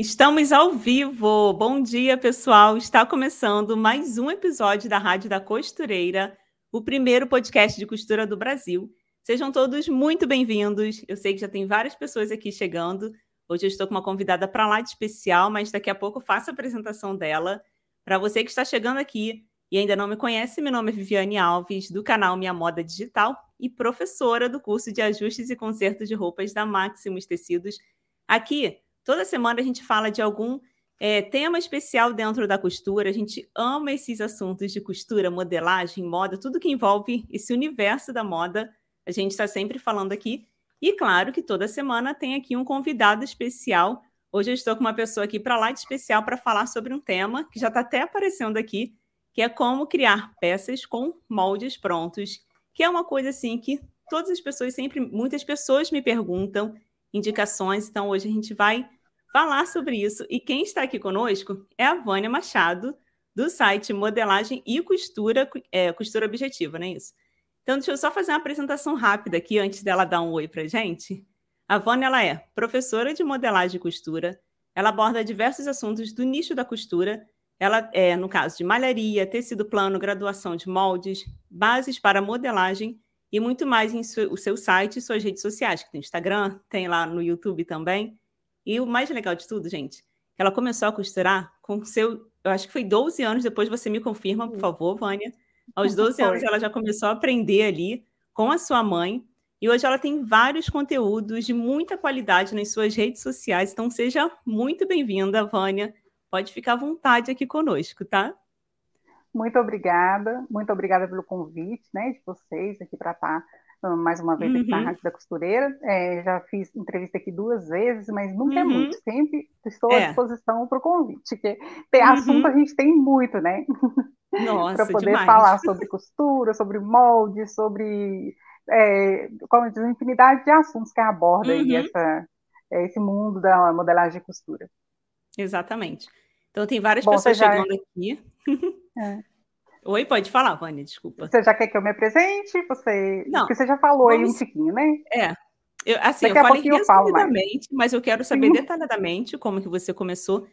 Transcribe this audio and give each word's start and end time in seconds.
Estamos 0.00 0.52
ao 0.52 0.74
vivo. 0.74 1.52
Bom 1.54 1.82
dia, 1.82 2.16
pessoal. 2.16 2.76
Está 2.76 3.04
começando 3.04 3.76
mais 3.76 4.16
um 4.16 4.30
episódio 4.30 4.88
da 4.88 4.96
Rádio 4.96 5.28
da 5.28 5.40
Costureira, 5.40 6.38
o 6.70 6.80
primeiro 6.80 7.26
podcast 7.26 7.76
de 7.76 7.84
costura 7.84 8.24
do 8.24 8.36
Brasil. 8.36 8.88
Sejam 9.24 9.50
todos 9.50 9.88
muito 9.88 10.24
bem-vindos. 10.24 11.04
Eu 11.08 11.16
sei 11.16 11.34
que 11.34 11.40
já 11.40 11.48
tem 11.48 11.66
várias 11.66 11.96
pessoas 11.96 12.30
aqui 12.30 12.52
chegando. 12.52 13.10
Hoje 13.48 13.66
eu 13.66 13.68
estou 13.68 13.88
com 13.88 13.94
uma 13.94 14.00
convidada 14.00 14.46
para 14.46 14.68
lá 14.68 14.80
de 14.80 14.90
especial, 14.90 15.50
mas 15.50 15.72
daqui 15.72 15.90
a 15.90 15.96
pouco 15.96 16.20
faço 16.20 16.48
a 16.48 16.52
apresentação 16.52 17.16
dela. 17.16 17.60
Para 18.04 18.18
você 18.18 18.44
que 18.44 18.50
está 18.50 18.64
chegando 18.64 18.98
aqui 18.98 19.46
e 19.68 19.78
ainda 19.78 19.96
não 19.96 20.06
me 20.06 20.16
conhece, 20.16 20.60
meu 20.60 20.70
nome 20.70 20.92
é 20.92 20.94
Viviane 20.94 21.38
Alves, 21.38 21.90
do 21.90 22.04
canal 22.04 22.36
Minha 22.36 22.54
Moda 22.54 22.84
Digital 22.84 23.36
e 23.58 23.68
professora 23.68 24.48
do 24.48 24.60
curso 24.60 24.92
de 24.92 25.02
ajustes 25.02 25.50
e 25.50 25.56
consertos 25.56 26.06
de 26.06 26.14
roupas 26.14 26.52
da 26.52 26.64
Maximus 26.64 27.26
Tecidos. 27.26 27.78
Aqui 28.28 28.78
Toda 29.08 29.24
semana 29.24 29.58
a 29.58 29.64
gente 29.64 29.82
fala 29.82 30.10
de 30.10 30.20
algum 30.20 30.60
é, 31.00 31.22
tema 31.22 31.58
especial 31.58 32.12
dentro 32.12 32.46
da 32.46 32.58
costura. 32.58 33.08
A 33.08 33.12
gente 33.12 33.50
ama 33.56 33.90
esses 33.90 34.20
assuntos 34.20 34.70
de 34.70 34.82
costura, 34.82 35.30
modelagem, 35.30 36.04
moda, 36.04 36.38
tudo 36.38 36.60
que 36.60 36.70
envolve 36.70 37.24
esse 37.30 37.54
universo 37.54 38.12
da 38.12 38.22
moda. 38.22 38.70
A 39.06 39.10
gente 39.10 39.30
está 39.30 39.46
sempre 39.46 39.78
falando 39.78 40.12
aqui. 40.12 40.46
E 40.78 40.92
claro 40.92 41.32
que 41.32 41.40
toda 41.40 41.66
semana 41.66 42.12
tem 42.12 42.34
aqui 42.34 42.54
um 42.54 42.66
convidado 42.66 43.24
especial. 43.24 44.02
Hoje 44.30 44.50
eu 44.50 44.54
estou 44.54 44.76
com 44.76 44.82
uma 44.82 44.92
pessoa 44.92 45.24
aqui 45.24 45.40
para 45.40 45.58
lá 45.58 45.72
de 45.72 45.78
especial 45.78 46.22
para 46.22 46.36
falar 46.36 46.66
sobre 46.66 46.92
um 46.92 47.00
tema 47.00 47.48
que 47.50 47.58
já 47.58 47.68
está 47.68 47.80
até 47.80 48.02
aparecendo 48.02 48.58
aqui, 48.58 48.94
que 49.32 49.40
é 49.40 49.48
como 49.48 49.86
criar 49.86 50.34
peças 50.38 50.84
com 50.84 51.14
moldes 51.26 51.78
prontos, 51.78 52.40
que 52.74 52.82
é 52.82 52.88
uma 52.90 53.04
coisa 53.04 53.30
assim 53.30 53.56
que 53.56 53.80
todas 54.10 54.28
as 54.28 54.40
pessoas 54.42 54.74
sempre, 54.74 55.00
muitas 55.00 55.42
pessoas 55.42 55.90
me 55.90 56.02
perguntam 56.02 56.74
indicações. 57.10 57.88
Então 57.88 58.10
hoje 58.10 58.28
a 58.28 58.30
gente 58.30 58.52
vai 58.52 58.86
falar 59.32 59.66
sobre 59.66 59.96
isso. 59.96 60.24
E 60.28 60.40
quem 60.40 60.62
está 60.62 60.82
aqui 60.82 60.98
conosco 60.98 61.66
é 61.76 61.84
a 61.84 61.94
Vânia 61.94 62.30
Machado, 62.30 62.96
do 63.34 63.48
site 63.48 63.92
Modelagem 63.92 64.62
e 64.66 64.82
Costura, 64.82 65.48
é, 65.70 65.92
Costura 65.92 66.26
Objetiva, 66.26 66.78
não 66.78 66.86
é 66.86 66.90
isso? 66.90 67.12
Então, 67.62 67.76
deixa 67.76 67.92
eu 67.92 67.96
só 67.96 68.10
fazer 68.10 68.32
uma 68.32 68.38
apresentação 68.38 68.94
rápida 68.94 69.36
aqui 69.36 69.58
antes 69.58 69.82
dela 69.82 70.04
dar 70.04 70.22
um 70.22 70.32
oi 70.32 70.48
para 70.48 70.66
gente. 70.66 71.24
A 71.68 71.76
Vânia 71.78 72.06
ela 72.06 72.24
é 72.24 72.46
professora 72.54 73.12
de 73.12 73.22
modelagem 73.22 73.76
e 73.76 73.78
costura. 73.78 74.40
Ela 74.74 74.88
aborda 74.88 75.22
diversos 75.22 75.66
assuntos 75.66 76.12
do 76.12 76.24
nicho 76.24 76.54
da 76.54 76.64
costura. 76.64 77.26
Ela 77.60 77.90
é, 77.92 78.16
no 78.16 78.28
caso 78.28 78.56
de 78.56 78.64
malharia, 78.64 79.26
tecido 79.26 79.66
plano, 79.66 79.98
graduação 79.98 80.56
de 80.56 80.68
moldes, 80.68 81.24
bases 81.50 81.98
para 81.98 82.22
modelagem 82.22 82.98
e 83.30 83.38
muito 83.38 83.66
mais 83.66 83.92
em 83.92 84.02
seu, 84.02 84.32
o 84.32 84.36
seu 84.36 84.56
site 84.56 84.98
e 84.98 85.02
suas 85.02 85.22
redes 85.22 85.42
sociais, 85.42 85.82
que 85.82 85.92
tem 85.92 86.00
Instagram, 86.00 86.58
tem 86.70 86.88
lá 86.88 87.04
no 87.04 87.20
YouTube 87.20 87.64
também. 87.64 88.17
E 88.68 88.78
o 88.80 88.86
mais 88.86 89.08
legal 89.08 89.34
de 89.34 89.48
tudo, 89.48 89.66
gente, 89.66 90.04
ela 90.36 90.52
começou 90.52 90.88
a 90.88 90.92
costurar 90.92 91.50
com 91.62 91.82
seu, 91.86 92.30
eu 92.44 92.50
acho 92.50 92.66
que 92.66 92.72
foi 92.74 92.84
12 92.84 93.22
anos, 93.22 93.42
depois 93.42 93.66
você 93.66 93.88
me 93.88 93.98
confirma, 93.98 94.46
por 94.46 94.58
favor, 94.58 94.94
Vânia. 94.94 95.32
Aos 95.74 95.94
12 95.96 96.22
anos 96.22 96.42
ela 96.42 96.60
já 96.60 96.68
começou 96.68 97.08
a 97.08 97.12
aprender 97.12 97.62
ali 97.62 98.06
com 98.34 98.50
a 98.50 98.58
sua 98.58 98.82
mãe. 98.82 99.26
E 99.58 99.70
hoje 99.70 99.86
ela 99.86 99.98
tem 99.98 100.22
vários 100.22 100.68
conteúdos 100.68 101.46
de 101.46 101.54
muita 101.54 101.96
qualidade 101.96 102.54
nas 102.54 102.70
suas 102.70 102.94
redes 102.94 103.22
sociais. 103.22 103.72
Então 103.72 103.90
seja 103.90 104.30
muito 104.44 104.86
bem-vinda, 104.86 105.46
Vânia. 105.46 105.94
Pode 106.30 106.52
ficar 106.52 106.74
à 106.74 106.76
vontade 106.76 107.30
aqui 107.30 107.46
conosco, 107.46 108.04
tá? 108.04 108.34
Muito 109.32 109.58
obrigada, 109.58 110.44
muito 110.50 110.70
obrigada 110.70 111.08
pelo 111.08 111.22
convite, 111.22 111.88
né, 111.94 112.10
de 112.10 112.20
vocês 112.26 112.78
aqui 112.82 112.98
para 112.98 113.12
estar 113.12 113.42
mais 113.82 114.20
uma 114.20 114.36
vez 114.36 114.54
aqui 114.54 114.68
na 114.68 114.78
uhum. 114.78 114.84
Rádio 114.84 115.02
da 115.02 115.10
Costureira. 115.10 115.78
É, 115.82 116.22
já 116.22 116.40
fiz 116.50 116.74
entrevista 116.74 117.18
aqui 117.18 117.30
duas 117.30 117.68
vezes, 117.68 118.08
mas 118.08 118.34
nunca 118.36 118.58
é 118.58 118.64
uhum. 118.64 118.70
é 118.70 118.74
muito. 118.74 118.96
Sempre 119.02 119.48
estou 119.66 119.92
à 119.92 119.96
é. 119.96 120.06
disposição 120.06 120.66
para 120.66 120.78
o 120.78 120.80
convite, 120.80 121.22
porque 121.30 121.58
tem 121.90 122.02
uhum. 122.02 122.12
assunto 122.12 122.46
a 122.46 122.52
gente 122.52 122.74
tem 122.74 122.94
muito, 122.94 123.38
né? 123.40 123.64
para 124.76 124.86
poder 124.86 125.06
demais. 125.06 125.26
falar 125.26 125.58
sobre 125.58 125.86
costura, 125.86 126.52
sobre 126.54 126.78
molde, 126.78 127.46
sobre 127.46 128.34
é, 128.70 129.28
como 129.48 129.70
diz, 129.70 129.82
infinidade 129.84 130.44
de 130.44 130.50
assuntos 130.50 130.92
que 130.92 131.00
aborda 131.00 131.54
uhum. 131.54 131.76
essa, 131.76 132.28
é, 132.70 132.84
esse 132.84 133.00
mundo 133.00 133.40
da 133.40 133.72
modelagem 133.72 134.20
e 134.20 134.24
costura. 134.24 134.68
Exatamente. 135.36 136.08
Então 136.50 136.66
tem 136.66 136.80
várias 136.80 137.04
Bom, 137.04 137.12
pessoas 137.12 137.36
já... 137.36 137.50
chegando 137.50 137.72
aqui. 137.72 138.22
É. 138.98 139.22
Oi, 139.88 140.04
pode 140.04 140.30
falar, 140.30 140.54
Vânia, 140.54 140.84
desculpa. 140.84 141.26
Você 141.26 141.42
já 141.42 141.54
quer 141.54 141.66
que 141.66 141.74
eu 141.74 141.80
me 141.80 141.88
apresente? 141.88 142.62
Você... 142.68 143.24
Não. 143.26 143.40
Porque 143.40 143.54
você 143.54 143.66
já 143.66 143.78
falou 143.78 144.10
aí 144.10 144.22
um 144.22 144.34
tiquinho, 144.34 144.70
né? 144.74 144.84
É. 145.10 145.32
Eu, 145.86 145.96
assim, 146.02 146.26
Daqui 146.26 146.38
eu 146.38 146.42
falei 146.42 146.62
resumidamente, 146.62 147.68
mas 147.72 147.94
eu 147.94 148.02
quero 148.02 148.22
saber 148.22 148.52
detalhadamente 148.52 149.38
como 149.38 149.62
que 149.62 149.68
você 149.68 149.94
começou. 149.94 150.46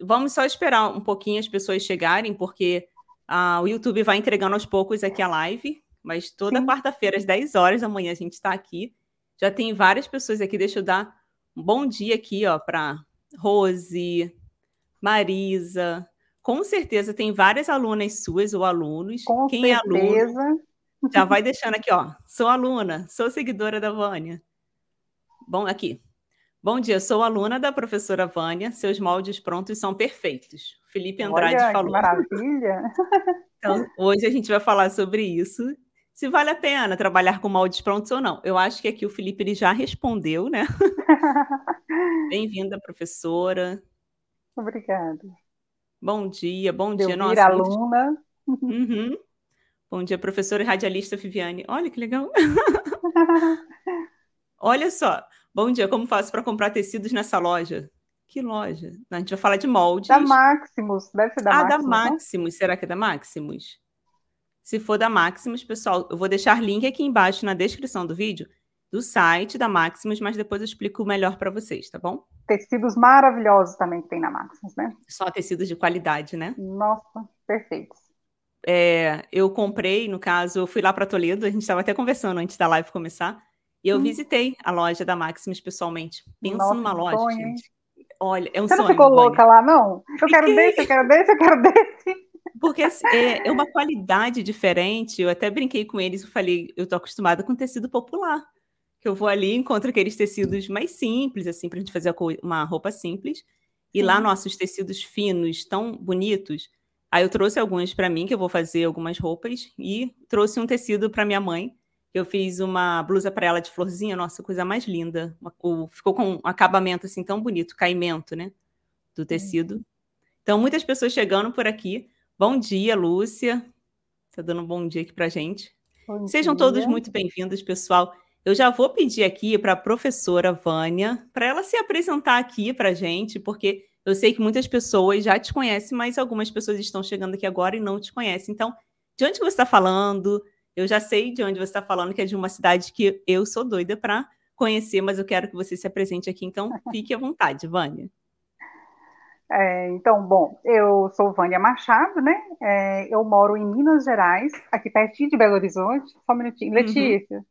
Vamos 0.00 0.32
só 0.32 0.44
esperar 0.44 0.88
um 0.88 1.00
pouquinho 1.00 1.38
as 1.38 1.46
pessoas 1.46 1.84
chegarem, 1.84 2.34
porque 2.34 2.88
ah, 3.28 3.60
o 3.62 3.68
YouTube 3.68 4.02
vai 4.02 4.16
entregando 4.16 4.54
aos 4.56 4.66
poucos 4.66 5.04
aqui 5.04 5.22
a 5.22 5.28
live, 5.28 5.80
mas 6.02 6.32
toda 6.32 6.66
quarta-feira, 6.66 7.16
às 7.16 7.24
10 7.24 7.54
horas 7.54 7.82
da 7.82 7.88
manhã, 7.88 8.10
a 8.10 8.16
gente 8.16 8.32
está 8.32 8.52
aqui. 8.52 8.92
Já 9.40 9.48
tem 9.48 9.72
várias 9.72 10.08
pessoas 10.08 10.40
aqui. 10.40 10.58
Deixa 10.58 10.80
eu 10.80 10.82
dar 10.82 11.14
um 11.56 11.62
bom 11.62 11.86
dia 11.86 12.16
aqui, 12.16 12.44
ó, 12.46 12.58
para 12.58 12.98
Rose, 13.38 14.36
Marisa, 15.00 16.04
com 16.42 16.64
certeza 16.64 17.14
tem 17.14 17.32
várias 17.32 17.68
alunas 17.68 18.24
suas 18.24 18.52
ou 18.52 18.64
alunos. 18.64 19.22
Com 19.24 19.46
Quem 19.46 19.62
certeza. 19.62 20.40
é 20.40 20.44
aluno, 20.44 20.60
já 21.12 21.24
vai 21.24 21.42
deixando 21.42 21.76
aqui, 21.76 21.92
ó. 21.92 22.12
Sou 22.26 22.48
aluna, 22.48 23.06
sou 23.08 23.30
seguidora 23.30 23.80
da 23.80 23.90
Vânia. 23.90 24.42
Bom, 25.48 25.66
aqui. 25.66 26.02
Bom 26.62 26.78
dia, 26.78 27.00
sou 27.00 27.22
aluna 27.22 27.58
da 27.58 27.72
professora 27.72 28.26
Vânia. 28.26 28.70
Seus 28.70 29.00
moldes 29.00 29.40
prontos 29.40 29.78
são 29.78 29.94
perfeitos. 29.94 30.80
Felipe 30.92 31.22
Andrade 31.22 31.56
Olha, 31.56 31.72
falou. 31.72 31.92
Que 31.92 32.00
maravilha! 32.00 32.82
Então, 33.64 33.86
hoje 33.96 34.26
a 34.26 34.30
gente 34.30 34.48
vai 34.48 34.58
falar 34.58 34.90
sobre 34.90 35.22
isso. 35.22 35.62
Se 36.12 36.28
vale 36.28 36.50
a 36.50 36.54
pena 36.56 36.96
trabalhar 36.96 37.40
com 37.40 37.48
moldes 37.48 37.80
prontos 37.80 38.10
ou 38.10 38.20
não. 38.20 38.42
Eu 38.42 38.58
acho 38.58 38.82
que 38.82 38.88
aqui 38.88 39.06
o 39.06 39.08
Felipe 39.08 39.44
ele 39.44 39.54
já 39.54 39.70
respondeu, 39.70 40.50
né? 40.50 40.66
Bem-vinda, 42.28 42.80
professora. 42.80 43.80
Obrigada. 44.56 45.22
Bom 46.02 46.28
dia, 46.28 46.72
bom 46.72 46.96
dia, 46.96 47.16
nossa. 47.16 47.44
aluna. 47.44 48.16
Uhum. 48.44 49.16
Bom 49.88 50.02
dia, 50.02 50.18
professora 50.18 50.64
e 50.64 50.66
radialista 50.66 51.16
Viviane. 51.16 51.64
Olha 51.68 51.88
que 51.88 52.00
legal. 52.00 52.28
Olha 54.58 54.90
só. 54.90 55.22
Bom 55.54 55.70
dia, 55.70 55.86
como 55.86 56.04
faço 56.04 56.32
para 56.32 56.42
comprar 56.42 56.70
tecidos 56.70 57.12
nessa 57.12 57.38
loja? 57.38 57.88
Que 58.26 58.42
loja? 58.42 58.90
A 59.12 59.18
gente 59.20 59.30
vai 59.30 59.38
falar 59.38 59.56
de 59.58 59.68
moldes. 59.68 60.08
Da 60.08 60.18
Maximus, 60.18 61.08
deve 61.14 61.34
ser 61.34 61.44
da 61.44 61.50
ah, 61.52 61.54
Maximus. 61.62 61.72
Ah, 61.72 61.78
da 61.78 62.10
Maximus. 62.10 62.54
Né? 62.54 62.58
Será 62.58 62.76
que 62.76 62.84
é 62.84 62.88
da 62.88 62.96
Maximus? 62.96 63.78
Se 64.60 64.80
for 64.80 64.98
da 64.98 65.08
Maximus, 65.08 65.62
pessoal, 65.62 66.08
eu 66.10 66.16
vou 66.16 66.28
deixar 66.28 66.60
link 66.60 66.84
aqui 66.84 67.04
embaixo 67.04 67.46
na 67.46 67.54
descrição 67.54 68.04
do 68.04 68.14
vídeo 68.14 68.48
do 68.92 69.00
site 69.00 69.56
da 69.56 69.66
Maximus, 69.68 70.20
mas 70.20 70.36
depois 70.36 70.60
eu 70.60 70.66
explico 70.66 71.02
melhor 71.02 71.38
para 71.38 71.50
vocês, 71.50 71.88
tá 71.88 71.98
bom? 71.98 72.24
Tecidos 72.46 72.94
maravilhosos 72.94 73.74
também 73.76 74.02
que 74.02 74.08
tem 74.08 74.20
na 74.20 74.30
Maximus, 74.30 74.76
né? 74.76 74.94
Só 75.08 75.30
tecidos 75.30 75.66
de 75.66 75.74
qualidade, 75.74 76.36
né? 76.36 76.54
Nossa, 76.58 77.26
perfeitos. 77.46 77.98
É, 78.66 79.24
eu 79.32 79.50
comprei, 79.50 80.08
no 80.08 80.20
caso, 80.20 80.58
eu 80.58 80.66
fui 80.66 80.82
lá 80.82 80.92
para 80.92 81.06
Toledo, 81.06 81.46
a 81.46 81.50
gente 81.50 81.62
estava 81.62 81.80
até 81.80 81.94
conversando 81.94 82.38
antes 82.38 82.58
da 82.58 82.68
live 82.68 82.92
começar, 82.92 83.42
e 83.82 83.88
eu 83.88 83.96
hum. 83.96 84.02
visitei 84.02 84.54
a 84.62 84.70
loja 84.70 85.06
da 85.06 85.16
Maximus 85.16 85.58
pessoalmente. 85.58 86.22
Pensa 86.40 86.58
Nossa, 86.58 86.74
numa 86.74 86.92
loja, 86.92 87.16
sonho, 87.16 87.36
gente. 87.36 87.72
Olha, 88.20 88.50
é 88.52 88.60
um 88.60 88.68
Você 88.68 88.76
sonho. 88.76 88.86
Você 88.88 88.94
não 88.94 89.04
ficou 89.04 89.08
louca 89.08 89.42
lá, 89.42 89.62
não? 89.62 90.04
Eu 90.20 90.28
quero 90.28 90.54
desse, 90.54 90.80
eu 90.82 90.86
quero 90.86 91.08
desse, 91.08 91.32
eu 91.32 91.38
quero 91.38 91.62
desse. 91.62 92.32
Porque 92.60 92.82
assim, 92.82 93.06
é, 93.08 93.48
é, 93.48 93.50
uma 93.50 93.66
qualidade 93.72 94.42
diferente. 94.42 95.22
Eu 95.22 95.30
até 95.30 95.50
brinquei 95.50 95.84
com 95.84 95.98
eles, 95.98 96.22
eu 96.22 96.28
falei, 96.28 96.68
eu 96.76 96.86
tô 96.86 96.94
acostumada 96.94 97.42
com 97.42 97.56
tecido 97.56 97.88
popular 97.88 98.44
que 99.02 99.08
eu 99.08 99.16
vou 99.16 99.26
ali 99.26 99.52
encontro 99.52 99.90
aqueles 99.90 100.14
tecidos 100.14 100.68
mais 100.68 100.92
simples, 100.92 101.48
assim, 101.48 101.68
para 101.68 101.78
a 101.78 101.80
gente 101.80 101.92
fazer 101.92 102.14
uma 102.40 102.62
roupa 102.62 102.92
simples. 102.92 103.44
E 103.92 103.98
Sim. 103.98 104.04
lá 104.04 104.20
nossos 104.20 104.56
tecidos 104.56 105.02
finos, 105.02 105.64
tão 105.64 105.96
bonitos. 105.96 106.70
Aí 107.10 107.24
eu 107.24 107.28
trouxe 107.28 107.58
alguns 107.58 107.92
para 107.92 108.08
mim, 108.08 108.26
que 108.26 108.32
eu 108.32 108.38
vou 108.38 108.48
fazer 108.48 108.84
algumas 108.84 109.18
roupas, 109.18 109.72
e 109.76 110.14
trouxe 110.28 110.60
um 110.60 110.66
tecido 110.66 111.10
para 111.10 111.24
minha 111.24 111.40
mãe. 111.40 111.76
Eu 112.14 112.24
fiz 112.24 112.60
uma 112.60 113.02
blusa 113.02 113.28
para 113.28 113.46
ela 113.46 113.60
de 113.60 113.72
florzinha, 113.72 114.14
nossa, 114.14 114.40
coisa 114.40 114.64
mais 114.64 114.84
linda. 114.84 115.36
ficou 115.90 116.14
com 116.14 116.34
um 116.34 116.40
acabamento 116.44 117.06
assim 117.06 117.24
tão 117.24 117.42
bonito, 117.42 117.74
caimento, 117.74 118.36
né? 118.36 118.52
Do 119.16 119.26
tecido. 119.26 119.84
Então, 120.42 120.60
muitas 120.60 120.84
pessoas 120.84 121.12
chegando 121.12 121.50
por 121.50 121.66
aqui. 121.66 122.08
Bom 122.38 122.56
dia, 122.56 122.94
Lúcia. 122.94 123.66
Está 124.30 124.42
dando 124.42 124.62
um 124.62 124.66
bom 124.66 124.86
dia 124.86 125.02
aqui 125.02 125.12
para 125.12 125.28
gente. 125.28 125.74
Bom 126.06 126.28
Sejam 126.28 126.54
dia. 126.54 126.64
todos 126.64 126.86
muito 126.86 127.10
bem-vindos, 127.10 127.62
pessoal. 127.62 128.14
Eu 128.44 128.56
já 128.56 128.70
vou 128.70 128.90
pedir 128.90 129.22
aqui 129.22 129.56
para 129.56 129.72
a 129.72 129.76
professora 129.76 130.52
Vânia, 130.52 131.24
para 131.32 131.46
ela 131.46 131.62
se 131.62 131.76
apresentar 131.76 132.38
aqui 132.38 132.74
para 132.74 132.88
a 132.88 132.94
gente, 132.94 133.38
porque 133.38 133.84
eu 134.04 134.16
sei 134.16 134.32
que 134.32 134.40
muitas 134.40 134.66
pessoas 134.66 135.22
já 135.22 135.38
te 135.38 135.54
conhecem, 135.54 135.96
mas 135.96 136.18
algumas 136.18 136.50
pessoas 136.50 136.80
estão 136.80 137.04
chegando 137.04 137.34
aqui 137.34 137.46
agora 137.46 137.76
e 137.76 137.80
não 137.80 138.00
te 138.00 138.12
conhecem. 138.12 138.52
Então, 138.52 138.74
de 139.16 139.24
onde 139.24 139.38
você 139.38 139.46
está 139.46 139.64
falando? 139.64 140.42
Eu 140.74 140.88
já 140.88 140.98
sei 140.98 141.32
de 141.32 141.44
onde 141.44 141.58
você 141.60 141.64
está 141.64 141.82
falando, 141.82 142.12
que 142.12 142.20
é 142.20 142.24
de 142.24 142.34
uma 142.34 142.48
cidade 142.48 142.92
que 142.92 143.22
eu 143.28 143.46
sou 143.46 143.62
doida 143.62 143.96
para 143.96 144.28
conhecer, 144.56 145.00
mas 145.00 145.20
eu 145.20 145.24
quero 145.24 145.48
que 145.48 145.54
você 145.54 145.76
se 145.76 145.86
apresente 145.86 146.28
aqui, 146.28 146.44
então 146.44 146.70
fique 146.90 147.14
à 147.14 147.18
vontade, 147.18 147.68
Vânia. 147.68 148.10
É, 149.52 149.88
então, 149.90 150.26
bom, 150.26 150.58
eu 150.64 151.10
sou 151.10 151.32
Vânia 151.32 151.60
Machado, 151.60 152.20
né? 152.20 152.34
É, 152.60 153.14
eu 153.14 153.22
moro 153.22 153.56
em 153.56 153.64
Minas 153.64 154.04
Gerais, 154.04 154.50
aqui 154.72 154.90
pertinho 154.90 155.28
de 155.28 155.36
Belo 155.36 155.54
Horizonte. 155.54 156.10
Só 156.26 156.32
um 156.32 156.36
minutinho. 156.36 156.72
Uhum. 157.30 157.44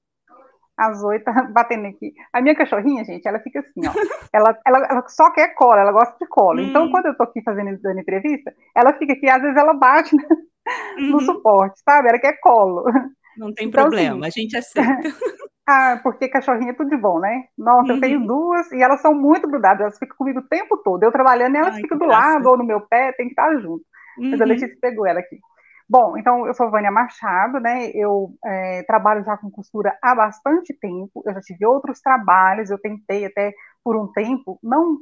Às 0.81 1.03
oito, 1.03 1.23
tá 1.23 1.31
batendo 1.53 1.85
aqui. 1.85 2.11
A 2.33 2.41
minha 2.41 2.55
cachorrinha, 2.55 3.05
gente, 3.05 3.27
ela 3.27 3.39
fica 3.39 3.59
assim, 3.59 3.87
ó. 3.87 3.93
ela, 4.33 4.57
ela, 4.65 4.87
ela 4.89 5.07
só 5.07 5.29
quer 5.29 5.53
cola, 5.53 5.81
ela 5.81 5.91
gosta 5.91 6.15
de 6.19 6.27
cola. 6.27 6.59
Então, 6.59 6.85
hum. 6.85 6.91
quando 6.91 7.05
eu 7.05 7.15
tô 7.15 7.23
aqui 7.23 7.39
fazendo 7.43 7.79
dando 7.79 7.99
entrevista, 7.99 8.51
ela 8.75 8.91
fica 8.93 9.13
aqui, 9.13 9.29
às 9.29 9.41
vezes 9.43 9.55
ela 9.55 9.75
bate 9.75 10.15
no 10.97 11.13
uhum. 11.13 11.19
suporte, 11.19 11.79
sabe? 11.87 12.09
Ela 12.09 12.17
quer 12.17 12.39
colo. 12.39 12.83
Não 13.37 13.53
tem 13.53 13.67
então, 13.67 13.81
assim, 13.81 13.89
problema, 13.91 14.27
assim, 14.27 14.39
a 14.39 14.43
gente 14.43 14.57
aceita. 14.57 15.15
ah, 15.67 15.99
porque 16.01 16.27
cachorrinha 16.27 16.71
é 16.71 16.75
tudo 16.75 16.89
de 16.89 16.97
bom, 16.97 17.19
né? 17.19 17.45
Nossa, 17.55 17.91
uhum. 17.91 17.97
eu 17.97 18.01
tenho 18.01 18.19
uhum. 18.21 18.25
duas 18.25 18.71
e 18.71 18.81
elas 18.81 19.01
são 19.01 19.13
muito 19.13 19.47
grudadas, 19.47 19.81
elas 19.81 19.99
ficam 19.99 20.17
comigo 20.17 20.39
o 20.39 20.47
tempo 20.47 20.77
todo. 20.77 21.03
Eu 21.03 21.11
trabalhando 21.11 21.55
e 21.55 21.59
elas 21.59 21.75
Ai, 21.75 21.81
ficam 21.81 21.97
do 21.99 22.07
graça. 22.07 22.33
lado 22.33 22.49
ou 22.49 22.57
no 22.57 22.65
meu 22.65 22.81
pé, 22.81 23.11
tem 23.11 23.27
que 23.27 23.33
estar 23.33 23.53
junto. 23.57 23.83
Uhum. 24.17 24.31
Mas 24.31 24.41
a 24.41 24.43
uhum. 24.43 24.49
Letícia 24.49 24.77
pegou 24.81 25.05
ela 25.05 25.19
aqui. 25.19 25.37
Bom, 25.91 26.17
então 26.17 26.47
eu 26.47 26.53
sou 26.53 26.71
Vânia 26.71 26.89
Machado, 26.89 27.59
né? 27.59 27.91
Eu 27.93 28.33
é, 28.45 28.81
trabalho 28.83 29.25
já 29.25 29.35
com 29.35 29.51
costura 29.51 29.93
há 30.01 30.15
bastante 30.15 30.73
tempo. 30.73 31.21
Eu 31.25 31.33
já 31.33 31.41
tive 31.41 31.65
outros 31.65 31.99
trabalhos. 31.99 32.69
Eu 32.69 32.79
tentei 32.79 33.25
até 33.25 33.53
por 33.83 33.97
um 33.97 34.07
tempo 34.07 34.57
não 34.63 34.99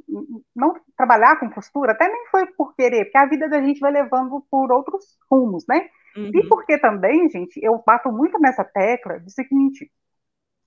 não 0.54 0.74
trabalhar 0.96 1.38
com 1.38 1.48
costura. 1.48 1.92
Até 1.92 2.08
nem 2.08 2.26
foi 2.26 2.44
por 2.56 2.74
querer, 2.74 3.04
porque 3.04 3.18
a 3.18 3.26
vida 3.26 3.48
da 3.48 3.62
gente 3.62 3.78
vai 3.78 3.92
levando 3.92 4.44
por 4.50 4.72
outros 4.72 5.04
rumos, 5.30 5.64
né? 5.68 5.88
Uhum. 6.16 6.32
E 6.34 6.48
porque 6.48 6.76
também, 6.76 7.30
gente, 7.30 7.60
eu 7.62 7.80
bato 7.86 8.10
muito 8.10 8.36
nessa 8.40 8.64
tecla 8.64 9.20
do 9.20 9.30
seguinte: 9.30 9.88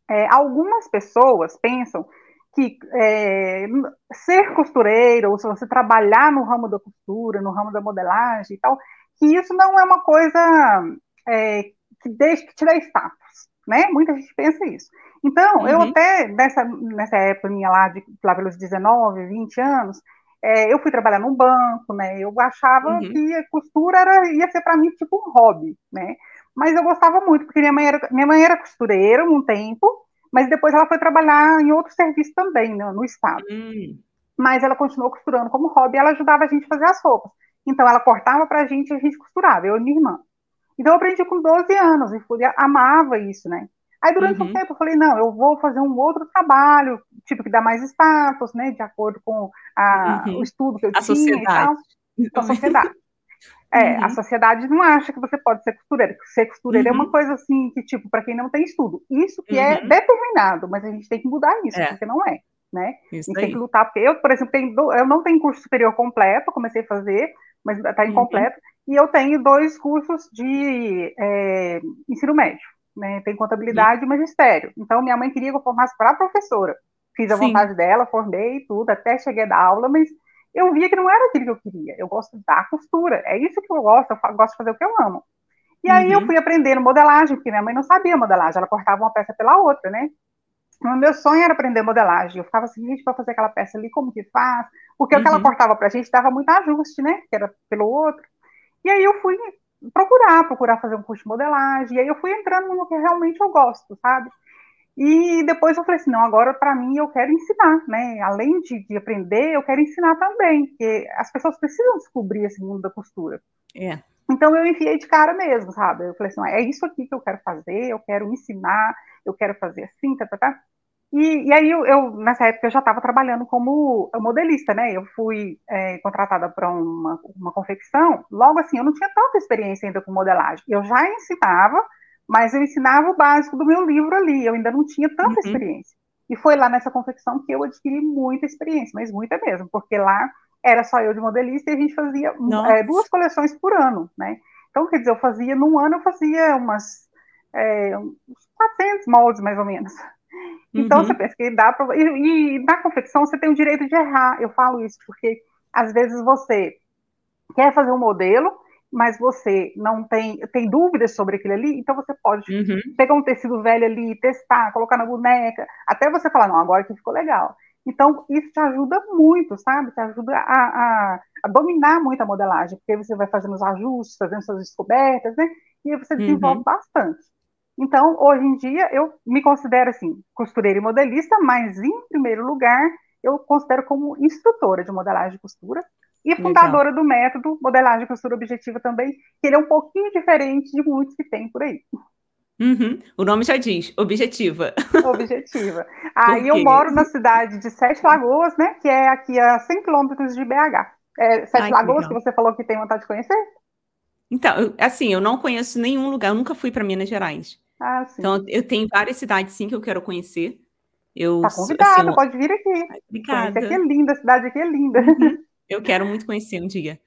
é, 0.09 0.33
algumas 0.33 0.87
pessoas 0.87 1.59
pensam 1.59 2.07
que 2.55 2.77
é, 2.93 3.65
ser 4.13 4.53
costureira 4.55 5.29
ou 5.29 5.37
se 5.37 5.45
você 5.47 5.67
trabalhar 5.67 6.31
no 6.31 6.45
ramo 6.45 6.69
da 6.69 6.79
costura, 6.79 7.41
no 7.41 7.51
ramo 7.51 7.73
da 7.73 7.81
modelagem 7.81 8.55
e 8.55 8.59
tal 8.61 8.77
que 9.17 9.25
isso 9.25 9.53
não 9.53 9.79
é 9.79 9.83
uma 9.83 10.01
coisa 10.01 10.83
é, 11.27 11.63
que 12.01 12.09
deixa 12.09 12.45
que 12.45 12.55
te 12.55 12.65
dá 12.65 12.75
status, 12.75 13.47
né? 13.67 13.87
Muita 13.91 14.13
gente 14.13 14.33
pensa 14.35 14.65
isso. 14.67 14.89
Então, 15.23 15.59
uhum. 15.59 15.67
eu 15.67 15.81
até, 15.81 16.27
nessa, 16.27 16.65
nessa 16.65 17.17
época 17.17 17.49
minha 17.49 17.69
lá, 17.69 17.89
de, 17.89 18.03
lá 18.23 18.35
pelos 18.35 18.57
19, 18.57 19.25
20 19.27 19.61
anos, 19.61 20.01
é, 20.43 20.73
eu 20.73 20.79
fui 20.79 20.91
trabalhar 20.91 21.19
num 21.19 21.33
banco, 21.33 21.93
né? 21.93 22.19
Eu 22.19 22.33
achava 22.41 22.89
uhum. 22.95 22.99
que 22.99 23.33
a 23.33 23.47
costura 23.49 23.99
era, 23.99 24.27
ia 24.33 24.51
ser 24.51 24.61
para 24.61 24.75
mim 24.75 24.89
tipo 24.91 25.15
um 25.15 25.31
hobby, 25.31 25.77
né? 25.91 26.15
Mas 26.53 26.75
eu 26.75 26.83
gostava 26.83 27.21
muito, 27.21 27.45
porque 27.45 27.61
minha 27.61 27.71
mãe 27.71 27.87
era, 27.87 28.07
minha 28.11 28.27
mãe 28.27 28.43
era 28.43 28.57
costureira 28.57 29.23
um 29.23 29.41
tempo, 29.41 29.87
mas 30.31 30.49
depois 30.49 30.73
ela 30.73 30.85
foi 30.85 30.99
trabalhar 30.99 31.61
em 31.61 31.71
outro 31.71 31.93
serviço 31.93 32.33
também, 32.35 32.75
no, 32.75 32.91
no 32.91 33.05
estado. 33.05 33.43
Uhum. 33.49 33.97
Mas 34.37 34.63
ela 34.63 34.75
continuou 34.75 35.09
costurando 35.09 35.49
como 35.49 35.69
hobby, 35.69 35.97
ela 35.97 36.11
ajudava 36.11 36.43
a 36.43 36.47
gente 36.47 36.65
a 36.65 36.67
fazer 36.67 36.85
as 36.85 37.01
roupas. 37.01 37.31
Então 37.65 37.87
ela 37.87 37.99
cortava 37.99 38.45
para 38.45 38.61
a 38.61 38.67
gente 38.67 38.89
e 38.89 38.93
a 38.93 38.99
gente 38.99 39.17
costurava, 39.17 39.67
eu 39.67 39.77
e 39.77 39.79
minha 39.79 39.97
irmã. 39.97 40.19
Então 40.77 40.93
eu 40.93 40.97
aprendi 40.97 41.23
com 41.25 41.41
12 41.41 41.73
anos 41.77 42.13
e 42.13 42.19
fui, 42.21 42.39
amava 42.57 43.17
isso, 43.17 43.47
né? 43.47 43.67
Aí 44.01 44.13
durante 44.13 44.41
uhum. 44.41 44.47
um 44.47 44.53
tempo 44.53 44.73
eu 44.73 44.77
falei, 44.77 44.95
não, 44.95 45.17
eu 45.17 45.31
vou 45.31 45.57
fazer 45.59 45.79
um 45.79 45.97
outro 45.97 46.25
trabalho, 46.33 47.01
tipo, 47.25 47.41
que 47.41 47.49
dá 47.49 47.61
mais 47.61 47.81
status, 47.83 48.53
né? 48.53 48.71
De 48.71 48.81
acordo 48.81 49.21
com 49.23 49.49
a, 49.77 50.25
uhum. 50.27 50.39
o 50.39 50.43
estudo 50.43 50.77
que 50.77 50.85
eu 50.85 50.89
a 50.89 50.99
tinha 50.99 51.15
sociedade. 51.15 51.77
e 52.17 52.29
tal. 52.29 52.43
A 52.43 52.47
sociedade. 52.47 52.93
É, 53.73 53.97
uhum. 53.97 54.03
a 54.03 54.09
sociedade 54.09 54.67
não 54.67 54.83
acha 54.83 55.11
que 55.11 55.19
você 55.19 55.37
pode 55.37 55.63
ser 55.63 55.73
costureira. 55.73 56.15
Ser 56.33 56.45
costureira 56.47 56.89
é 56.89 56.91
uma 56.91 57.05
uhum. 57.05 57.11
coisa 57.11 57.33
assim 57.33 57.71
que, 57.71 57.81
tipo, 57.81 58.09
para 58.09 58.23
quem 58.23 58.35
não 58.35 58.49
tem 58.49 58.63
estudo, 58.63 59.01
isso 59.09 59.41
que 59.41 59.57
é 59.57 59.81
uhum. 59.81 59.87
determinado, 59.87 60.67
mas 60.67 60.83
a 60.83 60.91
gente 60.91 61.07
tem 61.07 61.19
que 61.19 61.27
mudar 61.27 61.53
isso, 61.63 61.79
é. 61.79 61.87
porque 61.87 62.05
não 62.05 62.19
é, 62.27 62.39
né? 62.71 62.95
Isso 63.11 63.31
a 63.31 63.33
gente 63.33 63.37
aí. 63.37 63.45
tem 63.45 63.53
que 63.53 63.57
lutar. 63.57 63.91
Eu, 63.95 64.15
por 64.15 64.31
exemplo, 64.31 64.51
tenho, 64.51 64.93
eu 64.93 65.07
não 65.07 65.23
tenho 65.23 65.39
curso 65.39 65.61
superior 65.61 65.93
completo, 65.95 66.51
comecei 66.51 66.81
a 66.81 66.87
fazer, 66.87 67.33
mas 67.63 67.79
está 67.79 68.05
incompleto. 68.05 68.57
Uhum. 68.57 68.93
E 68.93 68.99
eu 68.99 69.07
tenho 69.07 69.41
dois 69.41 69.77
cursos 69.77 70.29
de 70.31 71.13
é, 71.17 71.81
ensino 72.09 72.33
médio, 72.33 72.67
né? 72.95 73.21
Tem 73.21 73.35
contabilidade 73.35 74.01
uhum. 74.01 74.05
e 74.05 74.09
magistério. 74.09 74.71
Então, 74.77 75.01
minha 75.01 75.17
mãe 75.17 75.31
queria 75.31 75.51
que 75.51 75.57
eu 75.57 75.63
formasse 75.63 75.95
para 75.97 76.15
professora. 76.15 76.75
Fiz 77.15 77.31
a 77.31 77.37
Sim. 77.37 77.47
vontade 77.47 77.75
dela, 77.75 78.05
formei 78.05 78.65
tudo, 78.67 78.89
até 78.89 79.17
cheguei 79.19 79.47
da 79.47 79.57
aula, 79.57 79.87
mas 79.87 80.09
eu 80.53 80.71
via 80.73 80.89
que 80.89 80.95
não 80.95 81.09
era 81.09 81.25
aquilo 81.27 81.45
que 81.45 81.51
eu 81.51 81.71
queria. 81.71 81.95
Eu 81.97 82.07
gosto 82.07 82.37
da 82.45 82.63
costura, 82.65 83.21
é 83.25 83.37
isso 83.37 83.61
que 83.61 83.71
eu 83.71 83.81
gosto, 83.81 84.11
eu 84.11 84.35
gosto 84.35 84.51
de 84.51 84.57
fazer 84.57 84.71
o 84.71 84.77
que 84.77 84.83
eu 84.83 84.93
amo. 85.01 85.23
E 85.83 85.89
aí 85.89 86.11
eu 86.11 86.19
uhum. 86.19 86.25
fui 86.25 86.37
aprendendo 86.37 86.81
modelagem, 86.81 87.35
porque 87.35 87.49
minha 87.49 87.61
mãe 87.61 87.73
não 87.73 87.83
sabia 87.83 88.15
modelagem, 88.15 88.57
ela 88.57 88.67
cortava 88.67 89.03
uma 89.03 89.11
peça 89.11 89.33
pela 89.37 89.57
outra, 89.57 89.91
né? 89.91 90.09
O 90.81 90.95
meu 90.95 91.13
sonho 91.13 91.41
era 91.41 91.53
aprender 91.53 91.81
modelagem. 91.81 92.37
Eu 92.37 92.43
ficava 92.43 92.65
assim, 92.65 92.85
gente, 92.85 93.03
para 93.03 93.13
fazer 93.13 93.31
aquela 93.31 93.49
peça 93.49 93.77
ali, 93.77 93.89
como 93.89 94.11
que 94.11 94.23
faz? 94.31 94.67
Porque 94.97 95.15
uhum. 95.15 95.21
o 95.21 95.23
que 95.23 95.29
ela 95.29 95.37
uhum. 95.37 95.43
cortava 95.43 95.75
para 95.75 95.87
a 95.87 95.89
gente 95.89 96.09
dava 96.11 96.31
muito 96.31 96.49
ajuste, 96.49 97.01
né? 97.01 97.21
Que 97.29 97.35
era 97.35 97.53
pelo 97.69 97.85
outro. 97.85 98.23
E 98.83 98.89
aí 98.89 99.03
eu 99.03 99.21
fui 99.21 99.37
procurar, 99.93 100.43
procurar 100.45 100.79
fazer 100.79 100.95
um 100.95 101.03
curso 101.03 101.23
de 101.23 101.29
modelagem. 101.29 101.97
E 101.97 102.01
aí 102.01 102.07
eu 102.07 102.15
fui 102.15 102.31
entrando 102.31 102.73
no 102.73 102.87
que 102.87 102.95
realmente 102.95 103.39
eu 103.39 103.49
gosto, 103.49 103.97
sabe? 104.01 104.29
E 104.95 105.43
depois 105.45 105.75
eu 105.75 105.83
falei 105.83 105.99
assim, 105.99 106.11
não, 106.11 106.21
agora 106.21 106.53
para 106.53 106.75
mim 106.75 106.97
eu 106.97 107.07
quero 107.07 107.31
ensinar, 107.31 107.83
né? 107.87 108.19
Além 108.21 108.61
de, 108.61 108.85
de, 108.85 108.95
aprender, 108.95 109.55
eu 109.55 109.63
quero 109.63 109.81
ensinar 109.81 110.15
também, 110.17 110.67
porque 110.67 111.07
as 111.15 111.31
pessoas 111.31 111.59
precisam 111.59 111.97
descobrir 111.97 112.43
esse 112.45 112.61
mundo 112.61 112.81
da 112.81 112.91
costura. 112.91 113.41
É. 113.75 113.99
Então 114.29 114.55
eu 114.55 114.65
enfiei 114.65 114.97
de 114.99 115.07
cara 115.07 115.33
mesmo, 115.33 115.71
sabe? 115.71 116.07
Eu 116.07 116.13
falei 116.13 116.31
assim, 116.31 116.41
é 116.51 116.61
isso 116.61 116.85
aqui 116.85 117.07
que 117.07 117.15
eu 117.15 117.21
quero 117.21 117.39
fazer, 117.43 117.89
eu 117.89 117.99
quero 117.99 118.31
ensinar, 118.31 118.95
eu 119.25 119.33
quero 119.33 119.55
fazer 119.55 119.83
assim, 119.85 120.15
tá, 120.15 120.27
tá, 120.27 120.37
tá. 120.37 120.59
E, 121.13 121.47
e 121.47 121.53
aí 121.53 121.69
eu, 121.69 121.85
eu, 121.85 122.11
nessa 122.17 122.47
época 122.47 122.65
eu 122.65 122.71
já 122.71 122.79
estava 122.79 122.99
trabalhando 122.99 123.45
como 123.45 124.09
modelista, 124.15 124.73
né? 124.73 124.91
Eu 124.91 125.05
fui 125.15 125.59
é, 125.69 125.99
contratada 125.99 126.49
para 126.49 126.71
uma, 126.71 127.19
uma 127.35 127.51
confecção. 127.51 128.25
Logo 128.31 128.59
assim, 128.59 128.79
eu 128.79 128.83
não 128.83 128.93
tinha 128.93 129.09
tanta 129.13 129.37
experiência 129.37 129.87
ainda 129.87 130.01
com 130.01 130.11
modelagem. 130.11 130.65
Eu 130.67 130.83
já 130.83 131.07
ensinava, 131.07 131.85
mas 132.27 132.55
eu 132.55 132.63
ensinava 132.63 133.11
o 133.11 133.15
básico 133.15 133.55
do 133.55 133.65
meu 133.65 133.85
livro 133.85 134.15
ali. 134.15 134.43
Eu 134.43 134.55
ainda 134.55 134.71
não 134.71 134.83
tinha 134.83 135.07
tanta 135.07 135.29
uhum. 135.29 135.39
experiência. 135.45 135.95
E 136.27 136.35
foi 136.35 136.55
lá 136.55 136.67
nessa 136.67 136.89
confecção 136.89 137.45
que 137.45 137.51
eu 137.51 137.63
adquiri 137.63 138.01
muita 138.01 138.47
experiência, 138.47 138.91
mas 138.95 139.11
muita 139.11 139.37
mesmo, 139.37 139.69
porque 139.71 139.97
lá 139.97 140.31
era 140.65 140.83
só 140.83 140.99
eu 140.99 141.13
de 141.13 141.19
modelista 141.19 141.69
e 141.69 141.75
a 141.75 141.77
gente 141.77 141.93
fazia 141.93 142.33
é, 142.69 142.83
duas 142.83 143.07
coleções 143.07 143.53
por 143.59 143.73
ano, 143.73 144.09
né? 144.17 144.37
Então, 144.71 144.87
quer 144.87 144.97
dizer, 144.97 145.11
eu 145.11 145.19
fazia, 145.19 145.55
num 145.55 145.77
ano 145.77 145.97
eu 145.97 146.01
fazia 146.01 146.55
umas 146.55 147.03
é, 147.53 147.95
uns 147.97 148.17
400 148.55 149.05
moldes, 149.07 149.41
mais 149.41 149.59
ou 149.59 149.65
menos. 149.65 149.93
Então, 150.73 150.99
uhum. 150.99 151.05
você 151.05 151.13
pensa 151.13 151.35
que 151.35 151.55
dá 151.55 151.71
para. 151.71 151.95
E, 151.95 152.01
e 152.01 152.63
na 152.63 152.81
confecção 152.81 153.25
você 153.25 153.37
tem 153.37 153.49
o 153.49 153.55
direito 153.55 153.87
de 153.87 153.95
errar. 153.95 154.41
Eu 154.41 154.49
falo 154.49 154.83
isso 154.83 154.97
porque, 155.05 155.41
às 155.71 155.93
vezes, 155.93 156.23
você 156.23 156.73
quer 157.55 157.73
fazer 157.73 157.91
um 157.91 157.99
modelo, 157.99 158.51
mas 158.91 159.17
você 159.19 159.73
não 159.75 160.03
tem, 160.03 160.37
tem 160.51 160.69
dúvidas 160.69 161.15
sobre 161.15 161.37
aquilo 161.37 161.55
ali, 161.55 161.79
então 161.79 161.95
você 161.95 162.13
pode 162.21 162.51
uhum. 162.53 162.79
pegar 162.95 163.15
um 163.15 163.23
tecido 163.23 163.61
velho 163.61 163.85
ali, 163.85 164.19
testar, 164.19 164.71
colocar 164.71 164.97
na 164.97 165.05
boneca, 165.05 165.67
até 165.87 166.11
você 166.11 166.29
falar, 166.29 166.47
não, 166.47 166.59
agora 166.59 166.83
que 166.83 166.93
ficou 166.93 167.13
legal. 167.13 167.55
Então, 167.85 168.23
isso 168.29 168.49
te 168.51 168.59
ajuda 168.59 169.03
muito, 169.11 169.57
sabe? 169.57 169.91
Te 169.91 169.99
ajuda 169.99 170.33
a, 170.37 170.37
a, 170.37 171.19
a 171.43 171.47
dominar 171.49 171.99
muito 171.99 172.21
a 172.21 172.25
modelagem, 172.25 172.77
porque 172.77 172.95
você 172.95 173.15
vai 173.15 173.27
fazendo 173.27 173.55
os 173.55 173.61
ajustes, 173.61 174.15
fazendo 174.17 174.41
suas 174.41 174.59
descobertas, 174.59 175.35
né? 175.35 175.45
E 175.83 175.91
aí 175.91 175.99
você 175.99 176.15
desenvolve 176.15 176.59
uhum. 176.59 176.63
bastante. 176.63 177.32
Então, 177.77 178.15
hoje 178.19 178.45
em 178.45 178.57
dia, 178.57 178.89
eu 178.91 179.13
me 179.25 179.41
considero 179.41 179.89
assim, 179.89 180.21
costureira 180.33 180.79
e 180.79 180.81
modelista, 180.81 181.37
mas 181.41 181.77
em 181.79 182.07
primeiro 182.07 182.45
lugar, 182.45 182.89
eu 183.23 183.39
considero 183.39 183.83
como 183.83 184.15
instrutora 184.23 184.83
de 184.83 184.91
modelagem 184.91 185.37
e 185.37 185.39
costura 185.39 185.83
e 186.25 186.35
fundadora 186.35 186.89
Legal. 186.89 187.03
do 187.03 187.07
método 187.07 187.59
Modelagem 187.61 188.05
e 188.05 188.07
Costura 188.07 188.35
Objetiva 188.35 188.79
também, 188.79 189.11
que 189.11 189.47
ele 189.47 189.55
é 189.55 189.59
um 189.59 189.65
pouquinho 189.65 190.11
diferente 190.11 190.71
de 190.71 190.81
muitos 190.81 191.15
que 191.15 191.23
tem 191.23 191.49
por 191.49 191.63
aí. 191.63 191.81
Uhum. 192.59 192.99
O 193.17 193.25
nome 193.25 193.43
já 193.43 193.57
diz, 193.57 193.93
objetiva. 193.97 194.73
Objetiva. 195.03 195.85
Aí 196.15 196.47
eu 196.47 196.63
moro 196.63 196.93
na 196.93 197.03
cidade 197.03 197.59
de 197.59 197.69
Sete 197.69 198.01
Lagoas, 198.03 198.55
né? 198.57 198.75
Que 198.75 198.87
é 198.87 199.09
aqui 199.09 199.37
a 199.37 199.59
100 199.59 199.83
quilômetros 199.83 200.35
de 200.35 200.45
BH. 200.45 200.93
É, 201.19 201.45
Sete 201.47 201.63
Ai, 201.63 201.71
Lagoas, 201.71 202.07
que, 202.07 202.13
que, 202.13 202.21
você 202.21 202.31
falou 202.31 202.55
que 202.55 202.63
tem 202.63 202.77
vontade 202.77 203.01
de 203.01 203.07
conhecer? 203.07 203.35
Então, 204.31 204.73
assim, 204.79 205.11
eu 205.11 205.19
não 205.19 205.37
conheço 205.37 205.79
nenhum 205.79 206.09
lugar, 206.09 206.29
eu 206.29 206.35
nunca 206.35 206.55
fui 206.55 206.71
para 206.71 206.83
Minas 206.83 207.09
Gerais. 207.09 207.59
Ah, 207.79 208.05
sim. 208.05 208.15
Então, 208.19 208.43
eu 208.47 208.67
tenho 208.67 208.87
várias 208.91 209.17
cidades, 209.17 209.53
sim, 209.53 209.67
que 209.67 209.75
eu 209.75 209.81
quero 209.81 210.01
conhecer. 210.01 210.59
Eu, 211.15 211.41
tá 211.41 211.49
convidada, 211.53 212.01
assim, 212.01 212.15
pode 212.15 212.37
vir 212.37 212.51
aqui. 212.51 213.01
obrigada. 213.07 213.59
Aqui 213.59 213.73
é 213.73 213.77
linda, 213.77 214.13
a 214.13 214.15
cidade 214.15 214.47
aqui 214.47 214.59
é 214.59 214.67
linda. 214.67 214.99
Uhum. 214.99 215.43
Eu 215.69 215.81
quero 215.81 216.05
muito 216.05 216.25
conhecer 216.25 216.61
um 216.61 216.67
dia. 216.67 216.99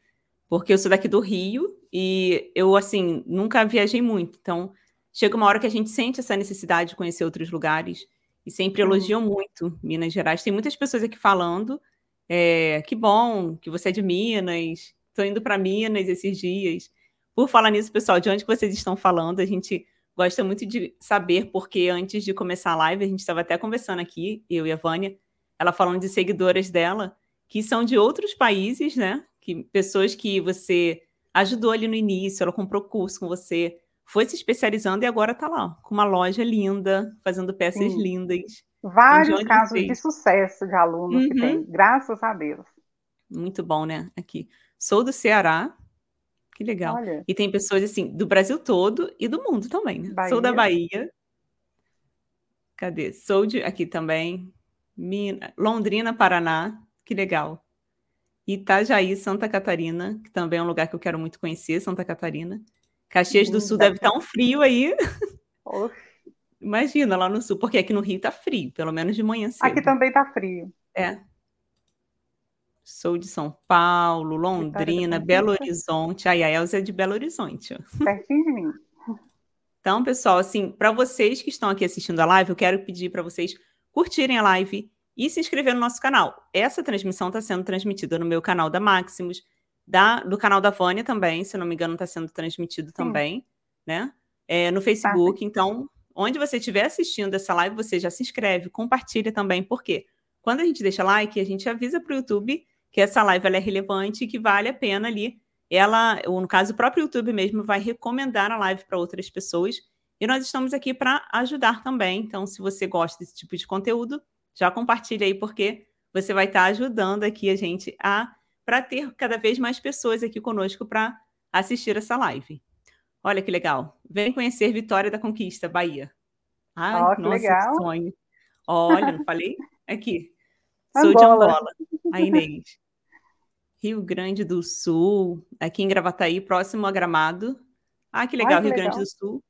Porque 0.48 0.72
eu 0.72 0.78
sou 0.78 0.90
daqui 0.90 1.06
do 1.06 1.20
Rio 1.20 1.76
e 1.92 2.50
eu, 2.54 2.74
assim, 2.74 3.22
nunca 3.26 3.64
viajei 3.64 4.00
muito. 4.00 4.38
Então, 4.40 4.72
chega 5.12 5.36
uma 5.36 5.46
hora 5.46 5.60
que 5.60 5.66
a 5.66 5.70
gente 5.70 5.90
sente 5.90 6.20
essa 6.20 6.36
necessidade 6.36 6.90
de 6.90 6.96
conhecer 6.96 7.24
outros 7.24 7.50
lugares 7.50 8.06
e 8.44 8.50
sempre 8.50 8.82
uhum. 8.82 8.88
elogiam 8.88 9.20
muito 9.20 9.78
Minas 9.82 10.12
Gerais. 10.12 10.42
Tem 10.42 10.52
muitas 10.52 10.74
pessoas 10.74 11.02
aqui 11.02 11.18
falando, 11.18 11.80
é, 12.28 12.82
que 12.86 12.96
bom 12.96 13.56
que 13.56 13.70
você 13.70 13.90
é 13.90 13.92
de 13.92 14.02
Minas, 14.02 14.94
estou 15.08 15.24
indo 15.24 15.42
para 15.42 15.58
Minas 15.58 16.08
esses 16.08 16.38
dias. 16.38 16.90
Por 17.34 17.48
falar 17.48 17.70
nisso, 17.70 17.92
pessoal, 17.92 18.18
de 18.18 18.30
onde 18.30 18.44
vocês 18.44 18.72
estão 18.72 18.96
falando? 18.96 19.40
A 19.40 19.46
gente 19.46 19.86
gosta 20.16 20.42
muito 20.42 20.64
de 20.64 20.96
saber, 20.98 21.50
porque 21.50 21.88
antes 21.88 22.24
de 22.24 22.32
começar 22.32 22.72
a 22.72 22.76
live, 22.76 23.04
a 23.04 23.08
gente 23.08 23.20
estava 23.20 23.42
até 23.42 23.58
conversando 23.58 24.00
aqui, 24.00 24.44
eu 24.48 24.66
e 24.66 24.72
a 24.72 24.76
Vânia, 24.76 25.16
ela 25.58 25.72
falando 25.72 26.00
de 26.00 26.08
seguidoras 26.08 26.70
dela, 26.70 27.16
que 27.48 27.62
são 27.62 27.84
de 27.84 27.98
outros 27.98 28.34
países, 28.34 28.96
né? 28.96 29.24
Que 29.40 29.64
pessoas 29.64 30.14
que 30.14 30.40
você 30.40 31.02
ajudou 31.34 31.70
ali 31.70 31.86
no 31.86 31.94
início, 31.94 32.42
ela 32.42 32.52
comprou 32.52 32.82
curso 32.82 33.20
com 33.20 33.28
você, 33.28 33.78
foi 34.04 34.24
se 34.24 34.34
especializando 34.34 35.04
e 35.04 35.06
agora 35.06 35.32
está 35.32 35.48
lá, 35.48 35.76
com 35.82 35.94
uma 35.94 36.04
loja 36.04 36.42
linda, 36.42 37.14
fazendo 37.22 37.52
peças 37.52 37.92
Sim. 37.92 38.02
lindas. 38.02 38.64
Vários 38.82 39.42
casos 39.42 39.80
de 39.80 39.94
sucesso 39.94 40.66
de 40.66 40.74
alunos 40.74 41.24
uhum. 41.24 41.28
que 41.28 41.40
tem, 41.40 41.64
graças 41.68 42.22
a 42.22 42.32
Deus. 42.32 42.66
Muito 43.28 43.62
bom, 43.62 43.84
né? 43.84 44.08
Aqui. 44.16 44.48
Sou 44.78 45.02
do 45.02 45.12
Ceará. 45.12 45.76
Que 46.56 46.64
legal. 46.64 46.94
Olha. 46.94 47.22
E 47.28 47.34
tem 47.34 47.50
pessoas 47.50 47.82
assim, 47.82 48.08
do 48.08 48.26
Brasil 48.26 48.58
todo 48.58 49.14
e 49.20 49.28
do 49.28 49.42
mundo 49.42 49.68
também, 49.68 50.00
né? 50.00 50.08
Bahia. 50.14 50.30
Sou 50.30 50.40
da 50.40 50.54
Bahia. 50.54 51.12
Cadê? 52.74 53.12
Sou 53.12 53.44
de 53.44 53.62
aqui 53.62 53.84
também. 53.84 54.50
Londrina, 55.58 56.14
Paraná. 56.14 56.82
Que 57.04 57.14
legal. 57.14 57.62
Itajaí, 58.46 59.14
Santa 59.16 59.50
Catarina, 59.50 60.18
que 60.24 60.30
também 60.30 60.58
é 60.58 60.62
um 60.62 60.66
lugar 60.66 60.88
que 60.88 60.94
eu 60.94 60.98
quero 60.98 61.18
muito 61.18 61.38
conhecer, 61.38 61.78
Santa 61.78 62.02
Catarina. 62.06 62.58
Caxias 63.06 63.50
do 63.50 63.60
Sul 63.60 63.76
deve 63.76 63.96
estar 63.96 64.16
um 64.16 64.20
frio 64.22 64.62
aí. 64.62 64.96
Imagina 66.58 67.18
lá 67.18 67.28
no 67.28 67.42
sul, 67.42 67.58
porque 67.58 67.76
aqui 67.76 67.92
no 67.92 68.00
Rio 68.00 68.18
tá 68.18 68.30
frio, 68.30 68.72
pelo 68.72 68.92
menos 68.92 69.14
de 69.14 69.22
manhã 69.22 69.50
cedo. 69.50 69.62
Aqui 69.62 69.82
também 69.82 70.10
tá 70.10 70.24
frio. 70.32 70.72
É. 70.94 71.20
Sou 72.88 73.18
de 73.18 73.26
São 73.26 73.52
Paulo, 73.66 74.36
Londrina, 74.36 75.18
Belo 75.18 75.50
Horizonte. 75.50 76.28
Ai, 76.28 76.44
a 76.44 76.50
Elza 76.52 76.78
é 76.78 76.80
de 76.80 76.92
Belo 76.92 77.14
Horizonte. 77.14 77.76
Pertinho 77.98 78.44
de 78.44 78.52
mim. 78.52 78.72
Então, 79.80 80.04
pessoal, 80.04 80.38
assim, 80.38 80.70
para 80.70 80.92
vocês 80.92 81.42
que 81.42 81.50
estão 81.50 81.68
aqui 81.68 81.84
assistindo 81.84 82.20
a 82.20 82.24
live, 82.24 82.50
eu 82.50 82.54
quero 82.54 82.84
pedir 82.84 83.10
para 83.10 83.22
vocês 83.22 83.54
curtirem 83.90 84.38
a 84.38 84.42
live 84.42 84.88
e 85.16 85.28
se 85.28 85.40
inscrever 85.40 85.74
no 85.74 85.80
nosso 85.80 86.00
canal. 86.00 86.40
Essa 86.54 86.80
transmissão 86.80 87.26
está 87.26 87.40
sendo 87.40 87.64
transmitida 87.64 88.20
no 88.20 88.24
meu 88.24 88.40
canal 88.40 88.70
da 88.70 88.78
Maximus, 88.78 89.42
da, 89.84 90.20
do 90.20 90.38
canal 90.38 90.60
da 90.60 90.70
Vânia 90.70 91.02
também, 91.02 91.42
se 91.42 91.58
não 91.58 91.66
me 91.66 91.74
engano, 91.74 91.94
está 91.94 92.06
sendo 92.06 92.30
transmitido 92.30 92.90
Sim. 92.90 92.94
também, 92.94 93.44
né? 93.84 94.12
É, 94.46 94.70
no 94.70 94.80
Facebook. 94.80 95.40
Tá. 95.40 95.44
Então, 95.44 95.90
onde 96.14 96.38
você 96.38 96.58
estiver 96.58 96.84
assistindo 96.84 97.34
essa 97.34 97.52
live, 97.52 97.74
você 97.74 97.98
já 97.98 98.10
se 98.10 98.22
inscreve, 98.22 98.70
compartilha 98.70 99.32
também, 99.32 99.60
porque 99.60 100.06
quando 100.40 100.60
a 100.60 100.64
gente 100.64 100.84
deixa 100.84 101.02
like, 101.02 101.40
a 101.40 101.44
gente 101.44 101.68
avisa 101.68 102.00
para 102.00 102.12
o 102.12 102.18
YouTube 102.18 102.64
que 102.96 103.02
essa 103.02 103.22
live 103.22 103.46
é 103.46 103.58
relevante 103.58 104.24
e 104.24 104.26
que 104.26 104.38
vale 104.38 104.70
a 104.70 104.72
pena 104.72 105.06
ali. 105.06 105.38
Ela, 105.68 106.18
ou 106.26 106.40
no 106.40 106.48
caso, 106.48 106.72
o 106.72 106.76
próprio 106.76 107.02
YouTube 107.02 107.30
mesmo 107.30 107.62
vai 107.62 107.78
recomendar 107.78 108.50
a 108.50 108.56
live 108.56 108.86
para 108.86 108.96
outras 108.96 109.28
pessoas. 109.28 109.76
E 110.18 110.26
nós 110.26 110.42
estamos 110.42 110.72
aqui 110.72 110.94
para 110.94 111.28
ajudar 111.30 111.82
também. 111.82 112.20
Então, 112.20 112.46
se 112.46 112.58
você 112.58 112.86
gosta 112.86 113.18
desse 113.18 113.34
tipo 113.34 113.54
de 113.54 113.66
conteúdo, 113.66 114.22
já 114.54 114.70
compartilha 114.70 115.26
aí, 115.26 115.34
porque 115.34 115.86
você 116.10 116.32
vai 116.32 116.46
estar 116.46 116.64
ajudando 116.64 117.24
aqui 117.24 117.50
a 117.50 117.54
gente 117.54 117.94
a 118.02 118.34
para 118.64 118.80
ter 118.80 119.14
cada 119.14 119.36
vez 119.36 119.58
mais 119.58 119.78
pessoas 119.78 120.22
aqui 120.22 120.40
conosco 120.40 120.86
para 120.86 121.20
assistir 121.52 121.98
essa 121.98 122.16
live. 122.16 122.62
Olha 123.22 123.42
que 123.42 123.50
legal. 123.50 124.00
Vem 124.08 124.32
conhecer 124.32 124.72
Vitória 124.72 125.10
da 125.10 125.18
Conquista, 125.18 125.68
Bahia. 125.68 126.10
Ai, 126.74 127.02
oh, 127.02 127.14
que 127.14 127.20
nossa, 127.20 127.34
legal. 127.34 127.70
que 127.72 127.76
sonho. 127.76 128.14
Olha, 128.66 129.12
não 129.12 129.22
falei? 129.22 129.54
Aqui. 129.86 130.32
Sou 130.98 131.10
Angola. 131.10 131.18
de 131.18 131.24
Angola, 131.24 131.70
a 132.14 132.20
Inês. 132.22 132.85
Rio 133.82 134.02
Grande 134.02 134.44
do 134.44 134.62
Sul, 134.62 135.46
aqui 135.60 135.82
em 135.82 135.88
Gravataí, 135.88 136.40
próximo 136.40 136.86
a 136.86 136.90
Gramado. 136.90 137.58
Ah, 138.10 138.26
que 138.26 138.36
legal, 138.36 138.54
Ai, 138.54 138.62
que 138.62 138.68
Rio 138.68 138.76
legal. 138.76 138.90
Grande 138.90 139.04
do 139.04 139.10
Sul. 139.10 139.44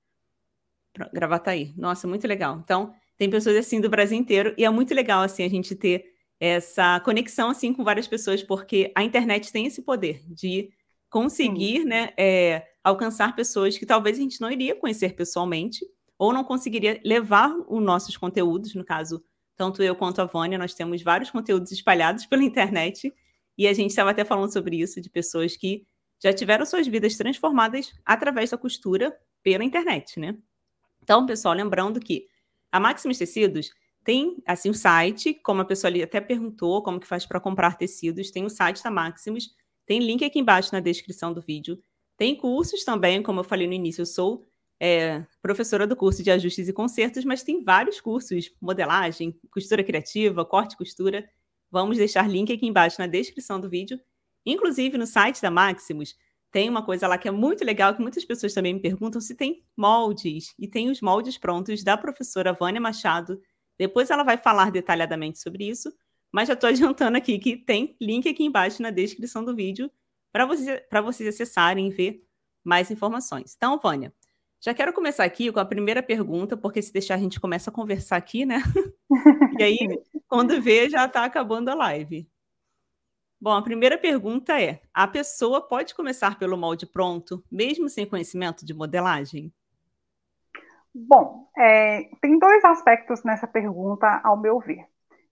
Gravataí. 1.12 1.74
Nossa, 1.76 2.08
muito 2.08 2.26
legal. 2.26 2.60
Então, 2.62 2.92
tem 3.16 3.30
pessoas 3.30 3.56
assim 3.56 3.80
do 3.80 3.88
Brasil 3.88 4.18
inteiro 4.18 4.54
e 4.58 4.64
é 4.64 4.70
muito 4.70 4.94
legal 4.94 5.22
assim 5.22 5.44
a 5.44 5.48
gente 5.48 5.74
ter 5.74 6.12
essa 6.38 7.00
conexão 7.00 7.50
assim 7.50 7.72
com 7.72 7.82
várias 7.82 8.06
pessoas, 8.06 8.42
porque 8.42 8.92
a 8.94 9.02
internet 9.02 9.50
tem 9.50 9.66
esse 9.66 9.82
poder 9.82 10.22
de 10.28 10.70
conseguir, 11.08 11.82
Sim. 11.82 11.84
né, 11.84 12.10
é, 12.16 12.66
alcançar 12.84 13.34
pessoas 13.34 13.78
que 13.78 13.86
talvez 13.86 14.18
a 14.18 14.20
gente 14.20 14.40
não 14.40 14.50
iria 14.50 14.74
conhecer 14.74 15.14
pessoalmente 15.14 15.86
ou 16.18 16.32
não 16.32 16.44
conseguiria 16.44 17.00
levar 17.04 17.54
os 17.68 17.82
nossos 17.82 18.16
conteúdos, 18.16 18.74
no 18.74 18.84
caso, 18.84 19.24
tanto 19.56 19.82
eu 19.82 19.94
quanto 19.94 20.20
a 20.20 20.24
Vânia, 20.24 20.58
nós 20.58 20.74
temos 20.74 21.02
vários 21.02 21.30
conteúdos 21.30 21.72
espalhados 21.72 22.26
pela 22.26 22.42
internet 22.42 23.12
e 23.56 23.66
a 23.66 23.72
gente 23.72 23.90
estava 23.90 24.10
até 24.10 24.24
falando 24.24 24.52
sobre 24.52 24.80
isso 24.80 25.00
de 25.00 25.08
pessoas 25.08 25.56
que 25.56 25.86
já 26.22 26.32
tiveram 26.32 26.64
suas 26.64 26.86
vidas 26.86 27.16
transformadas 27.16 27.92
através 28.04 28.50
da 28.50 28.58
costura 28.58 29.16
pela 29.42 29.64
internet, 29.64 30.18
né? 30.18 30.36
Então, 31.02 31.24
pessoal, 31.26 31.54
lembrando 31.54 32.00
que 32.00 32.26
a 32.70 32.80
Maximus 32.80 33.18
Tecidos 33.18 33.70
tem 34.02 34.36
assim 34.46 34.70
o 34.70 34.74
site, 34.74 35.34
como 35.34 35.62
a 35.62 35.64
pessoa 35.64 35.90
ali 35.90 36.02
até 36.02 36.20
perguntou, 36.20 36.82
como 36.82 37.00
que 37.00 37.06
faz 37.06 37.26
para 37.26 37.40
comprar 37.40 37.76
tecidos, 37.76 38.30
tem 38.30 38.44
o 38.44 38.50
site 38.50 38.82
da 38.82 38.90
Maximus, 38.90 39.50
tem 39.84 40.00
link 40.00 40.24
aqui 40.24 40.38
embaixo 40.38 40.72
na 40.72 40.80
descrição 40.80 41.32
do 41.32 41.40
vídeo. 41.40 41.78
Tem 42.16 42.36
cursos 42.36 42.84
também, 42.84 43.22
como 43.22 43.40
eu 43.40 43.44
falei 43.44 43.66
no 43.66 43.72
início, 43.72 44.02
eu 44.02 44.06
sou 44.06 44.44
é, 44.80 45.24
professora 45.40 45.86
do 45.86 45.96
curso 45.96 46.22
de 46.22 46.30
ajustes 46.30 46.68
e 46.68 46.72
consertos, 46.72 47.24
mas 47.24 47.42
tem 47.42 47.62
vários 47.62 48.00
cursos, 48.00 48.52
modelagem, 48.60 49.38
costura 49.50 49.82
criativa, 49.82 50.44
corte 50.44 50.74
e 50.74 50.76
costura. 50.76 51.28
Vamos 51.76 51.98
deixar 51.98 52.26
link 52.26 52.50
aqui 52.50 52.66
embaixo 52.66 52.98
na 52.98 53.06
descrição 53.06 53.60
do 53.60 53.68
vídeo. 53.68 54.00
Inclusive, 54.46 54.96
no 54.96 55.06
site 55.06 55.42
da 55.42 55.50
Maximus, 55.50 56.16
tem 56.50 56.70
uma 56.70 56.82
coisa 56.82 57.06
lá 57.06 57.18
que 57.18 57.28
é 57.28 57.30
muito 57.30 57.62
legal, 57.62 57.94
que 57.94 58.00
muitas 58.00 58.24
pessoas 58.24 58.54
também 58.54 58.72
me 58.72 58.80
perguntam 58.80 59.20
se 59.20 59.34
tem 59.34 59.62
moldes. 59.76 60.54
E 60.58 60.66
tem 60.66 60.88
os 60.88 61.02
moldes 61.02 61.36
prontos 61.36 61.84
da 61.84 61.94
professora 61.94 62.54
Vânia 62.54 62.80
Machado. 62.80 63.38
Depois 63.78 64.08
ela 64.08 64.22
vai 64.22 64.38
falar 64.38 64.70
detalhadamente 64.70 65.38
sobre 65.38 65.68
isso, 65.68 65.92
mas 66.32 66.48
já 66.48 66.54
estou 66.54 66.70
adiantando 66.72 67.18
aqui 67.18 67.38
que 67.38 67.58
tem 67.58 67.94
link 68.00 68.26
aqui 68.26 68.42
embaixo 68.42 68.80
na 68.80 68.90
descrição 68.90 69.44
do 69.44 69.54
vídeo 69.54 69.90
para 70.32 70.46
você, 70.46 70.82
vocês 71.04 71.28
acessarem 71.28 71.88
e 71.88 71.90
ver 71.90 72.24
mais 72.64 72.90
informações. 72.90 73.52
Então, 73.54 73.78
Vânia, 73.78 74.14
já 74.60 74.74
quero 74.74 74.92
começar 74.92 75.24
aqui 75.24 75.52
com 75.52 75.60
a 75.60 75.64
primeira 75.64 76.02
pergunta, 76.02 76.56
porque 76.56 76.82
se 76.82 76.92
deixar 76.92 77.14
a 77.14 77.18
gente 77.18 77.40
começa 77.40 77.70
a 77.70 77.72
conversar 77.72 78.16
aqui, 78.16 78.44
né? 78.44 78.58
e 79.60 79.62
aí, 79.62 80.02
quando 80.28 80.60
vê, 80.60 80.88
já 80.88 81.04
está 81.06 81.24
acabando 81.24 81.68
a 81.68 81.74
live. 81.74 82.28
Bom, 83.40 83.52
a 83.52 83.62
primeira 83.62 83.98
pergunta 83.98 84.60
é: 84.60 84.80
a 84.92 85.06
pessoa 85.06 85.60
pode 85.60 85.94
começar 85.94 86.38
pelo 86.38 86.56
molde 86.56 86.86
pronto, 86.86 87.44
mesmo 87.52 87.88
sem 87.88 88.06
conhecimento 88.06 88.64
de 88.64 88.72
modelagem? 88.72 89.52
Bom, 90.94 91.46
é, 91.56 92.08
tem 92.22 92.38
dois 92.38 92.64
aspectos 92.64 93.22
nessa 93.22 93.46
pergunta, 93.46 94.20
ao 94.24 94.36
meu 94.38 94.58
ver. 94.58 94.86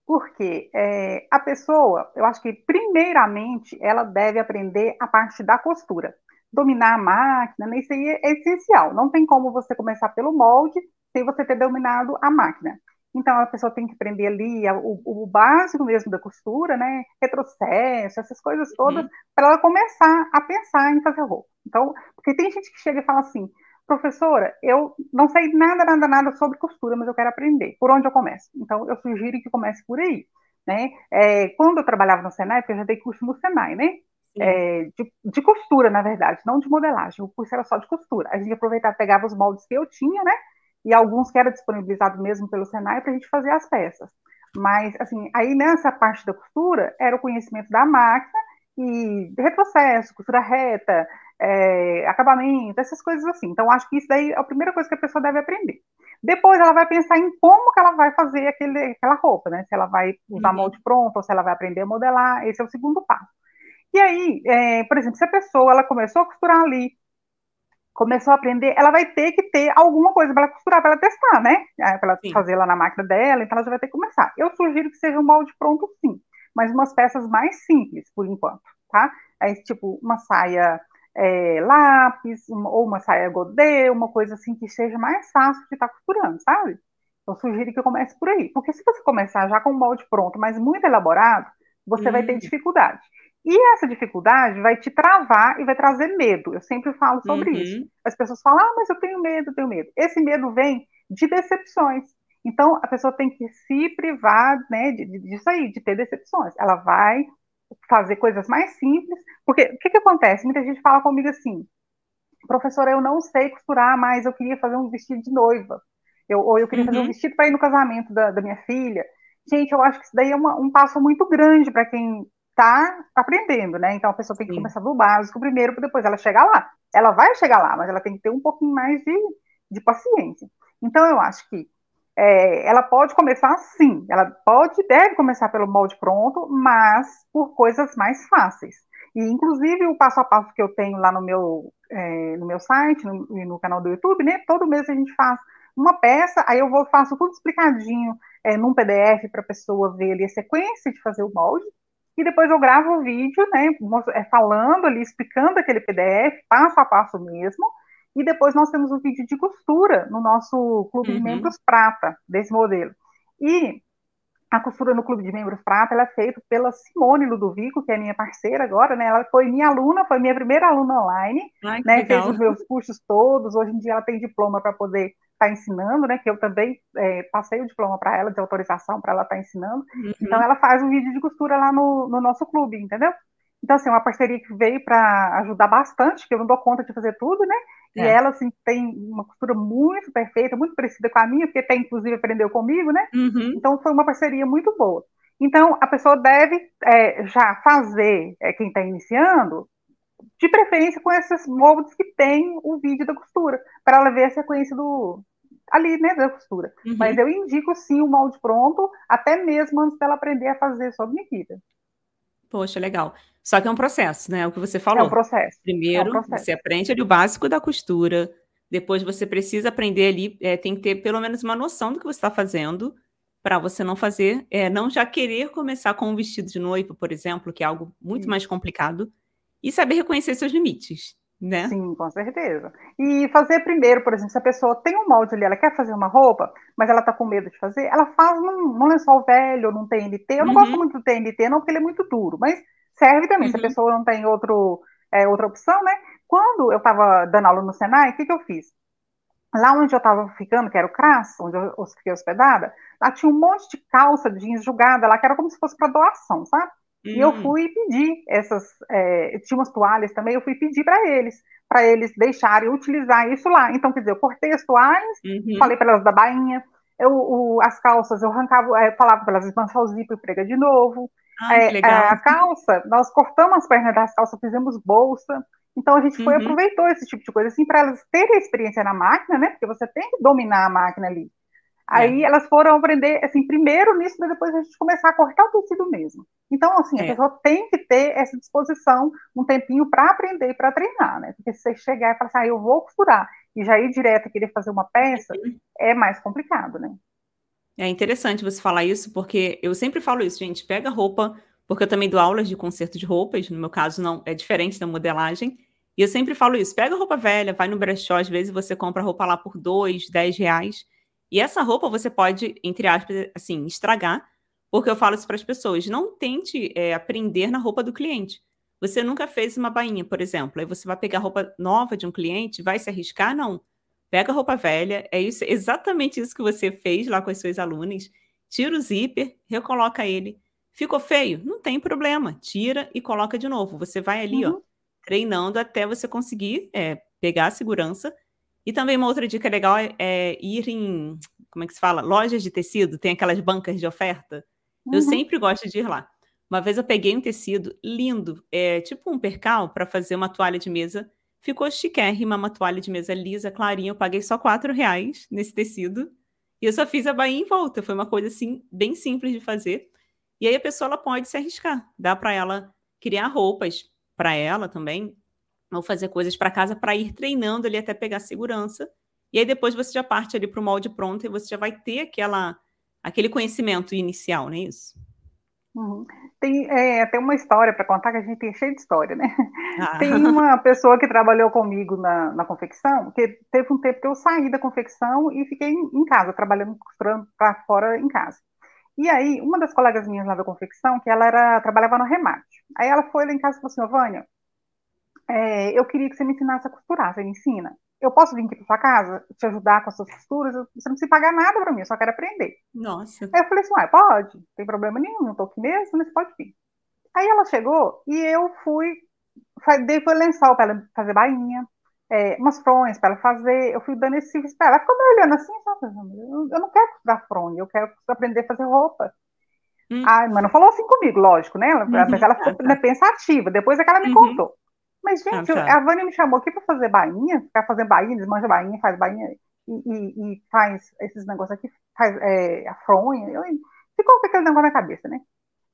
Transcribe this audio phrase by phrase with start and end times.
[0.05, 6.15] Porque é, a pessoa, eu acho que, primeiramente, ela deve aprender a parte da costura.
[6.55, 8.93] Dominar a máquina, né, isso aí é essencial.
[8.93, 10.79] Não tem como você começar pelo molde
[11.11, 12.77] sem você ter dominado a máquina.
[13.15, 17.03] Então, a pessoa tem que aprender ali o, o básico mesmo da costura, né?
[17.21, 19.09] Retrocesso, essas coisas todas, uhum.
[19.33, 21.47] para ela começar a pensar em fazer roupa.
[21.65, 23.49] Então, porque tem gente que chega e fala assim,
[23.87, 27.77] professora, eu não sei nada, nada, nada sobre costura, mas eu quero aprender.
[27.79, 28.49] Por onde eu começo?
[28.55, 30.25] Então, eu sugiro que comece por aí.
[30.67, 30.89] Né?
[31.13, 33.87] É, quando eu trabalhava no Senai, porque eu já dei curso no Senai, né?
[34.37, 37.23] É, de, de, costura, na verdade, não de modelagem.
[37.23, 38.29] O curso era só de costura.
[38.31, 40.33] A gente aproveitava, pegava os moldes que eu tinha, né?
[40.85, 44.09] e alguns que era disponibilizado mesmo pelo Senai para a gente fazer as peças.
[44.55, 48.39] Mas, assim, aí nessa parte da costura era o conhecimento da máquina
[48.77, 51.07] e retrocesso, costura reta,
[51.41, 53.49] é, acabamento, essas coisas assim.
[53.49, 55.79] Então, acho que isso daí é a primeira coisa que a pessoa deve aprender.
[56.23, 59.65] Depois, ela vai pensar em como que ela vai fazer aquele, aquela roupa, né?
[59.67, 60.55] Se ela vai usar uhum.
[60.55, 63.27] molde pronto ou se ela vai aprender a modelar, esse é o segundo passo.
[63.95, 66.91] E aí, é, por exemplo, se a pessoa ela começou a costurar ali,
[67.93, 70.99] começou a aprender, ela vai ter que ter alguma coisa para ela costurar, para ela
[70.99, 71.63] testar, né?
[71.77, 72.33] Para ela sim.
[72.33, 74.33] fazer lá na máquina dela, então ela já vai ter que começar.
[74.37, 76.19] Eu sugiro que seja um molde pronto, sim,
[76.53, 78.61] mas umas peças mais simples, por enquanto,
[78.91, 79.13] tá?
[79.41, 80.77] É tipo uma saia
[81.15, 85.75] é, lápis, uma, ou uma saia godê, uma coisa assim que seja mais fácil de
[85.75, 86.77] estar tá costurando, sabe?
[87.25, 90.37] Eu sugiro que comece por aí, porque se você começar já com o molde pronto,
[90.37, 91.49] mas muito elaborado,
[91.87, 92.99] você vai ter dificuldade.
[93.45, 96.53] E essa dificuldade vai te travar e vai trazer medo.
[96.53, 97.57] Eu sempre falo sobre uhum.
[97.57, 97.87] isso.
[98.03, 99.89] As pessoas falam, ah, mas eu tenho medo, eu tenho medo.
[99.95, 102.05] Esse medo vem de decepções.
[102.43, 106.53] Então, a pessoa tem que se privar né, disso aí, de ter decepções.
[106.59, 107.23] Ela vai
[107.89, 110.45] fazer coisas mais simples, porque o que, que acontece?
[110.45, 111.67] Muita gente fala comigo assim,
[112.47, 115.81] professora, eu não sei costurar, mas eu queria fazer um vestido de noiva,
[116.29, 116.87] eu, ou eu queria uhum.
[116.87, 117.07] fazer um uhum.
[117.07, 119.03] vestido para ir no casamento da, da, minha filha.
[119.51, 122.25] Gente, eu acho que isso daí é uma, um passo muito grande para quem
[122.55, 123.95] está aprendendo, né?
[123.95, 124.59] Então a pessoa tem que Sim.
[124.59, 126.69] começar do básico primeiro, para depois ela chegar lá.
[126.93, 129.13] Ela vai chegar lá, mas ela tem que ter um pouquinho mais de,
[129.69, 130.47] de paciência.
[130.81, 131.67] Então eu acho que
[132.17, 137.93] é, ela pode começar sim, ela pode deve começar pelo molde pronto, mas por coisas
[137.97, 138.75] mais fáceis.
[139.13, 142.59] E inclusive o passo a passo que eu tenho lá no meu é, no meu
[142.59, 144.39] site no, e no canal do YouTube, né?
[144.47, 145.37] Todo mês a gente faz
[145.75, 150.13] uma peça, aí eu vou faço tudo explicadinho é, num PDF para a pessoa ver
[150.13, 151.65] ali a sequência de fazer o molde.
[152.17, 153.67] E depois eu gravo o vídeo, né,
[154.13, 157.65] é, falando ali, explicando aquele PDF, passo a passo mesmo,
[158.15, 161.17] e depois nós temos um vídeo de costura no nosso clube uhum.
[161.17, 162.91] de membros prata desse modelo.
[163.41, 163.81] E
[164.49, 167.97] a costura no clube de membros prata ela é feita pela Simone Ludovico, que é
[167.97, 169.07] minha parceira agora, né?
[169.07, 172.05] Ela foi minha aluna, foi minha primeira aluna online, Ai, né?
[172.05, 173.53] Fez os meus cursos todos.
[173.53, 176.17] Hoje em dia ela tem diploma para poder estar tá ensinando, né?
[176.17, 179.41] Que eu também é, passei o diploma para ela de autorização para ela estar tá
[179.41, 179.85] ensinando.
[179.95, 180.11] Uhum.
[180.21, 183.11] Então ela faz um vídeo de costura lá no, no nosso clube, entendeu?
[183.63, 186.83] Então, assim, é uma parceria que veio para ajudar bastante, que eu não dou conta
[186.83, 187.55] de fazer tudo, né?
[187.95, 188.11] E é.
[188.11, 192.15] ela, assim, tem uma costura muito perfeita, muito parecida com a minha, porque até, inclusive,
[192.15, 193.07] aprendeu comigo, né?
[193.13, 193.53] Uhum.
[193.55, 195.03] Então, foi uma parceria muito boa.
[195.41, 199.67] Então, a pessoa deve é, já fazer, é, quem está iniciando,
[200.39, 204.29] de preferência com esses moldes que tem o vídeo da costura, para ela ver a
[204.31, 205.23] sequência do
[205.71, 206.71] ali, né, da costura.
[206.85, 206.95] Uhum.
[206.97, 211.07] Mas eu indico, sim, o molde pronto, até mesmo antes dela aprender a fazer sua
[211.07, 211.59] medida.
[212.49, 213.15] Poxa, legal.
[213.43, 214.41] Só que é um processo, né?
[214.41, 215.03] É o que você falou.
[215.03, 215.59] É um processo.
[215.63, 216.45] Primeiro, é um processo.
[216.45, 218.31] você aprende ali o básico da costura.
[218.69, 222.05] Depois você precisa aprender ali, é, tem que ter pelo menos uma noção do que
[222.05, 222.95] você está fazendo
[223.43, 227.11] para você não fazer, é, não já querer começar com um vestido de noiva, por
[227.11, 229.11] exemplo, que é algo muito mais complicado,
[229.65, 231.67] e saber reconhecer seus limites, né?
[231.67, 232.71] Sim, com certeza.
[232.99, 235.91] E fazer primeiro, por exemplo, se a pessoa tem um molde ali, ela quer fazer
[235.91, 239.71] uma roupa, mas ela está com medo de fazer, ela faz num, num lençol velho,
[239.71, 240.25] num TNT.
[240.29, 240.59] Eu não uhum.
[240.59, 242.61] gosto muito do TNT, não, porque ele é muito duro, mas
[242.93, 243.51] serve também, uhum.
[243.51, 243.67] se a uhum.
[243.67, 245.93] pessoa não tem outro, é, outra opção, né?
[246.27, 248.67] Quando eu estava dando aula no Senai, o que, que eu fiz?
[249.51, 253.31] Lá onde eu estava ficando, que era o CRAS, onde eu fiquei hospedada, lá tinha
[253.31, 256.71] um monte de calça jeans julgada lá, que era como se fosse para doação, sabe?
[257.05, 257.11] Uhum.
[257.11, 257.41] E eu hum.
[257.41, 261.35] fui pedir essas, é, tinha umas toalhas também, eu fui pedir para eles,
[261.69, 263.71] para eles deixarem utilizar isso lá.
[263.71, 265.57] Então, quer dizer, eu cortei as toalhas, uhum.
[265.59, 266.63] falei para elas da bainha,
[266.99, 270.45] eu, o, as calças eu arrancava, é, falava para elas desmanchar o zíper e prega
[270.45, 271.09] de novo,
[271.41, 275.45] Ai, é, a calça, nós cortamos as pernas das calças, fizemos bolsa.
[275.77, 276.41] Então a gente foi uhum.
[276.41, 279.49] aproveitou esse tipo de coisa, assim, para elas terem experiência na máquina, né?
[279.49, 281.29] Porque você tem que dominar a máquina ali.
[281.87, 282.25] Aí é.
[282.25, 285.89] elas foram aprender, assim, primeiro nisso, mas depois a gente começar a cortar o tecido
[285.89, 286.25] mesmo.
[286.51, 287.03] Então, assim, é.
[287.03, 291.33] a pessoa tem que ter essa disposição, um tempinho para aprender e para treinar, né?
[291.37, 294.27] Porque se você chegar e falar assim, ah, eu vou costurar, e já ir direto
[294.27, 295.57] e querer fazer uma peça, uhum.
[295.79, 296.93] é mais complicado, né?
[297.77, 300.65] É interessante você falar isso, porque eu sempre falo isso, gente.
[300.65, 301.35] Pega roupa,
[301.67, 304.79] porque eu também dou aulas de conserto de roupas, no meu caso não é diferente
[304.79, 305.57] da modelagem.
[305.97, 309.03] E eu sempre falo isso: pega roupa velha, vai no brechó, às vezes você compra
[309.03, 310.85] roupa lá por dois, dez reais.
[311.31, 314.27] E essa roupa você pode, entre aspas, assim, estragar,
[314.71, 318.41] porque eu falo isso para as pessoas: não tente é, aprender na roupa do cliente.
[318.81, 322.11] Você nunca fez uma bainha, por exemplo, aí você vai pegar roupa nova de um
[322.11, 323.35] cliente, vai se arriscar?
[323.35, 323.61] Não
[324.09, 327.59] pega a roupa velha, é isso, exatamente isso que você fez lá com as suas
[327.59, 328.09] alunas,
[328.49, 330.39] tira o zíper, recoloca ele.
[330.71, 331.41] Ficou feio?
[331.43, 333.77] Não tem problema, tira e coloca de novo.
[333.77, 334.57] Você vai ali, uhum.
[334.57, 334.61] ó,
[335.05, 338.15] treinando até você conseguir é, pegar a segurança.
[338.65, 341.19] E também uma outra dica legal é, é, ir em,
[341.51, 342.01] como é que se fala?
[342.01, 344.43] Lojas de tecido, tem aquelas bancas de oferta.
[344.85, 344.95] Uhum.
[344.95, 346.09] Eu sempre gosto de ir lá.
[346.49, 350.59] Uma vez eu peguei um tecido lindo, é tipo um percal para fazer uma toalha
[350.59, 351.09] de mesa
[351.45, 353.91] Ficou chiquérrima, uma toalha de mesa lisa, clarinha.
[353.91, 356.11] Eu paguei só quatro reais nesse tecido.
[356.59, 357.83] E eu só fiz a bainha em volta.
[357.83, 359.87] Foi uma coisa, assim, bem simples de fazer.
[360.41, 361.87] E aí a pessoa ela pode se arriscar.
[361.99, 363.83] Dá para ela criar roupas
[364.17, 365.15] para ela também.
[365.71, 368.89] Ou fazer coisas para casa para ir treinando ali até pegar segurança.
[369.33, 371.71] E aí depois você já parte ali para o molde pronto e você já vai
[371.71, 372.57] ter aquela,
[373.03, 374.93] aquele conhecimento inicial, não é isso?
[375.75, 376.05] Uhum.
[376.39, 379.35] Tem é, até uma história para contar, que a gente tem cheio de história, né?
[379.77, 379.97] Ah.
[379.97, 384.15] Tem uma pessoa que trabalhou comigo na, na confecção, que teve um tempo que eu
[384.15, 388.37] saí da confecção e fiquei em, em casa, trabalhando, costurando para fora em casa.
[388.97, 392.63] E aí, uma das colegas minhas lá da confecção, que ela era, trabalhava no remate,
[392.77, 394.25] aí ela foi lá em casa e falou assim, Vânia,
[395.29, 397.75] é, eu queria que você me ensinasse a costurar, você me ensina?
[398.01, 400.53] Eu posso vir aqui para sua casa, te ajudar com as suas costuras?
[400.53, 402.53] Você não precisa pagar nada para mim, eu só quero aprender.
[402.73, 403.29] Nossa.
[403.33, 406.11] Aí eu falei assim, ah, pode, não tem problema nenhum, não tô aqui mesmo, mas
[406.13, 406.53] pode vir.
[407.15, 408.93] Aí ela chegou e eu fui,
[409.85, 411.65] dei foi lençol para ela fazer bainha,
[412.11, 414.75] é, umas fronhas para ela fazer, eu fui dando esse serviço para ela.
[414.75, 415.93] Ela ficou me olhando assim, sabe?
[416.53, 419.11] Eu não quero costurar fronha, eu quero aprender a fazer roupa.
[419.89, 420.03] Hum.
[420.05, 421.73] Ai, mas não falou assim comigo, lógico, né?
[421.73, 421.89] Uhum.
[421.89, 422.75] Mas ela ficou tá.
[422.75, 424.13] pensativa, depois é que ela me uhum.
[424.13, 424.53] contou.
[425.05, 425.77] Mas, gente, ah, tá.
[425.77, 429.35] a Vânia me chamou aqui para fazer bainha, ficar fazendo bainha, desmanja bainha, faz bainha
[429.67, 433.29] e, e, e faz esses negócios aqui, faz é, a fronha.
[433.29, 433.43] Eu,
[433.95, 435.19] ficou com aquele negócio na cabeça, né?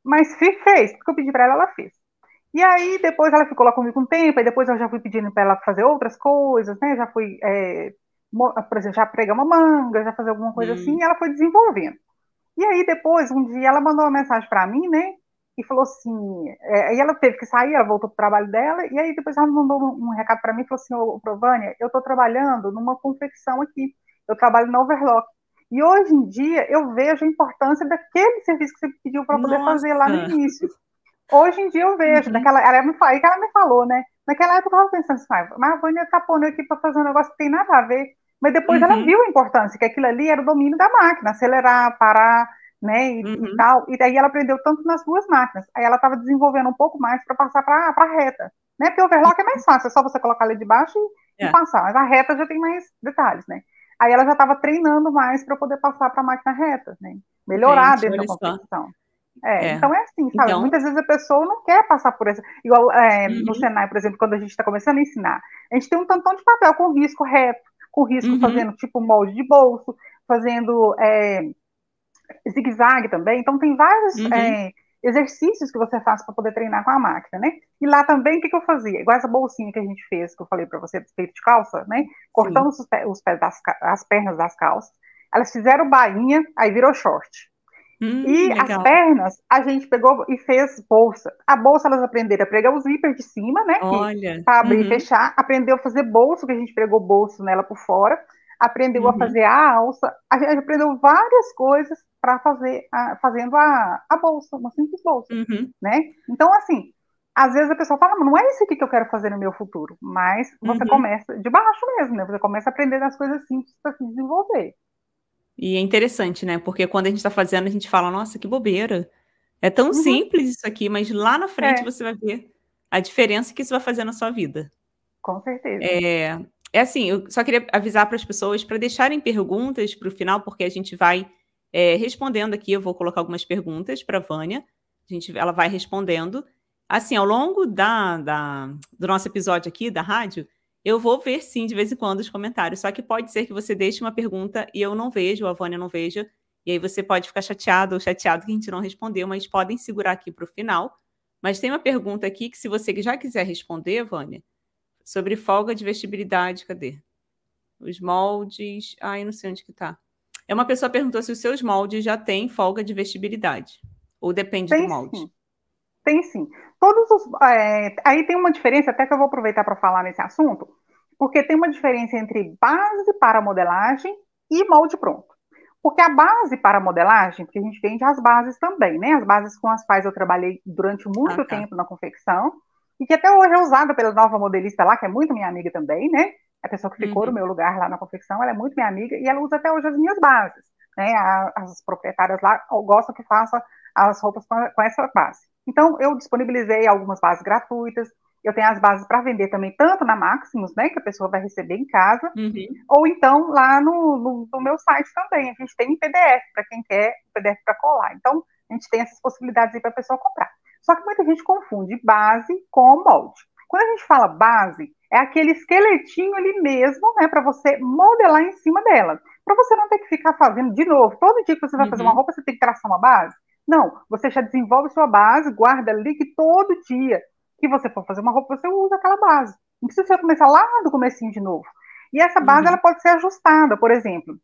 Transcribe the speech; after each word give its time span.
Mas 0.04 0.36
fez, 0.36 0.92
porque 0.98 1.12
eu 1.12 1.16
pedi 1.16 1.32
para 1.32 1.46
ela, 1.46 1.54
ela 1.54 1.68
fez. 1.70 1.94
E 2.54 2.62
aí, 2.62 3.00
depois 3.02 3.32
ela 3.32 3.46
ficou 3.46 3.66
lá 3.66 3.72
comigo 3.72 4.02
um 4.02 4.06
tempo, 4.06 4.38
e 4.42 4.44
depois 4.44 4.68
eu 4.68 4.78
já 4.78 4.90
fui 4.90 5.00
pedindo 5.00 5.32
para 5.32 5.44
ela 5.44 5.56
fazer 5.64 5.86
outras 5.86 6.18
coisas, 6.18 6.78
né? 6.82 6.98
Já 6.98 7.08
fui, 7.08 7.40
é, 7.42 7.94
por 8.68 8.78
exemplo, 8.78 8.96
já 8.96 9.06
pregar 9.06 9.34
uma 9.34 9.46
manga, 9.46 10.04
já 10.04 10.12
fazer 10.12 10.32
alguma 10.32 10.54
coisa 10.54 10.74
hum. 10.74 10.76
assim, 10.76 11.00
e 11.00 11.04
ela 11.04 11.16
foi 11.16 11.30
desenvolvendo. 11.30 11.96
E 12.58 12.66
aí, 12.66 12.86
depois, 12.86 13.32
um 13.32 13.46
dia, 13.46 13.70
ela 13.70 13.80
mandou 13.80 14.04
uma 14.04 14.20
mensagem 14.20 14.50
para 14.50 14.68
mim, 14.68 14.90
né? 14.90 15.14
E 15.58 15.66
falou 15.66 15.84
assim, 15.84 16.50
é, 16.62 16.88
aí 16.90 17.00
ela 17.00 17.14
teve 17.14 17.38
que 17.38 17.46
sair, 17.46 17.74
ela 17.74 17.88
voltou 17.88 18.10
para 18.10 18.14
o 18.14 18.16
trabalho 18.16 18.52
dela, 18.52 18.86
e 18.86 18.98
aí 18.98 19.16
depois 19.16 19.36
ela 19.36 19.48
mandou 19.48 19.82
um, 19.82 20.08
um 20.08 20.10
recado 20.12 20.42
para 20.42 20.54
mim 20.54 20.64
e 20.64 20.68
falou 20.68 20.82
assim, 20.82 20.96
ô, 20.96 21.20
Provânia, 21.20 21.76
eu 21.80 21.88
estou 21.88 22.02
trabalhando 22.02 22.72
numa 22.72 22.96
confecção 22.96 23.62
aqui, 23.62 23.94
eu 24.28 24.36
trabalho 24.36 24.72
na 24.72 24.82
Overlock. 24.82 25.28
E 25.72 25.82
hoje 25.82 26.14
em 26.14 26.28
dia 26.28 26.70
eu 26.70 26.94
vejo 26.94 27.24
a 27.24 27.28
importância 27.28 27.88
daquele 27.88 28.42
serviço 28.42 28.74
que 28.74 28.80
você 28.80 28.94
pediu 29.04 29.26
para 29.26 29.40
poder 29.40 29.60
fazer 29.64 29.94
lá 29.94 30.10
no 30.10 30.30
início. 30.30 30.68
Hoje 31.32 31.62
em 31.62 31.70
dia 31.70 31.84
eu 31.84 31.98
vejo, 31.98 32.28
uhum. 32.28 32.34
naquela, 32.34 32.62
ela 32.62 32.84
me, 32.84 32.94
aí 33.04 33.20
que 33.20 33.26
ela 33.26 33.40
me 33.40 33.50
falou, 33.52 33.86
né? 33.86 34.04
Naquela 34.28 34.58
época 34.58 34.76
eu 34.76 34.86
estava 34.86 35.04
pensando 35.04 35.16
assim, 35.16 35.54
ah, 35.54 35.56
mas 35.58 35.74
a 35.74 35.78
Vânia 35.78 36.04
está 36.04 36.20
pondo 36.20 36.46
aqui 36.46 36.64
para 36.64 36.78
fazer 36.78 37.00
um 37.00 37.06
negócio 37.06 37.32
que 37.32 37.38
tem 37.38 37.50
nada 37.50 37.78
a 37.78 37.82
ver. 37.84 38.06
Mas 38.42 38.54
depois 38.54 38.82
uhum. 38.82 38.92
ela 38.92 39.04
viu 39.04 39.22
a 39.22 39.28
importância, 39.28 39.80
que 39.80 39.86
aquilo 39.86 40.08
ali 40.08 40.28
era 40.28 40.42
o 40.42 40.46
domínio 40.46 40.78
da 40.78 40.90
máquina, 40.90 41.32
acelerar, 41.32 41.98
parar, 41.98 42.50
né, 42.82 43.12
e, 43.12 43.24
uhum. 43.24 43.46
e 43.46 43.56
tal. 43.56 43.86
E 43.88 43.98
daí 43.98 44.18
ela 44.18 44.28
aprendeu 44.28 44.58
tanto 44.64 44.84
nas 44.84 45.04
duas 45.06 45.26
máquinas. 45.28 45.68
Aí 45.76 45.84
ela 45.84 45.98
estava 45.98 46.18
desenvolvendo 46.18 46.70
um 46.70 46.74
pouco 46.74 46.98
mais 47.00 47.24
para 47.26 47.36
passar 47.36 47.64
para 47.64 47.94
a 47.96 48.16
reta, 48.16 48.52
né? 48.80 48.88
Porque 48.88 49.02
o 49.02 49.06
overlock 49.06 49.40
é 49.40 49.44
mais 49.44 49.64
fácil, 49.64 49.88
é 49.88 49.92
só 49.92 50.02
você 50.02 50.20
colocar 50.20 50.46
ali 50.46 50.58
de 50.58 50.66
baixo 50.66 50.98
e, 51.40 51.46
é. 51.46 51.48
e 51.48 51.52
passar. 51.52 51.84
Mas 51.84 51.96
a 51.96 52.04
reta 52.04 52.36
já 52.36 52.48
tem 52.48 52.58
mais 52.58 52.86
detalhes, 53.02 53.46
né? 53.48 53.62
Aí 54.00 54.12
ela 54.12 54.26
já 54.26 54.32
estava 54.32 54.56
treinando 54.56 55.12
mais 55.12 55.46
para 55.46 55.56
poder 55.56 55.78
passar 55.78 56.10
para 56.10 56.22
a 56.22 56.26
máquina 56.26 56.54
reta, 56.54 56.98
né? 57.00 57.14
Melhorar 57.48 58.00
Gente, 58.00 58.10
dentro 58.10 58.26
da 58.26 58.34
competição. 58.34 58.90
É, 59.44 59.68
é, 59.68 59.74
Então 59.74 59.94
é 59.94 60.02
assim, 60.02 60.30
sabe? 60.32 60.50
Então... 60.50 60.62
Muitas 60.62 60.84
vezes 60.84 60.98
a 60.98 61.04
pessoa 61.04 61.46
não 61.46 61.64
quer 61.64 61.88
passar 61.88 62.12
por 62.14 62.28
isso. 62.28 62.42
Igual 62.66 62.92
é, 62.92 63.28
uhum. 63.28 63.44
no 63.46 63.56
Senai, 63.56 63.88
por 63.88 63.98
exemplo, 63.98 64.18
quando 64.18 64.34
a 64.34 64.40
gente 64.40 64.50
está 64.50 64.64
começando 64.64 64.98
a 64.98 65.02
ensinar, 65.02 65.42
a 65.72 65.76
gente 65.76 65.88
tem 65.88 66.00
um 66.00 66.06
tantão 66.06 66.36
de 66.36 66.44
papel 66.44 66.74
com 66.74 66.94
risco 66.94 67.24
reto, 67.24 67.62
com 67.92 68.04
risco 68.04 68.32
uhum. 68.32 68.40
fazendo 68.40 68.74
tipo 68.74 69.00
molde 69.00 69.34
de 69.34 69.48
bolso, 69.48 69.96
fazendo 70.28 70.96
é, 71.00 71.42
zigue-zague 72.50 73.10
também. 73.10 73.40
Então 73.40 73.58
tem 73.58 73.76
vários 73.76 74.16
uhum. 74.16 74.34
é, 74.34 74.72
exercícios 75.04 75.72
que 75.72 75.78
você 75.78 76.00
faz 76.02 76.24
para 76.26 76.36
poder 76.36 76.54
treinar 76.54 76.84
com 76.84 76.92
a 76.92 77.00
máquina, 77.00 77.40
né? 77.40 77.52
E 77.82 77.88
lá 77.88 78.04
também 78.04 78.38
o 78.38 78.42
que, 78.42 78.50
que, 78.50 78.56
eu 78.56 78.62
fazia? 78.62 79.00
Igual 79.02 79.18
essa 79.18 79.28
bolsinha 79.28 79.72
que 79.72 79.80
a 79.80 79.84
gente 79.84 80.04
fez, 80.08 80.36
que 80.36 80.44
eu 80.44 80.48
falei 80.48 80.66
para 80.66 80.80
você, 80.80 81.04
feito 81.16 81.34
de 81.34 81.42
calça, 81.42 81.86
né? 81.88 82.06
Cortando 82.32 82.68
os, 82.68 82.80
os 82.80 83.22
pés 83.22 83.40
das 83.40 83.60
as 83.82 84.04
pernas 84.08 84.38
das 84.38 84.56
calças. 84.56 84.92
Elas 85.34 85.52
fizeram 85.52 85.90
bainha, 85.90 86.44
aí 86.58 86.72
virou 86.72 86.94
short. 86.94 87.52
Hum, 88.02 88.24
e 88.26 88.48
legal. 88.50 88.66
as 88.66 88.84
pernas, 88.84 89.42
a 89.48 89.62
gente 89.62 89.88
pegou 89.88 90.26
e 90.28 90.38
fez 90.40 90.84
bolsa. 90.90 91.32
A 91.46 91.56
bolsa, 91.56 91.88
elas 91.88 92.02
aprenderam 92.02 92.44
a 92.44 92.48
pregar 92.48 92.74
o 92.74 92.80
zíper 92.80 93.14
de 93.14 93.22
cima, 93.22 93.64
né? 93.64 93.80
Olha. 93.82 94.42
Para 94.44 94.62
abrir 94.62 94.78
uhum. 94.78 94.86
e 94.86 94.88
fechar. 94.88 95.34
Aprendeu 95.38 95.76
a 95.76 95.80
fazer 95.80 96.04
bolso, 96.04 96.46
que 96.46 96.52
a 96.52 96.56
gente 96.56 96.74
pregou 96.74 97.00
bolso 97.00 97.44
nela 97.44 97.64
por 97.64 97.78
fora. 97.78 98.20
Aprendeu 98.60 99.04
uhum. 99.04 99.10
a 99.10 99.18
fazer 99.18 99.44
a 99.44 99.76
alça. 99.76 100.12
A 100.32 100.38
gente 100.38 100.58
aprendeu 100.58 100.98
várias 100.98 101.54
coisas 101.56 102.00
para 102.22 102.40
fazer, 102.40 102.88
a, 102.94 103.18
fazendo 103.22 103.56
a, 103.56 104.04
a 104.10 104.18
bolsa, 104.18 104.56
uma 104.56 104.70
simples 104.72 105.02
bolsa, 105.04 105.34
uhum. 105.34 105.72
né? 105.82 106.00
Então, 106.30 106.54
assim, 106.54 106.94
às 107.36 107.54
vezes 107.54 107.72
a 107.72 107.76
pessoa 107.76 107.98
fala, 107.98 108.16
não 108.24 108.38
é 108.38 108.48
isso 108.50 108.64
aqui 108.64 108.76
que 108.76 108.84
eu 108.84 108.90
quero 108.90 109.10
fazer 109.10 109.32
no 109.32 109.40
meu 109.40 109.52
futuro, 109.52 109.98
mas 110.00 110.50
você 110.62 110.84
uhum. 110.84 110.90
começa 110.90 111.38
de 111.40 111.50
baixo 111.50 111.86
mesmo, 111.98 112.16
né? 112.16 112.26
Você 112.26 112.40
começa 112.40 112.70
a 112.70 112.72
aprender 112.72 113.02
as 113.02 113.18
coisas 113.18 113.46
simples 113.48 113.76
para 113.82 113.94
se 113.94 114.06
desenvolver. 114.06 114.76
E 115.58 115.76
é 115.76 115.80
interessante, 115.80 116.46
né? 116.46 116.60
Porque 116.60 116.86
quando 116.88 117.08
a 117.08 117.10
gente 117.10 117.18
está 117.18 117.30
fazendo, 117.30 117.68
a 117.68 117.72
gente 117.72 117.90
fala, 117.90 118.12
nossa, 118.12 118.38
que 118.38 118.48
bobeira. 118.48 119.10
É 119.62 119.70
tão 119.70 119.88
uhum. 119.88 119.94
simples 119.94 120.50
isso 120.50 120.68
aqui, 120.68 120.90
mas 120.90 121.10
lá 121.10 121.38
na 121.38 121.48
frente 121.48 121.82
é. 121.82 121.84
você 121.84 122.04
vai 122.04 122.16
ver 122.16 122.52
a 122.90 123.00
diferença 123.00 123.54
que 123.54 123.62
isso 123.62 123.74
vai 123.74 123.80
fazer 123.80 124.04
na 124.04 124.14
sua 124.14 124.30
vida. 124.30 124.72
Com 125.22 125.40
certeza. 125.42 125.84
É, 125.84 126.40
é 126.74 126.80
assim, 126.80 127.10
eu 127.10 127.30
só 127.30 127.44
queria 127.44 127.66
avisar 127.72 128.06
para 128.08 128.16
as 128.16 128.26
pessoas 128.26 128.64
para 128.64 128.78
deixarem 128.78 129.20
perguntas 129.20 129.96
para 129.96 130.08
o 130.08 130.12
final, 130.12 130.42
porque 130.42 130.64
a 130.64 130.70
gente 130.70 130.96
vai 130.96 131.30
é, 131.72 131.96
respondendo 131.96 132.54
aqui. 132.54 132.72
Eu 132.72 132.82
vou 132.82 132.94
colocar 132.94 133.22
algumas 133.22 133.46
perguntas 133.46 134.04
para 134.04 134.18
a 134.18 134.22
Vânia. 134.22 134.64
A 135.10 135.14
gente, 135.14 135.38
ela 135.38 135.52
vai 135.52 135.70
respondendo. 135.70 136.46
Assim, 136.88 137.16
ao 137.16 137.26
longo 137.26 137.66
da, 137.66 138.18
da, 138.18 138.68
do 138.98 139.08
nosso 139.08 139.28
episódio 139.28 139.70
aqui 139.70 139.90
da 139.90 140.02
rádio, 140.02 140.48
eu 140.84 141.00
vou 141.00 141.20
ver 141.20 141.42
sim 141.42 141.66
de 141.66 141.76
vez 141.76 141.92
em 141.92 141.96
quando 141.96 142.20
os 142.20 142.30
comentários, 142.30 142.82
só 142.82 142.92
que 142.92 143.02
pode 143.02 143.32
ser 143.32 143.46
que 143.46 143.54
você 143.54 143.76
deixe 143.76 144.02
uma 144.02 144.12
pergunta 144.12 144.68
e 144.74 144.82
eu 144.82 144.96
não 144.96 145.10
vejo, 145.10 145.46
a 145.46 145.54
Vânia 145.54 145.78
não 145.78 145.88
veja, 145.88 146.30
e 146.66 146.72
aí 146.72 146.80
você 146.80 147.02
pode 147.02 147.28
ficar 147.28 147.42
chateado 147.42 147.96
ou 147.96 148.00
chateado 148.00 148.46
que 148.46 148.52
a 148.52 148.56
gente 148.56 148.70
não 148.72 148.80
respondeu, 148.80 149.28
mas 149.28 149.48
podem 149.48 149.78
segurar 149.78 150.12
aqui 150.12 150.32
para 150.32 150.44
o 150.44 150.48
final. 150.48 151.00
Mas 151.42 151.60
tem 151.60 151.72
uma 151.72 151.80
pergunta 151.80 152.28
aqui 152.28 152.50
que, 152.50 152.58
se 152.58 152.68
você 152.68 153.02
já 153.02 153.18
quiser 153.18 153.46
responder, 153.46 154.04
Vânia, 154.04 154.44
sobre 155.04 155.36
folga 155.36 155.74
de 155.74 155.84
vestibilidade, 155.84 156.66
cadê? 156.66 157.00
Os 157.80 158.00
moldes. 158.00 158.96
Ai, 159.02 159.24
não 159.26 159.32
sei 159.32 159.50
onde 159.50 159.66
que 159.66 159.74
tá. 159.74 159.98
É 160.52 160.54
uma 160.54 160.66
pessoa 160.66 160.90
perguntou 160.90 161.24
se 161.24 161.32
os 161.32 161.40
seus 161.40 161.62
moldes 161.62 162.04
já 162.04 162.18
têm 162.18 162.50
folga 162.50 162.84
de 162.84 162.94
vestibilidade. 162.94 163.80
Ou 164.20 164.34
depende 164.34 164.70
tem, 164.70 164.82
do 164.82 164.90
molde. 164.90 165.18
Sim. 165.18 165.32
Tem 166.04 166.24
sim. 166.24 166.46
Todos 166.78 167.10
os. 167.10 167.24
É, 167.42 167.96
aí 168.04 168.26
tem 168.26 168.36
uma 168.36 168.52
diferença, 168.52 168.92
até 168.92 169.08
que 169.08 169.14
eu 169.14 169.18
vou 169.18 169.28
aproveitar 169.28 169.64
para 169.64 169.78
falar 169.78 170.04
nesse 170.04 170.22
assunto, 170.22 170.68
porque 171.18 171.42
tem 171.42 171.56
uma 171.56 171.70
diferença 171.70 172.18
entre 172.18 172.54
base 172.60 173.14
para 173.18 173.42
modelagem 173.42 174.14
e 174.52 174.68
molde 174.68 174.98
pronto. 174.98 175.34
Porque 175.82 176.02
a 176.02 176.10
base 176.10 176.58
para 176.58 176.82
modelagem, 176.82 177.46
porque 177.46 177.60
a 177.60 177.62
gente 177.62 177.80
vende 177.80 178.04
as 178.04 178.22
bases 178.22 178.60
também, 178.60 179.00
né? 179.00 179.14
As 179.14 179.24
bases 179.26 179.58
com 179.58 179.70
as 179.70 179.86
quais 179.86 180.04
eu 180.04 180.12
trabalhei 180.12 180.62
durante 180.66 181.06
muito 181.06 181.40
ah, 181.40 181.46
tá. 181.46 181.56
tempo 181.56 181.78
na 181.78 181.86
confecção, 181.86 182.52
e 183.00 183.06
que 183.06 183.14
até 183.14 183.32
hoje 183.32 183.54
é 183.54 183.62
usada 183.62 183.96
pela 183.96 184.12
nova 184.12 184.38
modelista 184.38 184.84
lá, 184.84 184.98
que 184.98 185.06
é 185.06 185.10
muito 185.10 185.34
minha 185.34 185.48
amiga 185.48 185.72
também, 185.72 186.12
né? 186.12 186.34
A 186.64 186.70
pessoa 186.70 186.92
que 186.92 187.06
ficou 187.06 187.24
uhum. 187.24 187.30
no 187.30 187.34
meu 187.34 187.46
lugar 187.46 187.78
lá 187.78 187.90
na 187.90 187.98
confecção, 187.98 188.42
ela 188.42 188.52
é 188.52 188.56
muito 188.56 188.76
minha 188.76 188.88
amiga, 188.88 189.16
e 189.16 189.28
ela 189.28 189.42
usa 189.42 189.56
até 189.56 189.72
hoje 189.72 189.88
as 189.88 189.98
minhas 189.98 190.20
bases. 190.20 190.64
Né? 190.98 191.14
As 191.56 191.84
proprietárias 191.84 192.42
lá 192.42 192.62
gostam 192.70 193.16
que 193.16 193.24
faça 193.24 193.62
as 193.96 194.22
roupas 194.22 194.46
com 194.48 194.82
essa 194.82 195.10
base. 195.14 195.40
Então, 195.68 195.98
eu 196.00 196.16
disponibilizei 196.18 196.88
algumas 196.88 197.20
bases 197.20 197.44
gratuitas. 197.44 198.10
Eu 198.44 198.54
tenho 198.54 198.68
as 198.68 198.80
bases 198.80 199.08
para 199.08 199.22
vender 199.22 199.50
também, 199.50 199.76
tanto 199.78 200.04
na 200.04 200.16
Maximus, 200.16 200.74
né, 200.76 200.90
que 200.90 200.98
a 200.98 201.04
pessoa 201.04 201.30
vai 201.30 201.42
receber 201.42 201.76
em 201.76 201.86
casa, 201.86 202.32
uhum. 202.36 202.68
ou 202.90 203.06
então 203.06 203.50
lá 203.50 203.80
no, 203.80 204.18
no, 204.18 204.50
no, 204.52 204.62
meu 204.62 204.78
site 204.80 205.10
também. 205.14 205.52
A 205.52 205.54
gente 205.54 205.76
tem 205.76 205.92
em 205.92 205.98
PDF, 205.98 206.42
para 206.54 206.66
quem 206.66 206.82
quer 206.84 207.14
PDF 207.36 207.60
para 207.64 207.76
colar. 207.76 208.16
Então, 208.16 208.44
a 208.70 208.74
gente 208.74 208.90
tem 208.90 209.02
essas 209.02 209.20
possibilidades 209.22 209.76
aí 209.76 209.82
para 209.82 209.92
a 209.92 209.94
pessoa 209.94 210.18
comprar. 210.18 210.50
Só 210.82 210.96
que 210.96 211.06
muita 211.06 211.24
gente 211.24 211.44
confunde 211.44 212.00
base 212.04 212.54
com 212.72 213.04
molde. 213.04 213.40
Quando 213.68 213.84
a 213.84 213.92
gente 213.92 214.06
fala 214.06 214.28
base, 214.28 214.92
é 215.12 215.18
aquele 215.18 215.52
esqueletinho 215.52 216.34
ali 216.36 216.62
mesmo, 216.62 217.14
né, 217.20 217.28
para 217.28 217.44
você 217.44 217.78
modelar 217.80 218.42
em 218.42 218.52
cima 218.54 218.82
dela. 218.84 219.20
Para 219.44 219.56
você 219.56 219.76
não 219.76 219.90
ter 219.90 220.00
que 220.00 220.08
ficar 220.08 220.38
fazendo 220.38 220.74
de 220.74 220.86
novo. 220.86 221.18
Todo 221.20 221.44
dia 221.44 221.56
que 221.56 221.62
você 221.62 221.76
vai 221.76 221.86
uhum. 221.86 221.90
fazer 221.90 222.04
uma 222.04 222.14
roupa, 222.14 222.32
você 222.32 222.44
tem 222.44 222.54
que 222.54 222.60
traçar 222.60 222.90
uma 222.90 223.00
base. 223.00 223.36
Não, 223.68 223.92
você 224.10 224.30
já 224.30 224.42
desenvolve 224.42 224.90
sua 224.90 225.08
base, 225.08 225.54
guarda 225.54 225.92
ali 225.92 226.16
que 226.16 226.34
todo 226.36 226.80
dia 226.88 227.22
que 227.60 227.68
você 227.68 227.90
for 227.90 228.06
fazer 228.06 228.22
uma 228.22 228.32
roupa, 228.32 228.56
você 228.56 228.68
usa 228.68 228.96
aquela 228.96 229.18
base. 229.18 229.56
Não 229.82 229.88
precisa 229.88 230.18
começar 230.18 230.48
lá 230.48 230.66
do 230.84 230.92
comecinho 230.92 231.32
de 231.32 231.42
novo. 231.42 231.66
E 232.14 232.22
essa 232.22 232.40
base, 232.40 232.62
uhum. 232.62 232.68
ela 232.70 232.78
pode 232.78 233.02
ser 233.02 233.10
ajustada, 233.10 233.78
por 233.78 233.92
exemplo. 233.92 234.36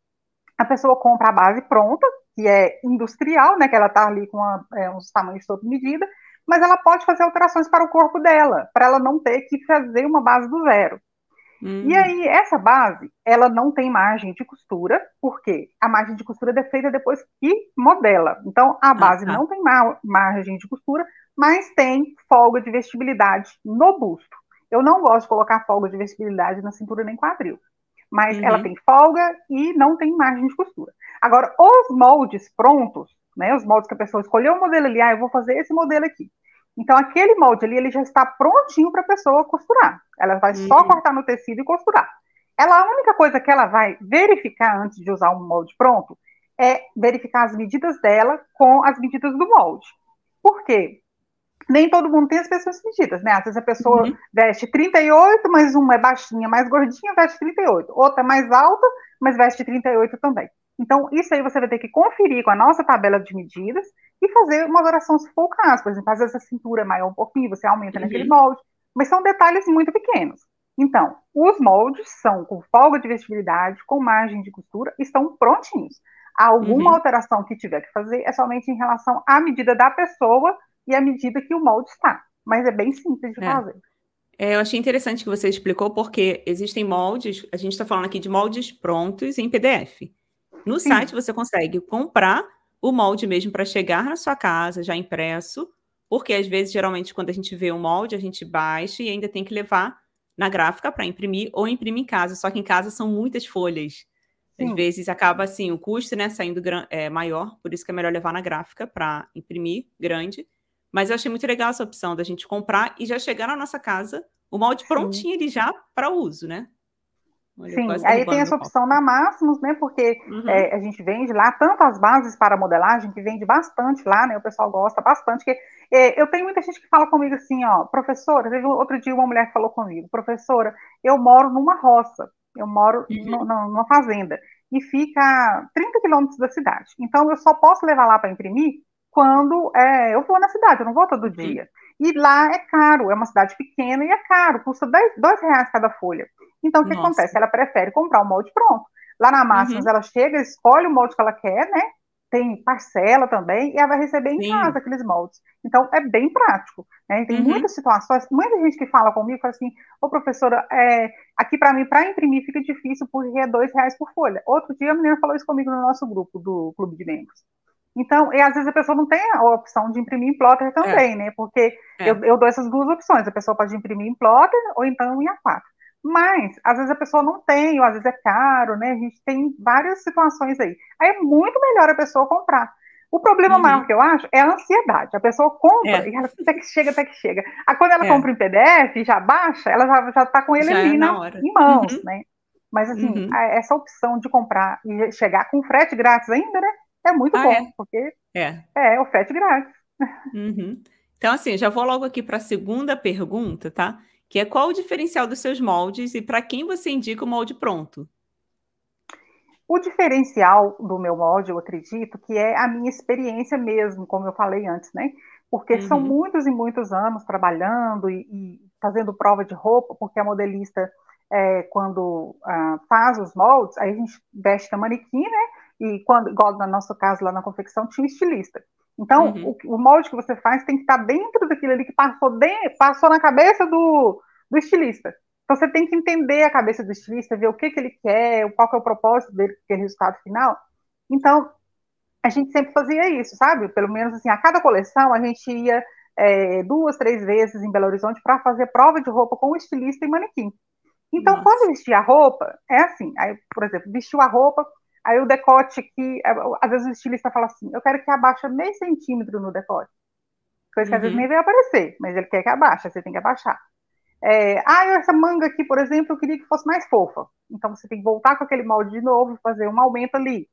A 0.58 0.66
pessoa 0.66 1.00
compra 1.00 1.30
a 1.30 1.32
base 1.32 1.62
pronta, 1.62 2.06
que 2.36 2.48
é 2.48 2.80
industrial, 2.84 3.58
né, 3.58 3.68
que 3.68 3.76
ela 3.76 3.88
está 3.88 4.08
ali 4.08 4.28
com 4.28 4.38
uma, 4.38 4.66
é, 4.76 4.90
uns 4.90 5.12
tamanhos 5.12 5.46
sob 5.46 5.68
medida, 5.68 6.08
mas 6.48 6.62
ela 6.62 6.78
pode 6.78 7.06
fazer 7.06 7.24
alterações 7.24 7.68
para 7.70 7.84
o 7.84 7.90
corpo 7.90 8.20
dela, 8.20 8.70
para 8.74 8.86
ela 8.86 9.00
não 9.00 9.20
ter 9.20 9.42
que 9.42 9.64
fazer 9.66 10.06
uma 10.06 10.22
base 10.22 10.50
do 10.50 10.64
zero. 10.64 11.00
Hum. 11.62 11.90
E 11.90 11.96
aí, 11.96 12.28
essa 12.28 12.58
base, 12.58 13.12
ela 13.26 13.50
não 13.50 13.72
tem 13.72 13.90
margem 13.90 14.34
de 14.34 14.46
costura, 14.46 15.02
porque 15.20 15.70
a 15.82 15.90
margem 15.90 16.16
de 16.16 16.24
costura 16.24 16.58
é 16.60 16.64
feita 16.64 16.92
depois 16.92 17.20
que 17.42 17.72
modela. 17.76 18.38
Então, 18.46 18.78
a 18.82 18.92
ah, 18.92 18.94
base 18.94 19.26
ah, 19.26 19.28
tá. 19.28 19.34
não 19.34 19.48
tem 19.48 19.62
margem 20.04 20.58
de 20.58 20.68
costura, 20.68 21.06
mas 21.36 21.70
tem 21.76 22.16
folga 22.30 22.62
de 22.62 22.72
vestibilidade 22.72 23.50
no 23.66 24.00
busto. 24.00 24.38
Eu 24.70 24.84
não 24.84 25.02
gosto 25.02 25.24
de 25.24 25.30
colocar 25.30 25.66
folga 25.66 25.90
de 25.90 25.98
vestibilidade 25.98 26.62
na 26.62 26.72
cintura 26.72 27.04
nem 27.04 27.16
quadril, 27.16 27.60
mas 28.12 28.38
uhum. 28.38 28.44
ela 28.44 28.62
tem 28.62 28.76
folga 28.86 29.36
e 29.50 29.74
não 29.74 29.98
tem 29.98 30.16
margem 30.16 30.48
de 30.48 30.56
costura. 30.56 30.94
Agora, 31.22 31.54
os 31.60 31.96
moldes 31.96 32.52
prontos, 32.56 33.16
né, 33.38 33.56
os 33.56 33.64
moldes 33.64 33.88
que 33.88 33.94
a 33.94 33.98
pessoa 33.98 34.22
escolheu 34.22 34.54
o 34.54 34.60
modelo 34.60 34.88
ali, 34.88 35.00
ah, 35.00 35.12
eu 35.12 35.20
vou 35.20 35.30
fazer 35.30 35.58
esse 35.58 35.74
modelo 35.74 36.06
aqui. 36.06 36.30
Então, 36.78 36.96
aquele 36.96 37.36
molde 37.36 37.66
ali, 37.66 37.78
ele 37.78 37.92
já 37.92 38.02
está 38.02 38.26
prontinho 38.26 38.92
para 38.92 39.02
a 39.02 39.06
pessoa 39.06 39.46
costurar. 39.46 40.00
Ela 40.20 40.36
vai 40.36 40.52
uhum. 40.52 40.68
só 40.68 40.84
cortar 40.84 41.14
no 41.14 41.24
tecido 41.24 41.62
e 41.62 41.66
costurar. 41.66 42.08
Ela, 42.58 42.80
a 42.80 42.90
única 42.90 43.14
coisa 43.14 43.40
que 43.40 43.50
ela 43.50 43.66
vai 43.66 43.98
verificar 44.02 44.80
antes 44.80 44.98
de 44.98 45.12
usar 45.12 45.32
um 45.32 45.48
molde 45.48 45.74
pronto 45.78 46.18
é 46.60 46.82
verificar 46.96 47.46
as 47.46 47.56
medidas 47.56 48.00
dela 48.02 48.40
com 48.54 48.84
as 48.84 48.98
medidas 49.00 49.32
do 49.32 49.48
molde. 49.48 49.86
Por 50.42 50.64
quê? 50.64 51.02
Nem 51.70 51.90
todo 51.90 52.10
mundo 52.10 52.28
tem 52.28 52.40
as 52.40 52.50
mesmas 52.50 52.82
medidas, 52.84 53.24
né? 53.24 53.32
Às 53.32 53.44
vezes 53.44 53.58
a 53.58 53.62
pessoa 53.62 54.04
uhum. 54.04 54.16
veste 54.34 54.68
38, 54.68 55.52
mas 55.52 55.76
uma 55.76 55.96
é 55.96 55.98
baixinha, 55.98 56.48
mais 56.48 56.70
gordinha, 56.70 57.14
veste 57.16 57.38
38. 57.40 57.92
Outra 57.92 58.24
é 58.24 58.26
mais 58.26 58.52
alta, 58.52 58.88
mas 59.20 59.36
veste 59.36 59.64
38 59.66 60.18
também. 60.18 60.50
Então, 60.80 61.10
isso 61.12 61.34
aí 61.34 61.42
você 61.42 61.60
vai 61.60 61.70
ter 61.70 61.80
que 61.80 61.90
conferir 61.90 62.44
com 62.44 62.52
a 62.52 62.56
nossa 62.56 62.84
tabela 62.84 63.20
de 63.20 63.36
medidas 63.36 63.86
e 64.22 64.30
fazer 64.30 64.66
uma 64.66 64.84
oração 64.84 65.18
se 65.18 65.32
for 65.34 65.46
o 65.46 65.50
caso. 65.50 65.84
Por 65.84 65.92
exemplo, 65.92 66.12
às 66.12 66.20
vezes 66.20 66.36
a 66.36 66.40
cintura 66.40 66.84
é 66.84 66.86
maior 66.86 67.08
um 67.08 67.14
pouquinho, 67.14 67.50
você 67.50 67.66
aumenta 67.66 67.98
uhum. 67.98 68.06
naquele 68.06 68.28
molde, 68.28 68.62
mas 68.96 69.08
são 69.08 69.22
detalhes 69.24 69.66
muito 69.68 69.92
pequenos. 69.92 70.42
Então, 70.78 71.16
os 71.34 71.60
moldes 71.60 72.08
são 72.22 72.46
com 72.46 72.62
folga 72.72 73.00
de 73.00 73.08
vestibilidade, 73.08 73.80
com 73.88 74.00
margem 74.00 74.42
de 74.44 74.52
costura, 74.52 74.94
estão 75.00 75.36
prontinhos. 75.38 75.96
Alguma 76.38 76.92
uhum. 76.92 76.96
alteração 76.96 77.44
que 77.44 77.58
tiver 77.58 77.82
que 77.82 77.92
fazer 77.92 78.22
é 78.22 78.32
somente 78.32 78.70
em 78.70 78.76
relação 78.76 79.24
à 79.28 79.42
medida 79.42 79.76
da 79.76 79.90
pessoa 79.90 80.56
e 80.86 80.94
à 80.94 81.02
medida 81.02 81.42
que 81.42 81.56
o 81.56 81.60
molde 81.60 81.90
está. 81.90 82.22
Mas 82.46 82.66
é 82.68 82.72
bem 82.72 82.92
simples 82.92 83.34
de 83.34 83.44
é. 83.44 83.52
fazer. 83.52 83.76
É, 84.40 84.54
eu 84.54 84.60
achei 84.60 84.80
interessante 84.80 85.24
que 85.24 85.30
você 85.30 85.50
explicou, 85.50 85.92
porque 85.92 86.44
existem 86.46 86.84
moldes, 86.84 87.44
a 87.52 87.58
gente 87.58 87.72
está 87.72 87.84
falando 87.84 88.06
aqui 88.06 88.20
de 88.20 88.30
moldes 88.30 88.72
prontos 88.72 89.40
em 89.40 89.50
PDF. 89.50 90.02
No 90.68 90.80
Sim. 90.80 90.90
site 90.90 91.14
você 91.14 91.34
consegue 91.34 91.80
comprar 91.80 92.46
o 92.82 92.92
molde 92.92 93.26
mesmo 93.26 93.52
para 93.52 93.66
chegar 93.66 94.04
na 94.04 94.16
sua 94.16 94.36
casa, 94.36 94.84
já 94.84 94.96
impresso, 94.96 95.68
porque 96.10 96.34
às 96.34 96.48
vezes, 96.48 96.72
geralmente, 96.72 97.14
quando 97.14 97.30
a 97.30 97.34
gente 97.34 97.56
vê 97.56 97.72
o 97.72 97.80
molde, 97.80 98.16
a 98.16 98.20
gente 98.20 98.46
baixa 98.46 99.04
e 99.04 99.10
ainda 99.10 99.28
tem 99.28 99.44
que 99.44 99.54
levar 99.54 99.98
na 100.38 100.48
gráfica 100.48 100.92
para 100.92 101.06
imprimir 101.06 101.50
ou 101.54 101.68
imprimir 101.68 102.04
em 102.04 102.06
casa. 102.06 102.36
Só 102.36 102.50
que 102.50 102.60
em 102.60 102.64
casa 102.64 102.92
são 102.92 103.10
muitas 103.10 103.46
folhas. 103.46 104.06
Às 104.60 104.74
vezes 104.74 105.08
acaba 105.08 105.44
assim, 105.44 105.72
o 105.72 105.78
custo 105.78 106.16
né, 106.16 106.30
saindo 106.30 106.62
é, 106.90 107.10
maior, 107.10 107.60
por 107.62 107.74
isso 107.74 107.86
que 107.86 107.92
é 107.92 107.94
melhor 107.94 108.12
levar 108.12 108.34
na 108.34 108.42
gráfica 108.42 108.88
para 108.88 109.30
imprimir 109.36 109.86
grande. 110.00 110.48
Mas 110.92 111.10
eu 111.10 111.16
achei 111.16 111.30
muito 111.30 111.46
legal 111.46 111.70
essa 111.70 111.84
opção 111.84 112.16
da 112.16 112.24
gente 112.24 112.48
comprar 112.48 112.96
e 112.98 113.06
já 113.06 113.20
chegar 113.20 113.48
na 113.48 113.56
nossa 113.56 113.80
casa 113.80 114.26
o 114.50 114.58
molde 114.58 114.88
prontinho 114.88 115.36
ali 115.36 115.50
já 115.50 115.72
para 115.94 116.10
uso, 116.10 116.48
né? 116.48 116.68
Olha, 117.60 117.72
Sim, 117.72 117.88
aí 118.06 118.24
tem 118.24 118.40
essa 118.40 118.56
opção 118.56 118.86
na 118.86 119.02
Máximos, 119.02 119.60
né? 119.62 119.74
Porque 119.80 120.20
uhum. 120.28 120.48
é, 120.48 120.76
a 120.76 120.80
gente 120.80 121.02
vende 121.02 121.34
lá 121.34 121.52
tantas 121.54 122.00
bases 122.00 122.36
para 122.36 122.56
modelagem, 122.56 123.12
que 123.12 123.22
vende 123.22 123.46
bastante 123.46 124.04
lá, 124.08 124.28
né? 124.28 124.38
O 124.38 124.42
pessoal 124.42 124.70
gosta 124.70 125.02
bastante. 125.02 125.44
Que, 125.44 125.58
é, 125.92 126.22
eu 126.22 126.28
tenho 126.28 126.44
muita 126.44 126.62
gente 126.62 126.80
que 126.80 126.88
fala 126.88 127.08
comigo 127.08 127.34
assim, 127.34 127.66
ó, 127.66 127.86
professora, 127.86 128.52
teve 128.52 128.66
outro 128.66 129.02
dia 129.02 129.14
uma 129.14 129.26
mulher 129.26 129.48
que 129.48 129.54
falou 129.54 129.72
comigo, 129.72 130.08
professora, 130.12 130.74
eu 131.04 131.18
moro 131.18 131.50
numa 131.50 131.76
roça, 131.82 132.30
eu 132.56 132.68
moro 132.68 133.06
uhum. 133.10 133.46
numa 133.46 133.88
fazenda, 133.88 134.40
e 134.72 134.80
fica 134.82 135.68
30 135.74 136.02
quilômetros 136.02 136.38
da 136.38 136.50
cidade. 136.50 136.92
Então 137.00 137.30
eu 137.32 137.38
só 137.38 137.56
posso 137.56 137.86
levar 137.86 138.06
lá 138.06 138.20
para 138.20 138.32
imprimir 138.32 138.82
quando 139.10 139.72
é, 139.76 140.14
eu 140.14 140.24
vou 140.28 140.40
na 140.40 140.48
cidade, 140.50 140.82
eu 140.82 140.86
não 140.86 140.94
vou 140.94 141.08
todo 141.08 141.24
uhum. 141.24 141.66
E 142.00 142.12
lá 142.14 142.48
é 142.52 142.60
caro, 142.60 143.10
é 143.10 143.16
uma 143.16 143.26
cidade 143.26 143.56
pequena 143.58 144.04
e 144.06 144.10
é 144.10 144.18
caro, 144.18 144.64
custa 144.64 144.86
dois, 144.86 145.14
dois 145.18 145.42
reais 145.42 145.70
cada 145.72 145.90
folha. 145.90 146.28
Então, 146.64 146.82
o 146.82 146.86
que 146.86 146.94
Nossa. 146.94 147.08
acontece? 147.08 147.38
Ela 147.38 147.48
prefere 147.48 147.92
comprar 147.92 148.22
o 148.22 148.28
molde 148.28 148.52
pronto. 148.54 148.86
Lá 149.20 149.32
na 149.32 149.44
Máximos, 149.44 149.84
uhum. 149.84 149.92
ela 149.92 150.02
chega, 150.02 150.40
escolhe 150.40 150.86
o 150.86 150.94
molde 150.94 151.16
que 151.16 151.22
ela 151.22 151.34
quer, 151.34 151.70
né? 151.72 151.82
Tem 152.30 152.62
parcela 152.62 153.28
também, 153.28 153.74
e 153.74 153.78
ela 153.80 153.88
vai 153.88 154.00
receber 154.00 154.32
em 154.32 154.42
Sim. 154.42 154.52
casa 154.52 154.78
aqueles 154.78 155.04
moldes. 155.04 155.40
Então, 155.66 155.90
é 155.94 156.02
bem 156.02 156.32
prático. 156.32 156.86
Né? 157.10 157.26
Tem 157.26 157.40
uhum. 157.40 157.46
muitas 157.46 157.74
situações, 157.74 158.28
muita 158.30 158.60
gente 158.60 158.78
que 158.78 158.86
fala 158.88 159.12
comigo, 159.14 159.40
fala 159.40 159.52
assim, 159.52 159.72
ô 160.02 160.10
professora, 160.10 160.68
é, 160.72 161.10
aqui 161.38 161.58
para 161.58 161.74
mim, 161.74 161.86
para 161.86 162.10
imprimir, 162.10 162.46
fica 162.46 162.62
difícil 162.62 163.08
porque 163.12 163.40
é 163.40 163.48
dois 163.48 163.74
reais 163.74 163.98
por 163.98 164.12
folha. 164.14 164.44
Outro 164.46 164.76
dia 164.76 164.92
a 164.92 164.94
menina 164.94 165.18
falou 165.20 165.36
isso 165.36 165.46
comigo 165.46 165.72
no 165.72 165.82
nosso 165.82 166.06
grupo 166.06 166.38
do 166.38 166.74
Clube 166.76 166.98
de 166.98 167.06
Membros. 167.06 167.44
Então, 167.98 168.32
e 168.32 168.40
às 168.40 168.54
vezes 168.54 168.68
a 168.68 168.72
pessoa 168.72 168.96
não 168.96 169.08
tem 169.08 169.20
a 169.34 169.44
opção 169.44 169.92
de 169.92 170.00
imprimir 170.00 170.30
em 170.30 170.38
plotter 170.38 170.72
também, 170.74 171.14
é. 171.14 171.16
né? 171.16 171.32
Porque 171.36 171.76
é. 172.00 172.10
eu, 172.10 172.24
eu, 172.24 172.38
dou 172.38 172.48
essas 172.48 172.70
duas 172.70 172.88
opções. 172.88 173.28
A 173.28 173.32
pessoa 173.32 173.58
pode 173.58 173.76
imprimir 173.76 174.08
em 174.08 174.16
plotter 174.16 174.60
ou 174.76 174.86
então 174.86 175.22
em 175.22 175.26
A4. 175.26 175.62
Mas, 176.04 176.56
às 176.64 176.78
vezes 176.78 176.92
a 176.92 176.96
pessoa 176.96 177.24
não 177.24 177.42
tem, 177.42 177.80
ou 177.80 177.86
às 177.86 177.94
vezes 177.94 178.06
é 178.06 178.12
caro, 178.24 178.78
né? 178.78 178.92
A 178.92 178.96
gente 178.96 179.20
tem 179.26 179.50
várias 179.60 180.04
situações 180.04 180.60
aí. 180.60 180.76
Aí 181.02 181.10
é 181.10 181.20
muito 181.20 181.60
melhor 181.60 181.90
a 181.90 181.96
pessoa 181.96 182.28
comprar. 182.28 182.72
O 183.12 183.20
problema 183.20 183.56
uhum. 183.56 183.62
maior 183.62 183.86
que 183.86 183.94
eu 183.94 184.02
acho 184.02 184.28
é 184.32 184.42
a 184.42 184.54
ansiedade. 184.54 185.16
A 185.16 185.20
pessoa 185.20 185.50
compra 185.50 186.06
é. 186.06 186.10
e 186.10 186.16
ela 186.16 186.30
até 186.40 186.54
que 186.54 186.66
chega, 186.66 186.92
até 186.92 187.04
que 187.04 187.16
chega. 187.16 187.44
Aí 187.66 187.76
quando 187.76 187.94
ela 187.94 188.06
é. 188.06 188.08
compra 188.08 188.32
em 188.32 188.36
PDF 188.36 188.96
e 188.96 189.04
já 189.04 189.20
baixa, 189.20 189.70
ela 189.70 189.88
já, 189.88 190.12
já 190.12 190.26
tá 190.26 190.42
com 190.42 190.56
ele 190.56 190.72
já 190.72 190.78
ali 190.78 190.96
é 190.96 190.98
na, 190.98 191.30
em 191.30 191.54
mãos, 191.54 191.94
uhum. 191.94 192.02
né? 192.04 192.22
Mas 192.72 192.92
assim, 192.92 193.08
uhum. 193.08 193.36
essa 193.36 193.74
opção 193.74 194.20
de 194.20 194.30
comprar 194.30 194.80
e 194.86 195.12
chegar 195.14 195.50
com 195.50 195.64
frete 195.64 195.96
grátis 195.96 196.30
ainda, 196.30 196.60
né? 196.60 196.68
É 197.08 197.14
muito 197.14 197.36
ah, 197.36 197.44
bom, 197.44 197.52
é? 197.52 197.72
porque 197.78 198.14
é. 198.36 198.64
é 198.76 199.00
o 199.00 199.06
frete 199.06 199.34
grátis. 199.34 199.74
Uhum. 200.34 200.82
Então, 201.18 201.34
assim, 201.34 201.58
já 201.58 201.70
vou 201.70 201.84
logo 201.84 202.06
aqui 202.06 202.22
para 202.22 202.38
a 202.38 202.42
segunda 202.42 202.96
pergunta, 202.96 203.72
tá? 203.72 204.00
Que 204.30 204.40
é 204.40 204.46
qual 204.46 204.68
o 204.68 204.74
diferencial 204.74 205.26
dos 205.26 205.40
seus 205.40 205.60
moldes 205.60 206.14
e 206.14 206.22
para 206.22 206.42
quem 206.42 206.66
você 206.66 206.90
indica 206.90 207.24
o 207.24 207.28
molde 207.28 207.54
pronto? 207.54 208.08
O 209.68 209.80
diferencial 209.80 210.76
do 210.80 211.00
meu 211.00 211.16
molde, 211.16 211.52
eu 211.52 211.58
acredito, 211.58 212.18
que 212.20 212.38
é 212.38 212.58
a 212.58 212.68
minha 212.68 212.90
experiência 212.90 213.58
mesmo, 213.58 214.06
como 214.06 214.28
eu 214.28 214.34
falei 214.34 214.66
antes, 214.68 214.92
né? 214.94 215.12
Porque 215.50 215.76
uhum. 215.76 215.82
são 215.82 216.00
muitos 216.00 216.46
e 216.46 216.52
muitos 216.52 216.92
anos 216.92 217.24
trabalhando 217.24 218.10
e, 218.10 218.28
e, 218.32 218.60
fazendo 218.82 219.14
prova 219.14 219.46
de 219.46 219.54
roupa, 219.54 219.96
porque 219.96 220.20
a 220.20 220.24
modelista, 220.24 220.92
é, 221.32 221.64
quando 221.64 222.36
ah, 222.46 222.80
faz 222.88 223.18
os 223.18 223.34
moldes, 223.34 223.78
aí 223.78 223.92
a 223.92 223.96
gente 223.96 224.14
veste 224.34 224.74
a 224.76 224.78
manequim, 224.78 225.22
né? 225.22 225.46
E 225.80 226.04
quando, 226.06 226.30
igual 226.30 226.58
no 226.58 226.68
nosso 226.68 226.96
caso 226.96 227.24
lá 227.24 227.32
na 227.32 227.42
confecção, 227.42 227.88
tinha 227.88 228.04
um 228.04 228.08
estilista. 228.08 228.64
Então, 229.00 229.28
uhum. 229.28 229.56
o, 229.64 229.76
o, 229.76 229.78
molde 229.78 230.10
que 230.10 230.16
você 230.16 230.36
faz 230.36 230.64
tem 230.64 230.76
que 230.76 230.82
estar 230.82 230.98
dentro 230.98 231.48
daquilo 231.48 231.74
ali 231.74 231.86
que 231.86 231.94
passou, 231.94 232.32
de, 232.32 232.70
passou 232.80 233.10
na 233.10 233.20
cabeça 233.20 233.66
do, 233.66 234.22
do 234.50 234.58
estilista. 234.58 235.14
Então, 235.44 235.56
você 235.56 235.72
tem 235.72 235.88
que 235.88 235.96
entender 235.96 236.44
a 236.44 236.52
cabeça 236.52 236.84
do 236.84 236.92
estilista, 236.92 237.38
ver 237.38 237.48
o 237.48 237.54
que, 237.54 237.70
que 237.70 237.80
ele 237.80 237.92
quer, 238.02 238.52
qual 238.54 238.70
que 238.70 238.76
é 238.76 238.80
o 238.80 238.84
propósito 238.84 239.34
dele, 239.34 239.54
que 239.68 239.74
é 239.74 239.78
o 239.78 239.80
resultado 239.80 240.18
final. 240.24 240.58
Então, 241.10 241.50
a 242.24 242.30
gente 242.30 242.52
sempre 242.52 242.74
fazia 242.74 243.10
isso, 243.22 243.36
sabe? 243.38 243.70
Pelo 243.70 243.88
menos, 243.88 244.16
assim, 244.16 244.30
a 244.30 244.38
cada 244.38 244.60
coleção, 244.62 245.14
a 245.14 245.24
gente 245.24 245.50
ia 245.50 245.82
é, 246.18 246.64
duas, 246.64 246.98
três 246.98 247.24
vezes 247.24 247.62
em 247.62 247.72
Belo 247.72 247.86
Horizonte 247.86 248.22
para 248.22 248.40
fazer 248.40 248.68
prova 248.68 249.00
de 249.00 249.10
roupa 249.10 249.38
com 249.38 249.52
o 249.52 249.56
estilista 249.56 250.06
e 250.06 250.10
manequim. 250.10 250.52
Então, 251.14 251.38
Nossa. 251.38 251.44
quando 251.44 251.70
vestia 251.70 252.00
a 252.00 252.04
roupa, 252.04 252.58
é 252.70 252.84
assim, 252.84 253.14
aí, 253.18 253.38
por 253.54 253.64
exemplo, 253.64 253.92
vestiu 253.92 254.20
a 254.20 254.28
roupa, 254.28 254.66
Aí 255.08 255.22
o 255.22 255.26
decote 255.26 255.82
que, 255.82 256.22
é, 256.26 256.36
às 256.62 256.70
vezes 256.70 256.86
o 256.86 256.92
estilista 256.92 257.32
fala 257.32 257.46
assim, 257.46 257.70
eu 257.74 257.82
quero 257.82 258.04
que 258.04 258.12
abaixe 258.12 258.50
meio 258.50 258.74
centímetro 258.74 259.40
no 259.40 259.54
decote. 259.54 259.90
Coisa 260.76 260.90
que 260.90 260.96
uhum. 260.96 260.98
às 260.98 261.02
vezes 261.02 261.16
uhum. 261.16 261.22
nem 261.22 261.30
vai 261.30 261.38
aparecer, 261.38 261.96
mas 261.98 262.18
ele 262.18 262.26
quer 262.26 262.44
que 262.44 262.50
abaixe, 262.50 262.90
você 262.90 263.02
tem 263.02 263.14
que 263.14 263.18
abaixar. 263.18 263.58
É, 264.22 264.60
ah, 264.66 264.86
essa 264.98 265.14
manga 265.14 265.46
aqui, 265.46 265.64
por 265.64 265.80
exemplo, 265.80 266.14
eu 266.14 266.20
queria 266.20 266.38
que 266.38 266.46
fosse 266.46 266.66
mais 266.66 266.86
fofa. 266.90 267.26
Então 267.50 267.74
você 267.74 267.88
tem 267.88 268.00
que 268.00 268.04
voltar 268.04 268.36
com 268.36 268.44
aquele 268.44 268.64
molde 268.64 268.92
de 268.92 269.02
novo 269.02 269.36
e 269.36 269.42
fazer 269.42 269.70
um 269.70 269.80
aumento 269.80 270.16
ali. 270.16 270.46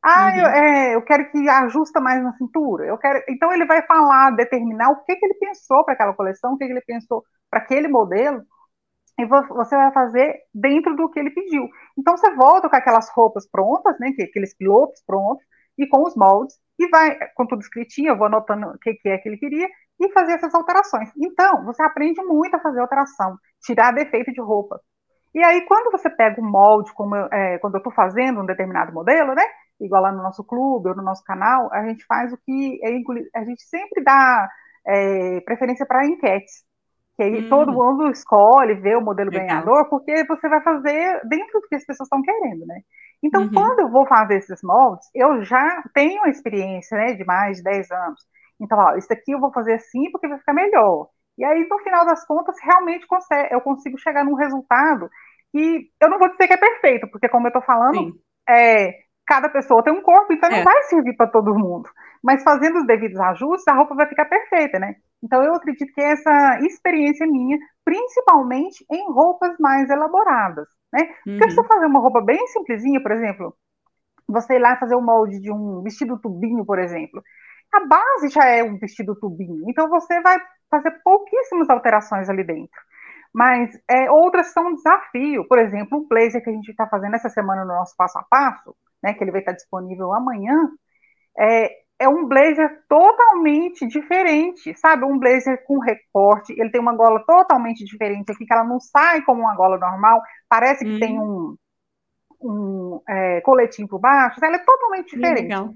Ah, 0.00 0.30
uhum. 0.30 0.38
eu, 0.38 0.46
é, 0.46 0.94
eu, 0.94 1.02
quero 1.02 1.28
que 1.32 1.48
ajusta 1.48 2.00
mais 2.00 2.22
na 2.22 2.32
cintura. 2.34 2.86
Eu 2.86 2.96
quero. 2.96 3.24
Então 3.28 3.52
ele 3.52 3.66
vai 3.66 3.82
falar, 3.82 4.30
determinar 4.36 4.90
o 4.90 5.02
que, 5.02 5.16
que 5.16 5.26
ele 5.26 5.34
pensou 5.34 5.84
para 5.84 5.94
aquela 5.94 6.14
coleção, 6.14 6.54
o 6.54 6.58
que, 6.58 6.64
que 6.64 6.72
ele 6.72 6.82
pensou 6.82 7.24
para 7.50 7.60
aquele 7.60 7.88
modelo, 7.88 8.44
e 9.18 9.24
você 9.24 9.76
vai 9.76 9.92
fazer 9.92 10.40
dentro 10.54 10.94
do 10.94 11.08
que 11.10 11.18
ele 11.18 11.30
pediu. 11.30 11.68
Então 11.98 12.16
você 12.16 12.34
volta 12.34 12.68
com 12.68 12.76
aquelas 12.76 13.08
roupas 13.10 13.48
prontas, 13.48 13.98
né, 13.98 14.12
aqueles 14.22 14.54
pilotos 14.54 15.02
prontos, 15.06 15.44
e 15.78 15.86
com 15.86 16.02
os 16.02 16.14
moldes, 16.14 16.56
e 16.78 16.88
vai, 16.88 17.18
com 17.34 17.46
tudo 17.46 17.60
escritinho, 17.60 18.08
eu 18.08 18.16
vou 18.16 18.26
anotando 18.26 18.68
o 18.68 18.78
que, 18.78 18.94
que 18.94 19.08
é 19.08 19.18
que 19.18 19.28
ele 19.28 19.38
queria, 19.38 19.68
e 19.98 20.12
fazer 20.12 20.32
essas 20.32 20.54
alterações. 20.54 21.10
Então, 21.16 21.64
você 21.64 21.82
aprende 21.82 22.22
muito 22.22 22.54
a 22.54 22.60
fazer 22.60 22.80
alteração, 22.80 23.38
tirar 23.62 23.92
defeito 23.92 24.32
de 24.32 24.40
roupa. 24.40 24.80
E 25.34 25.42
aí, 25.44 25.62
quando 25.66 25.90
você 25.90 26.08
pega 26.08 26.40
o 26.40 26.44
molde, 26.44 26.92
como 26.94 27.14
eu, 27.14 27.26
é, 27.32 27.58
quando 27.58 27.74
eu 27.74 27.78
estou 27.78 27.92
fazendo 27.92 28.40
um 28.40 28.46
determinado 28.46 28.92
modelo, 28.92 29.34
né, 29.34 29.44
igual 29.80 30.02
lá 30.02 30.12
no 30.12 30.22
nosso 30.22 30.44
clube 30.44 30.88
ou 30.88 30.96
no 30.96 31.02
nosso 31.02 31.22
canal, 31.24 31.72
a 31.72 31.86
gente 31.86 32.04
faz 32.06 32.32
o 32.32 32.38
que 32.38 32.80
é, 32.82 33.38
a 33.38 33.44
gente 33.44 33.62
sempre 33.62 34.02
dá 34.02 34.48
é, 34.86 35.40
preferência 35.42 35.86
para 35.86 36.06
enquetes. 36.06 36.64
Que 37.16 37.22
aí 37.22 37.46
hum. 37.46 37.48
todo 37.48 37.72
mundo 37.72 38.10
escolhe, 38.10 38.74
vê 38.74 38.94
o 38.94 39.00
modelo 39.00 39.30
Legal. 39.30 39.46
ganhador, 39.46 39.88
porque 39.88 40.24
você 40.26 40.48
vai 40.48 40.62
fazer 40.62 41.20
dentro 41.28 41.60
do 41.60 41.68
que 41.68 41.74
as 41.74 41.84
pessoas 41.84 42.06
estão 42.06 42.20
querendo, 42.22 42.66
né? 42.66 42.80
Então, 43.22 43.42
uhum. 43.42 43.52
quando 43.52 43.80
eu 43.80 43.90
vou 43.90 44.06
fazer 44.06 44.36
esses 44.36 44.60
moldes, 44.62 45.08
eu 45.14 45.42
já 45.42 45.82
tenho 45.94 46.18
uma 46.18 46.28
experiência, 46.28 46.96
né, 46.98 47.14
de 47.14 47.24
mais 47.24 47.56
de 47.56 47.62
10 47.62 47.90
anos. 47.90 48.20
Então, 48.60 48.78
ó, 48.78 48.94
isso 48.96 49.10
aqui 49.10 49.32
eu 49.32 49.40
vou 49.40 49.50
fazer 49.50 49.74
assim 49.74 50.10
porque 50.12 50.28
vai 50.28 50.38
ficar 50.38 50.52
melhor. 50.52 51.08
E 51.38 51.44
aí, 51.44 51.66
no 51.68 51.78
final 51.78 52.04
das 52.04 52.26
contas, 52.26 52.56
realmente 52.62 53.06
eu 53.50 53.60
consigo 53.60 53.98
chegar 53.98 54.24
num 54.24 54.34
resultado 54.34 55.08
que 55.52 55.90
eu 56.00 56.10
não 56.10 56.18
vou 56.18 56.30
dizer 56.30 56.46
que 56.46 56.54
é 56.54 56.58
perfeito, 56.58 57.08
porque 57.10 57.28
como 57.28 57.46
eu 57.46 57.48
estou 57.48 57.62
falando, 57.62 58.18
é, 58.48 58.92
cada 59.26 59.48
pessoa 59.48 59.82
tem 59.82 59.92
um 59.92 60.02
corpo, 60.02 60.32
então 60.32 60.50
é. 60.50 60.56
não 60.56 60.64
vai 60.64 60.82
servir 60.84 61.14
para 61.16 61.26
todo 61.26 61.54
mundo. 61.54 61.88
Mas 62.22 62.42
fazendo 62.42 62.78
os 62.78 62.86
devidos 62.86 63.20
ajustes, 63.20 63.66
a 63.68 63.74
roupa 63.74 63.94
vai 63.94 64.06
ficar 64.06 64.26
perfeita, 64.26 64.78
né? 64.78 64.96
Então 65.22 65.42
eu 65.42 65.54
acredito 65.54 65.92
que 65.92 66.00
essa 66.00 66.60
experiência 66.60 67.26
minha, 67.26 67.58
principalmente 67.84 68.84
em 68.90 69.12
roupas 69.12 69.56
mais 69.58 69.88
elaboradas, 69.90 70.68
né? 70.92 71.02
Uhum. 71.26 71.38
Porque 71.38 71.50
se 71.50 71.60
eu 71.60 71.64
fazer 71.64 71.86
uma 71.86 72.00
roupa 72.00 72.20
bem 72.20 72.46
simplesinha, 72.48 73.02
por 73.02 73.12
exemplo, 73.12 73.56
você 74.28 74.54
ir 74.54 74.58
lá 74.58 74.76
fazer 74.76 74.94
o 74.94 75.00
molde 75.00 75.40
de 75.40 75.50
um 75.50 75.82
vestido 75.82 76.18
tubinho, 76.18 76.64
por 76.64 76.78
exemplo, 76.78 77.22
a 77.72 77.86
base 77.86 78.28
já 78.28 78.44
é 78.46 78.62
um 78.62 78.78
vestido 78.78 79.14
tubinho, 79.16 79.64
então 79.68 79.88
você 79.88 80.20
vai 80.20 80.38
fazer 80.70 80.90
pouquíssimas 81.04 81.68
alterações 81.70 82.28
ali 82.28 82.44
dentro. 82.44 82.80
Mas 83.32 83.78
é, 83.88 84.10
outras 84.10 84.52
são 84.52 84.68
um 84.68 84.74
desafio. 84.74 85.46
Por 85.46 85.58
exemplo, 85.58 85.98
um 85.98 86.08
blazer 86.08 86.42
que 86.42 86.48
a 86.48 86.52
gente 86.52 86.70
está 86.70 86.86
fazendo 86.88 87.16
essa 87.16 87.28
semana 87.28 87.64
no 87.66 87.74
nosso 87.74 87.94
passo 87.96 88.18
a 88.18 88.22
passo, 88.22 88.74
né, 89.02 89.12
que 89.12 89.22
ele 89.22 89.30
vai 89.30 89.40
estar 89.40 89.52
disponível 89.52 90.12
amanhã, 90.12 90.70
é, 91.38 91.70
é 91.98 92.08
um 92.08 92.26
blazer 92.26 92.82
totalmente 92.88 93.86
diferente, 93.86 94.74
sabe? 94.78 95.04
Um 95.04 95.18
blazer 95.18 95.64
com 95.64 95.78
recorte, 95.78 96.52
ele 96.58 96.70
tem 96.70 96.80
uma 96.80 96.94
gola 96.94 97.24
totalmente 97.26 97.84
diferente 97.84 98.30
aqui, 98.30 98.44
que 98.44 98.52
ela 98.52 98.64
não 98.64 98.78
sai 98.78 99.22
como 99.22 99.42
uma 99.42 99.56
gola 99.56 99.78
normal, 99.78 100.22
parece 100.48 100.84
que 100.84 100.96
hum. 100.96 101.00
tem 101.00 101.18
um, 101.18 101.56
um 102.40 103.00
é, 103.08 103.40
coletinho 103.40 103.88
por 103.88 103.98
baixo, 103.98 104.44
ela 104.44 104.56
é 104.56 104.64
totalmente 104.64 105.16
diferente. 105.16 105.42
Legal. 105.42 105.70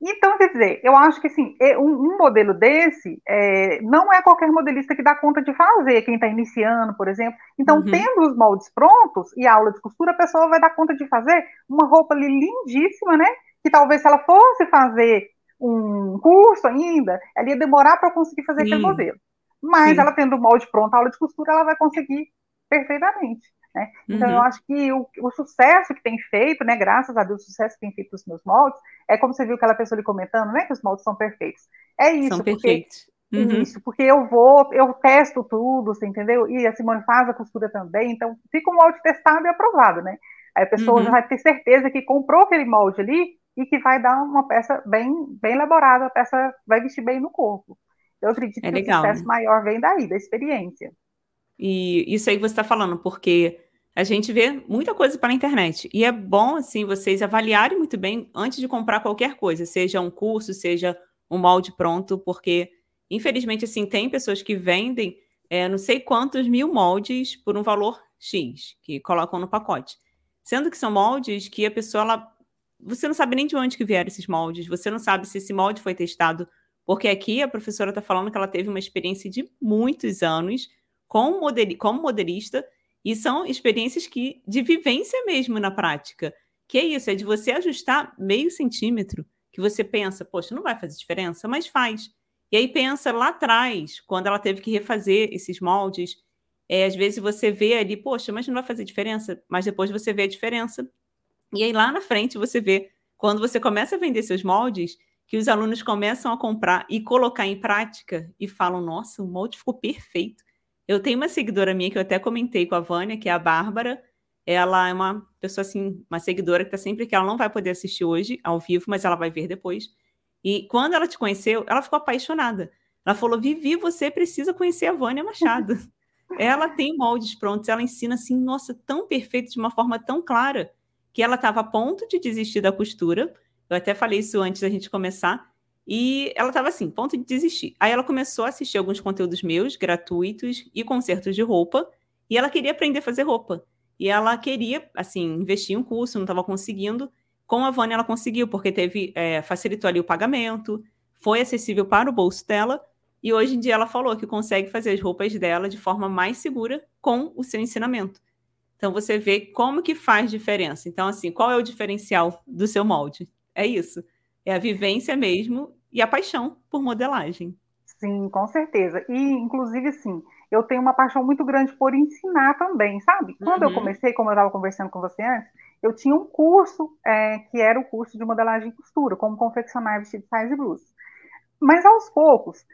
Então, 0.00 0.38
quer 0.38 0.52
dizer, 0.52 0.80
eu 0.84 0.96
acho 0.96 1.20
que 1.20 1.26
assim, 1.26 1.56
um, 1.76 2.12
um 2.12 2.18
modelo 2.18 2.54
desse 2.54 3.20
é, 3.26 3.80
não 3.82 4.12
é 4.12 4.22
qualquer 4.22 4.48
modelista 4.48 4.94
que 4.94 5.02
dá 5.02 5.16
conta 5.16 5.42
de 5.42 5.52
fazer, 5.54 6.02
quem 6.02 6.14
está 6.14 6.28
iniciando, 6.28 6.96
por 6.96 7.08
exemplo. 7.08 7.36
Então, 7.58 7.78
uhum. 7.78 7.84
tendo 7.84 8.20
os 8.20 8.36
moldes 8.36 8.70
prontos 8.72 9.36
e 9.36 9.44
a 9.44 9.54
aula 9.54 9.72
de 9.72 9.80
costura, 9.80 10.12
a 10.12 10.16
pessoa 10.16 10.48
vai 10.48 10.60
dar 10.60 10.70
conta 10.70 10.94
de 10.94 11.04
fazer 11.08 11.44
uma 11.68 11.84
roupa 11.88 12.14
ali 12.14 12.28
lindíssima, 12.28 13.16
né? 13.16 13.26
Que 13.60 13.70
talvez 13.70 14.00
se 14.00 14.06
ela 14.06 14.20
fosse 14.20 14.66
fazer 14.66 15.28
um 15.60 16.18
curso 16.20 16.66
ainda, 16.66 17.20
ela 17.36 17.48
ia 17.48 17.58
demorar 17.58 17.96
para 17.96 18.12
conseguir 18.12 18.44
fazer 18.44 18.62
Sim. 18.62 18.66
aquele 18.66 18.82
modelo. 18.82 19.18
Mas 19.62 19.94
Sim. 19.94 20.00
ela 20.00 20.12
tendo 20.12 20.36
o 20.36 20.40
molde 20.40 20.70
pronto, 20.70 20.94
a 20.94 20.98
aula 20.98 21.10
de 21.10 21.18
costura, 21.18 21.52
ela 21.52 21.64
vai 21.64 21.76
conseguir 21.76 22.28
perfeitamente. 22.68 23.48
Né? 23.74 23.90
Então, 24.08 24.28
uhum. 24.28 24.34
eu 24.34 24.42
acho 24.42 24.64
que 24.66 24.92
o, 24.92 25.06
o, 25.22 25.30
sucesso 25.30 25.94
que 25.94 26.02
tem 26.02 26.18
feito, 26.18 26.64
né, 26.64 26.76
graças 26.76 27.16
a 27.16 27.24
Deus, 27.24 27.42
o 27.42 27.46
sucesso 27.46 27.74
que 27.74 27.80
tem 27.80 27.92
feito 27.92 28.14
os 28.14 28.24
meus 28.26 28.42
moldes, 28.44 28.80
é 29.08 29.18
como 29.18 29.34
você 29.34 29.44
viu 29.44 29.56
aquela 29.56 29.74
pessoa 29.74 29.96
ali 29.96 30.04
comentando, 30.04 30.52
né, 30.52 30.64
que 30.64 30.72
os 30.72 30.82
moldes 30.82 31.04
são 31.04 31.14
perfeitos. 31.14 31.62
É 32.00 32.12
isso. 32.12 32.28
São 32.28 32.38
porque, 32.38 32.52
perfeitos. 32.52 33.08
Uhum. 33.32 33.62
Isso, 33.62 33.80
porque 33.82 34.02
eu 34.02 34.26
vou, 34.26 34.72
eu 34.72 34.94
testo 34.94 35.44
tudo, 35.44 35.94
você 35.94 36.06
entendeu? 36.06 36.48
E 36.48 36.66
a 36.66 36.74
Simone 36.74 37.04
faz 37.04 37.28
a 37.28 37.34
costura 37.34 37.70
também, 37.70 38.12
então 38.12 38.36
fica 38.50 38.70
um 38.70 38.74
molde 38.74 39.02
testado 39.02 39.44
e 39.44 39.48
aprovado, 39.48 40.02
né? 40.02 40.16
Aí 40.56 40.64
a 40.64 40.68
pessoa 40.68 40.98
uhum. 40.98 41.04
já 41.04 41.10
vai 41.10 41.28
ter 41.28 41.38
certeza 41.38 41.90
que 41.90 42.02
comprou 42.02 42.42
aquele 42.42 42.64
molde 42.64 43.00
ali 43.00 43.37
e 43.58 43.66
que 43.66 43.80
vai 43.80 44.00
dar 44.00 44.22
uma 44.22 44.46
peça 44.46 44.80
bem, 44.86 45.12
bem 45.42 45.52
elaborada, 45.52 46.06
a 46.06 46.10
peça 46.10 46.54
vai 46.64 46.80
vestir 46.80 47.04
bem 47.04 47.20
no 47.20 47.28
corpo. 47.28 47.76
Eu 48.22 48.30
acredito 48.30 48.64
é 48.64 48.68
que 48.68 48.74
legal, 48.74 49.02
o 49.02 49.06
sucesso 49.06 49.22
né? 49.22 49.26
maior 49.26 49.64
vem 49.64 49.80
daí, 49.80 50.08
da 50.08 50.16
experiência. 50.16 50.92
E 51.58 52.04
isso 52.06 52.30
aí 52.30 52.36
que 52.36 52.42
você 52.42 52.52
está 52.52 52.62
falando, 52.62 52.98
porque 52.98 53.58
a 53.96 54.04
gente 54.04 54.32
vê 54.32 54.52
muita 54.68 54.94
coisa 54.94 55.18
pela 55.18 55.32
internet. 55.32 55.90
E 55.92 56.04
é 56.04 56.12
bom, 56.12 56.54
assim, 56.54 56.84
vocês 56.84 57.20
avaliarem 57.20 57.76
muito 57.76 57.98
bem 57.98 58.30
antes 58.32 58.60
de 58.60 58.68
comprar 58.68 59.00
qualquer 59.00 59.34
coisa, 59.34 59.66
seja 59.66 60.00
um 60.00 60.10
curso, 60.10 60.54
seja 60.54 60.96
um 61.28 61.36
molde 61.36 61.72
pronto, 61.76 62.16
porque, 62.16 62.70
infelizmente, 63.10 63.64
assim, 63.64 63.84
tem 63.84 64.08
pessoas 64.08 64.40
que 64.40 64.54
vendem 64.54 65.16
é, 65.50 65.68
não 65.68 65.78
sei 65.78 65.98
quantos 65.98 66.46
mil 66.46 66.72
moldes 66.72 67.34
por 67.34 67.56
um 67.56 67.62
valor 67.62 68.00
X, 68.20 68.76
que 68.82 69.00
colocam 69.00 69.40
no 69.40 69.48
pacote. 69.48 69.96
Sendo 70.44 70.70
que 70.70 70.78
são 70.78 70.92
moldes 70.92 71.48
que 71.48 71.66
a 71.66 71.70
pessoa, 71.70 72.04
ela, 72.04 72.37
você 72.80 73.06
não 73.06 73.14
sabe 73.14 73.36
nem 73.36 73.46
de 73.46 73.56
onde 73.56 73.76
que 73.76 73.84
vieram 73.84 74.08
esses 74.08 74.26
moldes, 74.26 74.66
você 74.66 74.90
não 74.90 74.98
sabe 74.98 75.26
se 75.26 75.38
esse 75.38 75.52
molde 75.52 75.80
foi 75.80 75.94
testado, 75.94 76.48
porque 76.84 77.08
aqui 77.08 77.42
a 77.42 77.48
professora 77.48 77.90
está 77.90 78.00
falando 78.00 78.30
que 78.30 78.36
ela 78.36 78.48
teve 78.48 78.68
uma 78.68 78.78
experiência 78.78 79.30
de 79.30 79.50
muitos 79.60 80.22
anos 80.22 80.68
modeli 81.12 81.74
como 81.76 82.02
modelista, 82.02 82.64
e 83.04 83.16
são 83.16 83.46
experiências 83.46 84.06
que 84.06 84.42
de 84.46 84.60
vivência 84.62 85.24
mesmo 85.24 85.58
na 85.58 85.70
prática. 85.70 86.34
Que 86.66 86.78
é 86.78 86.84
isso, 86.84 87.10
é 87.10 87.14
de 87.14 87.24
você 87.24 87.52
ajustar 87.52 88.14
meio 88.18 88.50
centímetro, 88.50 89.24
que 89.50 89.60
você 89.60 89.82
pensa, 89.82 90.24
poxa, 90.24 90.54
não 90.54 90.62
vai 90.62 90.78
fazer 90.78 90.98
diferença, 90.98 91.48
mas 91.48 91.66
faz. 91.66 92.10
E 92.52 92.56
aí 92.56 92.68
pensa 92.68 93.12
lá 93.12 93.28
atrás, 93.28 94.00
quando 94.00 94.26
ela 94.26 94.38
teve 94.38 94.60
que 94.60 94.70
refazer 94.70 95.30
esses 95.32 95.60
moldes, 95.60 96.16
é, 96.68 96.84
às 96.84 96.94
vezes 96.94 97.18
você 97.18 97.50
vê 97.50 97.74
ali, 97.78 97.96
poxa, 97.96 98.32
mas 98.32 98.46
não 98.46 98.54
vai 98.54 98.62
fazer 98.62 98.84
diferença, 98.84 99.42
mas 99.48 99.64
depois 99.64 99.90
você 99.90 100.12
vê 100.12 100.24
a 100.24 100.28
diferença. 100.28 100.86
E 101.54 101.62
aí 101.62 101.72
lá 101.72 101.90
na 101.92 102.00
frente 102.00 102.38
você 102.38 102.60
vê, 102.60 102.90
quando 103.16 103.40
você 103.40 103.58
começa 103.58 103.96
a 103.96 103.98
vender 103.98 104.22
seus 104.22 104.42
moldes, 104.42 104.96
que 105.26 105.36
os 105.36 105.48
alunos 105.48 105.82
começam 105.82 106.32
a 106.32 106.38
comprar 106.38 106.86
e 106.88 107.00
colocar 107.00 107.46
em 107.46 107.60
prática 107.60 108.32
e 108.40 108.48
falam, 108.48 108.80
nossa, 108.80 109.22
o 109.22 109.26
molde 109.28 109.58
ficou 109.58 109.74
perfeito. 109.74 110.42
Eu 110.86 111.00
tenho 111.00 111.18
uma 111.18 111.28
seguidora 111.28 111.74
minha 111.74 111.90
que 111.90 111.98
eu 111.98 112.02
até 112.02 112.18
comentei 112.18 112.64
com 112.66 112.74
a 112.74 112.80
Vânia, 112.80 113.18
que 113.18 113.28
é 113.28 113.32
a 113.32 113.38
Bárbara. 113.38 114.02
Ela 114.46 114.88
é 114.88 114.92
uma 114.92 115.26
pessoa 115.38 115.62
assim, 115.62 116.02
uma 116.10 116.18
seguidora 116.18 116.64
que 116.64 116.68
está 116.68 116.78
sempre 116.78 117.06
que 117.06 117.14
ela 117.14 117.26
não 117.26 117.36
vai 117.36 117.50
poder 117.50 117.70
assistir 117.70 118.04
hoje 118.04 118.40
ao 118.42 118.58
vivo, 118.58 118.86
mas 118.88 119.04
ela 119.04 119.16
vai 119.16 119.30
ver 119.30 119.46
depois. 119.46 119.90
E 120.42 120.66
quando 120.68 120.94
ela 120.94 121.06
te 121.06 121.18
conheceu, 121.18 121.64
ela 121.68 121.82
ficou 121.82 121.98
apaixonada. 121.98 122.70
Ela 123.04 123.14
falou: 123.14 123.38
Vivi, 123.38 123.76
você 123.76 124.10
precisa 124.10 124.54
conhecer 124.54 124.86
a 124.86 124.92
Vânia 124.94 125.22
Machado. 125.22 125.74
ela 126.38 126.70
tem 126.70 126.96
moldes 126.96 127.34
prontos, 127.34 127.68
ela 127.68 127.82
ensina 127.82 128.14
assim, 128.14 128.36
nossa, 128.38 128.74
tão 128.74 129.06
perfeito, 129.06 129.50
de 129.50 129.58
uma 129.58 129.70
forma 129.70 129.98
tão 129.98 130.22
clara, 130.22 130.70
que 131.18 131.22
ela 131.24 131.34
estava 131.34 131.58
a 131.58 131.64
ponto 131.64 132.06
de 132.06 132.20
desistir 132.20 132.60
da 132.60 132.70
costura. 132.70 133.34
Eu 133.68 133.76
até 133.76 133.92
falei 133.92 134.20
isso 134.20 134.40
antes 134.40 134.60
da 134.62 134.68
gente 134.68 134.88
começar. 134.88 135.50
E 135.84 136.32
ela 136.36 136.50
estava 136.50 136.68
assim, 136.68 136.88
ponto 136.88 137.16
de 137.16 137.24
desistir. 137.24 137.74
Aí 137.80 137.90
ela 137.90 138.04
começou 138.04 138.44
a 138.44 138.50
assistir 138.50 138.78
alguns 138.78 139.00
conteúdos 139.00 139.42
meus, 139.42 139.74
gratuitos, 139.74 140.70
e 140.72 140.84
concertos 140.84 141.34
de 141.34 141.42
roupa, 141.42 141.90
e 142.30 142.38
ela 142.38 142.48
queria 142.48 142.70
aprender 142.70 143.00
a 143.00 143.02
fazer 143.02 143.24
roupa. 143.24 143.64
E 143.98 144.08
ela 144.08 144.38
queria, 144.38 144.88
assim, 144.94 145.24
investir 145.24 145.74
em 145.74 145.80
um 145.80 145.82
curso, 145.82 146.18
não 146.18 146.22
estava 146.22 146.44
conseguindo. 146.44 147.10
Com 147.48 147.64
a 147.64 147.72
Vânia 147.72 147.94
ela 147.94 148.04
conseguiu, 148.04 148.46
porque 148.46 148.70
teve, 148.70 149.12
é, 149.16 149.42
facilitou 149.42 149.88
ali 149.88 149.98
o 149.98 150.04
pagamento, 150.04 150.84
foi 151.14 151.40
acessível 151.40 151.84
para 151.84 152.08
o 152.08 152.12
bolso 152.12 152.46
dela, 152.46 152.80
e 153.20 153.32
hoje 153.32 153.56
em 153.56 153.58
dia 153.58 153.74
ela 153.74 153.88
falou 153.88 154.16
que 154.16 154.24
consegue 154.24 154.70
fazer 154.70 154.92
as 154.92 155.00
roupas 155.00 155.36
dela 155.36 155.68
de 155.68 155.78
forma 155.78 156.08
mais 156.08 156.36
segura 156.36 156.86
com 157.00 157.32
o 157.34 157.42
seu 157.42 157.60
ensinamento. 157.60 158.20
Então 158.78 158.92
você 158.92 159.18
vê 159.18 159.40
como 159.40 159.82
que 159.82 159.94
faz 159.94 160.30
diferença. 160.30 160.88
Então, 160.88 161.08
assim, 161.08 161.32
qual 161.32 161.50
é 161.50 161.56
o 161.56 161.62
diferencial 161.62 162.40
do 162.46 162.66
seu 162.66 162.84
molde? 162.84 163.28
É 163.52 163.66
isso. 163.66 164.02
É 164.46 164.54
a 164.54 164.58
vivência 164.58 165.16
mesmo 165.16 165.76
e 165.92 166.00
a 166.00 166.06
paixão 166.06 166.56
por 166.70 166.80
modelagem. 166.80 167.58
Sim, 167.84 168.28
com 168.28 168.46
certeza. 168.46 169.04
E, 169.08 169.18
inclusive, 169.18 169.90
sim, 169.90 170.22
eu 170.48 170.62
tenho 170.62 170.80
uma 170.80 170.94
paixão 170.94 171.24
muito 171.24 171.44
grande 171.44 171.72
por 171.72 171.92
ensinar 171.92 172.54
também, 172.54 173.00
sabe? 173.00 173.34
Quando 173.42 173.62
uhum. 173.64 173.70
eu 173.70 173.74
comecei, 173.74 174.12
como 174.12 174.30
eu 174.30 174.34
estava 174.34 174.50
conversando 174.50 174.90
com 174.90 175.00
você 175.00 175.22
antes, 175.22 175.50
eu 175.82 175.92
tinha 175.92 176.14
um 176.14 176.24
curso 176.24 176.96
é, 177.04 177.40
que 177.50 177.60
era 177.60 177.80
o 177.80 177.84
curso 177.84 178.16
de 178.16 178.24
modelagem 178.24 178.68
e 178.68 178.72
costura, 178.72 179.16
como 179.16 179.36
confeccionar 179.36 179.98
vestido 179.98 180.24
size 180.32 180.54
blues. 180.54 180.82
Mas 181.60 181.84
aos 181.84 182.08
poucos, 182.10 182.64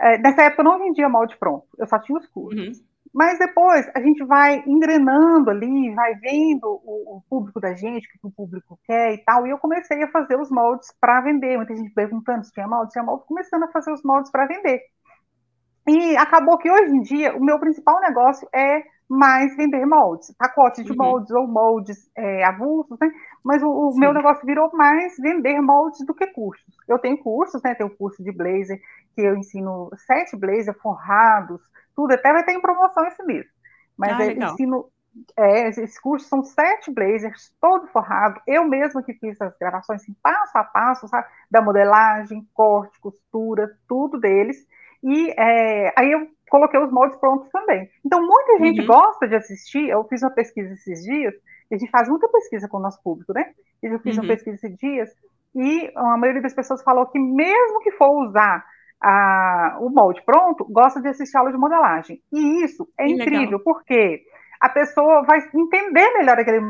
é, 0.00 0.16
nessa 0.16 0.44
época 0.44 0.62
eu 0.62 0.64
não 0.64 0.78
vendia 0.78 1.08
molde 1.08 1.36
pronto, 1.36 1.66
eu 1.78 1.86
só 1.86 1.98
tinha 1.98 2.18
os 2.18 2.26
cursos. 2.28 2.78
Uhum. 2.78 2.84
Mas 3.14 3.38
depois 3.38 3.88
a 3.94 4.00
gente 4.00 4.24
vai 4.24 4.64
engrenando 4.66 5.48
ali, 5.48 5.94
vai 5.94 6.16
vendo 6.16 6.64
o, 6.64 7.18
o, 7.18 7.22
público 7.30 7.60
da 7.60 7.72
gente, 7.72 8.08
o 8.08 8.10
que 8.10 8.26
o 8.26 8.30
público 8.32 8.76
quer 8.84 9.14
e 9.14 9.18
tal. 9.18 9.46
E 9.46 9.50
eu 9.50 9.58
comecei 9.58 10.02
a 10.02 10.10
fazer 10.10 10.36
os 10.36 10.50
moldes 10.50 10.92
para 11.00 11.20
vender. 11.20 11.56
Muita 11.56 11.76
gente 11.76 11.94
perguntando 11.94 12.44
se 12.44 12.52
tinha 12.52 12.66
molde, 12.66 12.88
se 12.88 12.94
tinha 12.94 13.04
molde, 13.04 13.24
começando 13.26 13.62
a 13.62 13.68
fazer 13.68 13.92
os 13.92 14.02
moldes 14.02 14.32
para 14.32 14.46
vender. 14.46 14.80
E 15.86 16.16
acabou 16.16 16.58
que 16.58 16.68
hoje 16.68 16.92
em 16.92 17.02
dia 17.02 17.36
o 17.36 17.44
meu 17.44 17.60
principal 17.60 18.00
negócio 18.00 18.48
é 18.52 18.82
mais 19.08 19.54
vender 19.56 19.84
moldes, 19.86 20.34
pacotes 20.36 20.84
de 20.84 20.90
uhum. 20.90 20.96
moldes 20.98 21.30
ou 21.30 21.46
moldes 21.46 22.10
é, 22.16 22.42
avulsos, 22.42 22.98
né? 22.98 23.12
Mas 23.44 23.62
o, 23.62 23.68
o 23.68 23.96
meu 23.96 24.12
negócio 24.12 24.44
virou 24.44 24.70
mais 24.72 25.16
vender 25.18 25.60
moldes 25.60 26.04
do 26.04 26.14
que 26.14 26.26
cursos. 26.28 26.74
Eu 26.88 26.98
tenho 26.98 27.18
cursos, 27.18 27.62
né? 27.62 27.74
Tenho 27.74 27.90
curso 27.90 28.24
de 28.24 28.32
blazer 28.32 28.80
que 29.14 29.20
eu 29.20 29.36
ensino 29.36 29.90
sete 30.06 30.36
blazers 30.36 30.76
forrados, 30.80 31.60
tudo, 31.94 32.12
até 32.12 32.32
vai 32.32 32.44
ter 32.44 32.52
em 32.52 32.60
promoção 32.60 33.06
esse 33.06 33.22
mês. 33.24 33.46
Mas 33.96 34.12
ah, 34.12 34.26
eu 34.26 34.42
ensino. 34.42 34.90
É, 35.36 35.68
esses 35.68 35.98
cursos 36.00 36.28
são 36.28 36.42
sete 36.42 36.92
blazers, 36.92 37.54
todo 37.60 37.86
forrado. 37.88 38.40
Eu 38.48 38.64
mesma 38.64 39.02
que 39.02 39.14
fiz 39.14 39.40
as 39.40 39.56
gravações 39.56 40.02
assim, 40.02 40.14
passo 40.20 40.58
a 40.58 40.64
passo, 40.64 41.06
sabe? 41.06 41.28
Da 41.48 41.62
modelagem, 41.62 42.44
corte, 42.52 42.98
costura, 43.00 43.70
tudo 43.88 44.18
deles. 44.18 44.66
E 45.04 45.30
é, 45.38 45.92
aí 45.96 46.10
eu 46.10 46.26
coloquei 46.50 46.80
os 46.80 46.90
moldes 46.90 47.16
prontos 47.18 47.48
também. 47.50 47.88
Então, 48.04 48.20
muita 48.20 48.58
gente 48.58 48.80
uhum. 48.80 48.86
gosta 48.86 49.28
de 49.28 49.36
assistir. 49.36 49.88
Eu 49.88 50.02
fiz 50.04 50.20
uma 50.22 50.30
pesquisa 50.30 50.72
esses 50.72 51.04
dias, 51.04 51.34
a 51.70 51.76
gente 51.76 51.90
faz 51.90 52.08
muita 52.08 52.28
pesquisa 52.28 52.68
com 52.68 52.78
o 52.78 52.80
nosso 52.80 53.02
público, 53.02 53.32
né? 53.32 53.52
Eu 53.82 53.98
fiz 54.00 54.16
uhum. 54.16 54.24
uma 54.24 54.28
pesquisa 54.28 54.56
esses 54.56 54.76
dias 54.78 55.10
e 55.54 55.92
a 55.94 56.16
maioria 56.16 56.42
das 56.42 56.54
pessoas 56.54 56.82
falou 56.82 57.06
que 57.06 57.18
mesmo 57.18 57.80
que 57.80 57.92
for 57.92 58.10
usar 58.26 58.64
a, 59.04 59.76
o 59.80 59.90
molde 59.90 60.22
pronto, 60.24 60.64
gosta 60.64 61.00
de 61.00 61.08
assistir 61.08 61.36
aula 61.36 61.52
de 61.52 61.58
modelagem. 61.58 62.22
E 62.32 62.64
isso 62.64 62.88
é 62.98 63.06
incrível, 63.06 63.58
legal. 63.58 63.60
porque 63.60 64.22
a 64.58 64.68
pessoa 64.70 65.22
vai 65.24 65.38
entender 65.54 66.10
melhor 66.14 66.38
aquele 66.38 66.60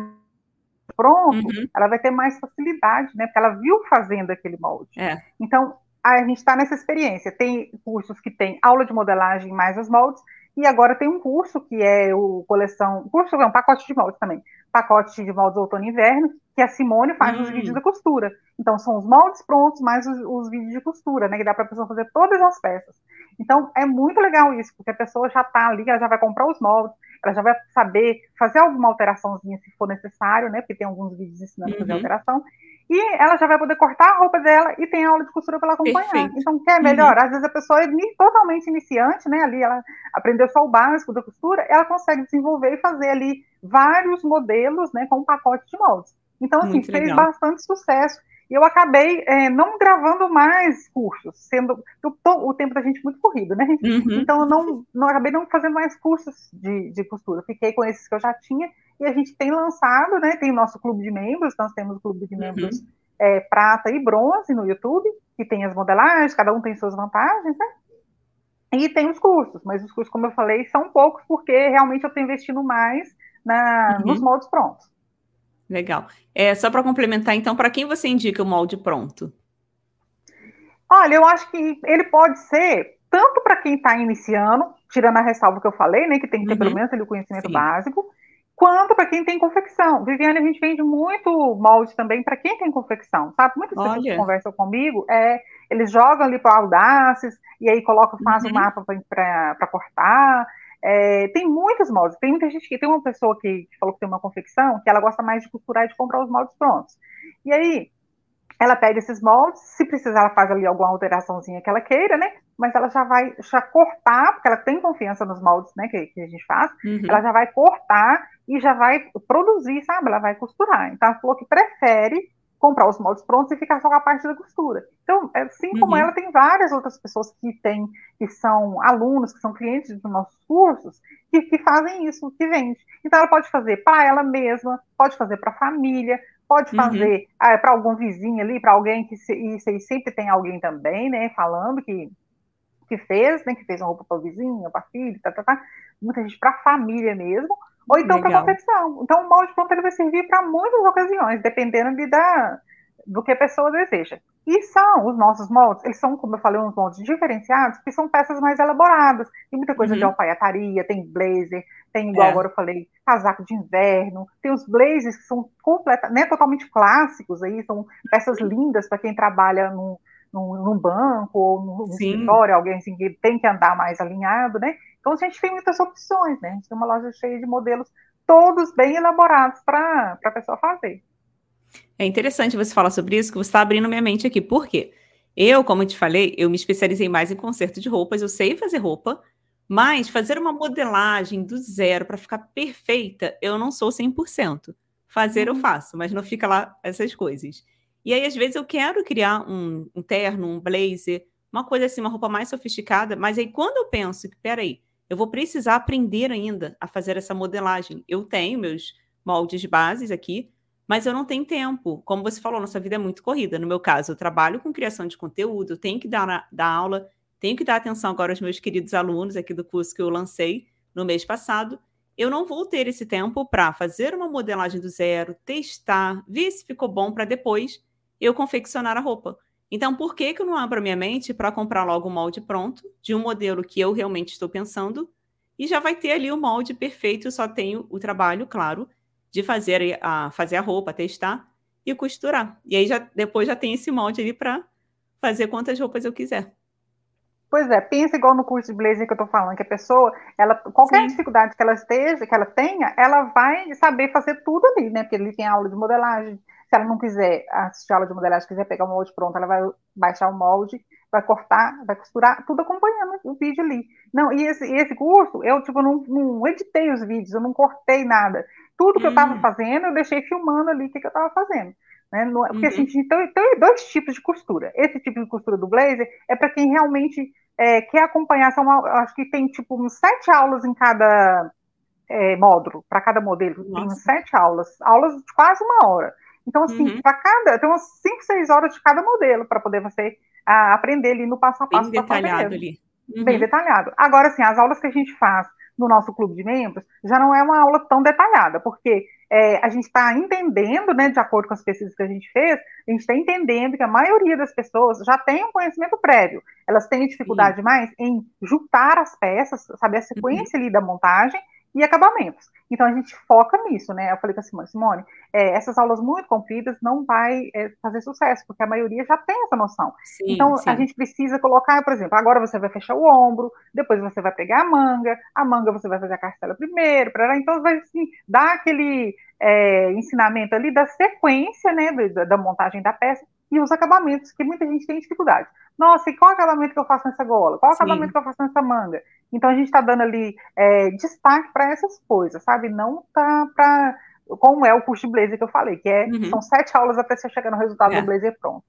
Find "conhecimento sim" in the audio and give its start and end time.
87.06-87.52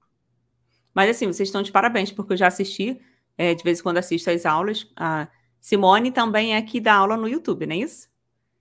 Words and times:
Mas 0.94 1.10
assim, 1.10 1.26
vocês 1.26 1.48
estão 1.48 1.62
de 1.62 1.72
parabéns, 1.72 2.10
porque 2.10 2.32
eu 2.32 2.36
já 2.36 2.48
assisti, 2.48 3.00
é, 3.38 3.54
de 3.54 3.62
vez 3.62 3.80
em 3.80 3.82
quando 3.82 3.98
assisto 3.98 4.30
as 4.30 4.44
aulas. 4.44 4.90
A 4.96 5.28
Simone 5.60 6.10
também 6.10 6.54
é 6.54 6.58
aqui 6.58 6.80
da 6.80 6.94
aula 6.94 7.16
no 7.16 7.28
YouTube, 7.28 7.66
não 7.66 7.74
é 7.74 7.78
isso? 7.78 8.08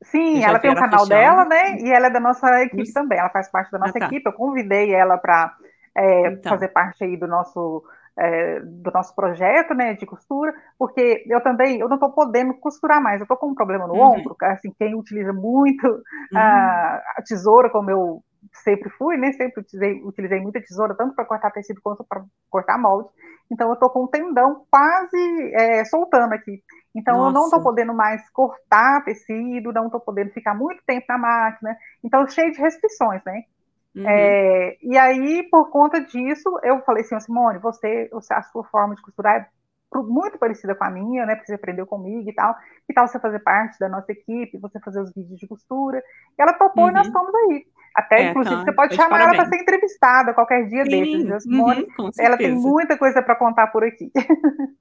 Sim, 0.03 0.43
ela 0.43 0.59
tem 0.59 0.69
o 0.69 0.73
um 0.73 0.75
canal 0.75 1.05
fechando. 1.05 1.09
dela, 1.09 1.45
né? 1.45 1.79
E 1.79 1.91
ela 1.91 2.07
é 2.07 2.09
da 2.09 2.19
nossa 2.19 2.63
equipe 2.63 2.83
isso. 2.83 2.93
também. 2.93 3.17
Ela 3.17 3.29
faz 3.29 3.49
parte 3.49 3.71
da 3.71 3.79
nossa 3.79 3.97
ah, 3.97 3.99
tá. 4.01 4.05
equipe. 4.07 4.27
Eu 4.27 4.33
convidei 4.33 4.93
ela 4.93 5.17
para 5.17 5.55
é, 5.95 6.27
então. 6.27 6.51
fazer 6.51 6.67
parte 6.69 7.03
aí 7.03 7.15
do 7.17 7.27
nosso 7.27 7.83
é, 8.17 8.59
do 8.61 8.91
nosso 8.91 9.13
projeto, 9.13 9.73
né, 9.73 9.93
de 9.93 10.05
costura, 10.05 10.53
porque 10.79 11.23
eu 11.27 11.41
também, 11.41 11.79
eu 11.79 11.87
não 11.87 11.95
estou 11.95 12.11
podendo 12.11 12.53
costurar 12.55 13.01
mais, 13.01 13.19
eu 13.19 13.25
estou 13.25 13.37
com 13.37 13.47
um 13.47 13.55
problema 13.55 13.87
no 13.87 13.93
uhum. 13.93 14.19
ombro, 14.19 14.35
assim, 14.43 14.71
quem 14.77 14.95
utiliza 14.95 15.33
muito 15.33 15.85
uhum. 15.85 16.37
a, 16.37 17.01
a, 17.17 17.21
tesoura, 17.25 17.69
como 17.69 17.91
eu 17.91 18.23
sempre 18.63 18.89
fui, 18.91 19.17
né, 19.17 19.33
sempre 19.33 19.61
utilizei, 19.61 20.01
utilizei 20.03 20.39
muita 20.39 20.61
tesoura, 20.61 20.95
tanto 20.95 21.13
para 21.13 21.25
cortar 21.25 21.51
tecido 21.51 21.81
quanto 21.83 22.05
para 22.07 22.23
cortar 22.49 22.77
molde, 22.77 23.09
então 23.51 23.67
eu 23.67 23.73
estou 23.73 23.89
com 23.89 24.05
o 24.05 24.07
tendão 24.07 24.65
quase 24.71 25.53
é, 25.53 25.83
soltando 25.83 26.33
aqui, 26.33 26.63
então 26.95 27.17
Nossa. 27.17 27.29
eu 27.29 27.33
não 27.33 27.43
estou 27.45 27.61
podendo 27.61 27.93
mais 27.93 28.29
cortar 28.29 29.03
tecido, 29.03 29.73
não 29.73 29.87
estou 29.87 29.99
podendo 29.99 30.31
ficar 30.31 30.55
muito 30.55 30.81
tempo 30.85 31.05
na 31.09 31.17
máquina, 31.17 31.75
então 32.01 32.25
cheio 32.27 32.51
de 32.53 32.61
restrições, 32.61 33.21
né, 33.25 33.43
Uhum. 33.95 34.07
É, 34.07 34.77
e 34.81 34.97
aí, 34.97 35.47
por 35.49 35.69
conta 35.69 36.01
disso, 36.01 36.59
eu 36.63 36.81
falei 36.81 37.03
assim, 37.03 37.19
Simone, 37.19 37.59
você, 37.59 38.09
a 38.31 38.41
sua 38.43 38.63
forma 38.65 38.93
de 38.93 39.01
costurar 39.01 39.35
é 39.35 39.47
muito 39.93 40.37
parecida 40.37 40.75
com 40.75 40.83
a 40.83 40.89
minha, 40.89 41.25
né? 41.25 41.35
Porque 41.35 41.47
você 41.47 41.53
aprendeu 41.53 41.87
comigo 41.87 42.29
e 42.29 42.33
tal. 42.33 42.55
Que 42.85 42.93
tal 42.93 43.07
você 43.07 43.19
fazer 43.19 43.39
parte 43.39 43.79
da 43.79 43.87
nossa 43.87 44.11
equipe, 44.11 44.57
você 44.57 44.79
fazer 44.79 44.99
os 44.99 45.13
vídeos 45.13 45.39
de 45.39 45.47
costura? 45.47 46.03
E 46.37 46.41
ela 46.41 46.53
topou 46.53 46.85
uhum. 46.85 46.89
e 46.89 46.93
nós 46.93 47.07
estamos 47.07 47.31
uhum. 47.33 47.51
aí. 47.51 47.65
Até, 47.95 48.23
é, 48.23 48.29
inclusive, 48.29 48.57
tá. 48.57 48.63
você 48.63 48.73
pode 48.73 48.93
chamar 48.93 49.21
ela 49.21 49.33
para 49.33 49.47
ser 49.47 49.55
entrevistada 49.55 50.33
qualquer 50.33 50.67
dia 50.67 50.83
Sim. 50.83 51.23
desses. 51.23 51.43
Simone, 51.43 51.87
uhum, 51.97 52.09
ela 52.19 52.35
tem 52.35 52.51
muita 52.51 52.97
coisa 52.97 53.21
para 53.21 53.35
contar 53.35 53.67
por 53.67 53.83
aqui. 53.85 54.11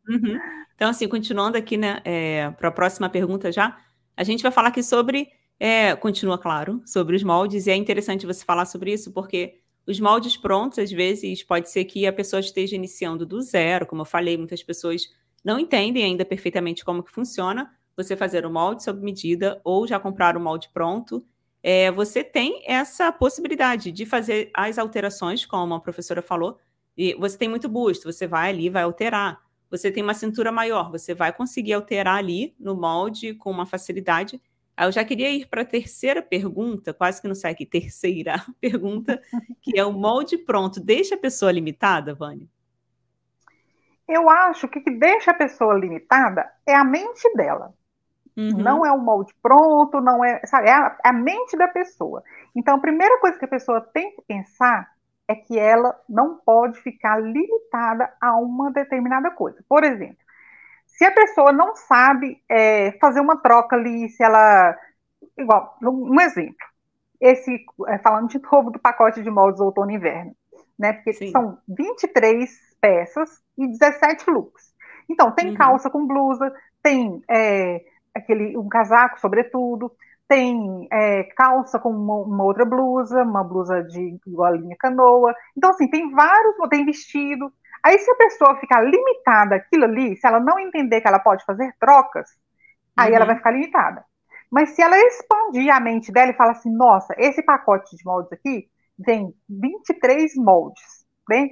Uhum. 0.08 0.38
Então, 0.74 0.90
assim, 0.90 1.08
continuando 1.08 1.56
aqui, 1.56 1.76
né, 1.76 2.00
é, 2.04 2.50
para 2.50 2.68
a 2.68 2.72
próxima 2.72 3.08
pergunta 3.08 3.52
já, 3.52 3.76
a 4.16 4.24
gente 4.24 4.42
vai 4.42 4.50
falar 4.50 4.68
aqui 4.68 4.82
sobre 4.82 5.28
é, 5.58 5.94
continua 5.96 6.38
claro, 6.38 6.82
sobre 6.84 7.16
os 7.16 7.22
moldes, 7.22 7.66
e 7.66 7.70
é 7.70 7.76
interessante 7.76 8.26
você 8.26 8.44
falar 8.44 8.66
sobre 8.66 8.92
isso, 8.92 9.12
porque 9.12 9.60
os 9.86 10.00
moldes 10.00 10.36
prontos, 10.36 10.78
às 10.78 10.90
vezes, 10.90 11.42
pode 11.42 11.70
ser 11.70 11.84
que 11.84 12.06
a 12.06 12.12
pessoa 12.12 12.40
esteja 12.40 12.74
iniciando 12.74 13.26
do 13.26 13.40
zero, 13.42 13.86
como 13.86 14.02
eu 14.02 14.06
falei, 14.06 14.36
muitas 14.36 14.62
pessoas 14.62 15.08
não 15.44 15.58
entendem 15.58 16.04
ainda 16.04 16.24
perfeitamente 16.24 16.84
como 16.84 17.02
que 17.02 17.10
funciona 17.10 17.70
você 17.96 18.16
fazer 18.16 18.46
o 18.46 18.50
molde 18.50 18.82
sob 18.82 19.00
medida 19.02 19.60
ou 19.62 19.86
já 19.86 20.00
comprar 20.00 20.36
o 20.36 20.40
molde 20.40 20.70
pronto. 20.72 21.24
É, 21.62 21.90
você 21.92 22.24
tem 22.24 22.62
essa 22.66 23.12
possibilidade 23.12 23.92
de 23.92 24.04
fazer 24.04 24.50
as 24.54 24.78
alterações, 24.78 25.46
como 25.46 25.74
a 25.74 25.80
professora 25.80 26.22
falou, 26.22 26.58
e 26.96 27.14
você 27.14 27.36
tem 27.36 27.48
muito 27.48 27.68
busto, 27.68 28.10
você 28.10 28.26
vai 28.26 28.50
ali, 28.50 28.68
vai 28.68 28.82
alterar. 28.82 29.42
Você 29.70 29.90
tem 29.90 30.02
uma 30.02 30.14
cintura 30.14 30.52
maior, 30.52 30.90
você 30.90 31.14
vai 31.14 31.32
conseguir 31.32 31.72
alterar 31.74 32.16
ali 32.16 32.54
no 32.58 32.74
molde 32.74 33.34
com 33.34 33.50
uma 33.50 33.66
facilidade 33.66 34.40
eu 34.78 34.92
já 34.92 35.04
queria 35.04 35.30
ir 35.30 35.46
para 35.46 35.62
a 35.62 35.66
terceira 35.66 36.20
pergunta, 36.20 36.92
quase 36.92 37.20
que 37.20 37.28
não 37.28 37.34
sai 37.34 37.52
aqui, 37.52 37.64
terceira 37.64 38.34
pergunta, 38.60 39.20
que 39.62 39.78
é 39.78 39.84
o 39.84 39.92
molde 39.92 40.38
pronto. 40.38 40.80
Deixa 40.80 41.14
a 41.14 41.18
pessoa 41.18 41.52
limitada, 41.52 42.14
Vânia? 42.14 42.48
Eu 44.08 44.28
acho 44.28 44.68
que 44.68 44.78
o 44.78 44.84
que 44.84 44.90
deixa 44.90 45.30
a 45.30 45.34
pessoa 45.34 45.74
limitada 45.74 46.50
é 46.66 46.74
a 46.74 46.84
mente 46.84 47.32
dela. 47.34 47.72
Uhum. 48.36 48.58
Não 48.58 48.84
é 48.84 48.90
o 48.90 48.98
molde 48.98 49.32
pronto, 49.40 50.00
não 50.00 50.24
é, 50.24 50.44
sabe, 50.44 50.68
é 50.68 50.72
a, 50.72 50.98
é 51.04 51.08
a 51.08 51.12
mente 51.12 51.56
da 51.56 51.68
pessoa. 51.68 52.22
Então, 52.54 52.74
a 52.74 52.80
primeira 52.80 53.18
coisa 53.20 53.38
que 53.38 53.44
a 53.44 53.48
pessoa 53.48 53.80
tem 53.80 54.14
que 54.16 54.22
pensar 54.22 54.92
é 55.28 55.34
que 55.34 55.58
ela 55.58 55.98
não 56.08 56.36
pode 56.36 56.78
ficar 56.80 57.18
limitada 57.20 58.12
a 58.20 58.36
uma 58.36 58.70
determinada 58.72 59.30
coisa. 59.30 59.64
Por 59.68 59.84
exemplo, 59.84 60.23
se 60.96 61.04
a 61.04 61.10
pessoa 61.10 61.52
não 61.52 61.74
sabe 61.74 62.40
é, 62.48 62.92
fazer 63.00 63.20
uma 63.20 63.36
troca 63.36 63.76
ali, 63.76 64.08
se 64.08 64.22
ela. 64.22 64.76
Igual, 65.36 65.76
um 65.82 66.20
exemplo. 66.20 66.54
Esse, 67.20 67.64
é, 67.88 67.98
falando 67.98 68.28
de 68.28 68.40
novo 68.40 68.70
do 68.70 68.78
pacote 68.78 69.22
de 69.22 69.30
moldes 69.30 69.60
outono 69.60 69.90
e 69.90 69.94
inverno, 69.94 70.34
né? 70.78 70.92
Porque 70.92 71.12
Sim. 71.14 71.30
são 71.30 71.58
23 71.68 72.50
peças 72.80 73.42
e 73.58 73.66
17 73.66 74.30
looks. 74.30 74.72
Então, 75.08 75.32
tem 75.32 75.50
uhum. 75.50 75.56
calça 75.56 75.90
com 75.90 76.06
blusa, 76.06 76.52
tem 76.82 77.22
é, 77.28 77.84
aquele, 78.14 78.56
um 78.56 78.68
casaco, 78.68 79.20
sobretudo, 79.20 79.90
tem 80.28 80.86
é, 80.92 81.24
calça 81.36 81.78
com 81.78 81.90
uma, 81.90 82.14
uma, 82.16 82.44
outra 82.44 82.64
blusa, 82.64 83.22
uma 83.22 83.42
blusa 83.42 83.82
de 83.82 84.18
golinha 84.26 84.76
canoa. 84.78 85.34
Então, 85.56 85.70
assim, 85.70 85.88
tem 85.88 86.10
vários, 86.12 86.54
tem 86.70 86.84
vestido. 86.84 87.52
Aí, 87.84 87.98
se 87.98 88.10
a 88.10 88.14
pessoa 88.14 88.58
ficar 88.58 88.80
limitada 88.80 89.56
aquilo 89.56 89.84
ali, 89.84 90.16
se 90.16 90.26
ela 90.26 90.40
não 90.40 90.58
entender 90.58 91.02
que 91.02 91.08
ela 91.08 91.18
pode 91.18 91.44
fazer 91.44 91.70
trocas, 91.78 92.30
aí 92.96 93.10
uhum. 93.10 93.16
ela 93.16 93.26
vai 93.26 93.36
ficar 93.36 93.50
limitada. 93.50 94.02
Mas 94.50 94.70
se 94.70 94.80
ela 94.80 94.96
expandir 94.96 95.70
a 95.74 95.80
mente 95.80 96.10
dela 96.10 96.30
e 96.30 96.36
falar 96.36 96.52
assim, 96.52 96.74
nossa, 96.74 97.14
esse 97.18 97.42
pacote 97.42 97.94
de 97.94 98.02
moldes 98.04 98.32
aqui 98.32 98.68
vem 98.98 99.34
23 99.48 100.34
moldes, 100.36 101.04
né? 101.28 101.48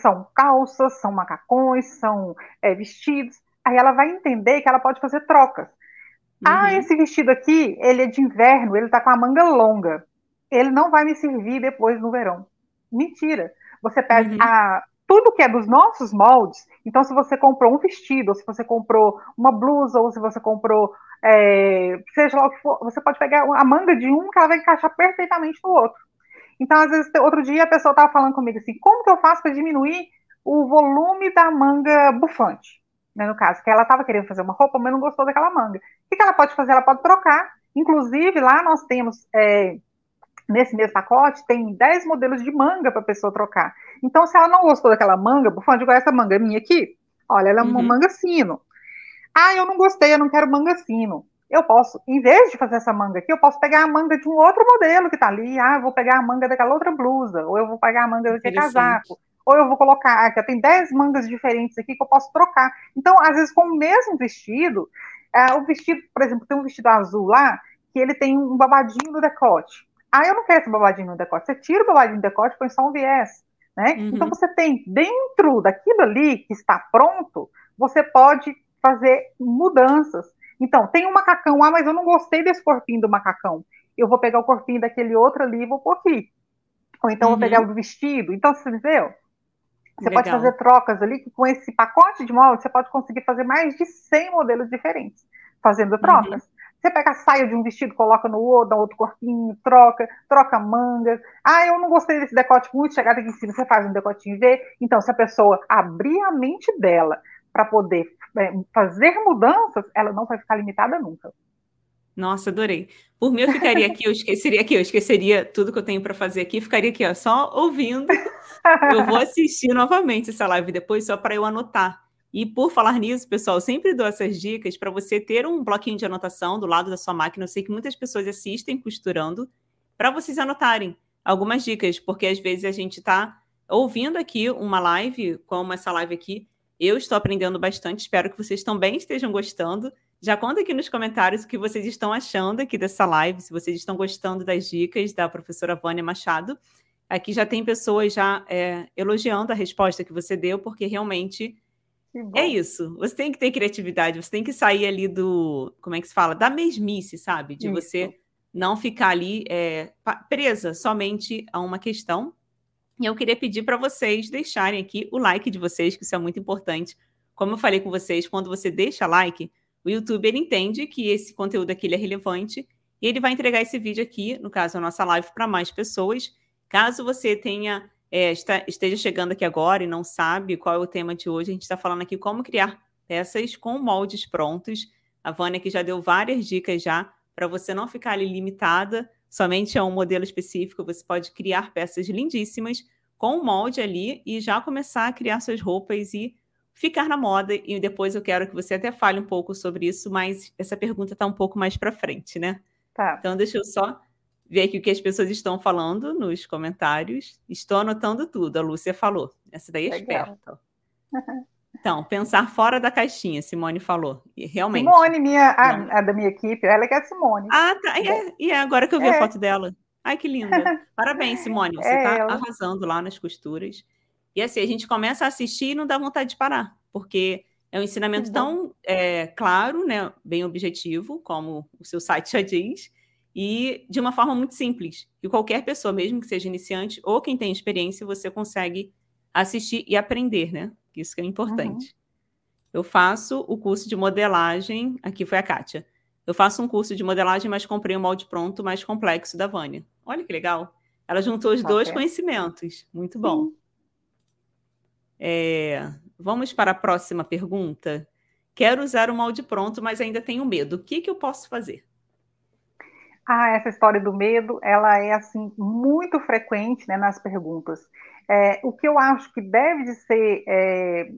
São 0.00 0.26
calças, 0.34 1.00
são 1.00 1.12
macacões, 1.12 1.98
são 1.98 2.34
é, 2.62 2.74
vestidos. 2.74 3.36
Aí 3.62 3.76
ela 3.76 3.92
vai 3.92 4.08
entender 4.08 4.62
que 4.62 4.68
ela 4.68 4.78
pode 4.80 5.00
fazer 5.00 5.20
trocas. 5.26 5.68
Ah, 6.44 6.50
uhum. 6.50 6.66
Ah, 6.66 6.74
esse 6.74 6.96
vestido 6.96 7.30
aqui, 7.30 7.76
ele 7.80 8.02
é 8.02 8.06
de 8.06 8.22
inverno, 8.22 8.76
ele 8.76 8.88
tá 8.88 9.00
com 9.00 9.10
a 9.10 9.16
manga 9.16 9.44
longa. 9.44 10.04
Ele 10.50 10.70
não 10.70 10.90
vai 10.90 11.04
me 11.04 11.14
servir 11.14 11.60
depois 11.60 12.00
no 12.00 12.10
verão. 12.10 12.46
Mentira. 12.90 13.52
Você 13.82 14.02
pega 14.02 14.30
uhum. 14.30 14.38
a, 14.40 14.82
tudo 15.06 15.32
que 15.32 15.42
é 15.42 15.48
dos 15.48 15.66
nossos 15.66 16.12
moldes. 16.12 16.66
Então, 16.84 17.04
se 17.04 17.14
você 17.14 17.36
comprou 17.36 17.74
um 17.74 17.78
vestido, 17.78 18.30
ou 18.30 18.34
se 18.34 18.44
você 18.44 18.64
comprou 18.64 19.20
uma 19.36 19.52
blusa, 19.52 20.00
ou 20.00 20.10
se 20.10 20.18
você 20.18 20.40
comprou, 20.40 20.92
é, 21.22 22.02
seja 22.14 22.36
lá 22.36 22.46
o 22.46 22.50
que 22.50 22.60
for, 22.60 22.78
você 22.80 23.00
pode 23.00 23.18
pegar 23.18 23.42
a 23.42 23.64
manga 23.64 23.96
de 23.96 24.10
um 24.10 24.30
que 24.30 24.38
ela 24.38 24.48
vai 24.48 24.58
encaixar 24.58 24.94
perfeitamente 24.96 25.58
no 25.62 25.70
outro. 25.70 25.98
Então, 26.58 26.78
às 26.78 26.90
vezes, 26.90 27.10
outro 27.20 27.42
dia 27.42 27.64
a 27.64 27.68
pessoa 27.68 27.92
estava 27.92 28.12
falando 28.12 28.34
comigo 28.34 28.58
assim: 28.58 28.78
como 28.80 29.02
que 29.04 29.10
eu 29.10 29.18
faço 29.18 29.42
para 29.42 29.52
diminuir 29.52 30.08
o 30.44 30.66
volume 30.68 31.32
da 31.34 31.50
manga 31.50 32.12
bufante? 32.12 32.82
Né, 33.14 33.26
no 33.26 33.36
caso, 33.36 33.62
que 33.62 33.70
ela 33.70 33.82
estava 33.82 34.04
querendo 34.04 34.26
fazer 34.26 34.42
uma 34.42 34.54
roupa, 34.54 34.78
mas 34.78 34.92
não 34.92 34.98
gostou 34.98 35.24
daquela 35.24 35.50
manga. 35.50 35.78
O 35.78 36.16
que, 36.16 36.20
ela 36.20 36.32
pode 36.32 36.54
fazer? 36.54 36.72
Ela 36.72 36.82
pode 36.82 37.00
trocar. 37.02 37.52
Inclusive, 37.74 38.40
lá 38.40 38.62
nós 38.62 38.82
temos. 38.84 39.26
É, 39.34 39.76
nesse 40.48 40.76
mesmo 40.76 40.92
pacote, 40.92 41.44
tem 41.46 41.74
10 41.74 42.06
modelos 42.06 42.42
de 42.42 42.52
manga 42.52 42.90
para 42.90 43.00
a 43.00 43.04
pessoa 43.04 43.32
trocar. 43.32 43.74
Então, 44.02 44.26
se 44.26 44.36
ela 44.36 44.48
não 44.48 44.62
gostou 44.62 44.90
daquela 44.90 45.16
manga, 45.16 45.50
bufante, 45.50 45.82
igual 45.82 45.96
essa 45.96 46.12
manga 46.12 46.38
minha 46.38 46.58
aqui, 46.58 46.96
olha, 47.28 47.48
ela 47.48 47.60
é 47.60 47.62
uma 47.62 47.80
uhum. 47.80 47.86
manga 47.86 48.08
fino. 48.08 48.60
Ah, 49.34 49.54
eu 49.54 49.66
não 49.66 49.76
gostei, 49.76 50.14
eu 50.14 50.18
não 50.18 50.28
quero 50.28 50.50
manga 50.50 50.76
fino. 50.76 51.26
Eu 51.50 51.62
posso, 51.62 52.00
em 52.08 52.20
vez 52.20 52.50
de 52.50 52.58
fazer 52.58 52.76
essa 52.76 52.92
manga 52.92 53.18
aqui, 53.18 53.32
eu 53.32 53.38
posso 53.38 53.60
pegar 53.60 53.84
a 53.84 53.86
manga 53.86 54.18
de 54.18 54.28
um 54.28 54.32
outro 54.32 54.64
modelo 54.66 55.08
que 55.08 55.16
está 55.16 55.28
ali. 55.28 55.58
Ah, 55.58 55.76
eu 55.76 55.82
vou 55.82 55.92
pegar 55.92 56.18
a 56.18 56.22
manga 56.22 56.48
daquela 56.48 56.72
outra 56.72 56.90
blusa, 56.90 57.44
ou 57.46 57.58
eu 57.58 57.66
vou 57.66 57.78
pegar 57.78 58.04
a 58.04 58.08
manga 58.08 58.32
daquele 58.32 58.56
casaco. 58.56 59.18
ou 59.44 59.56
eu 59.56 59.68
vou 59.68 59.76
colocar 59.76 60.26
aqui, 60.26 60.42
tem 60.44 60.60
10 60.60 60.90
mangas 60.92 61.28
diferentes 61.28 61.76
aqui 61.76 61.94
que 61.94 62.02
eu 62.02 62.06
posso 62.06 62.32
trocar. 62.32 62.72
Então, 62.96 63.14
às 63.20 63.36
vezes, 63.36 63.52
com 63.52 63.62
o 63.62 63.76
mesmo 63.76 64.16
vestido, 64.16 64.88
é, 65.34 65.52
o 65.54 65.64
vestido, 65.64 66.00
por 66.14 66.22
exemplo, 66.22 66.46
tem 66.46 66.56
um 66.56 66.62
vestido 66.62 66.86
azul 66.86 67.26
lá, 67.26 67.60
que 67.92 67.98
ele 67.98 68.14
tem 68.14 68.38
um 68.38 68.56
babadinho 68.56 69.12
no 69.12 69.20
decote. 69.20 69.86
Ah, 70.10 70.26
eu 70.26 70.34
não 70.34 70.44
quero 70.44 70.60
esse 70.60 70.70
babadinho 70.70 71.08
no 71.08 71.16
decote. 71.16 71.46
Você 71.46 71.54
tira 71.56 71.82
o 71.82 71.86
babadinho 71.86 72.16
no 72.16 72.22
decote 72.22 72.54
e 72.54 72.58
põe 72.58 72.68
só 72.68 72.88
um 72.88 72.92
viés. 72.92 73.43
Né? 73.76 73.94
Uhum. 73.94 74.08
Então, 74.14 74.28
você 74.28 74.46
tem 74.54 74.84
dentro 74.86 75.60
daquilo 75.60 76.02
ali 76.02 76.38
que 76.38 76.52
está 76.52 76.78
pronto, 76.92 77.50
você 77.76 78.02
pode 78.02 78.54
fazer 78.80 79.32
mudanças. 79.38 80.26
Então, 80.60 80.86
tem 80.86 81.06
um 81.06 81.12
macacão, 81.12 81.62
ah, 81.62 81.70
mas 81.70 81.86
eu 81.86 81.92
não 81.92 82.04
gostei 82.04 82.44
desse 82.44 82.62
corpinho 82.62 83.00
do 83.00 83.08
macacão. 83.08 83.64
Eu 83.96 84.08
vou 84.08 84.18
pegar 84.18 84.38
o 84.38 84.44
corpinho 84.44 84.80
daquele 84.80 85.14
outro 85.16 85.42
ali 85.42 85.62
e 85.62 85.66
vou 85.66 85.80
pôr 85.80 85.94
aqui. 85.94 86.30
Ou 87.02 87.10
então 87.10 87.30
uhum. 87.30 87.34
vou 87.34 87.40
pegar 87.40 87.58
uhum. 87.58 87.64
o 87.64 87.68
do 87.68 87.74
vestido. 87.74 88.32
Então, 88.32 88.54
você 88.54 88.68
entendeu? 88.68 89.12
Você 89.98 90.08
Legal. 90.08 90.22
pode 90.22 90.30
fazer 90.30 90.52
trocas 90.56 91.02
ali, 91.02 91.20
que 91.20 91.30
com 91.30 91.46
esse 91.46 91.72
pacote 91.72 92.24
de 92.24 92.32
molde, 92.32 92.62
você 92.62 92.68
pode 92.68 92.90
conseguir 92.90 93.22
fazer 93.24 93.44
mais 93.44 93.76
de 93.76 93.86
100 93.86 94.32
modelos 94.32 94.68
diferentes, 94.68 95.24
fazendo 95.62 95.98
trocas. 95.98 96.42
Uhum. 96.42 96.53
Você 96.84 96.90
pega 96.90 97.12
a 97.12 97.14
saia 97.14 97.48
de 97.48 97.54
um 97.54 97.62
vestido, 97.62 97.94
coloca 97.94 98.28
no 98.28 98.38
outro, 98.38 98.68
dá 98.68 98.76
outro 98.76 98.94
corpinho, 98.94 99.56
troca, 99.64 100.06
troca 100.28 100.58
mangas. 100.58 101.18
Ah, 101.42 101.66
eu 101.66 101.78
não 101.78 101.88
gostei 101.88 102.20
desse 102.20 102.34
decote 102.34 102.68
muito 102.74 102.94
chegado 102.94 103.20
aqui 103.20 103.28
em 103.30 103.32
cima, 103.32 103.54
você 103.54 103.64
faz 103.64 103.86
um 103.86 103.92
decotinho 103.94 104.38
V. 104.38 104.60
Então, 104.78 105.00
se 105.00 105.10
a 105.10 105.14
pessoa 105.14 105.58
abrir 105.66 106.20
a 106.24 106.30
mente 106.30 106.70
dela 106.78 107.18
para 107.50 107.64
poder 107.64 108.04
é, 108.36 108.52
fazer 108.74 109.12
mudanças, 109.24 109.82
ela 109.94 110.12
não 110.12 110.26
vai 110.26 110.36
ficar 110.36 110.56
limitada 110.56 110.98
nunca. 110.98 111.32
Nossa, 112.14 112.50
adorei. 112.50 112.90
Por 113.18 113.32
mim, 113.32 113.40
eu 113.40 113.52
ficaria 113.52 113.86
aqui, 113.86 114.06
eu 114.06 114.12
esqueceria 114.12 114.60
aqui, 114.60 114.74
eu 114.74 114.82
esqueceria 114.82 115.42
tudo 115.42 115.72
que 115.72 115.78
eu 115.78 115.82
tenho 115.82 116.02
para 116.02 116.12
fazer 116.12 116.42
aqui, 116.42 116.60
ficaria 116.60 116.90
aqui, 116.90 117.06
ó, 117.06 117.14
só 117.14 117.50
ouvindo. 117.54 118.12
Eu 118.92 119.06
vou 119.06 119.16
assistir 119.16 119.72
novamente 119.72 120.28
essa 120.28 120.46
live 120.46 120.70
depois, 120.70 121.06
só 121.06 121.16
para 121.16 121.34
eu 121.34 121.46
anotar. 121.46 122.03
E 122.34 122.44
por 122.44 122.72
falar 122.72 122.98
nisso, 122.98 123.28
pessoal, 123.28 123.60
sempre 123.60 123.94
dou 123.94 124.04
essas 124.04 124.40
dicas 124.40 124.76
para 124.76 124.90
você 124.90 125.20
ter 125.20 125.46
um 125.46 125.62
bloquinho 125.62 125.96
de 125.96 126.04
anotação 126.04 126.58
do 126.58 126.66
lado 126.66 126.90
da 126.90 126.96
sua 126.96 127.14
máquina. 127.14 127.44
Eu 127.44 127.48
sei 127.48 127.62
que 127.62 127.70
muitas 127.70 127.94
pessoas 127.94 128.26
assistem 128.26 128.76
costurando, 128.76 129.48
para 129.96 130.10
vocês 130.10 130.36
anotarem 130.36 130.96
algumas 131.24 131.64
dicas, 131.64 132.00
porque 132.00 132.26
às 132.26 132.40
vezes 132.40 132.64
a 132.64 132.72
gente 132.72 132.98
está 132.98 133.40
ouvindo 133.68 134.16
aqui 134.16 134.50
uma 134.50 134.80
live, 134.80 135.38
como 135.46 135.72
essa 135.72 135.92
live 135.92 136.12
aqui, 136.12 136.48
eu 136.80 136.96
estou 136.96 137.16
aprendendo 137.16 137.56
bastante, 137.56 138.00
espero 138.00 138.28
que 138.28 138.36
vocês 138.36 138.64
também 138.64 138.96
estejam 138.96 139.30
gostando. 139.30 139.92
Já 140.20 140.36
conta 140.36 140.62
aqui 140.62 140.74
nos 140.74 140.88
comentários 140.88 141.44
o 141.44 141.46
que 141.46 141.56
vocês 141.56 141.86
estão 141.86 142.12
achando 142.12 142.58
aqui 142.58 142.76
dessa 142.76 143.06
live, 143.06 143.40
se 143.40 143.52
vocês 143.52 143.76
estão 143.76 143.96
gostando 143.96 144.44
das 144.44 144.68
dicas 144.68 145.12
da 145.12 145.28
professora 145.28 145.76
Vânia 145.76 146.02
Machado. 146.02 146.58
Aqui 147.08 147.32
já 147.32 147.46
tem 147.46 147.64
pessoas 147.64 148.12
já 148.12 148.44
é, 148.48 148.88
elogiando 148.96 149.52
a 149.52 149.54
resposta 149.54 150.02
que 150.02 150.12
você 150.12 150.36
deu, 150.36 150.58
porque 150.58 150.86
realmente 150.86 151.56
é 152.34 152.46
isso. 152.46 152.96
Você 152.96 153.14
tem 153.14 153.32
que 153.32 153.38
ter 153.38 153.50
criatividade, 153.50 154.22
você 154.22 154.30
tem 154.30 154.44
que 154.44 154.52
sair 154.52 154.86
ali 154.86 155.08
do, 155.08 155.74
como 155.80 155.96
é 155.96 156.00
que 156.00 156.08
se 156.08 156.14
fala? 156.14 156.34
Da 156.34 156.48
mesmice, 156.48 157.18
sabe? 157.18 157.56
De 157.56 157.66
isso. 157.66 157.74
você 157.74 158.14
não 158.52 158.76
ficar 158.76 159.08
ali 159.08 159.44
é, 159.48 159.92
presa 160.28 160.74
somente 160.74 161.44
a 161.52 161.60
uma 161.60 161.78
questão, 161.78 162.32
e 163.00 163.06
eu 163.06 163.14
queria 163.16 163.34
pedir 163.34 163.64
para 163.64 163.76
vocês 163.76 164.30
deixarem 164.30 164.80
aqui 164.80 165.08
o 165.10 165.18
like 165.18 165.50
de 165.50 165.58
vocês, 165.58 165.96
que 165.96 166.04
isso 166.04 166.14
é 166.14 166.18
muito 166.18 166.38
importante. 166.38 166.96
Como 167.34 167.52
eu 167.52 167.58
falei 167.58 167.80
com 167.80 167.90
vocês, 167.90 168.28
quando 168.28 168.48
você 168.48 168.70
deixa 168.70 169.06
like, 169.06 169.50
o 169.84 169.90
YouTube 169.90 170.26
ele 170.26 170.38
entende 170.38 170.86
que 170.86 171.08
esse 171.08 171.34
conteúdo 171.34 171.70
aqui 171.70 171.92
é 171.92 171.96
relevante 171.96 172.68
e 173.02 173.06
ele 173.06 173.18
vai 173.20 173.32
entregar 173.32 173.60
esse 173.60 173.78
vídeo 173.78 174.02
aqui, 174.02 174.38
no 174.38 174.48
caso 174.48 174.78
a 174.78 174.80
nossa 174.80 175.04
live, 175.04 175.26
para 175.34 175.46
mais 175.46 175.70
pessoas. 175.70 176.32
Caso 176.68 177.04
você 177.04 177.34
tenha 177.34 177.90
é, 178.16 178.30
está, 178.30 178.62
esteja 178.68 178.96
chegando 178.96 179.32
aqui 179.32 179.44
agora 179.44 179.82
e 179.82 179.88
não 179.88 180.04
sabe 180.04 180.56
qual 180.56 180.76
é 180.76 180.78
o 180.78 180.86
tema 180.86 181.16
de 181.16 181.28
hoje, 181.28 181.50
a 181.50 181.52
gente 181.52 181.62
está 181.62 181.76
falando 181.76 182.02
aqui 182.02 182.16
como 182.16 182.44
criar 182.44 182.80
peças 183.08 183.56
com 183.56 183.76
moldes 183.76 184.24
prontos. 184.24 184.88
A 185.24 185.32
Vânia 185.32 185.58
aqui 185.58 185.68
já 185.68 185.82
deu 185.82 186.00
várias 186.00 186.46
dicas 186.46 186.80
já 186.80 187.12
para 187.34 187.48
você 187.48 187.74
não 187.74 187.88
ficar 187.88 188.12
ali 188.12 188.28
limitada 188.28 189.10
somente 189.28 189.76
a 189.76 189.84
um 189.84 189.90
modelo 189.90 190.22
específico, 190.22 190.84
você 190.84 191.02
pode 191.04 191.32
criar 191.32 191.74
peças 191.74 192.08
lindíssimas 192.08 192.84
com 193.18 193.38
o 193.38 193.44
molde 193.44 193.80
ali 193.80 194.22
e 194.24 194.40
já 194.40 194.60
começar 194.60 195.08
a 195.08 195.12
criar 195.12 195.40
suas 195.40 195.60
roupas 195.60 196.14
e 196.14 196.36
ficar 196.72 197.08
na 197.08 197.16
moda. 197.16 197.52
E 197.52 197.80
depois 197.80 198.14
eu 198.14 198.22
quero 198.22 198.46
que 198.46 198.54
você 198.54 198.74
até 198.74 198.92
fale 198.92 199.18
um 199.18 199.26
pouco 199.26 199.56
sobre 199.56 199.88
isso, 199.88 200.08
mas 200.08 200.54
essa 200.56 200.76
pergunta 200.76 201.14
está 201.14 201.26
um 201.26 201.32
pouco 201.32 201.58
mais 201.58 201.76
para 201.76 201.90
frente, 201.90 202.38
né? 202.38 202.60
Tá. 202.94 203.16
Então, 203.18 203.36
deixa 203.36 203.58
eu 203.58 203.64
só 203.64 204.00
ver 204.48 204.62
aqui 204.62 204.78
o 204.78 204.82
que 204.82 204.90
as 204.90 205.00
pessoas 205.00 205.30
estão 205.30 205.58
falando 205.58 206.14
nos 206.14 206.46
comentários. 206.46 207.40
Estou 207.48 207.78
anotando 207.78 208.26
tudo, 208.26 208.58
a 208.58 208.62
Lúcia 208.62 208.94
falou. 208.94 209.32
Essa 209.50 209.72
daí 209.72 209.86
é 209.86 209.90
Legal. 209.90 210.34
esperta. 210.34 210.60
Então, 211.78 212.02
pensar 212.04 212.48
fora 212.48 212.80
da 212.80 212.90
caixinha, 212.90 213.42
Simone 213.42 213.80
falou. 213.80 214.22
E 214.36 214.46
realmente. 214.46 214.84
Simone, 214.84 215.18
minha, 215.18 215.50
a, 215.50 215.98
a, 215.98 216.00
da 216.00 216.12
minha 216.12 216.28
equipe, 216.28 216.66
ela 216.66 216.84
é 216.84 216.88
que 216.88 216.94
é 216.94 216.98
a 216.98 217.04
Simone. 217.04 217.48
Ah, 217.52 217.74
tá. 217.82 217.98
É, 217.98 218.32
e 218.38 218.50
é 218.50 218.58
agora 218.58 218.88
que 218.88 218.94
eu 218.94 219.00
vi 219.00 219.06
é. 219.06 219.10
a 219.10 219.18
foto 219.18 219.38
dela. 219.38 219.74
Ai, 220.02 220.16
que 220.16 220.28
linda. 220.28 220.48
Parabéns, 220.96 221.40
Simone. 221.40 221.76
Você 221.76 221.88
está 221.88 222.16
é, 222.16 222.20
arrasando 222.20 222.86
lá 222.86 223.02
nas 223.02 223.18
costuras. 223.18 223.84
E 224.34 224.42
assim, 224.42 224.60
a 224.60 224.66
gente 224.66 224.86
começa 224.86 225.24
a 225.24 225.28
assistir 225.28 225.70
e 225.70 225.74
não 225.74 225.86
dá 225.86 225.98
vontade 225.98 226.30
de 226.30 226.36
parar, 226.36 226.76
porque 226.92 227.44
é 227.70 227.78
um 227.78 227.82
ensinamento 227.82 228.32
tão 228.32 228.74
é, 228.84 229.28
claro, 229.28 229.84
né, 229.86 230.12
bem 230.24 230.44
objetivo, 230.44 231.20
como 231.20 231.68
o 231.78 231.84
seu 231.84 232.00
site 232.00 232.32
já 232.32 232.40
diz, 232.40 232.90
e 233.34 233.84
de 233.90 233.98
uma 233.98 234.12
forma 234.12 234.34
muito 234.34 234.54
simples. 234.54 235.08
E 235.22 235.28
qualquer 235.28 235.64
pessoa, 235.64 235.92
mesmo 235.92 236.20
que 236.20 236.26
seja 236.26 236.46
iniciante 236.46 237.00
ou 237.02 237.20
quem 237.20 237.36
tem 237.36 237.50
experiência, 237.50 238.06
você 238.06 238.30
consegue 238.30 238.92
assistir 239.32 239.84
e 239.88 239.96
aprender, 239.96 240.52
né? 240.52 240.72
Isso 240.94 241.14
que 241.14 241.20
é 241.20 241.24
importante. 241.24 241.86
Uhum. 241.86 242.04
Eu 242.72 242.84
faço 242.84 243.44
o 243.48 243.58
curso 243.58 243.88
de 243.88 243.96
modelagem, 243.96 244.96
aqui 245.02 245.26
foi 245.26 245.38
a 245.38 245.42
Kátia. 245.42 245.86
Eu 246.26 246.32
faço 246.32 246.62
um 246.62 246.68
curso 246.68 246.94
de 246.94 247.02
modelagem, 247.02 247.50
mas 247.50 247.66
comprei 247.66 247.96
um 247.96 248.00
molde 248.00 248.26
pronto 248.26 248.62
mais 248.62 248.82
complexo 248.82 249.36
da 249.36 249.46
Vânia. 249.46 249.84
Olha 250.06 250.24
que 250.24 250.32
legal. 250.32 250.74
Ela 251.06 251.20
juntou 251.20 251.52
os 251.52 251.62
dois 251.62 251.90
conhecimentos. 251.90 252.86
Muito 252.92 253.18
bom. 253.18 253.52
É, 255.18 255.92
vamos 256.18 256.52
para 256.52 256.70
a 256.70 256.74
próxima 256.74 257.22
pergunta. 257.22 258.08
Quero 258.54 258.82
usar 258.82 259.10
o 259.10 259.14
molde 259.14 259.42
pronto, 259.42 259.82
mas 259.82 260.00
ainda 260.00 260.20
tenho 260.20 260.44
medo. 260.44 260.76
O 260.76 260.78
que, 260.78 261.00
que 261.00 261.10
eu 261.10 261.14
posso 261.14 261.48
fazer? 261.48 261.84
Ah, 263.26 263.50
essa 263.50 263.70
história 263.70 264.00
do 264.00 264.12
medo, 264.12 264.58
ela 264.62 264.98
é 264.98 265.12
assim 265.12 265.52
muito 265.56 266.20
frequente 266.20 266.86
né, 266.86 266.96
nas 266.96 267.18
perguntas. 267.18 267.80
É, 268.28 268.60
o 268.62 268.72
que 268.72 268.86
eu 268.86 268.98
acho 268.98 269.32
que 269.32 269.40
deve 269.40 269.84
de 269.84 269.94
ser 269.94 270.44
é, 270.46 271.10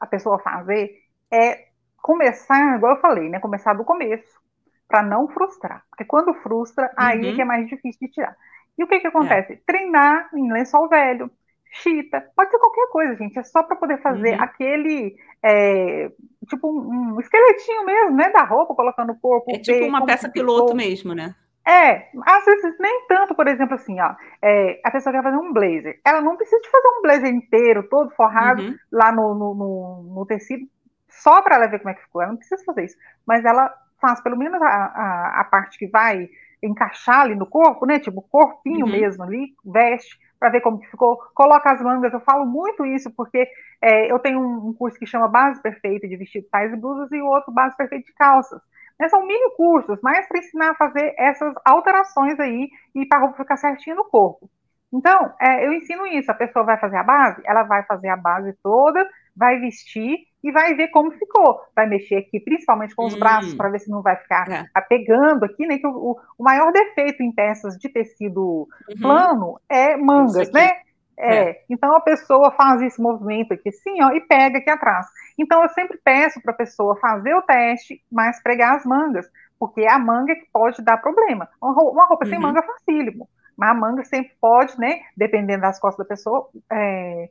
a 0.00 0.06
pessoa 0.06 0.38
fazer 0.38 0.90
é 1.30 1.66
começar, 1.96 2.76
igual 2.76 2.96
eu 2.96 3.00
falei, 3.00 3.28
né, 3.28 3.38
começar 3.38 3.74
do 3.74 3.84
começo, 3.84 4.40
para 4.88 5.02
não 5.02 5.28
frustrar. 5.28 5.84
Porque 5.90 6.04
quando 6.04 6.34
frustra, 6.34 6.86
uhum. 6.86 6.92
aí 6.96 7.26
é 7.26 7.30
uhum. 7.30 7.36
que 7.36 7.42
é 7.42 7.44
mais 7.44 7.66
difícil 7.68 8.08
de 8.08 8.12
tirar. 8.12 8.36
E 8.76 8.82
o 8.82 8.86
que 8.86 9.00
que 9.00 9.06
acontece? 9.06 9.54
É. 9.54 9.58
Treinar 9.66 10.28
em 10.34 10.52
lençol 10.52 10.88
velho, 10.88 11.30
chita, 11.70 12.26
pode 12.36 12.50
ser 12.50 12.58
qualquer 12.58 12.88
coisa, 12.88 13.16
gente. 13.16 13.38
É 13.38 13.42
só 13.42 13.62
para 13.62 13.76
poder 13.76 14.00
fazer 14.02 14.34
uhum. 14.34 14.42
aquele 14.42 15.16
é, 15.42 16.10
tipo 16.48 16.68
um, 16.68 17.14
um, 17.14 17.20
esqueletinho 17.20 17.84
mesmo, 17.84 18.16
né, 18.16 18.30
da 18.30 18.44
roupa, 18.44 18.74
colocando 18.74 19.12
o 19.12 19.18
corpo. 19.18 19.50
É 19.50 19.58
tipo 19.58 19.84
uma 19.84 20.04
peça 20.04 20.28
piloto 20.28 20.74
mesmo, 20.74 21.14
né? 21.14 21.34
É, 21.66 22.08
às 22.26 22.44
vezes 22.44 22.76
nem 22.80 23.06
tanto, 23.06 23.34
por 23.36 23.46
exemplo, 23.46 23.74
assim, 23.74 24.00
ó, 24.00 24.14
é, 24.42 24.80
a 24.84 24.90
pessoa 24.90 25.12
quer 25.12 25.22
fazer 25.22 25.36
um 25.36 25.52
blazer, 25.52 26.00
ela 26.04 26.20
não 26.20 26.36
precisa 26.36 26.60
de 26.60 26.68
fazer 26.68 26.88
um 26.88 27.02
blazer 27.02 27.32
inteiro, 27.32 27.88
todo 27.88 28.10
forrado 28.10 28.62
uhum. 28.62 28.76
lá 28.90 29.12
no, 29.12 29.34
no, 29.34 29.54
no, 29.54 30.14
no, 30.14 30.26
tecido, 30.26 30.66
só 31.08 31.40
para 31.40 31.54
ela 31.54 31.68
ver 31.68 31.78
como 31.78 31.90
é 31.90 31.94
que 31.94 32.02
ficou, 32.02 32.20
ela 32.20 32.32
não 32.32 32.38
precisa 32.38 32.64
fazer 32.64 32.86
isso, 32.86 32.96
mas 33.24 33.44
ela 33.44 33.72
faz 34.00 34.20
pelo 34.20 34.36
menos 34.36 34.60
a, 34.60 34.66
a, 34.66 35.40
a 35.40 35.44
parte 35.44 35.78
que 35.78 35.86
vai 35.86 36.28
encaixar 36.60 37.20
ali 37.20 37.36
no 37.36 37.46
corpo, 37.46 37.86
né, 37.86 38.00
tipo 38.00 38.22
corpinho 38.22 38.86
uhum. 38.86 38.92
mesmo 38.92 39.22
ali, 39.22 39.54
veste, 39.64 40.18
para 40.40 40.50
ver 40.50 40.60
como 40.60 40.80
que 40.80 40.90
ficou, 40.90 41.16
coloca 41.32 41.70
as 41.70 41.80
mangas, 41.80 42.12
eu 42.12 42.20
falo 42.20 42.44
muito 42.44 42.84
isso 42.84 43.08
porque 43.12 43.48
é, 43.80 44.10
eu 44.10 44.18
tenho 44.18 44.40
um, 44.40 44.70
um 44.70 44.74
curso 44.74 44.98
que 44.98 45.06
chama 45.06 45.28
Base 45.28 45.62
Perfeita 45.62 46.08
de 46.08 46.16
Vestido, 46.16 46.48
Tais 46.50 46.72
e 46.72 46.76
Blusas 46.76 47.12
e 47.12 47.22
outro 47.22 47.52
Base 47.52 47.76
Perfeita 47.76 48.04
de 48.04 48.12
Calças, 48.14 48.60
né, 49.02 49.08
são 49.08 49.26
mini 49.26 49.50
cursos, 49.56 49.98
mas 50.02 50.26
para 50.28 50.38
ensinar 50.38 50.70
a 50.70 50.74
fazer 50.74 51.14
essas 51.18 51.52
alterações 51.64 52.38
aí 52.38 52.70
e 52.94 53.04
para 53.04 53.18
a 53.18 53.20
roupa 53.22 53.38
ficar 53.38 53.56
certinho 53.56 53.96
no 53.96 54.04
corpo. 54.04 54.48
Então, 54.92 55.32
é, 55.40 55.66
eu 55.66 55.72
ensino 55.72 56.06
isso. 56.06 56.30
A 56.30 56.34
pessoa 56.34 56.64
vai 56.64 56.78
fazer 56.78 56.96
a 56.96 57.02
base, 57.02 57.42
ela 57.44 57.62
vai 57.64 57.82
fazer 57.84 58.08
a 58.08 58.16
base 58.16 58.52
toda, 58.62 59.08
vai 59.34 59.58
vestir 59.58 60.18
e 60.44 60.52
vai 60.52 60.74
ver 60.74 60.88
como 60.88 61.10
ficou. 61.12 61.60
Vai 61.74 61.86
mexer 61.88 62.16
aqui, 62.16 62.38
principalmente 62.38 62.94
com 62.94 63.06
os 63.06 63.14
hum. 63.14 63.18
braços, 63.18 63.54
para 63.54 63.70
ver 63.70 63.80
se 63.80 63.90
não 63.90 64.02
vai 64.02 64.16
ficar 64.16 64.48
é. 64.50 64.66
apegando 64.74 65.44
aqui, 65.44 65.66
né? 65.66 65.78
Que 65.78 65.86
o, 65.86 66.16
o, 66.38 66.44
maior 66.44 66.70
defeito 66.72 67.22
em 67.22 67.32
peças 67.32 67.76
de 67.78 67.88
tecido 67.88 68.68
uhum. 68.88 69.00
plano 69.00 69.60
é 69.68 69.96
mangas, 69.96 70.52
né? 70.52 70.70
É, 71.18 71.36
é. 71.36 71.64
Então 71.68 71.94
a 71.96 72.00
pessoa 72.00 72.50
faz 72.52 72.80
esse 72.82 73.00
movimento 73.00 73.52
aqui 73.52 73.68
assim, 73.68 74.02
ó, 74.02 74.10
e 74.10 74.20
pega 74.20 74.58
aqui 74.58 74.70
atrás. 74.70 75.06
Então 75.38 75.62
eu 75.62 75.68
sempre 75.70 75.98
peço 76.02 76.40
para 76.42 76.52
a 76.52 76.56
pessoa 76.56 76.96
fazer 76.96 77.34
o 77.34 77.42
teste, 77.42 78.02
mas 78.10 78.42
pregar 78.42 78.76
as 78.76 78.84
mangas, 78.84 79.28
porque 79.58 79.82
é 79.82 79.90
a 79.90 79.98
manga 79.98 80.34
que 80.34 80.46
pode 80.52 80.82
dar 80.82 80.98
problema. 80.98 81.48
Uma 81.60 81.72
roupa, 81.72 81.92
uma 81.92 82.06
roupa 82.06 82.24
uhum. 82.24 82.30
sem 82.30 82.38
manga 82.38 82.60
é 82.60 82.66
facílimo, 82.66 83.28
mas 83.56 83.70
a 83.70 83.74
manga 83.74 84.04
sempre 84.04 84.32
pode, 84.40 84.78
né, 84.78 85.00
dependendo 85.16 85.62
das 85.62 85.78
costas 85.78 86.04
da 86.04 86.08
pessoa, 86.08 86.48
é, 86.70 87.28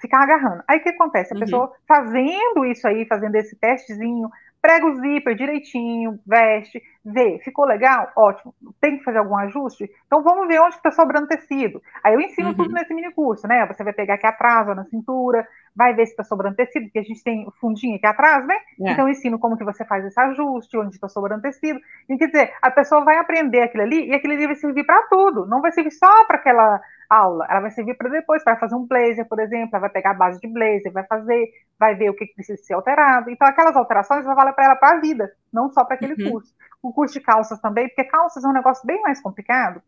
ficar 0.00 0.22
agarrando. 0.22 0.62
Aí 0.66 0.78
o 0.78 0.82
que 0.82 0.88
acontece? 0.88 1.32
A 1.32 1.36
uhum. 1.36 1.40
pessoa 1.40 1.72
fazendo 1.86 2.64
isso 2.64 2.86
aí, 2.86 3.06
fazendo 3.06 3.36
esse 3.36 3.56
testezinho, 3.56 4.30
prega 4.60 4.86
o 4.86 4.96
zíper 4.96 5.34
direitinho, 5.34 6.18
veste, 6.26 6.82
vê, 7.04 7.38
ficou 7.44 7.64
legal? 7.64 8.10
Ótimo. 8.16 8.54
Tem 8.80 8.98
que 8.98 9.04
fazer 9.04 9.18
algum 9.18 9.36
ajuste? 9.36 9.90
Então 10.06 10.22
vamos 10.22 10.48
ver 10.48 10.60
onde 10.60 10.74
está 10.74 10.90
sobrando 10.90 11.28
tecido. 11.28 11.82
Aí 12.02 12.14
eu 12.14 12.20
ensino 12.20 12.48
uhum. 12.48 12.54
tudo 12.54 12.72
nesse 12.72 12.92
mini 12.92 13.12
curso, 13.12 13.46
né? 13.46 13.66
Você 13.66 13.84
vai 13.84 13.92
pegar 13.92 14.14
aqui 14.14 14.26
atrás, 14.26 14.68
ou 14.68 14.74
na 14.74 14.84
cintura, 14.84 15.46
vai 15.74 15.94
ver 15.94 16.06
se 16.06 16.12
está 16.12 16.24
sobrando 16.24 16.56
tecido, 16.56 16.84
porque 16.84 16.98
a 16.98 17.02
gente 17.02 17.22
tem 17.22 17.46
o 17.46 17.52
fundinho 17.52 17.96
aqui 17.96 18.06
atrás, 18.06 18.46
né? 18.46 18.56
É. 18.80 18.92
Então 18.92 19.06
eu 19.06 19.10
ensino 19.10 19.38
como 19.38 19.56
que 19.56 19.64
você 19.64 19.84
faz 19.84 20.04
esse 20.04 20.20
ajuste, 20.20 20.76
onde 20.76 20.94
está 20.94 21.08
sobrando 21.08 21.42
tecido. 21.42 21.80
E 22.08 22.16
quer 22.16 22.26
dizer, 22.26 22.52
a 22.60 22.70
pessoa 22.70 23.04
vai 23.04 23.18
aprender 23.18 23.62
aquilo 23.62 23.84
ali 23.84 24.08
e 24.08 24.14
aquilo 24.14 24.34
ali 24.34 24.46
vai 24.46 24.56
servir 24.56 24.84
para 24.84 25.02
tudo. 25.04 25.46
Não 25.46 25.60
vai 25.60 25.72
servir 25.72 25.92
só 25.92 26.24
para 26.24 26.36
aquela 26.36 26.80
aula, 27.08 27.46
ela 27.48 27.60
vai 27.60 27.70
servir 27.70 27.94
para 27.94 28.08
depois, 28.08 28.44
para 28.44 28.56
fazer 28.56 28.74
um 28.74 28.86
blazer, 28.86 29.26
por 29.26 29.40
exemplo, 29.40 29.70
ela 29.72 29.80
vai 29.80 29.90
pegar 29.90 30.10
a 30.10 30.14
base 30.14 30.40
de 30.40 30.48
blazer, 30.48 30.92
vai 30.92 31.04
fazer, 31.04 31.48
vai 31.78 31.94
ver 31.94 32.10
o 32.10 32.14
que 32.14 32.26
precisa 32.26 32.62
ser 32.62 32.74
alterado. 32.74 33.30
Então, 33.30 33.46
aquelas 33.46 33.76
alterações 33.76 34.24
vão 34.24 34.34
valer 34.34 34.52
para 34.52 34.64
ela 34.64 34.76
para 34.76 34.96
a 34.96 35.00
vida, 35.00 35.32
não 35.52 35.70
só 35.70 35.84
para 35.84 35.96
aquele 35.96 36.22
uhum. 36.22 36.32
curso. 36.32 36.54
O 36.82 36.92
curso 36.92 37.14
de 37.14 37.20
calças 37.20 37.60
também, 37.60 37.88
porque 37.88 38.04
calças 38.04 38.44
é 38.44 38.48
um 38.48 38.52
negócio 38.52 38.86
bem 38.86 39.00
mais 39.02 39.20
complicado, 39.20 39.82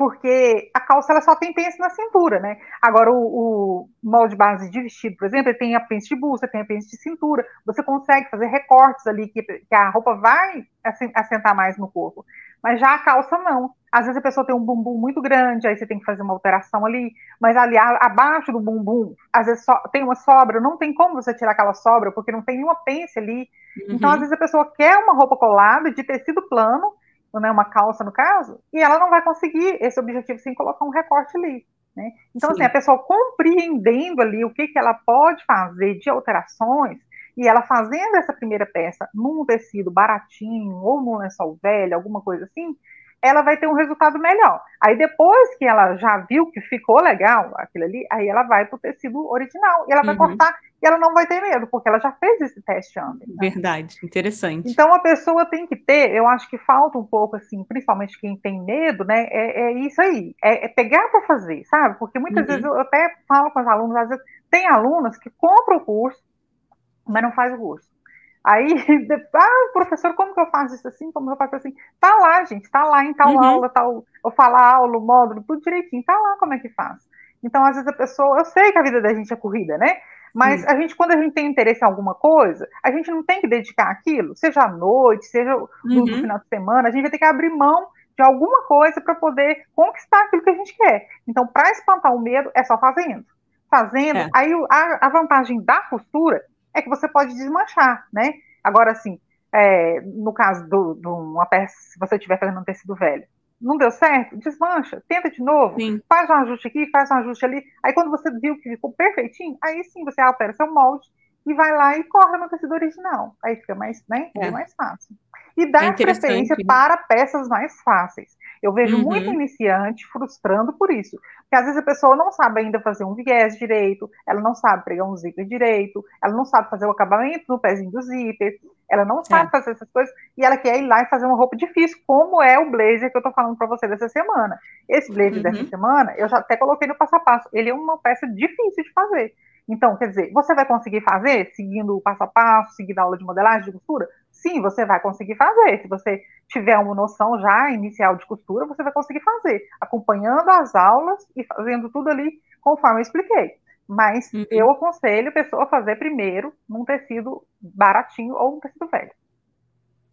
porque 0.00 0.70
a 0.72 0.80
calça 0.80 1.12
ela 1.12 1.20
só 1.20 1.36
tem 1.36 1.52
pence 1.52 1.78
na 1.78 1.90
cintura, 1.90 2.40
né? 2.40 2.56
Agora, 2.80 3.12
o, 3.12 3.18
o 3.18 3.88
molde 4.02 4.34
base 4.34 4.70
de 4.70 4.80
vestido, 4.80 5.14
por 5.18 5.26
exemplo, 5.26 5.50
ele 5.50 5.58
tem 5.58 5.76
a 5.76 5.80
pence 5.80 6.08
de 6.08 6.18
busta, 6.18 6.48
tem 6.48 6.62
a 6.62 6.64
pence 6.64 6.88
de 6.88 6.96
cintura, 6.96 7.44
você 7.66 7.82
consegue 7.82 8.30
fazer 8.30 8.46
recortes 8.46 9.06
ali 9.06 9.28
que, 9.28 9.42
que 9.42 9.74
a 9.74 9.90
roupa 9.90 10.14
vai 10.14 10.64
assentar 11.14 11.54
mais 11.54 11.76
no 11.76 11.86
corpo. 11.86 12.24
Mas 12.62 12.80
já 12.80 12.94
a 12.94 12.98
calça 13.00 13.36
não. 13.36 13.72
Às 13.92 14.06
vezes 14.06 14.16
a 14.16 14.22
pessoa 14.22 14.46
tem 14.46 14.56
um 14.56 14.64
bumbum 14.64 14.96
muito 14.96 15.20
grande, 15.20 15.68
aí 15.68 15.76
você 15.76 15.86
tem 15.86 15.98
que 15.98 16.04
fazer 16.06 16.22
uma 16.22 16.32
alteração 16.32 16.86
ali, 16.86 17.12
mas 17.38 17.54
ali 17.54 17.76
abaixo 17.76 18.52
do 18.52 18.60
bumbum, 18.60 19.14
às 19.30 19.44
vezes 19.48 19.66
só, 19.66 19.76
tem 19.92 20.02
uma 20.02 20.14
sobra, 20.14 20.62
não 20.62 20.78
tem 20.78 20.94
como 20.94 21.12
você 21.12 21.34
tirar 21.34 21.52
aquela 21.52 21.74
sobra, 21.74 22.10
porque 22.10 22.32
não 22.32 22.40
tem 22.40 22.56
nenhuma 22.56 22.76
pence 22.76 23.18
ali. 23.18 23.50
Uhum. 23.76 23.96
Então, 23.96 24.08
às 24.08 24.20
vezes 24.20 24.32
a 24.32 24.38
pessoa 24.38 24.72
quer 24.74 24.96
uma 24.96 25.12
roupa 25.12 25.36
colada 25.36 25.92
de 25.92 26.02
tecido 26.02 26.40
plano, 26.48 26.90
né, 27.38 27.50
uma 27.50 27.64
calça 27.64 28.02
no 28.02 28.10
caso, 28.10 28.58
e 28.72 28.80
ela 28.80 28.98
não 28.98 29.10
vai 29.10 29.22
conseguir 29.22 29.78
esse 29.80 30.00
objetivo 30.00 30.38
sem 30.38 30.54
colocar 30.54 30.84
um 30.84 30.90
recorte 30.90 31.36
ali. 31.36 31.66
Né? 31.94 32.12
Então, 32.34 32.50
Sim. 32.50 32.54
assim, 32.54 32.64
a 32.64 32.70
pessoa 32.70 32.98
compreendendo 32.98 34.22
ali 34.22 34.44
o 34.44 34.52
que, 34.52 34.68
que 34.68 34.78
ela 34.78 34.94
pode 34.94 35.44
fazer 35.44 35.98
de 35.98 36.08
alterações, 36.08 36.98
e 37.36 37.46
ela 37.46 37.62
fazendo 37.62 38.16
essa 38.16 38.32
primeira 38.32 38.66
peça 38.66 39.08
num 39.14 39.44
tecido 39.44 39.90
baratinho, 39.90 40.76
ou 40.76 41.00
num 41.00 41.16
lençol 41.16 41.58
velho, 41.62 41.94
alguma 41.94 42.20
coisa 42.20 42.44
assim, 42.44 42.76
ela 43.22 43.42
vai 43.42 43.56
ter 43.56 43.66
um 43.66 43.74
resultado 43.74 44.18
melhor. 44.18 44.60
Aí 44.80 44.96
depois 44.96 45.56
que 45.56 45.64
ela 45.64 45.96
já 45.96 46.18
viu 46.28 46.50
que 46.50 46.60
ficou 46.62 47.02
legal 47.02 47.52
aquilo 47.56 47.84
ali, 47.84 48.06
aí 48.10 48.28
ela 48.28 48.44
vai 48.44 48.66
para 48.66 48.76
o 48.76 48.78
tecido 48.78 49.28
original 49.30 49.86
e 49.88 49.92
ela 49.92 50.02
vai 50.02 50.14
uhum. 50.14 50.26
cortar 50.26 50.54
e 50.82 50.86
ela 50.86 50.96
não 50.98 51.12
vai 51.12 51.26
ter 51.26 51.40
medo, 51.42 51.66
porque 51.66 51.88
ela 51.88 51.98
já 51.98 52.10
fez 52.12 52.40
esse 52.40 52.62
teste 52.62 52.98
antes. 52.98 53.28
Né? 53.28 53.34
Verdade, 53.38 53.98
interessante. 54.02 54.70
Então 54.70 54.94
a 54.94 54.98
pessoa 54.98 55.44
tem 55.44 55.66
que 55.66 55.76
ter, 55.76 56.14
eu 56.14 56.26
acho 56.26 56.48
que 56.48 56.56
falta 56.56 56.96
um 56.96 57.04
pouco 57.04 57.36
assim, 57.36 57.62
principalmente 57.64 58.18
quem 58.18 58.34
tem 58.36 58.62
medo, 58.62 59.04
né? 59.04 59.26
É, 59.30 59.60
é 59.64 59.72
isso 59.72 60.00
aí, 60.00 60.34
é, 60.42 60.64
é 60.64 60.68
pegar 60.68 61.06
para 61.10 61.26
fazer, 61.26 61.62
sabe? 61.66 61.98
Porque 61.98 62.18
muitas 62.18 62.42
uhum. 62.42 62.46
vezes 62.46 62.64
eu 62.64 62.80
até 62.80 63.14
falo 63.28 63.50
com 63.50 63.60
os 63.60 63.66
alunos, 63.66 63.96
às 63.96 64.08
vezes 64.08 64.24
tem 64.50 64.66
alunas 64.66 65.18
que 65.18 65.28
compram 65.28 65.76
o 65.76 65.84
curso, 65.84 66.22
mas 67.06 67.22
não 67.22 67.32
faz 67.32 67.52
o 67.52 67.58
curso. 67.58 67.89
Aí, 68.44 68.66
ah, 69.34 69.70
professor, 69.72 70.14
como 70.14 70.34
que 70.34 70.40
eu 70.40 70.50
faço 70.50 70.74
isso 70.74 70.88
assim? 70.88 71.12
Como 71.12 71.30
eu 71.30 71.36
faço 71.36 71.56
assim? 71.56 71.74
Tá 72.00 72.14
lá, 72.16 72.44
gente, 72.44 72.70
tá 72.70 72.84
lá 72.84 73.04
em 73.04 73.12
tal 73.12 73.34
uhum. 73.34 73.44
aula, 73.44 73.68
tal, 73.68 74.04
eu 74.24 74.30
falo 74.30 74.56
a 74.56 74.74
aula, 74.74 74.98
o 74.98 75.00
módulo, 75.00 75.44
tudo 75.46 75.62
direitinho, 75.62 76.02
tá 76.04 76.16
lá 76.18 76.36
como 76.38 76.54
é 76.54 76.58
que 76.58 76.70
faz. 76.70 77.08
Então, 77.42 77.62
às 77.64 77.76
vezes 77.76 77.88
a 77.88 77.92
pessoa, 77.92 78.38
eu 78.38 78.44
sei 78.44 78.72
que 78.72 78.78
a 78.78 78.82
vida 78.82 79.00
da 79.00 79.14
gente 79.14 79.32
é 79.32 79.36
corrida, 79.36 79.76
né? 79.78 79.96
Mas 80.34 80.64
a 80.66 80.76
gente, 80.76 80.94
quando 80.94 81.12
a 81.12 81.16
gente 81.16 81.32
tem 81.32 81.46
interesse 81.46 81.82
em 81.82 81.86
alguma 81.86 82.14
coisa, 82.14 82.68
a 82.82 82.90
gente 82.90 83.10
não 83.10 83.22
tem 83.22 83.40
que 83.40 83.48
dedicar 83.48 83.90
aquilo, 83.90 84.36
seja 84.36 84.62
à 84.62 84.68
noite, 84.68 85.26
seja 85.26 85.56
no, 85.84 86.00
uhum. 86.00 86.06
final 86.06 86.38
de 86.38 86.46
semana, 86.48 86.88
a 86.88 86.90
gente 86.90 87.02
vai 87.02 87.10
ter 87.10 87.18
que 87.18 87.24
abrir 87.24 87.50
mão 87.50 87.88
de 88.16 88.22
alguma 88.22 88.62
coisa 88.64 89.00
para 89.00 89.14
poder 89.14 89.64
conquistar 89.74 90.24
aquilo 90.24 90.42
que 90.42 90.50
a 90.50 90.54
gente 90.54 90.76
quer. 90.76 91.08
Então, 91.26 91.46
para 91.46 91.70
espantar 91.70 92.14
o 92.14 92.20
medo, 92.20 92.50
é 92.54 92.62
só 92.62 92.78
fazendo. 92.78 93.24
Fazendo, 93.68 94.18
é. 94.18 94.28
aí 94.34 94.52
a, 94.70 95.06
a 95.06 95.08
vantagem 95.08 95.60
da 95.62 95.80
costura 95.82 96.42
é 96.74 96.82
que 96.82 96.88
você 96.88 97.08
pode 97.08 97.34
desmanchar, 97.34 98.06
né? 98.12 98.32
Agora, 98.62 98.92
assim, 98.92 99.18
é, 99.52 100.00
no 100.00 100.32
caso 100.32 100.66
de 100.68 101.06
uma 101.06 101.46
peça, 101.46 101.74
se 101.78 101.98
você 101.98 102.16
estiver 102.16 102.38
fazendo 102.38 102.60
um 102.60 102.64
tecido 102.64 102.94
velho, 102.94 103.24
não 103.60 103.76
deu 103.76 103.90
certo, 103.90 104.38
desmancha, 104.38 105.02
tenta 105.06 105.30
de 105.30 105.42
novo, 105.42 105.76
sim. 105.78 106.00
faz 106.08 106.30
um 106.30 106.34
ajuste 106.34 106.68
aqui, 106.68 106.88
faz 106.90 107.10
um 107.10 107.16
ajuste 107.16 107.44
ali. 107.44 107.62
Aí 107.84 107.92
quando 107.92 108.10
você 108.10 108.30
viu 108.38 108.56
que 108.56 108.70
ficou 108.70 108.92
perfeitinho, 108.92 109.58
aí 109.62 109.84
sim 109.84 110.02
você 110.04 110.20
altera 110.20 110.54
seu 110.54 110.72
molde 110.72 111.06
e 111.46 111.52
vai 111.52 111.72
lá 111.72 111.96
e 111.98 112.04
corre 112.04 112.38
no 112.38 112.48
tecido 112.48 112.72
original. 112.72 113.36
Aí 113.44 113.56
fica 113.56 113.74
mais, 113.74 114.02
né, 114.08 114.30
é. 114.36 114.50
mais 114.50 114.72
fácil. 114.74 115.14
E 115.56 115.70
dá 115.70 115.84
é 115.84 115.92
preferência 115.92 116.56
para 116.66 116.96
peças 116.96 117.48
mais 117.48 117.80
fáceis. 117.82 118.36
Eu 118.62 118.72
vejo 118.72 118.96
uhum. 118.96 119.04
muito 119.04 119.32
iniciante 119.32 120.06
frustrando 120.08 120.72
por 120.72 120.90
isso. 120.90 121.18
Porque 121.42 121.56
às 121.56 121.64
vezes 121.64 121.78
a 121.78 121.82
pessoa 121.82 122.14
não 122.14 122.30
sabe 122.30 122.60
ainda 122.60 122.78
fazer 122.80 123.04
um 123.04 123.14
viés 123.14 123.56
direito, 123.56 124.10
ela 124.26 124.40
não 124.40 124.54
sabe 124.54 124.84
pregar 124.84 125.08
um 125.08 125.16
zíper 125.16 125.46
direito, 125.46 126.04
ela 126.22 126.34
não 126.34 126.44
sabe 126.44 126.68
fazer 126.68 126.86
o 126.86 126.90
acabamento 126.90 127.44
no 127.48 127.58
pezinho 127.58 127.90
do 127.90 128.02
zíper, 128.02 128.58
ela 128.90 129.04
não 129.04 129.24
sabe 129.24 129.48
é. 129.48 129.50
fazer 129.50 129.70
essas 129.70 129.90
coisas, 129.90 130.14
e 130.36 130.44
ela 130.44 130.56
quer 130.56 130.78
ir 130.78 130.86
lá 130.86 131.02
e 131.02 131.06
fazer 131.06 131.24
uma 131.24 131.36
roupa 131.36 131.56
difícil, 131.56 131.98
como 132.06 132.42
é 132.42 132.58
o 132.58 132.70
blazer 132.70 133.10
que 133.10 133.16
eu 133.16 133.22
tô 133.22 133.32
falando 133.32 133.56
para 133.56 133.66
você 133.66 133.88
dessa 133.88 134.08
semana. 134.08 134.58
Esse 134.88 135.12
blazer 135.12 135.36
uhum. 135.36 135.42
dessa 135.42 135.64
semana, 135.66 136.14
eu 136.16 136.28
já 136.28 136.38
até 136.38 136.56
coloquei 136.56 136.86
no 136.86 136.96
passo 136.96 137.16
a 137.16 137.20
passo. 137.20 137.48
Ele 137.52 137.70
é 137.70 137.74
uma 137.74 137.98
peça 137.98 138.26
difícil 138.26 138.84
de 138.84 138.92
fazer. 138.92 139.34
Então, 139.68 139.96
quer 139.96 140.08
dizer, 140.08 140.32
você 140.32 140.54
vai 140.54 140.66
conseguir 140.66 141.00
fazer 141.02 141.50
seguindo 141.54 141.96
o 141.96 142.00
passo 142.00 142.22
a 142.22 142.26
passo, 142.26 142.74
seguindo 142.74 142.98
a 142.98 143.02
aula 143.02 143.18
de 143.18 143.24
modelagem, 143.24 143.66
de 143.66 143.72
costura? 143.72 144.08
Sim, 144.30 144.60
você 144.60 144.84
vai 144.84 145.00
conseguir 145.00 145.36
fazer. 145.36 145.82
Se 145.82 145.88
você 145.88 146.22
tiver 146.48 146.76
uma 146.78 146.94
noção 146.94 147.38
já 147.40 147.70
inicial 147.70 148.16
de 148.16 148.26
costura, 148.26 148.66
você 148.66 148.82
vai 148.82 148.92
conseguir 148.92 149.20
fazer, 149.20 149.62
acompanhando 149.80 150.48
as 150.48 150.74
aulas 150.74 151.24
e 151.36 151.44
fazendo 151.44 151.90
tudo 151.90 152.08
ali 152.08 152.40
conforme 152.60 152.98
eu 152.98 153.02
expliquei. 153.02 153.54
Mas 153.88 154.32
uhum. 154.32 154.46
eu 154.50 154.70
aconselho 154.70 155.30
a 155.30 155.32
pessoa 155.32 155.64
a 155.64 155.68
fazer 155.68 155.96
primeiro 155.96 156.52
num 156.68 156.84
tecido 156.84 157.42
baratinho 157.60 158.34
ou 158.34 158.56
um 158.56 158.60
tecido 158.60 158.86
velho. 158.86 159.10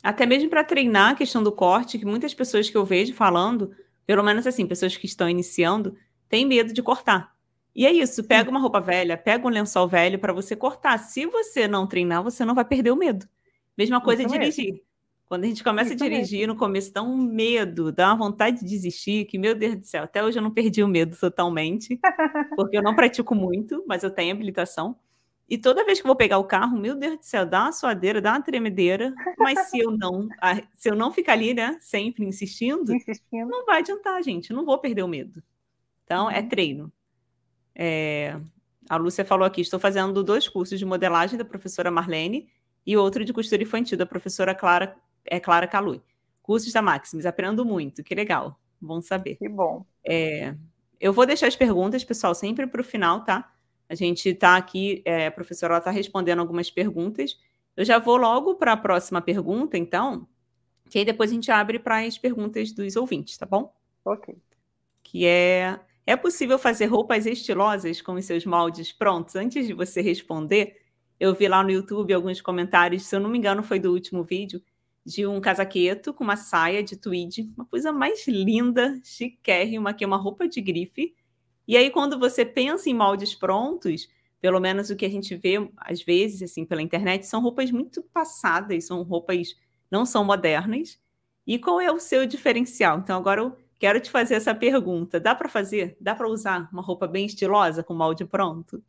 Até 0.04 0.26
mesmo 0.26 0.50
para 0.50 0.64
treinar 0.64 1.12
a 1.12 1.16
questão 1.16 1.44
do 1.44 1.52
corte, 1.52 2.00
que 2.00 2.06
muitas 2.06 2.34
pessoas 2.34 2.70
que 2.70 2.78
eu 2.78 2.86
vejo 2.86 3.14
falando, 3.14 3.72
pelo 4.06 4.24
menos 4.24 4.48
assim, 4.48 4.68
pessoas 4.68 4.96
que 4.96 5.06
estão 5.06 5.30
iniciando, 5.30 5.96
têm 6.30 6.46
medo 6.46 6.74
de 6.74 6.82
cortar. 6.82 7.37
E 7.78 7.86
é 7.86 7.92
isso, 7.92 8.24
pega 8.24 8.50
uma 8.50 8.60
roupa 8.60 8.82
velha, 8.82 9.16
pega 9.16 9.46
um 9.46 9.52
lençol 9.52 9.88
velho 9.88 10.18
para 10.18 10.34
você 10.34 10.56
cortar. 10.56 10.98
Se 10.98 11.28
você 11.28 11.68
não 11.68 11.86
treinar, 11.86 12.24
você 12.24 12.44
não 12.44 12.56
vai 12.56 12.66
perder 12.66 12.90
o 12.90 12.96
medo. 12.96 13.30
Mesma 13.78 14.02
coisa 14.02 14.24
Isso 14.24 14.32
dirigir. 14.32 14.72
Mesmo. 14.72 14.88
Quando 15.28 15.44
a 15.44 15.48
gente 15.48 15.64
começa 15.64 15.94
a 15.94 15.96
dirigir, 15.96 16.40
mesmo. 16.40 16.54
no 16.54 16.60
começo 16.60 16.92
dá 16.92 17.04
um 17.04 17.16
medo, 17.16 17.92
dá 17.92 18.08
uma 18.08 18.16
vontade 18.16 18.62
de 18.62 18.66
desistir, 18.66 19.26
que, 19.26 19.38
meu 19.38 19.54
Deus 19.54 19.76
do 19.76 19.86
céu, 19.86 20.06
até 20.06 20.24
hoje 20.24 20.40
eu 20.40 20.42
não 20.42 20.50
perdi 20.50 20.82
o 20.82 20.88
medo 20.88 21.16
totalmente, 21.16 22.00
porque 22.58 22.80
eu 22.80 22.82
não 22.82 22.96
pratico 22.96 23.36
muito, 23.36 23.84
mas 23.88 24.02
eu 24.02 24.10
tenho 24.10 24.34
habilitação. 24.34 24.98
E 25.48 25.56
toda 25.56 25.86
vez 25.86 26.02
que 26.02 26.08
eu 26.08 26.10
vou 26.10 26.16
pegar 26.16 26.40
o 26.40 26.46
carro, 26.46 26.80
meu 26.80 26.96
Deus 26.96 27.20
do 27.20 27.24
céu, 27.26 27.46
dá 27.46 27.66
uma 27.66 27.72
suadeira, 27.72 28.20
dá 28.20 28.32
uma 28.32 28.42
tremedeira, 28.42 29.14
mas 29.38 29.70
se 29.70 29.78
eu 29.78 29.92
não, 29.92 30.28
se 30.76 30.90
eu 30.90 30.96
não 30.96 31.12
ficar 31.12 31.34
ali, 31.34 31.54
né, 31.54 31.78
sempre 31.80 32.26
insistindo, 32.26 32.92
insistindo. 32.92 33.48
não 33.48 33.68
vai 33.68 33.82
adiantar, 33.82 34.24
gente, 34.24 34.52
não 34.52 34.66
vou 34.66 34.80
perder 34.80 35.04
o 35.04 35.08
medo. 35.08 35.44
Então, 36.04 36.28
é 36.28 36.34
uhum. 36.34 36.40
é 36.40 36.42
treino. 36.42 36.92
É, 37.80 38.36
a 38.90 38.98
Lúcia 38.98 39.24
falou 39.24 39.46
aqui, 39.46 39.62
estou 39.62 39.80
fazendo 39.80 40.24
dois 40.24 40.50
cursos 40.50 40.80
de 40.80 40.86
modelagem 40.86 41.38
da 41.38 41.46
professora 41.46 41.92
Marlene, 41.92 42.50
e 42.86 42.98
outro 42.98 43.24
de 43.24 43.34
costura 43.34 43.62
infantil 43.62 43.98
da 43.98 44.06
professora 44.06 44.56
Clara, 44.56 44.96
é, 45.26 45.40
Clara 45.40 45.68
Calui. 45.68 46.02
Cursos 46.42 46.72
da 46.72 46.82
Maximus, 46.82 47.26
aprendo 47.26 47.66
muito, 47.66 48.02
que 48.02 48.16
legal, 48.16 48.58
bom 48.80 49.02
saber. 49.02 49.36
Que 49.36 49.50
bom. 49.50 49.86
É, 50.06 50.56
eu 51.00 51.12
vou 51.12 51.26
deixar 51.26 51.48
as 51.48 51.56
perguntas, 51.56 52.04
pessoal, 52.04 52.34
sempre 52.34 52.66
para 52.66 52.82
o 52.82 52.84
final, 52.84 53.26
tá? 53.26 53.54
A 53.90 53.94
gente 53.94 54.30
está 54.30 54.56
aqui, 54.56 55.02
é, 55.06 55.28
a 55.28 55.32
professora 55.32 55.78
está 55.78 55.92
respondendo 55.92 56.40
algumas 56.40 56.72
perguntas. 56.72 57.38
Eu 57.76 57.86
já 57.86 58.00
vou 58.00 58.16
logo 58.16 58.56
para 58.56 58.74
a 58.74 58.78
próxima 58.78 59.22
pergunta, 59.22 59.78
então, 59.78 60.26
que 60.90 60.98
aí 60.98 61.06
depois 61.06 61.30
a 61.30 61.34
gente 61.34 61.52
abre 61.52 61.80
para 61.80 62.00
as 62.00 62.18
perguntas 62.18 62.72
dos 62.72 62.96
ouvintes, 62.96 63.38
tá 63.38 63.46
bom? 63.46 63.74
Ok. 64.04 64.36
Que 65.04 65.26
é: 65.26 65.80
é 66.08 66.16
possível 66.16 66.58
fazer 66.58 66.86
roupas 66.86 67.26
estilosas 67.26 68.02
com 68.02 68.14
os 68.14 68.24
seus 68.24 68.46
moldes 68.46 68.94
prontos? 68.94 69.36
Antes 69.36 69.68
de 69.68 69.74
você 69.74 70.00
responder, 70.00 70.78
eu 71.20 71.36
vi 71.36 71.50
lá 71.50 71.62
no 71.62 71.70
YouTube 71.70 72.14
alguns 72.14 72.40
comentários, 72.40 73.06
se 73.06 73.14
eu 73.14 73.20
não 73.20 73.30
me 73.30 73.38
engano, 73.38 73.62
foi 73.62 73.78
do 73.78 73.92
último 73.92 74.24
vídeo, 74.24 74.64
de 75.06 75.28
um 75.28 75.42
casaqueto 75.42 76.14
com 76.14 76.24
uma 76.24 76.38
saia 76.38 76.82
de 76.82 76.96
tweed, 76.96 77.52
uma 77.58 77.66
coisa 77.66 77.92
mais 77.92 78.26
linda, 78.26 78.98
chiquérrima, 79.04 79.94
que 79.94 80.06
é 80.06 80.08
uma 80.08 80.16
roupa 80.16 80.48
de 80.48 80.62
grife. 80.62 81.14
E 81.68 81.76
aí, 81.76 81.92
quando 81.92 82.18
você 82.18 82.46
pensa 82.46 82.90
em 82.90 82.94
moldes 82.94 83.36
prontos, 83.36 84.08
pelo 84.40 84.62
menos 84.62 84.90
o 84.90 84.96
que 84.96 85.06
a 85.06 85.10
gente 85.10 85.36
vê 85.36 85.56
às 85.76 86.02
vezes, 86.02 86.42
assim, 86.42 86.64
pela 86.64 86.82
internet, 86.82 87.26
são 87.28 87.42
roupas 87.42 87.70
muito 87.70 88.02
passadas, 88.02 88.86
são 88.86 89.04
roupas 89.04 89.58
não 89.92 90.06
são 90.06 90.24
modernas. 90.24 90.98
E 91.46 91.60
qual 91.60 91.82
é 91.82 91.92
o 91.92 92.00
seu 92.00 92.26
diferencial? 92.26 93.00
Então, 93.00 93.18
agora 93.18 93.42
eu 93.42 93.58
quero 93.80 94.00
te 94.00 94.12
fazer 94.12 94.36
essa 94.36 94.54
pergunta: 94.54 95.20
dá 95.20 95.36
para 95.36 95.50
fazer? 95.50 95.98
Dá 96.00 96.16
para 96.16 96.28
usar 96.28 96.70
uma 96.72 96.82
roupa 96.82 97.08
bem 97.08 97.26
estilosa 97.26 97.84
com 97.84 97.94
molde 97.94 98.26
pronto? 98.26 98.82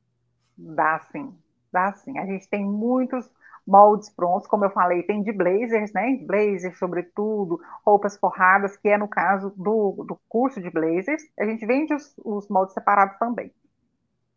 Dá 0.57 1.01
sim, 1.13 1.35
dá 1.73 1.93
sim. 1.93 2.19
A 2.19 2.27
gente 2.27 2.49
tem 2.49 2.65
muitos 2.65 3.31
moldes 3.67 4.09
prontos, 4.09 4.49
como 4.49 4.65
eu 4.65 4.71
falei, 4.71 5.03
tem 5.03 5.23
de 5.23 5.31
blazers, 5.31 5.93
né? 5.93 6.19
Blazers, 6.23 6.79
sobretudo, 6.79 7.61
roupas 7.85 8.17
forradas, 8.17 8.77
que 8.79 8.89
é 8.89 8.97
no 8.97 9.07
caso 9.07 9.53
do, 9.57 10.05
do 10.09 10.19
curso 10.29 10.61
de 10.61 10.71
blazers. 10.71 11.23
A 11.39 11.45
gente 11.45 11.67
vende 11.67 11.93
os, 11.93 12.15
os 12.25 12.49
moldes 12.49 12.73
separados 12.73 13.19
também. 13.19 13.53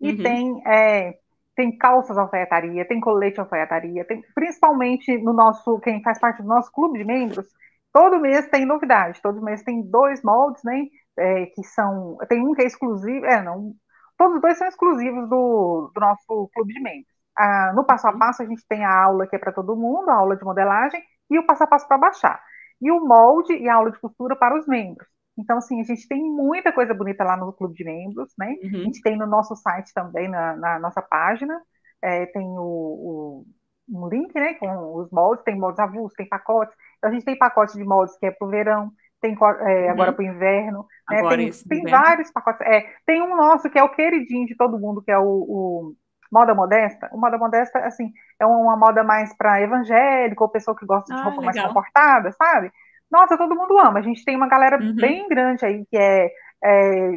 E 0.02 0.12
uhum. 0.12 0.24
tem, 0.24 0.64
é, 0.68 1.18
tem 1.56 1.78
calças 1.78 2.18
alfaiataria, 2.18 2.86
tem 2.86 3.00
colete 3.00 3.40
alfaiataria, 3.40 4.04
tem, 4.04 4.22
principalmente 4.36 5.18
no 5.18 5.32
nosso, 5.32 5.80
quem 5.80 6.02
faz 6.02 6.20
parte 6.20 6.42
do 6.42 6.48
nosso 6.48 6.72
clube 6.72 7.00
de 7.00 7.06
membros, 7.06 7.48
todo 7.94 8.20
mês 8.20 8.48
tem 8.50 8.66
novidade, 8.66 9.22
todo 9.22 9.42
mês 9.42 9.64
tem 9.64 9.82
dois 9.90 10.22
moldes, 10.24 10.64
né? 10.64 10.86
É, 11.18 11.46
que 11.48 11.64
são. 11.64 12.18
Tem 12.30 12.42
um 12.42 12.54
que 12.54 12.62
é 12.64 12.66
exclusivo, 12.66 13.26
é, 13.26 13.42
não. 13.42 13.74
Todos 14.18 14.36
os 14.36 14.42
dois 14.42 14.58
são 14.58 14.68
exclusivos 14.68 15.30
do, 15.30 15.92
do 15.94 16.00
nosso 16.00 16.50
clube 16.54 16.74
de 16.74 16.80
membros 16.82 17.12
a, 17.36 17.74
no 17.74 17.84
passo 17.84 18.08
a 18.08 18.12
uhum. 18.12 18.20
passo 18.20 18.44
a 18.44 18.46
gente 18.46 18.66
tem 18.68 18.84
a 18.84 19.04
aula 19.04 19.28
que 19.28 19.36
é 19.36 19.40
para 19.40 19.52
todo 19.52 19.76
mundo, 19.76 20.10
a 20.10 20.16
aula 20.16 20.36
de 20.36 20.44
modelagem, 20.44 21.02
e 21.30 21.40
o 21.40 21.46
passo 21.46 21.64
a 21.64 21.68
passo 21.68 21.88
para 21.88 21.98
baixar. 21.98 22.42
E 22.82 22.92
o 22.92 23.00
molde 23.00 23.54
e 23.54 23.70
a 23.70 23.76
aula 23.76 23.92
de 23.92 24.00
costura 24.00 24.36
para 24.36 24.58
os 24.58 24.68
membros. 24.68 25.08
Então, 25.38 25.58
assim, 25.58 25.80
a 25.80 25.84
gente 25.84 26.08
tem 26.08 26.22
muita 26.22 26.72
coisa 26.74 26.94
bonita 26.94 27.24
lá 27.24 27.38
no 27.38 27.54
clube 27.54 27.74
de 27.74 27.84
membros, 27.84 28.34
né? 28.38 28.56
Uhum. 28.64 28.82
A 28.82 28.84
gente 28.84 29.02
tem 29.02 29.18
no 29.18 29.26
nosso 29.26 29.56
site 29.56 29.94
também, 29.94 30.28
na, 30.28 30.56
na 30.58 30.80
nossa 30.80 31.02
página, 31.02 31.60
é, 32.02 32.26
tem 32.28 32.46
o, 32.46 32.62
o, 32.62 33.46
um 33.90 34.08
link, 34.10 34.34
né, 34.36 34.56
com 34.56 34.96
os 34.96 35.10
moldes, 35.12 35.44
tem 35.44 35.58
moldes 35.58 35.80
avulsos, 35.80 36.16
tem 36.16 36.28
pacotes. 36.28 36.76
A 37.04 37.10
gente 37.10 37.26
tem 37.26 37.38
pacote 37.38 37.78
de 37.78 37.84
moldes 37.84 38.18
que 38.18 38.26
é 38.26 38.32
para 38.32 38.48
o 38.48 38.52
verão, 38.52 38.92
tem 39.22 39.34
é, 39.34 39.90
agora 39.90 40.10
uhum. 40.10 40.16
para 40.16 40.24
o 40.24 40.28
inverno, 40.28 40.86
né? 41.10 41.22
tem, 41.38 41.52
tem 41.52 41.92
vários 41.92 42.32
pacotes. 42.32 42.62
É, 42.62 42.86
tem 43.06 43.22
um 43.22 43.36
nosso 43.36 43.70
que 43.70 43.78
é 43.78 43.84
o 43.84 43.90
queridinho 43.90 44.48
de 44.48 44.56
todo 44.56 44.80
mundo, 44.80 45.02
que 45.02 45.12
é 45.12 45.18
o, 45.18 45.24
o 45.24 45.96
moda 46.32 46.56
modesta, 46.56 47.10
o 47.12 47.20
moda 47.20 47.38
modesta, 47.38 47.80
assim, 47.80 48.12
é 48.40 48.46
uma 48.46 48.76
moda 48.76 49.04
mais 49.04 49.36
para 49.38 49.62
evangélico, 49.62 50.44
ou 50.44 50.50
pessoa 50.50 50.76
que 50.76 50.86
gosta 50.86 51.14
de 51.14 51.20
ah, 51.20 51.24
roupa 51.24 51.42
legal. 51.42 51.54
mais 51.54 51.68
comportada, 51.68 52.32
sabe? 52.32 52.72
Nossa, 53.12 53.38
todo 53.38 53.56
mundo 53.56 53.78
ama. 53.78 54.00
A 54.00 54.02
gente 54.02 54.24
tem 54.24 54.36
uma 54.36 54.48
galera 54.48 54.82
uhum. 54.82 54.96
bem 54.96 55.28
grande 55.28 55.66
aí 55.66 55.86
que 55.86 55.98
é, 55.98 56.32
é, 56.64 57.12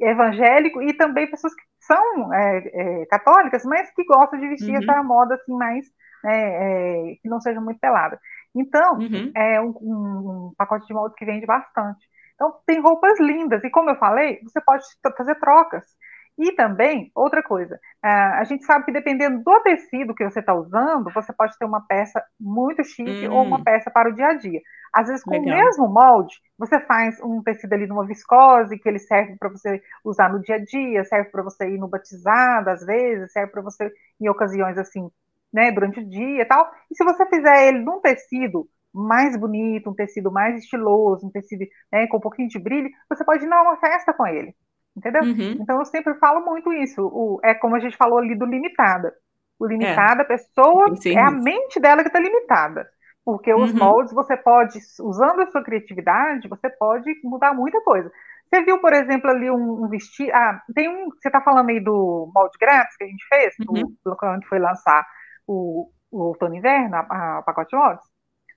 evangélico 0.00 0.82
e 0.82 0.92
também 0.92 1.30
pessoas 1.30 1.54
que 1.54 1.62
são 1.80 2.34
é, 2.34 2.58
é, 3.02 3.06
católicas, 3.06 3.64
mas 3.64 3.90
que 3.94 4.04
gostam 4.04 4.38
de 4.38 4.48
vestir 4.48 4.74
uhum. 4.74 4.82
essa 4.82 5.02
moda 5.02 5.36
assim 5.36 5.54
mais 5.54 5.86
né, 6.24 6.32
é, 6.32 7.14
que 7.22 7.28
não 7.28 7.40
seja 7.40 7.60
muito 7.60 7.78
pelada. 7.78 8.18
Então, 8.54 8.98
uhum. 8.98 9.30
é 9.36 9.60
um, 9.60 9.68
um, 9.68 10.52
pacote 10.56 10.86
de 10.86 10.94
moldes 10.94 11.16
que 11.16 11.24
vende 11.24 11.46
bastante. 11.46 12.06
Então, 12.34 12.54
tem 12.66 12.80
roupas 12.80 13.18
lindas, 13.20 13.62
e 13.64 13.70
como 13.70 13.90
eu 13.90 13.96
falei, 13.96 14.40
você 14.42 14.60
pode 14.60 14.84
fazer 15.16 15.34
trocas. 15.36 15.84
E 16.38 16.52
também, 16.52 17.10
outra 17.16 17.42
coisa, 17.42 17.80
a 18.00 18.44
gente 18.44 18.64
sabe 18.64 18.84
que 18.84 18.92
dependendo 18.92 19.42
do 19.42 19.60
tecido 19.60 20.14
que 20.14 20.22
você 20.22 20.38
está 20.38 20.54
usando, 20.54 21.10
você 21.12 21.32
pode 21.32 21.58
ter 21.58 21.64
uma 21.64 21.80
peça 21.80 22.22
muito 22.38 22.84
chique 22.84 23.26
hum. 23.26 23.32
ou 23.32 23.42
uma 23.42 23.58
hum. 23.58 23.64
peça 23.64 23.90
para 23.90 24.08
o 24.08 24.14
dia 24.14 24.28
a 24.28 24.34
dia. 24.34 24.60
Às 24.94 25.08
vezes, 25.08 25.24
com 25.24 25.32
Legal. 25.32 25.46
o 25.46 25.64
mesmo 25.64 25.88
molde, 25.88 26.36
você 26.56 26.78
faz 26.80 27.20
um 27.22 27.42
tecido 27.42 27.72
ali 27.72 27.88
numa 27.88 28.06
viscose, 28.06 28.78
que 28.78 28.88
ele 28.88 29.00
serve 29.00 29.36
para 29.36 29.48
você 29.48 29.82
usar 30.04 30.32
no 30.32 30.40
dia 30.40 30.54
a 30.54 30.64
dia, 30.64 31.04
serve 31.04 31.28
para 31.30 31.42
você 31.42 31.68
ir 31.68 31.78
no 31.78 31.88
batizado, 31.88 32.70
às 32.70 32.86
vezes, 32.86 33.32
serve 33.32 33.50
para 33.50 33.62
você 33.62 33.92
em 34.20 34.28
ocasiões 34.28 34.78
assim, 34.78 35.10
né, 35.52 35.70
durante 35.72 36.00
o 36.00 36.08
dia 36.08 36.42
e 36.42 36.44
tal. 36.44 36.70
E 36.90 36.94
se 36.94 37.04
você 37.04 37.26
fizer 37.26 37.68
ele 37.68 37.78
num 37.78 38.00
tecido 38.00 38.68
mais 38.92 39.36
bonito, 39.36 39.90
um 39.90 39.94
tecido 39.94 40.30
mais 40.30 40.58
estiloso, 40.58 41.26
um 41.26 41.30
tecido 41.30 41.64
né, 41.92 42.06
com 42.06 42.16
um 42.16 42.20
pouquinho 42.20 42.48
de 42.48 42.58
brilho, 42.58 42.90
você 43.08 43.24
pode 43.24 43.44
ir 43.44 43.48
numa 43.48 43.76
festa 43.76 44.12
com 44.12 44.26
ele 44.26 44.54
entendeu? 44.98 45.22
Uhum. 45.22 45.58
Então 45.60 45.78
eu 45.78 45.84
sempre 45.84 46.14
falo 46.14 46.44
muito 46.44 46.72
isso. 46.72 47.02
O, 47.02 47.40
é 47.42 47.54
como 47.54 47.76
a 47.76 47.80
gente 47.80 47.96
falou 47.96 48.18
ali 48.18 48.34
do 48.34 48.44
limitada. 48.44 49.14
O 49.58 49.66
limitada, 49.66 50.22
é. 50.22 50.24
a 50.24 50.26
pessoa 50.26 50.86
é 51.06 51.20
a 51.20 51.30
mente 51.30 51.80
dela 51.80 52.02
que 52.02 52.08
está 52.08 52.20
limitada. 52.20 52.88
Porque 53.24 53.52
os 53.52 53.72
uhum. 53.72 53.78
moldes 53.78 54.12
você 54.12 54.36
pode, 54.36 54.78
usando 55.00 55.40
a 55.40 55.50
sua 55.50 55.62
criatividade, 55.62 56.48
você 56.48 56.70
pode 56.70 57.10
mudar 57.24 57.52
muita 57.54 57.80
coisa. 57.82 58.10
Você 58.48 58.62
viu, 58.62 58.78
por 58.80 58.92
exemplo, 58.92 59.28
ali 59.30 59.50
um, 59.50 59.84
um 59.84 59.88
vestido. 59.88 60.30
Ah, 60.32 60.62
tem 60.74 60.88
um. 60.88 61.10
Você 61.10 61.28
está 61.28 61.40
falando 61.40 61.68
aí 61.68 61.80
do 61.80 62.30
molde 62.34 62.56
grátis 62.58 62.96
que 62.96 63.04
a 63.04 63.06
gente 63.06 63.26
fez, 63.28 63.54
uhum. 63.68 63.94
do, 64.04 64.16
quando 64.16 64.46
foi 64.46 64.58
lançar 64.58 65.06
o, 65.48 65.90
o 66.10 66.18
outono 66.20 66.54
inverno, 66.54 66.94
a, 66.94 67.00
a, 67.00 67.38
o 67.40 67.42
pacote 67.42 67.74
moldes? 67.74 68.04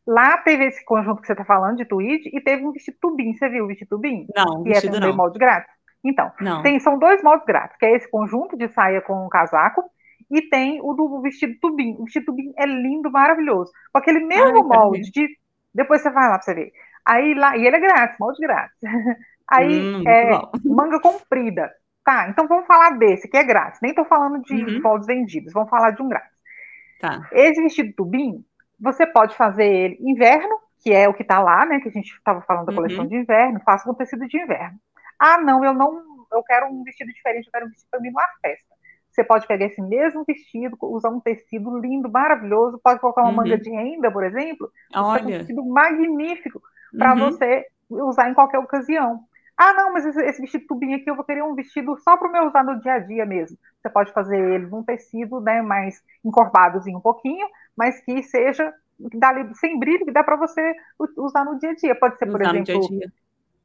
Lá 0.05 0.37
teve 0.39 0.65
esse 0.65 0.83
conjunto 0.83 1.21
que 1.21 1.27
você 1.27 1.33
está 1.33 1.45
falando 1.45 1.77
de 1.77 1.85
tweed 1.85 2.29
e 2.33 2.41
teve 2.41 2.65
um 2.65 2.71
vestido 2.71 2.97
tubim. 2.99 3.33
Você 3.33 3.49
viu 3.49 3.63
o 3.63 3.67
vestido 3.67 3.89
tubim? 3.89 4.27
Não, 4.35 4.63
que 4.63 4.71
é 4.71 4.81
também 4.81 4.99
não. 4.99 5.15
molde 5.15 5.39
grátis. 5.39 5.71
Então, 6.03 6.31
tem, 6.63 6.79
são 6.79 6.97
dois 6.97 7.21
moldes 7.21 7.45
grátis, 7.45 7.77
que 7.77 7.85
é 7.85 7.95
esse 7.95 8.09
conjunto 8.09 8.57
de 8.57 8.67
saia 8.69 9.01
com 9.01 9.29
casaco 9.29 9.83
e 10.31 10.41
tem 10.41 10.79
o 10.81 10.93
do 10.93 11.21
vestido 11.21 11.53
tubim. 11.61 11.95
O 11.99 12.05
vestido 12.05 12.27
tubim 12.27 12.51
é 12.57 12.65
lindo, 12.65 13.11
maravilhoso. 13.11 13.71
Com 13.91 13.99
aquele 13.99 14.21
mesmo 14.21 14.57
Ai, 14.57 14.77
molde 14.77 15.11
de. 15.11 15.37
Depois 15.73 16.01
você 16.01 16.09
vai 16.09 16.27
lá 16.27 16.35
pra 16.35 16.41
você 16.41 16.53
ver. 16.53 16.71
Aí 17.05 17.33
lá, 17.35 17.55
e 17.55 17.65
ele 17.65 17.75
é 17.75 17.79
grátis, 17.79 18.17
molde 18.19 18.39
grátis. 18.41 18.77
Aí 19.47 19.95
hum, 19.95 20.03
é 20.07 20.41
manga 20.65 20.99
comprida. 20.99 21.71
Tá, 22.03 22.27
então 22.29 22.47
vamos 22.47 22.65
falar 22.65 22.97
desse, 22.97 23.29
que 23.29 23.37
é 23.37 23.43
grátis. 23.43 23.79
Nem 23.81 23.93
tô 23.93 24.03
falando 24.05 24.41
de 24.41 24.55
uhum. 24.55 24.81
moldes 24.81 25.05
vendidos, 25.05 25.53
vamos 25.53 25.69
falar 25.69 25.91
de 25.91 26.01
um 26.01 26.09
grátis. 26.09 26.30
Tá. 27.01 27.27
Esse 27.31 27.61
vestido 27.61 27.93
tubim, 27.93 28.45
você 28.79 29.05
pode 29.07 29.35
fazer 29.35 29.65
ele 29.65 29.97
inverno, 29.99 30.59
que 30.79 30.93
é 30.93 31.09
o 31.09 31.13
que 31.13 31.23
tá 31.23 31.39
lá, 31.39 31.65
né? 31.65 31.79
Que 31.79 31.89
a 31.89 31.91
gente 31.91 32.13
estava 32.13 32.41
falando 32.41 32.67
da 32.67 32.73
coleção 32.73 33.03
uhum. 33.03 33.09
de 33.09 33.17
inverno, 33.17 33.59
faça 33.65 33.83
com 33.83 33.93
tecido 33.93 34.27
de 34.27 34.37
inverno. 34.39 34.77
Ah, 35.19 35.39
não, 35.39 35.65
eu 35.65 35.73
não, 35.73 36.03
eu 36.31 36.43
quero 36.43 36.67
um 36.67 36.83
vestido 36.83 37.11
diferente, 37.11 37.47
eu 37.47 37.51
quero 37.51 37.65
um 37.65 37.69
vestido 37.69 37.89
para 37.89 37.99
mim 37.99 38.09
numa 38.09 38.27
festa. 38.41 38.71
Você 39.11 39.23
pode 39.23 39.45
pegar 39.45 39.65
esse 39.65 39.81
mesmo 39.81 40.23
vestido, 40.23 40.77
usar 40.83 41.09
um 41.09 41.19
tecido 41.19 41.77
lindo, 41.77 42.09
maravilhoso, 42.09 42.79
pode 42.81 42.99
colocar 42.99 43.21
uma 43.21 43.29
uhum. 43.29 43.35
manga 43.37 43.57
de 43.57 43.69
renda, 43.69 44.09
por 44.09 44.23
exemplo. 44.23 44.71
Olha. 44.95 45.23
Um 45.23 45.27
vestido 45.27 45.65
magnífico 45.65 46.61
para 46.97 47.13
uhum. 47.13 47.19
você 47.19 47.65
usar 47.89 48.29
em 48.29 48.33
qualquer 48.33 48.59
ocasião. 48.59 49.19
Ah, 49.57 49.73
não, 49.73 49.93
mas 49.93 50.05
esse, 50.05 50.21
esse, 50.23 50.41
vestido 50.41 50.65
tubinho 50.65 50.97
aqui 50.97 51.09
eu 51.09 51.15
vou 51.15 51.25
querer 51.25 51.43
um 51.43 51.53
vestido 51.53 51.95
só 51.99 52.17
para 52.17 52.27
o 52.27 52.31
meu 52.31 52.47
usar 52.47 52.63
no 52.63 52.79
dia 52.79 52.93
a 52.93 52.99
dia 52.99 53.25
mesmo. 53.25 53.57
Você 53.79 53.89
pode 53.89 54.11
fazer 54.11 54.37
ele 54.37 54.65
num 54.65 54.83
tecido, 54.83 55.39
né, 55.39 55.61
mais 55.61 56.03
encorpadozinho 56.25 56.97
um 56.97 57.01
pouquinho, 57.01 57.47
mas 57.75 57.99
que 58.01 58.23
seja 58.23 58.73
dá, 59.13 59.33
sem 59.55 59.79
brilho, 59.79 60.05
que 60.05 60.11
dá 60.11 60.23
para 60.23 60.35
você 60.35 60.75
usar 61.17 61.43
no 61.45 61.57
dia 61.59 61.71
a 61.71 61.75
dia. 61.75 61.95
Pode 61.95 62.17
ser, 62.17 62.25
por 62.25 62.41
usar 62.41 62.55
exemplo, 62.55 62.89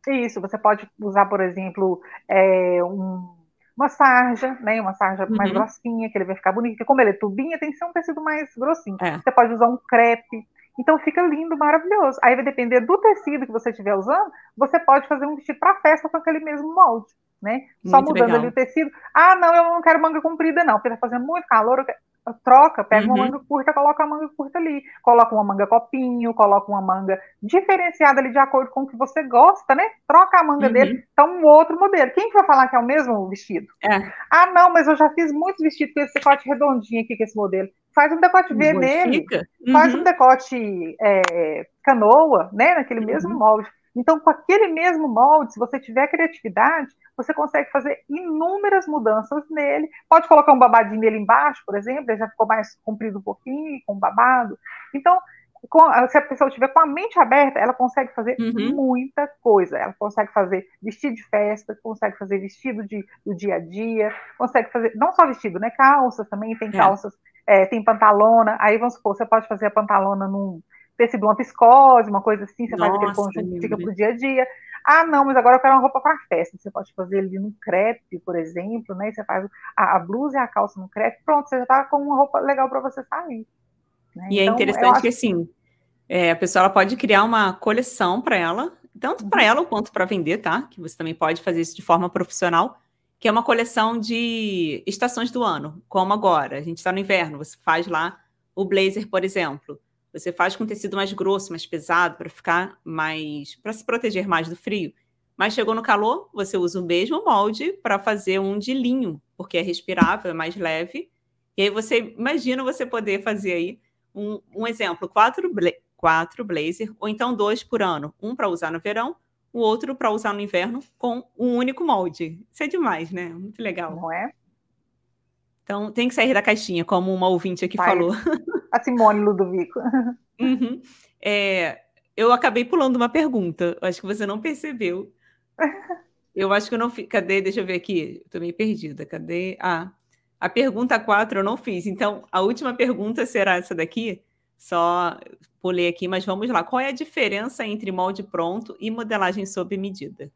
isso, 0.08 0.40
você 0.40 0.56
pode 0.56 0.88
usar, 1.00 1.26
por 1.26 1.40
exemplo, 1.40 2.00
é, 2.28 2.82
um, 2.84 3.34
uma 3.76 3.88
sarja, 3.88 4.56
né? 4.60 4.80
Uma 4.80 4.94
sarja 4.94 5.24
uhum. 5.24 5.36
mais 5.36 5.50
grossinha, 5.50 6.10
que 6.10 6.16
ele 6.16 6.24
vai 6.24 6.36
ficar 6.36 6.52
bonito. 6.52 6.72
Porque 6.72 6.84
como 6.84 7.00
ele 7.00 7.10
é 7.10 7.14
tubinha, 7.14 7.58
tem 7.58 7.70
que 7.70 7.76
ser 7.76 7.84
um 7.84 7.92
tecido 7.92 8.22
mais 8.22 8.54
grossinho. 8.56 8.96
É. 9.00 9.18
Você 9.18 9.32
pode 9.32 9.52
usar 9.52 9.68
um 9.68 9.76
crepe. 9.76 10.46
Então 10.78 10.98
fica 10.98 11.22
lindo, 11.22 11.56
maravilhoso. 11.56 12.18
Aí 12.22 12.34
vai 12.34 12.44
depender 12.44 12.80
do 12.80 12.98
tecido 12.98 13.46
que 13.46 13.52
você 13.52 13.70
estiver 13.70 13.94
usando, 13.94 14.30
você 14.56 14.78
pode 14.78 15.08
fazer 15.08 15.26
um 15.26 15.36
vestido 15.36 15.58
para 15.58 15.80
festa 15.80 16.08
com 16.08 16.16
aquele 16.16 16.40
mesmo 16.40 16.74
molde, 16.74 17.06
né? 17.40 17.62
Só 17.84 18.00
mudando 18.00 18.26
legal. 18.26 18.38
ali 18.38 18.48
o 18.48 18.52
tecido. 18.52 18.90
Ah, 19.14 19.34
não, 19.36 19.54
eu 19.54 19.64
não 19.64 19.82
quero 19.82 20.00
manga 20.00 20.20
comprida, 20.20 20.64
não, 20.64 20.74
porque 20.74 20.90
tá 20.90 20.96
fazendo 20.98 21.24
muito 21.24 21.46
calor, 21.46 21.84
troca, 22.32 22.84
pega 22.84 23.06
uhum. 23.06 23.14
uma 23.14 23.24
manga 23.24 23.40
curta, 23.48 23.72
coloca 23.72 24.02
a 24.02 24.06
manga 24.06 24.28
curta 24.36 24.58
ali, 24.58 24.82
coloca 25.02 25.34
uma 25.34 25.44
manga 25.44 25.66
copinho, 25.66 26.34
coloca 26.34 26.70
uma 26.70 26.80
manga 26.80 27.20
diferenciada 27.42 28.20
ali 28.20 28.30
de 28.30 28.38
acordo 28.38 28.70
com 28.70 28.82
o 28.82 28.86
que 28.86 28.96
você 28.96 29.22
gosta, 29.22 29.74
né? 29.74 29.84
Troca 30.06 30.40
a 30.40 30.44
manga 30.44 30.66
uhum. 30.66 30.72
dele, 30.72 31.04
então 31.12 31.38
um 31.38 31.44
outro 31.46 31.78
modelo. 31.78 32.10
Quem 32.12 32.28
que 32.28 32.34
vai 32.34 32.46
falar 32.46 32.68
que 32.68 32.76
é 32.76 32.78
o 32.78 32.84
mesmo 32.84 33.28
vestido? 33.28 33.66
É. 33.82 33.96
Ah, 34.30 34.46
não, 34.52 34.72
mas 34.72 34.88
eu 34.88 34.96
já 34.96 35.08
fiz 35.10 35.32
muitos 35.32 35.62
vestidos 35.62 35.94
com 35.94 36.00
esse 36.00 36.14
decote 36.14 36.48
redondinho 36.48 37.02
aqui 37.02 37.16
com 37.16 37.24
esse 37.24 37.36
modelo. 37.36 37.68
Faz 37.96 38.12
um 38.12 38.20
decote 38.20 38.52
V 38.52 38.74
nele, 38.74 39.24
uhum. 39.66 39.72
faz 39.72 39.94
um 39.94 40.02
decote 40.02 40.96
é, 41.00 41.66
canoa, 41.82 42.50
né? 42.52 42.74
Naquele 42.74 43.00
uhum. 43.00 43.06
mesmo 43.06 43.34
molde. 43.34 43.70
Então, 43.96 44.20
com 44.20 44.28
aquele 44.28 44.68
mesmo 44.68 45.08
molde, 45.08 45.54
se 45.54 45.58
você 45.58 45.80
tiver 45.80 46.06
criatividade, 46.08 46.88
você 47.16 47.32
consegue 47.32 47.70
fazer 47.70 48.00
inúmeras 48.10 48.86
mudanças 48.86 49.42
nele. 49.48 49.88
Pode 50.10 50.28
colocar 50.28 50.52
um 50.52 50.58
babadinho 50.58 51.00
nele 51.00 51.16
embaixo, 51.16 51.62
por 51.64 51.74
exemplo, 51.74 52.04
ele 52.10 52.18
já 52.18 52.28
ficou 52.28 52.46
mais 52.46 52.76
comprido 52.84 53.18
um 53.18 53.22
pouquinho, 53.22 53.80
com 53.86 53.98
babado. 53.98 54.58
Então, 54.94 55.18
com, 55.70 55.80
se 56.08 56.18
a 56.18 56.20
pessoa 56.22 56.48
estiver 56.48 56.68
com 56.68 56.80
a 56.80 56.86
mente 56.86 57.18
aberta, 57.18 57.58
ela 57.58 57.72
consegue 57.72 58.12
fazer 58.14 58.36
uhum. 58.38 58.74
muita 58.74 59.26
coisa. 59.40 59.78
Ela 59.78 59.94
consegue 59.98 60.30
fazer 60.34 60.66
vestido 60.82 61.14
de 61.14 61.26
festa, 61.28 61.74
consegue 61.82 62.18
fazer 62.18 62.38
vestido 62.38 62.86
de, 62.86 63.02
do 63.24 63.34
dia 63.34 63.54
a 63.54 63.58
dia, 63.58 64.14
consegue 64.36 64.70
fazer, 64.70 64.92
não 64.94 65.12
só 65.14 65.26
vestido, 65.26 65.58
né? 65.58 65.70
Calças 65.70 66.28
também, 66.28 66.54
tem 66.58 66.68
é. 66.68 66.72
calças, 66.72 67.14
é. 67.46 67.66
Tem 67.66 67.82
pantalona. 67.82 68.56
Aí 68.60 68.78
vamos 68.78 68.94
supor, 68.94 69.16
você 69.16 69.24
pode 69.24 69.46
fazer 69.46 69.66
a 69.66 69.70
pantalona 69.70 70.26
num 70.26 70.60
tecido, 70.96 71.26
uma 71.26 71.34
viscose, 71.34 72.08
uma 72.08 72.22
coisa 72.22 72.44
assim, 72.44 72.66
você 72.66 72.74
Nossa, 72.74 72.90
faz 72.90 72.96
aquele 72.96 73.14
conjunto 73.14 73.54
que 73.54 73.60
fica 73.60 73.76
pro 73.76 73.94
dia 73.94 74.08
a 74.08 74.16
dia. 74.16 74.46
Ah, 74.84 75.04
não, 75.04 75.24
mas 75.24 75.36
agora 75.36 75.56
eu 75.56 75.60
quero 75.60 75.74
uma 75.74 75.82
roupa 75.82 76.00
para 76.00 76.16
festa. 76.28 76.56
Você 76.56 76.70
pode 76.70 76.92
fazer 76.94 77.18
ali 77.18 77.38
no 77.38 77.52
crepe, 77.60 78.20
por 78.20 78.36
exemplo, 78.36 78.94
né? 78.94 79.10
Você 79.12 79.24
faz 79.24 79.46
a, 79.76 79.96
a 79.96 79.98
blusa 79.98 80.38
e 80.38 80.40
a 80.40 80.46
calça 80.46 80.80
no 80.80 80.88
crepe, 80.88 81.18
pronto, 81.24 81.48
você 81.48 81.58
já 81.58 81.66
tá 81.66 81.84
com 81.84 81.96
uma 81.96 82.16
roupa 82.16 82.38
legal 82.38 82.68
para 82.68 82.80
você 82.80 83.02
sair. 83.04 83.46
Né? 84.14 84.28
E 84.30 84.38
é 84.38 84.44
então, 84.44 84.54
é 84.54 84.62
interessante 84.62 85.00
que 85.02 85.08
assim, 85.08 85.48
é, 86.08 86.30
a 86.30 86.36
pessoa 86.36 86.70
pode 86.70 86.96
criar 86.96 87.24
uma 87.24 87.52
coleção 87.52 88.22
para 88.22 88.36
ela, 88.36 88.72
tanto 88.98 89.26
para 89.26 89.42
uhum. 89.42 89.48
ela 89.48 89.64
quanto 89.66 89.92
para 89.92 90.04
vender, 90.04 90.38
tá? 90.38 90.62
Que 90.62 90.80
você 90.80 90.96
também 90.96 91.14
pode 91.14 91.42
fazer 91.42 91.60
isso 91.60 91.74
de 91.74 91.82
forma 91.82 92.08
profissional. 92.08 92.78
Que 93.18 93.28
é 93.28 93.30
uma 93.30 93.42
coleção 93.42 93.98
de 93.98 94.82
estações 94.86 95.30
do 95.30 95.42
ano, 95.42 95.82
como 95.88 96.12
agora. 96.12 96.58
A 96.58 96.62
gente 96.62 96.78
está 96.78 96.92
no 96.92 96.98
inverno, 96.98 97.38
você 97.38 97.56
faz 97.62 97.86
lá 97.86 98.20
o 98.54 98.64
blazer, 98.64 99.08
por 99.08 99.24
exemplo. 99.24 99.80
Você 100.12 100.32
faz 100.32 100.56
com 100.56 100.66
tecido 100.66 100.96
mais 100.96 101.12
grosso, 101.12 101.50
mais 101.50 101.66
pesado, 101.66 102.16
para 102.16 102.30
ficar 102.30 102.78
mais. 102.84 103.54
para 103.56 103.72
se 103.72 103.84
proteger 103.84 104.26
mais 104.26 104.48
do 104.48 104.56
frio. 104.56 104.92
Mas 105.36 105.52
chegou 105.52 105.74
no 105.74 105.82
calor, 105.82 106.30
você 106.32 106.56
usa 106.56 106.80
o 106.80 106.84
mesmo 106.84 107.22
molde 107.24 107.72
para 107.82 107.98
fazer 107.98 108.38
um 108.38 108.58
de 108.58 108.72
linho, 108.72 109.20
porque 109.36 109.58
é 109.58 109.62
respirável, 109.62 110.30
é 110.30 110.34
mais 110.34 110.56
leve. 110.56 111.10
E 111.56 111.62
aí 111.62 111.70
você 111.70 112.14
imagina 112.16 112.64
você 112.64 112.86
poder 112.86 113.22
fazer 113.22 113.52
aí 113.52 113.80
um, 114.14 114.40
um 114.54 114.66
exemplo, 114.66 115.08
quatro, 115.08 115.52
bla 115.52 115.70
quatro 115.96 116.44
blazer, 116.44 116.94
ou 117.00 117.08
então 117.08 117.34
dois 117.34 117.62
por 117.62 117.82
ano. 117.82 118.14
Um 118.20 118.34
para 118.34 118.48
usar 118.48 118.70
no 118.70 118.80
verão, 118.80 119.16
o 119.56 119.60
outro 119.60 119.94
para 119.94 120.10
usar 120.10 120.34
no 120.34 120.40
inverno, 120.40 120.80
com 120.98 121.24
um 121.38 121.56
único 121.56 121.82
molde. 121.82 122.38
Isso 122.52 122.62
é 122.62 122.66
demais, 122.66 123.10
né? 123.10 123.30
Muito 123.30 123.62
legal. 123.62 123.96
Não 123.96 124.12
é? 124.12 124.30
Então 125.64 125.90
tem 125.90 126.08
que 126.08 126.14
sair 126.14 126.34
da 126.34 126.42
caixinha, 126.42 126.84
como 126.84 127.12
uma 127.12 127.28
ouvinte 127.28 127.64
aqui 127.64 127.76
Pai, 127.76 127.88
falou. 127.88 128.12
A 128.70 128.82
Simone 128.82 129.24
Ludovico. 129.24 129.80
Uhum. 130.38 130.82
É, 131.18 131.80
eu 132.14 132.30
acabei 132.30 132.62
pulando 132.62 132.96
uma 132.96 133.08
pergunta, 133.08 133.74
acho 133.80 134.02
que 134.02 134.06
você 134.06 134.26
não 134.26 134.38
percebeu. 134.38 135.10
Eu 136.34 136.52
acho 136.52 136.68
que 136.68 136.74
eu 136.74 136.78
não 136.78 136.90
fiz. 136.90 137.06
Cadê? 137.08 137.40
Deixa 137.40 137.60
eu 137.60 137.64
ver 137.64 137.72
aqui. 137.72 138.20
Estou 138.22 138.38
meio 138.38 138.52
perdida. 138.52 139.06
Cadê? 139.06 139.56
Ah, 139.58 139.90
a 140.38 140.50
pergunta 140.50 141.00
4 141.00 141.38
eu 141.38 141.42
não 141.42 141.56
fiz. 141.56 141.86
Então, 141.86 142.22
a 142.30 142.42
última 142.42 142.74
pergunta 142.74 143.24
será 143.24 143.56
essa 143.56 143.74
daqui. 143.74 144.22
Só 144.56 145.18
pulei 145.60 145.88
aqui, 145.88 146.08
mas 146.08 146.24
vamos 146.24 146.48
lá. 146.48 146.62
Qual 146.62 146.80
é 146.80 146.88
a 146.88 146.92
diferença 146.92 147.64
entre 147.66 147.90
molde 147.92 148.22
pronto 148.22 148.76
e 148.80 148.90
modelagem 148.90 149.44
sob 149.44 149.76
medida? 149.76 150.30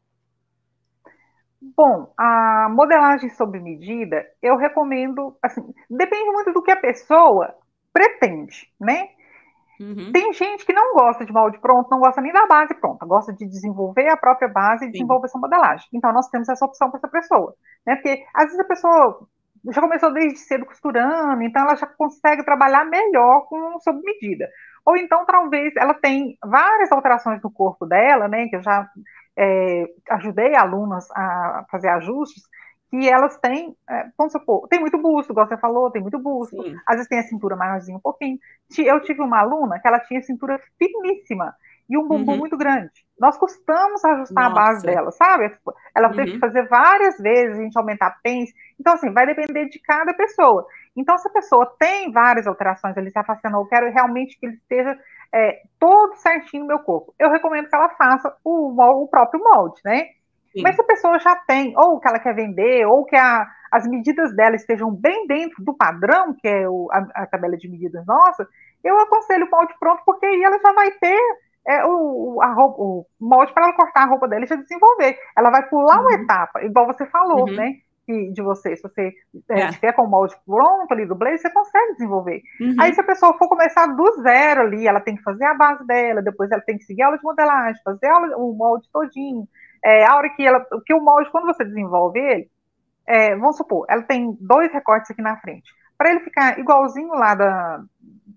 Bom, 1.61 2.11
a 2.17 2.67
modelagem 2.71 3.29
sob 3.29 3.59
medida, 3.59 4.25
eu 4.41 4.57
recomendo, 4.57 5.37
assim, 5.43 5.61
depende 5.89 6.31
muito 6.31 6.51
do 6.51 6.63
que 6.63 6.71
a 6.71 6.75
pessoa 6.75 7.53
pretende, 7.93 8.67
né? 8.79 9.09
Uhum. 9.79 10.11
Tem 10.11 10.33
gente 10.33 10.65
que 10.65 10.73
não 10.73 10.93
gosta 10.93 11.25
de 11.25 11.31
molde 11.31 11.59
pronto, 11.59 11.89
não 11.89 11.99
gosta 11.99 12.21
nem 12.21 12.31
da 12.33 12.45
base 12.45 12.73
pronta, 12.75 13.05
gosta 13.05 13.33
de 13.33 13.47
desenvolver 13.47 14.09
a 14.09 14.17
própria 14.17 14.47
base 14.47 14.85
e 14.85 14.91
desenvolver 14.91 15.25
essa 15.25 15.39
modelagem. 15.39 15.87
Então, 15.93 16.11
nós 16.13 16.29
temos 16.29 16.49
essa 16.49 16.65
opção 16.65 16.89
para 16.89 16.99
essa 16.99 17.07
pessoa, 17.07 17.55
né? 17.85 17.95
Porque 17.95 18.23
às 18.33 18.45
vezes 18.45 18.59
a 18.59 18.63
pessoa 18.63 19.27
já 19.69 19.81
começou 19.81 20.13
desde 20.13 20.39
cedo 20.39 20.65
costurando, 20.65 21.41
então 21.43 21.61
ela 21.63 21.75
já 21.75 21.85
consegue 21.85 22.43
trabalhar 22.43 22.85
melhor 22.85 23.41
com 23.47 23.79
sob 23.79 24.01
medida. 24.03 24.49
Ou 24.85 24.97
então, 24.97 25.25
talvez, 25.25 25.75
ela 25.75 25.93
tem 25.93 26.37
várias 26.43 26.91
alterações 26.91 27.41
no 27.41 27.51
corpo 27.51 27.85
dela, 27.85 28.27
né? 28.27 28.47
Que 28.47 28.55
eu 28.55 28.63
já 28.63 28.89
é, 29.37 29.85
ajudei 30.09 30.55
alunas 30.55 31.09
a 31.11 31.65
fazer 31.69 31.89
ajustes, 31.89 32.43
que 32.89 33.07
elas 33.07 33.37
têm, 33.37 33.75
é, 33.89 34.07
vamos 34.17 34.33
supor, 34.33 34.67
tem 34.67 34.79
muito 34.79 34.97
busto, 34.97 35.31
igual 35.31 35.47
você 35.47 35.57
falou, 35.57 35.89
tem 35.89 36.01
muito 36.01 36.19
busto, 36.19 36.61
Sim. 36.61 36.75
às 36.85 36.95
vezes 36.95 37.07
tem 37.07 37.19
a 37.19 37.23
cintura 37.23 37.55
maiorzinha 37.55 37.97
um 37.97 38.01
pouquinho. 38.01 38.37
Eu 38.77 38.99
tive 39.01 39.21
uma 39.21 39.39
aluna 39.39 39.79
que 39.79 39.87
ela 39.87 39.99
tinha 39.99 40.21
cintura 40.21 40.59
finíssima 40.77 41.55
e 41.89 41.97
um 41.97 42.05
bumbum 42.07 42.33
uhum. 42.33 42.37
muito 42.39 42.57
grande. 42.57 42.91
Nós 43.21 43.37
custamos 43.37 44.03
ajustar 44.03 44.49
Nossa. 44.49 44.59
a 44.59 44.63
base 44.63 44.83
dela, 44.83 45.11
sabe? 45.11 45.55
Ela 45.95 46.07
uhum. 46.07 46.15
teve 46.15 46.31
que 46.31 46.39
fazer 46.39 46.67
várias 46.67 47.19
vezes, 47.19 47.55
a 47.55 47.61
gente 47.61 47.77
aumentar 47.77 48.07
a 48.07 48.15
pence. 48.23 48.51
Então, 48.79 48.93
assim, 48.93 49.13
vai 49.13 49.27
depender 49.27 49.69
de 49.69 49.79
cada 49.79 50.11
pessoa. 50.15 50.65
Então, 50.97 51.15
se 51.19 51.27
a 51.27 51.31
pessoa 51.31 51.71
tem 51.79 52.11
várias 52.11 52.47
alterações, 52.47 52.97
ele 52.97 53.09
está 53.09 53.23
fazendo, 53.23 53.57
eu 53.57 53.65
quero 53.67 53.91
realmente 53.91 54.39
que 54.39 54.47
ele 54.47 54.55
esteja 54.55 54.97
é, 55.31 55.61
todo 55.79 56.15
certinho 56.15 56.63
no 56.63 56.69
meu 56.69 56.79
corpo. 56.79 57.13
Eu 57.19 57.29
recomendo 57.29 57.69
que 57.69 57.75
ela 57.75 57.89
faça 57.89 58.35
o, 58.43 59.03
o 59.03 59.07
próprio 59.07 59.39
molde, 59.43 59.79
né? 59.85 60.07
Sim. 60.51 60.63
Mas 60.63 60.75
se 60.75 60.81
a 60.81 60.85
pessoa 60.85 61.19
já 61.19 61.35
tem, 61.47 61.77
ou 61.77 61.99
que 61.99 62.07
ela 62.07 62.17
quer 62.17 62.33
vender, 62.33 62.87
ou 62.87 63.05
que 63.05 63.15
a, 63.15 63.47
as 63.71 63.87
medidas 63.87 64.35
dela 64.35 64.55
estejam 64.55 64.91
bem 64.91 65.27
dentro 65.27 65.63
do 65.63 65.75
padrão, 65.75 66.33
que 66.33 66.47
é 66.47 66.67
o, 66.67 66.89
a, 66.91 67.21
a, 67.21 67.27
tabela 67.27 67.55
de 67.55 67.69
medidas 67.69 68.03
nossa, 68.07 68.47
eu 68.83 68.99
aconselho 68.99 69.45
o 69.45 69.51
molde 69.51 69.75
pronto, 69.79 70.01
porque 70.05 70.25
aí 70.25 70.43
ela 70.43 70.57
já 70.57 70.73
vai 70.73 70.89
ter 70.91 71.21
é, 71.67 71.85
o, 71.85 72.41
a 72.41 72.53
roupa, 72.53 72.81
o 72.81 73.05
molde 73.19 73.53
para 73.53 73.65
ela 73.65 73.75
cortar 73.75 74.03
a 74.03 74.07
roupa 74.07 74.27
dela 74.27 74.43
e 74.43 74.47
já 74.47 74.55
desenvolver. 74.55 75.17
Ela 75.37 75.49
vai 75.49 75.67
pular 75.69 75.97
uhum. 75.97 76.01
uma 76.01 76.13
etapa, 76.13 76.63
igual 76.63 76.87
você 76.87 77.05
falou, 77.05 77.47
uhum. 77.47 77.55
né? 77.55 77.73
de 78.33 78.41
você, 78.41 78.75
se 78.75 78.81
você 78.81 79.13
é. 79.49 79.67
estiver 79.67 79.93
com 79.93 80.03
o 80.03 80.09
molde 80.09 80.35
pronto 80.45 80.91
ali 80.91 81.05
do 81.05 81.15
blazer, 81.15 81.39
você 81.39 81.49
consegue 81.49 81.93
desenvolver. 81.93 82.41
Uhum. 82.59 82.75
Aí 82.79 82.93
se 82.93 82.99
a 82.99 83.05
pessoa 83.05 83.37
for 83.37 83.47
começar 83.47 83.85
do 83.87 84.21
zero 84.21 84.61
ali, 84.61 84.87
ela 84.87 84.99
tem 84.99 85.15
que 85.15 85.23
fazer 85.23 85.45
a 85.45 85.53
base 85.53 85.85
dela, 85.85 86.21
depois 86.21 86.51
ela 86.51 86.61
tem 86.61 86.77
que 86.77 86.83
seguir 86.83 87.03
a 87.03 87.05
aula 87.05 87.17
de 87.17 87.23
modelagem, 87.23 87.81
fazer 87.83 88.07
aula, 88.07 88.35
o 88.37 88.53
molde 88.53 88.89
todinho, 88.91 89.47
é, 89.83 90.05
a 90.05 90.15
hora 90.15 90.29
que 90.29 90.45
ela. 90.45 90.65
que 90.85 90.93
o 90.93 91.01
molde, 91.01 91.31
quando 91.31 91.45
você 91.45 91.63
desenvolve 91.63 92.19
ele, 92.19 92.49
é, 93.07 93.35
vamos 93.35 93.57
supor, 93.57 93.85
ela 93.89 94.03
tem 94.03 94.37
dois 94.39 94.71
recortes 94.71 95.11
aqui 95.11 95.21
na 95.21 95.37
frente. 95.37 95.71
Para 95.97 96.11
ele 96.11 96.19
ficar 96.21 96.59
igualzinho 96.59 97.13
lá 97.13 97.35
da, 97.35 97.83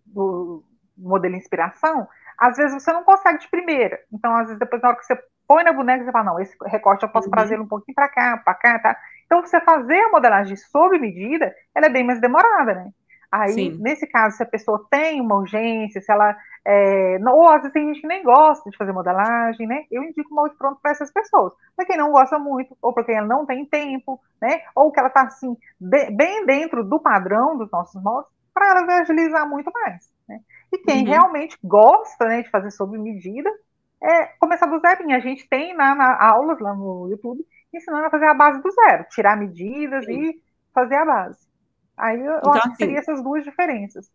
do 0.07 0.63
modelo 0.97 1.37
inspiração, 1.37 2.07
às 2.39 2.57
vezes 2.57 2.83
você 2.83 2.93
não 2.93 3.05
consegue 3.05 3.39
de 3.39 3.49
primeira. 3.49 3.99
Então, 4.13 4.35
às 4.35 4.47
vezes, 4.47 4.59
depois, 4.59 4.81
na 4.83 4.89
hora 4.89 4.99
que 4.99 5.07
você 5.07 5.19
põe 5.47 5.63
na 5.63 5.73
boneca, 5.73 6.05
você 6.05 6.13
fala, 6.13 6.25
não, 6.25 6.41
esse 6.41 6.57
recorte 6.67 7.03
eu 7.03 7.09
posso 7.09 7.29
uhum. 7.29 7.33
trazer 7.33 7.61
um 7.61 7.69
pouquinho 7.69 7.95
para 7.95 8.09
cá, 8.09 8.41
para 8.45 8.55
cá, 8.55 8.79
tá? 8.79 8.97
Então, 9.27 9.41
você 9.41 9.61
fazer 9.61 10.01
a 10.01 10.11
modelagem 10.11 10.57
sob 10.57 10.99
medida, 10.99 11.55
ela 11.75 11.87
é 11.87 11.91
bem 11.91 12.05
mais 12.05 12.21
demorada, 12.21 12.75
né? 12.75 12.91
Aí, 13.35 13.53
Sim. 13.53 13.79
nesse 13.81 14.07
caso, 14.07 14.37
se 14.37 14.45
a 14.45 14.47
pessoa 14.47 14.87
tem 14.89 15.21
uma 15.21 15.35
urgência, 15.35 16.01
se 16.01 16.13
ela. 16.13 16.37
É, 16.65 17.19
ou 17.27 17.49
às 17.49 17.57
vezes 17.63 17.73
tem 17.73 17.89
gente 17.89 18.01
que 18.01 18.07
nem 18.07 18.23
gosta 18.23 18.71
de 18.71 18.77
fazer 18.77 18.93
modelagem, 18.93 19.67
né? 19.67 19.87
Eu 19.91 20.05
indico 20.05 20.31
o 20.31 20.37
molde 20.37 20.55
pronto 20.57 20.81
para 20.81 20.93
essas 20.93 21.13
pessoas. 21.13 21.53
Para 21.75 21.85
quem 21.85 21.97
não 21.97 22.13
gosta 22.13 22.39
muito, 22.39 22.77
ou 22.81 22.93
para 22.93 23.03
quem 23.03 23.21
não 23.27 23.45
tem 23.45 23.67
tempo, 23.67 24.21
né? 24.41 24.61
Ou 24.73 24.93
que 24.93 25.01
ela 25.01 25.09
está 25.09 25.23
assim, 25.23 25.57
de, 25.81 26.11
bem 26.13 26.47
dentro 26.47 26.85
do 26.85 27.01
padrão 27.01 27.59
dos 27.59 27.69
nossos 27.73 28.01
moldes, 28.01 28.31
para 28.55 28.69
ela 28.69 29.01
agilizar 29.01 29.49
muito 29.49 29.69
mais. 29.73 30.09
Né? 30.29 30.41
E 30.73 30.79
quem 30.79 31.05
uhum. 31.05 31.11
realmente 31.11 31.59
gosta 31.63 32.27
né, 32.27 32.43
de 32.43 32.51
fazer 32.51 32.71
sob 32.71 32.97
medida, 32.99 33.51
é 34.03 34.27
começar 34.39 34.67
do 34.67 34.79
zero. 34.81 35.11
A 35.11 35.21
gente 35.21 35.49
tem 35.49 35.75
na, 35.75 35.95
na, 35.95 36.23
aulas 36.23 36.59
lá 36.61 36.75
no 36.75 37.09
YouTube 37.09 37.45
ensinando 37.73 38.07
a 38.07 38.11
fazer 38.11 38.27
a 38.27 38.35
base 38.35 38.63
do 38.63 38.71
zero, 38.71 39.05
tirar 39.11 39.37
medidas 39.37 40.05
Sim. 40.05 40.23
e 40.23 40.43
fazer 40.73 40.95
a 40.95 41.05
base. 41.05 41.39
Aí 41.97 42.21
eu 42.21 42.39
então, 42.39 42.53
acho 42.53 42.63
que 42.63 42.69
assim, 42.69 42.77
seria 42.77 42.99
essas 42.99 43.23
duas 43.23 43.43
diferenças. 43.45 44.13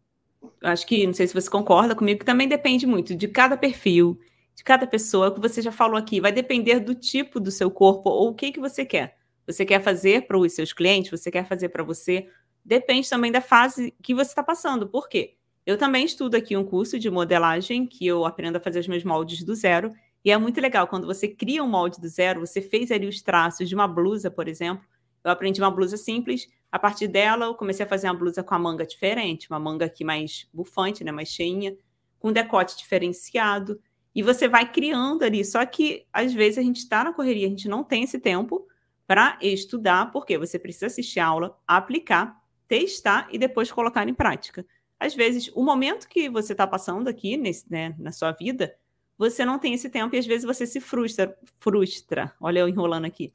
Acho 0.63 0.87
que, 0.87 1.05
não 1.05 1.13
sei 1.13 1.27
se 1.27 1.33
você 1.33 1.49
concorda 1.49 1.95
comigo, 1.95 2.19
que 2.19 2.25
também 2.25 2.47
depende 2.47 2.87
muito 2.87 3.15
de 3.15 3.27
cada 3.27 3.57
perfil, 3.57 4.17
de 4.55 4.63
cada 4.63 4.87
pessoa, 4.87 5.33
que 5.33 5.39
você 5.39 5.61
já 5.61 5.71
falou 5.71 5.97
aqui. 5.97 6.21
Vai 6.21 6.31
depender 6.31 6.79
do 6.79 6.95
tipo 6.95 7.39
do 7.39 7.51
seu 7.51 7.69
corpo 7.69 8.09
ou 8.09 8.29
o 8.29 8.35
que, 8.35 8.51
que 8.51 8.59
você 8.59 8.85
quer. 8.85 9.17
Você 9.45 9.65
quer 9.65 9.81
fazer 9.81 10.27
para 10.27 10.37
os 10.37 10.53
seus 10.53 10.71
clientes, 10.71 11.11
você 11.11 11.31
quer 11.31 11.45
fazer 11.45 11.69
para 11.69 11.83
você. 11.83 12.29
Depende 12.63 13.09
também 13.09 13.31
da 13.31 13.41
fase 13.41 13.93
que 14.01 14.13
você 14.13 14.29
está 14.29 14.43
passando. 14.43 14.87
Por 14.87 15.09
quê? 15.09 15.35
Eu 15.69 15.77
também 15.77 16.03
estudo 16.03 16.33
aqui 16.33 16.57
um 16.57 16.63
curso 16.63 16.97
de 16.97 17.11
modelagem, 17.11 17.85
que 17.85 18.03
eu 18.03 18.25
aprendo 18.25 18.55
a 18.55 18.59
fazer 18.59 18.79
os 18.79 18.87
meus 18.87 19.03
moldes 19.03 19.43
do 19.43 19.53
zero. 19.53 19.93
E 20.25 20.31
é 20.31 20.35
muito 20.35 20.59
legal, 20.59 20.87
quando 20.87 21.05
você 21.05 21.27
cria 21.27 21.63
um 21.63 21.67
molde 21.67 22.01
do 22.01 22.07
zero, 22.07 22.39
você 22.39 22.59
fez 22.59 22.89
ali 22.89 23.05
os 23.05 23.21
traços 23.21 23.69
de 23.69 23.75
uma 23.75 23.87
blusa, 23.87 24.31
por 24.31 24.47
exemplo. 24.47 24.83
Eu 25.23 25.29
aprendi 25.29 25.61
uma 25.61 25.69
blusa 25.69 25.95
simples, 25.95 26.47
a 26.71 26.79
partir 26.79 27.07
dela, 27.07 27.45
eu 27.45 27.53
comecei 27.53 27.85
a 27.85 27.87
fazer 27.87 28.07
uma 28.07 28.15
blusa 28.15 28.41
com 28.41 28.55
a 28.55 28.57
manga 28.57 28.83
diferente, 28.83 29.47
uma 29.47 29.59
manga 29.59 29.85
aqui 29.85 30.03
mais 30.03 30.49
bufante, 30.51 31.03
né, 31.03 31.11
mais 31.11 31.29
cheinha, 31.29 31.77
com 32.17 32.33
decote 32.33 32.75
diferenciado. 32.75 33.79
E 34.15 34.23
você 34.23 34.47
vai 34.47 34.71
criando 34.71 35.21
ali. 35.21 35.45
Só 35.45 35.63
que, 35.67 36.07
às 36.11 36.33
vezes, 36.33 36.57
a 36.57 36.63
gente 36.63 36.77
está 36.77 37.03
na 37.03 37.13
correria, 37.13 37.45
a 37.45 37.49
gente 37.51 37.69
não 37.69 37.83
tem 37.83 38.05
esse 38.05 38.17
tempo 38.17 38.67
para 39.05 39.37
estudar, 39.39 40.11
porque 40.11 40.35
você 40.35 40.57
precisa 40.57 40.87
assistir 40.87 41.19
a 41.19 41.27
aula, 41.27 41.55
aplicar, 41.67 42.41
testar 42.67 43.27
e 43.31 43.37
depois 43.37 43.71
colocar 43.71 44.09
em 44.09 44.15
prática. 44.15 44.65
Às 44.99 45.15
vezes, 45.15 45.49
o 45.55 45.63
momento 45.63 46.07
que 46.07 46.29
você 46.29 46.51
está 46.51 46.67
passando 46.67 47.07
aqui 47.07 47.37
nesse, 47.37 47.71
né, 47.71 47.95
na 47.97 48.11
sua 48.11 48.31
vida, 48.31 48.75
você 49.17 49.45
não 49.45 49.59
tem 49.59 49.73
esse 49.73 49.89
tempo 49.89 50.15
e 50.15 50.19
às 50.19 50.25
vezes 50.25 50.45
você 50.45 50.65
se 50.65 50.79
frustra. 50.79 51.37
frustra. 51.59 52.33
Olha 52.39 52.59
eu 52.59 52.69
enrolando 52.69 53.05
aqui. 53.05 53.33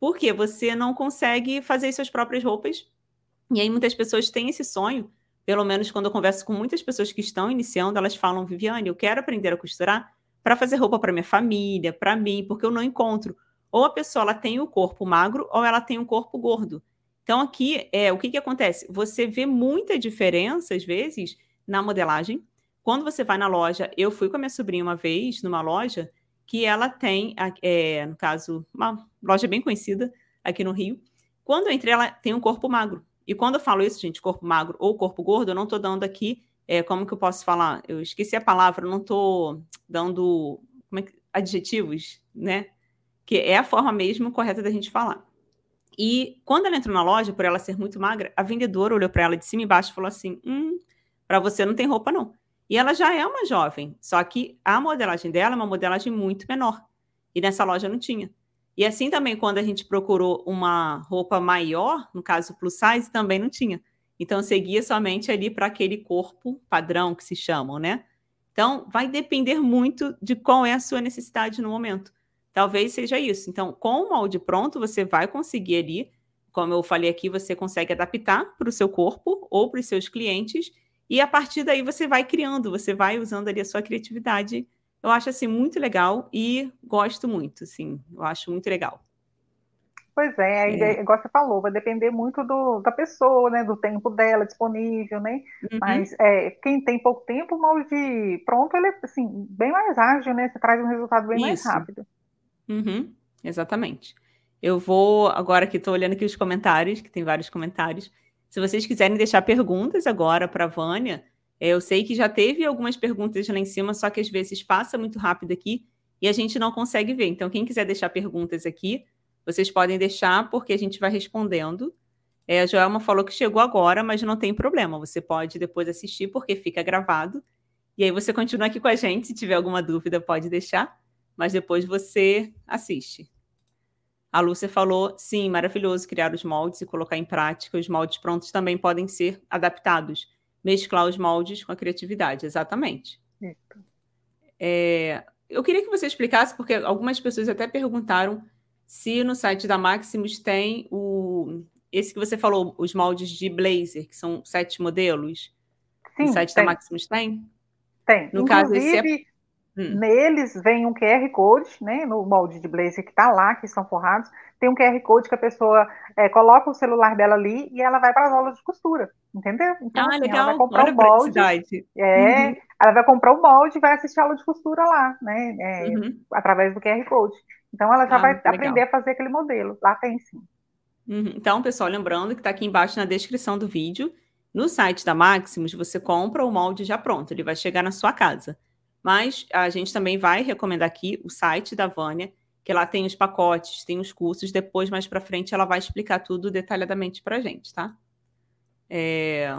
Porque 0.00 0.32
você 0.32 0.74
não 0.74 0.94
consegue 0.94 1.62
fazer 1.62 1.92
suas 1.92 2.10
próprias 2.10 2.42
roupas. 2.42 2.86
E 3.50 3.60
aí 3.60 3.68
muitas 3.70 3.94
pessoas 3.94 4.30
têm 4.30 4.48
esse 4.48 4.64
sonho. 4.64 5.10
Pelo 5.44 5.64
menos 5.64 5.90
quando 5.90 6.06
eu 6.06 6.10
converso 6.10 6.44
com 6.44 6.52
muitas 6.52 6.82
pessoas 6.82 7.12
que 7.12 7.20
estão 7.20 7.50
iniciando, 7.50 7.98
elas 7.98 8.14
falam: 8.14 8.46
Viviane, 8.46 8.88
eu 8.88 8.94
quero 8.94 9.20
aprender 9.20 9.52
a 9.52 9.56
costurar 9.56 10.12
para 10.42 10.56
fazer 10.56 10.76
roupa 10.76 10.98
para 10.98 11.12
minha 11.12 11.24
família, 11.24 11.92
para 11.92 12.16
mim, 12.16 12.44
porque 12.46 12.66
eu 12.66 12.70
não 12.70 12.82
encontro. 12.82 13.36
Ou 13.70 13.84
a 13.84 13.90
pessoa 13.90 14.22
ela 14.22 14.34
tem 14.34 14.60
o 14.60 14.66
corpo 14.66 15.06
magro 15.06 15.48
ou 15.50 15.64
ela 15.64 15.80
tem 15.80 15.98
o 15.98 16.06
corpo 16.06 16.38
gordo. 16.38 16.82
Então 17.22 17.40
aqui 17.40 17.88
é 17.92 18.12
o 18.12 18.18
que, 18.18 18.30
que 18.30 18.36
acontece? 18.36 18.86
Você 18.90 19.26
vê 19.26 19.46
muita 19.46 19.98
diferença 19.98 20.74
às 20.74 20.84
vezes 20.84 21.36
na 21.66 21.82
modelagem. 21.82 22.44
Quando 22.82 23.04
você 23.04 23.22
vai 23.22 23.38
na 23.38 23.46
loja, 23.46 23.90
eu 23.96 24.10
fui 24.10 24.28
com 24.28 24.36
a 24.36 24.38
minha 24.38 24.50
sobrinha 24.50 24.82
uma 24.82 24.96
vez 24.96 25.42
numa 25.42 25.60
loja 25.60 26.10
que 26.46 26.64
ela 26.64 26.88
tem, 26.88 27.34
é, 27.62 28.04
no 28.06 28.16
caso, 28.16 28.66
uma 28.74 29.06
loja 29.22 29.46
bem 29.46 29.62
conhecida 29.62 30.12
aqui 30.42 30.64
no 30.64 30.72
Rio. 30.72 31.00
Quando 31.44 31.68
eu 31.68 31.72
entrei, 31.72 31.92
ela 31.92 32.10
tem 32.10 32.34
um 32.34 32.40
corpo 32.40 32.68
magro. 32.68 33.04
E 33.26 33.34
quando 33.34 33.54
eu 33.54 33.60
falo 33.60 33.82
isso, 33.82 34.00
gente, 34.00 34.20
corpo 34.20 34.44
magro 34.44 34.76
ou 34.78 34.96
corpo 34.96 35.22
gordo, 35.22 35.50
eu 35.50 35.54
não 35.54 35.64
estou 35.64 35.78
dando 35.78 36.04
aqui, 36.04 36.42
é, 36.66 36.82
como 36.82 37.06
que 37.06 37.12
eu 37.12 37.18
posso 37.18 37.44
falar? 37.44 37.82
Eu 37.86 38.00
esqueci 38.00 38.36
a 38.36 38.40
palavra, 38.40 38.88
não 38.88 38.98
estou 38.98 39.62
dando 39.88 40.60
é 40.94 41.02
que, 41.02 41.14
adjetivos, 41.32 42.20
né? 42.34 42.66
Que 43.24 43.38
é 43.38 43.56
a 43.56 43.64
forma 43.64 43.92
mesmo 43.92 44.32
correta 44.32 44.62
da 44.62 44.70
gente 44.70 44.90
falar. 44.90 45.24
E 45.98 46.40
quando 46.44 46.66
ela 46.66 46.76
entrou 46.76 46.94
na 46.94 47.02
loja, 47.02 47.32
por 47.32 47.44
ela 47.44 47.58
ser 47.58 47.78
muito 47.78 48.00
magra, 48.00 48.32
a 48.36 48.42
vendedora 48.42 48.94
olhou 48.94 49.08
para 49.08 49.22
ela 49.22 49.36
de 49.36 49.44
cima 49.44 49.62
e 49.62 49.66
baixo 49.66 49.90
e 49.90 49.94
falou 49.94 50.08
assim: 50.08 50.40
Hum, 50.44 50.78
para 51.26 51.38
você 51.38 51.64
não 51.64 51.74
tem 51.74 51.86
roupa, 51.86 52.10
não. 52.12 52.34
E 52.68 52.76
ela 52.76 52.94
já 52.94 53.14
é 53.14 53.26
uma 53.26 53.44
jovem, 53.44 53.96
só 54.00 54.22
que 54.24 54.58
a 54.64 54.80
modelagem 54.80 55.30
dela 55.30 55.54
é 55.54 55.56
uma 55.56 55.66
modelagem 55.66 56.12
muito 56.12 56.46
menor. 56.48 56.82
E 57.34 57.40
nessa 57.40 57.64
loja 57.64 57.88
não 57.88 57.98
tinha. 57.98 58.30
E 58.76 58.84
assim 58.84 59.10
também, 59.10 59.36
quando 59.36 59.58
a 59.58 59.62
gente 59.62 59.84
procurou 59.84 60.42
uma 60.46 60.98
roupa 61.08 61.38
maior, 61.38 62.08
no 62.14 62.22
caso 62.22 62.56
plus 62.58 62.78
size, 62.78 63.10
também 63.10 63.38
não 63.38 63.50
tinha. 63.50 63.82
Então, 64.18 64.42
seguia 64.42 64.82
somente 64.82 65.30
ali 65.30 65.50
para 65.50 65.66
aquele 65.66 65.98
corpo 65.98 66.60
padrão 66.70 67.14
que 67.14 67.24
se 67.24 67.34
chamam, 67.34 67.78
né? 67.78 68.04
Então, 68.52 68.86
vai 68.90 69.08
depender 69.08 69.58
muito 69.60 70.16
de 70.22 70.36
qual 70.36 70.64
é 70.64 70.72
a 70.72 70.80
sua 70.80 71.00
necessidade 71.00 71.60
no 71.60 71.68
momento. 71.68 72.12
Talvez 72.52 72.92
seja 72.92 73.18
isso. 73.18 73.48
Então, 73.48 73.72
com 73.72 74.02
o 74.02 74.08
molde 74.10 74.38
pronto, 74.38 74.78
você 74.78 75.04
vai 75.04 75.26
conseguir 75.26 75.76
ali, 75.76 76.10
como 76.52 76.72
eu 76.74 76.82
falei 76.82 77.10
aqui, 77.10 77.28
você 77.28 77.56
consegue 77.56 77.92
adaptar 77.92 78.56
para 78.56 78.68
o 78.68 78.72
seu 78.72 78.88
corpo 78.88 79.46
ou 79.50 79.70
para 79.70 79.80
os 79.80 79.86
seus 79.86 80.08
clientes, 80.08 80.70
e 81.08 81.20
a 81.20 81.26
partir 81.26 81.62
daí 81.62 81.82
você 81.82 82.06
vai 82.06 82.24
criando, 82.24 82.70
você 82.70 82.94
vai 82.94 83.18
usando 83.18 83.48
ali 83.48 83.60
a 83.60 83.64
sua 83.64 83.82
criatividade 83.82 84.66
eu 85.02 85.10
acho 85.10 85.28
assim 85.28 85.48
muito 85.48 85.80
legal 85.80 86.28
e 86.32 86.72
gosto 86.84 87.26
muito, 87.26 87.64
assim, 87.64 88.00
eu 88.14 88.22
acho 88.22 88.50
muito 88.50 88.70
legal. 88.70 89.00
Pois 90.14 90.38
é, 90.38 90.62
aí, 90.62 90.80
é. 90.80 91.00
igual 91.00 91.20
você 91.20 91.28
falou, 91.30 91.62
vai 91.62 91.72
depender 91.72 92.10
muito 92.10 92.44
do, 92.44 92.80
da 92.80 92.92
pessoa, 92.92 93.50
né, 93.50 93.64
do 93.64 93.76
tempo 93.76 94.10
dela 94.10 94.44
disponível, 94.44 95.20
né? 95.20 95.42
Uhum. 95.62 95.78
Mas 95.80 96.14
é, 96.20 96.50
quem 96.50 96.84
tem 96.84 97.02
pouco 97.02 97.22
tempo, 97.22 97.56
o 97.56 97.60
molde 97.60 98.42
pronto, 98.44 98.76
ele 98.76 98.88
é 98.88 98.98
assim, 99.02 99.26
bem 99.48 99.72
mais 99.72 99.96
ágil, 99.98 100.34
né? 100.34 100.50
Você 100.50 100.58
traz 100.58 100.80
um 100.82 100.86
resultado 100.86 101.26
bem 101.26 101.38
Isso. 101.38 101.46
mais 101.46 101.64
rápido. 101.64 102.06
Uhum. 102.68 103.12
Exatamente. 103.42 104.14
Eu 104.60 104.78
vou 104.78 105.28
agora 105.28 105.66
que 105.66 105.76
estou 105.76 105.92
olhando 105.94 106.12
aqui 106.12 106.24
os 106.24 106.36
comentários, 106.36 107.00
que 107.00 107.10
tem 107.10 107.24
vários 107.24 107.50
comentários. 107.50 108.10
Se 108.48 108.60
vocês 108.60 108.86
quiserem 108.86 109.16
deixar 109.16 109.42
perguntas 109.42 110.06
agora 110.06 110.46
para 110.46 110.64
a 110.64 110.68
Vânia, 110.68 111.24
eu 111.60 111.80
sei 111.80 112.04
que 112.04 112.14
já 112.14 112.28
teve 112.28 112.64
algumas 112.64 112.96
perguntas 112.96 113.48
lá 113.48 113.58
em 113.58 113.64
cima, 113.64 113.94
só 113.94 114.10
que 114.10 114.20
às 114.20 114.28
vezes 114.28 114.62
passa 114.62 114.98
muito 114.98 115.18
rápido 115.18 115.52
aqui 115.52 115.86
e 116.20 116.28
a 116.28 116.32
gente 116.32 116.58
não 116.58 116.70
consegue 116.70 117.14
ver. 117.14 117.26
Então, 117.26 117.50
quem 117.50 117.64
quiser 117.64 117.84
deixar 117.84 118.08
perguntas 118.10 118.64
aqui, 118.64 119.04
vocês 119.44 119.70
podem 119.70 119.98
deixar, 119.98 120.48
porque 120.50 120.72
a 120.72 120.76
gente 120.76 121.00
vai 121.00 121.10
respondendo. 121.10 121.92
É, 122.46 122.60
a 122.60 122.66
Joelma 122.66 123.00
falou 123.00 123.24
que 123.24 123.32
chegou 123.32 123.60
agora, 123.60 124.02
mas 124.02 124.22
não 124.22 124.36
tem 124.36 124.54
problema. 124.54 124.98
Você 124.98 125.20
pode 125.20 125.58
depois 125.58 125.88
assistir, 125.88 126.28
porque 126.28 126.54
fica 126.54 126.82
gravado. 126.82 127.42
E 127.98 128.04
aí 128.04 128.10
você 128.10 128.32
continua 128.32 128.66
aqui 128.68 128.78
com 128.78 128.88
a 128.88 128.94
gente. 128.94 129.26
Se 129.26 129.34
tiver 129.34 129.54
alguma 129.54 129.82
dúvida, 129.82 130.20
pode 130.20 130.48
deixar. 130.48 130.96
Mas 131.36 131.52
depois 131.52 131.84
você 131.84 132.52
assiste. 132.66 133.30
A 134.30 134.40
Lúcia 134.40 134.68
falou: 134.68 135.14
sim, 135.18 135.50
maravilhoso 135.50 136.08
criar 136.08 136.34
os 136.34 136.44
moldes 136.44 136.80
e 136.80 136.86
colocar 136.86 137.16
em 137.16 137.24
prática. 137.24 137.78
Os 137.78 137.88
moldes 137.88 138.18
prontos 138.18 138.50
também 138.50 138.78
podem 138.78 139.06
ser 139.08 139.42
adaptados 139.48 140.30
mesclar 140.62 141.06
os 141.06 141.18
moldes 141.18 141.64
com 141.64 141.72
a 141.72 141.76
criatividade, 141.76 142.46
exatamente. 142.46 143.20
É, 144.58 145.24
eu 145.48 145.62
queria 145.62 145.82
que 145.82 145.90
você 145.90 146.06
explicasse, 146.06 146.56
porque 146.56 146.74
algumas 146.74 147.18
pessoas 147.18 147.48
até 147.48 147.66
perguntaram 147.66 148.44
se 148.86 149.24
no 149.24 149.34
site 149.34 149.66
da 149.66 149.76
Maximus 149.76 150.38
tem 150.38 150.86
o 150.90 151.64
esse 151.90 152.14
que 152.14 152.18
você 152.18 152.38
falou, 152.38 152.74
os 152.78 152.94
moldes 152.94 153.28
de 153.28 153.50
blazer, 153.50 154.08
que 154.08 154.16
são 154.16 154.42
sete 154.46 154.80
modelos. 154.80 155.54
Sim, 156.16 156.24
no 156.24 156.32
site 156.32 156.54
tem. 156.54 156.64
da 156.64 156.72
Maximus 156.72 157.06
tem? 157.06 157.50
Tem. 158.06 158.30
No 158.32 158.42
Inclusive, 158.42 158.46
caso, 158.48 158.74
esse 158.74 158.96
é... 158.96 159.24
Hum. 159.76 159.94
Neles 159.98 160.52
vem 160.62 160.84
um 160.84 160.92
QR 160.92 161.26
Code, 161.30 161.70
né, 161.80 162.04
no 162.04 162.24
molde 162.26 162.60
de 162.60 162.68
blazer 162.68 163.02
que 163.02 163.10
está 163.10 163.30
lá, 163.30 163.54
que 163.54 163.64
estão 163.64 163.84
forrados, 163.86 164.30
tem 164.60 164.68
um 164.68 164.74
QR 164.74 165.00
Code 165.00 165.28
que 165.28 165.34
a 165.34 165.38
pessoa 165.38 165.88
é, 166.16 166.28
coloca 166.28 166.70
o 166.70 166.74
celular 166.74 167.16
dela 167.16 167.34
ali 167.34 167.68
e 167.72 167.80
ela 167.80 167.98
vai 167.98 168.12
para 168.12 168.26
as 168.26 168.32
aulas 168.32 168.56
de 168.58 168.62
costura, 168.62 169.08
entendeu? 169.34 169.74
Então, 169.80 170.04
ah, 170.04 170.08
assim, 170.10 170.20
legal. 170.20 170.36
ela 170.36 170.46
vai 170.46 170.56
comprar 170.56 170.82
Olha 170.84 170.92
o 170.92 170.96
molde, 170.96 171.38
é, 171.38 172.48
uhum. 172.48 172.56
ela 172.82 172.92
vai 172.92 173.04
comprar 173.04 173.32
o 173.32 173.40
molde 173.40 173.78
e 173.78 173.80
vai 173.80 173.94
assistir 173.94 174.20
a 174.20 174.24
aula 174.24 174.36
de 174.36 174.44
costura 174.44 174.84
lá, 174.84 175.16
né, 175.22 175.56
é, 175.58 175.88
uhum. 175.88 176.20
através 176.32 176.74
do 176.74 176.80
QR 176.80 177.02
Code. 177.06 177.34
Então, 177.72 177.92
ela 177.92 178.06
já 178.06 178.16
ah, 178.16 178.18
vai 178.18 178.34
legal. 178.34 178.54
aprender 178.54 178.82
a 178.82 178.90
fazer 178.90 179.12
aquele 179.12 179.30
modelo. 179.30 179.78
Lá 179.82 179.94
tem 179.94 180.18
sim. 180.18 180.36
Uhum. 181.08 181.32
Então, 181.34 181.62
pessoal, 181.62 181.88
lembrando 181.88 182.34
que 182.34 182.40
está 182.40 182.50
aqui 182.50 182.66
embaixo 182.66 182.98
na 182.98 183.06
descrição 183.06 183.56
do 183.56 183.66
vídeo, 183.66 184.12
no 184.52 184.68
site 184.68 185.04
da 185.04 185.14
Maximus, 185.14 185.72
você 185.72 185.98
compra 185.98 186.44
o 186.44 186.52
molde 186.52 186.84
já 186.84 186.98
pronto, 186.98 187.32
ele 187.32 187.42
vai 187.42 187.56
chegar 187.56 187.82
na 187.82 187.90
sua 187.90 188.12
casa. 188.12 188.56
Mas 189.02 189.46
a 189.52 189.68
gente 189.68 189.92
também 189.92 190.16
vai 190.16 190.42
recomendar 190.42 190.86
aqui 190.86 191.20
o 191.24 191.30
site 191.30 191.74
da 191.74 191.86
Vânia, 191.86 192.32
que 192.64 192.72
lá 192.72 192.86
tem 192.86 193.04
os 193.04 193.14
pacotes, 193.14 193.84
tem 193.84 193.98
os 193.98 194.12
cursos. 194.12 194.52
Depois, 194.52 194.88
mais 194.88 195.06
para 195.06 195.20
frente, 195.20 195.52
ela 195.52 195.64
vai 195.64 195.78
explicar 195.78 196.20
tudo 196.20 196.50
detalhadamente 196.50 197.22
para 197.22 197.36
a 197.36 197.40
gente, 197.40 197.72
tá? 197.74 197.96
É... 198.88 199.58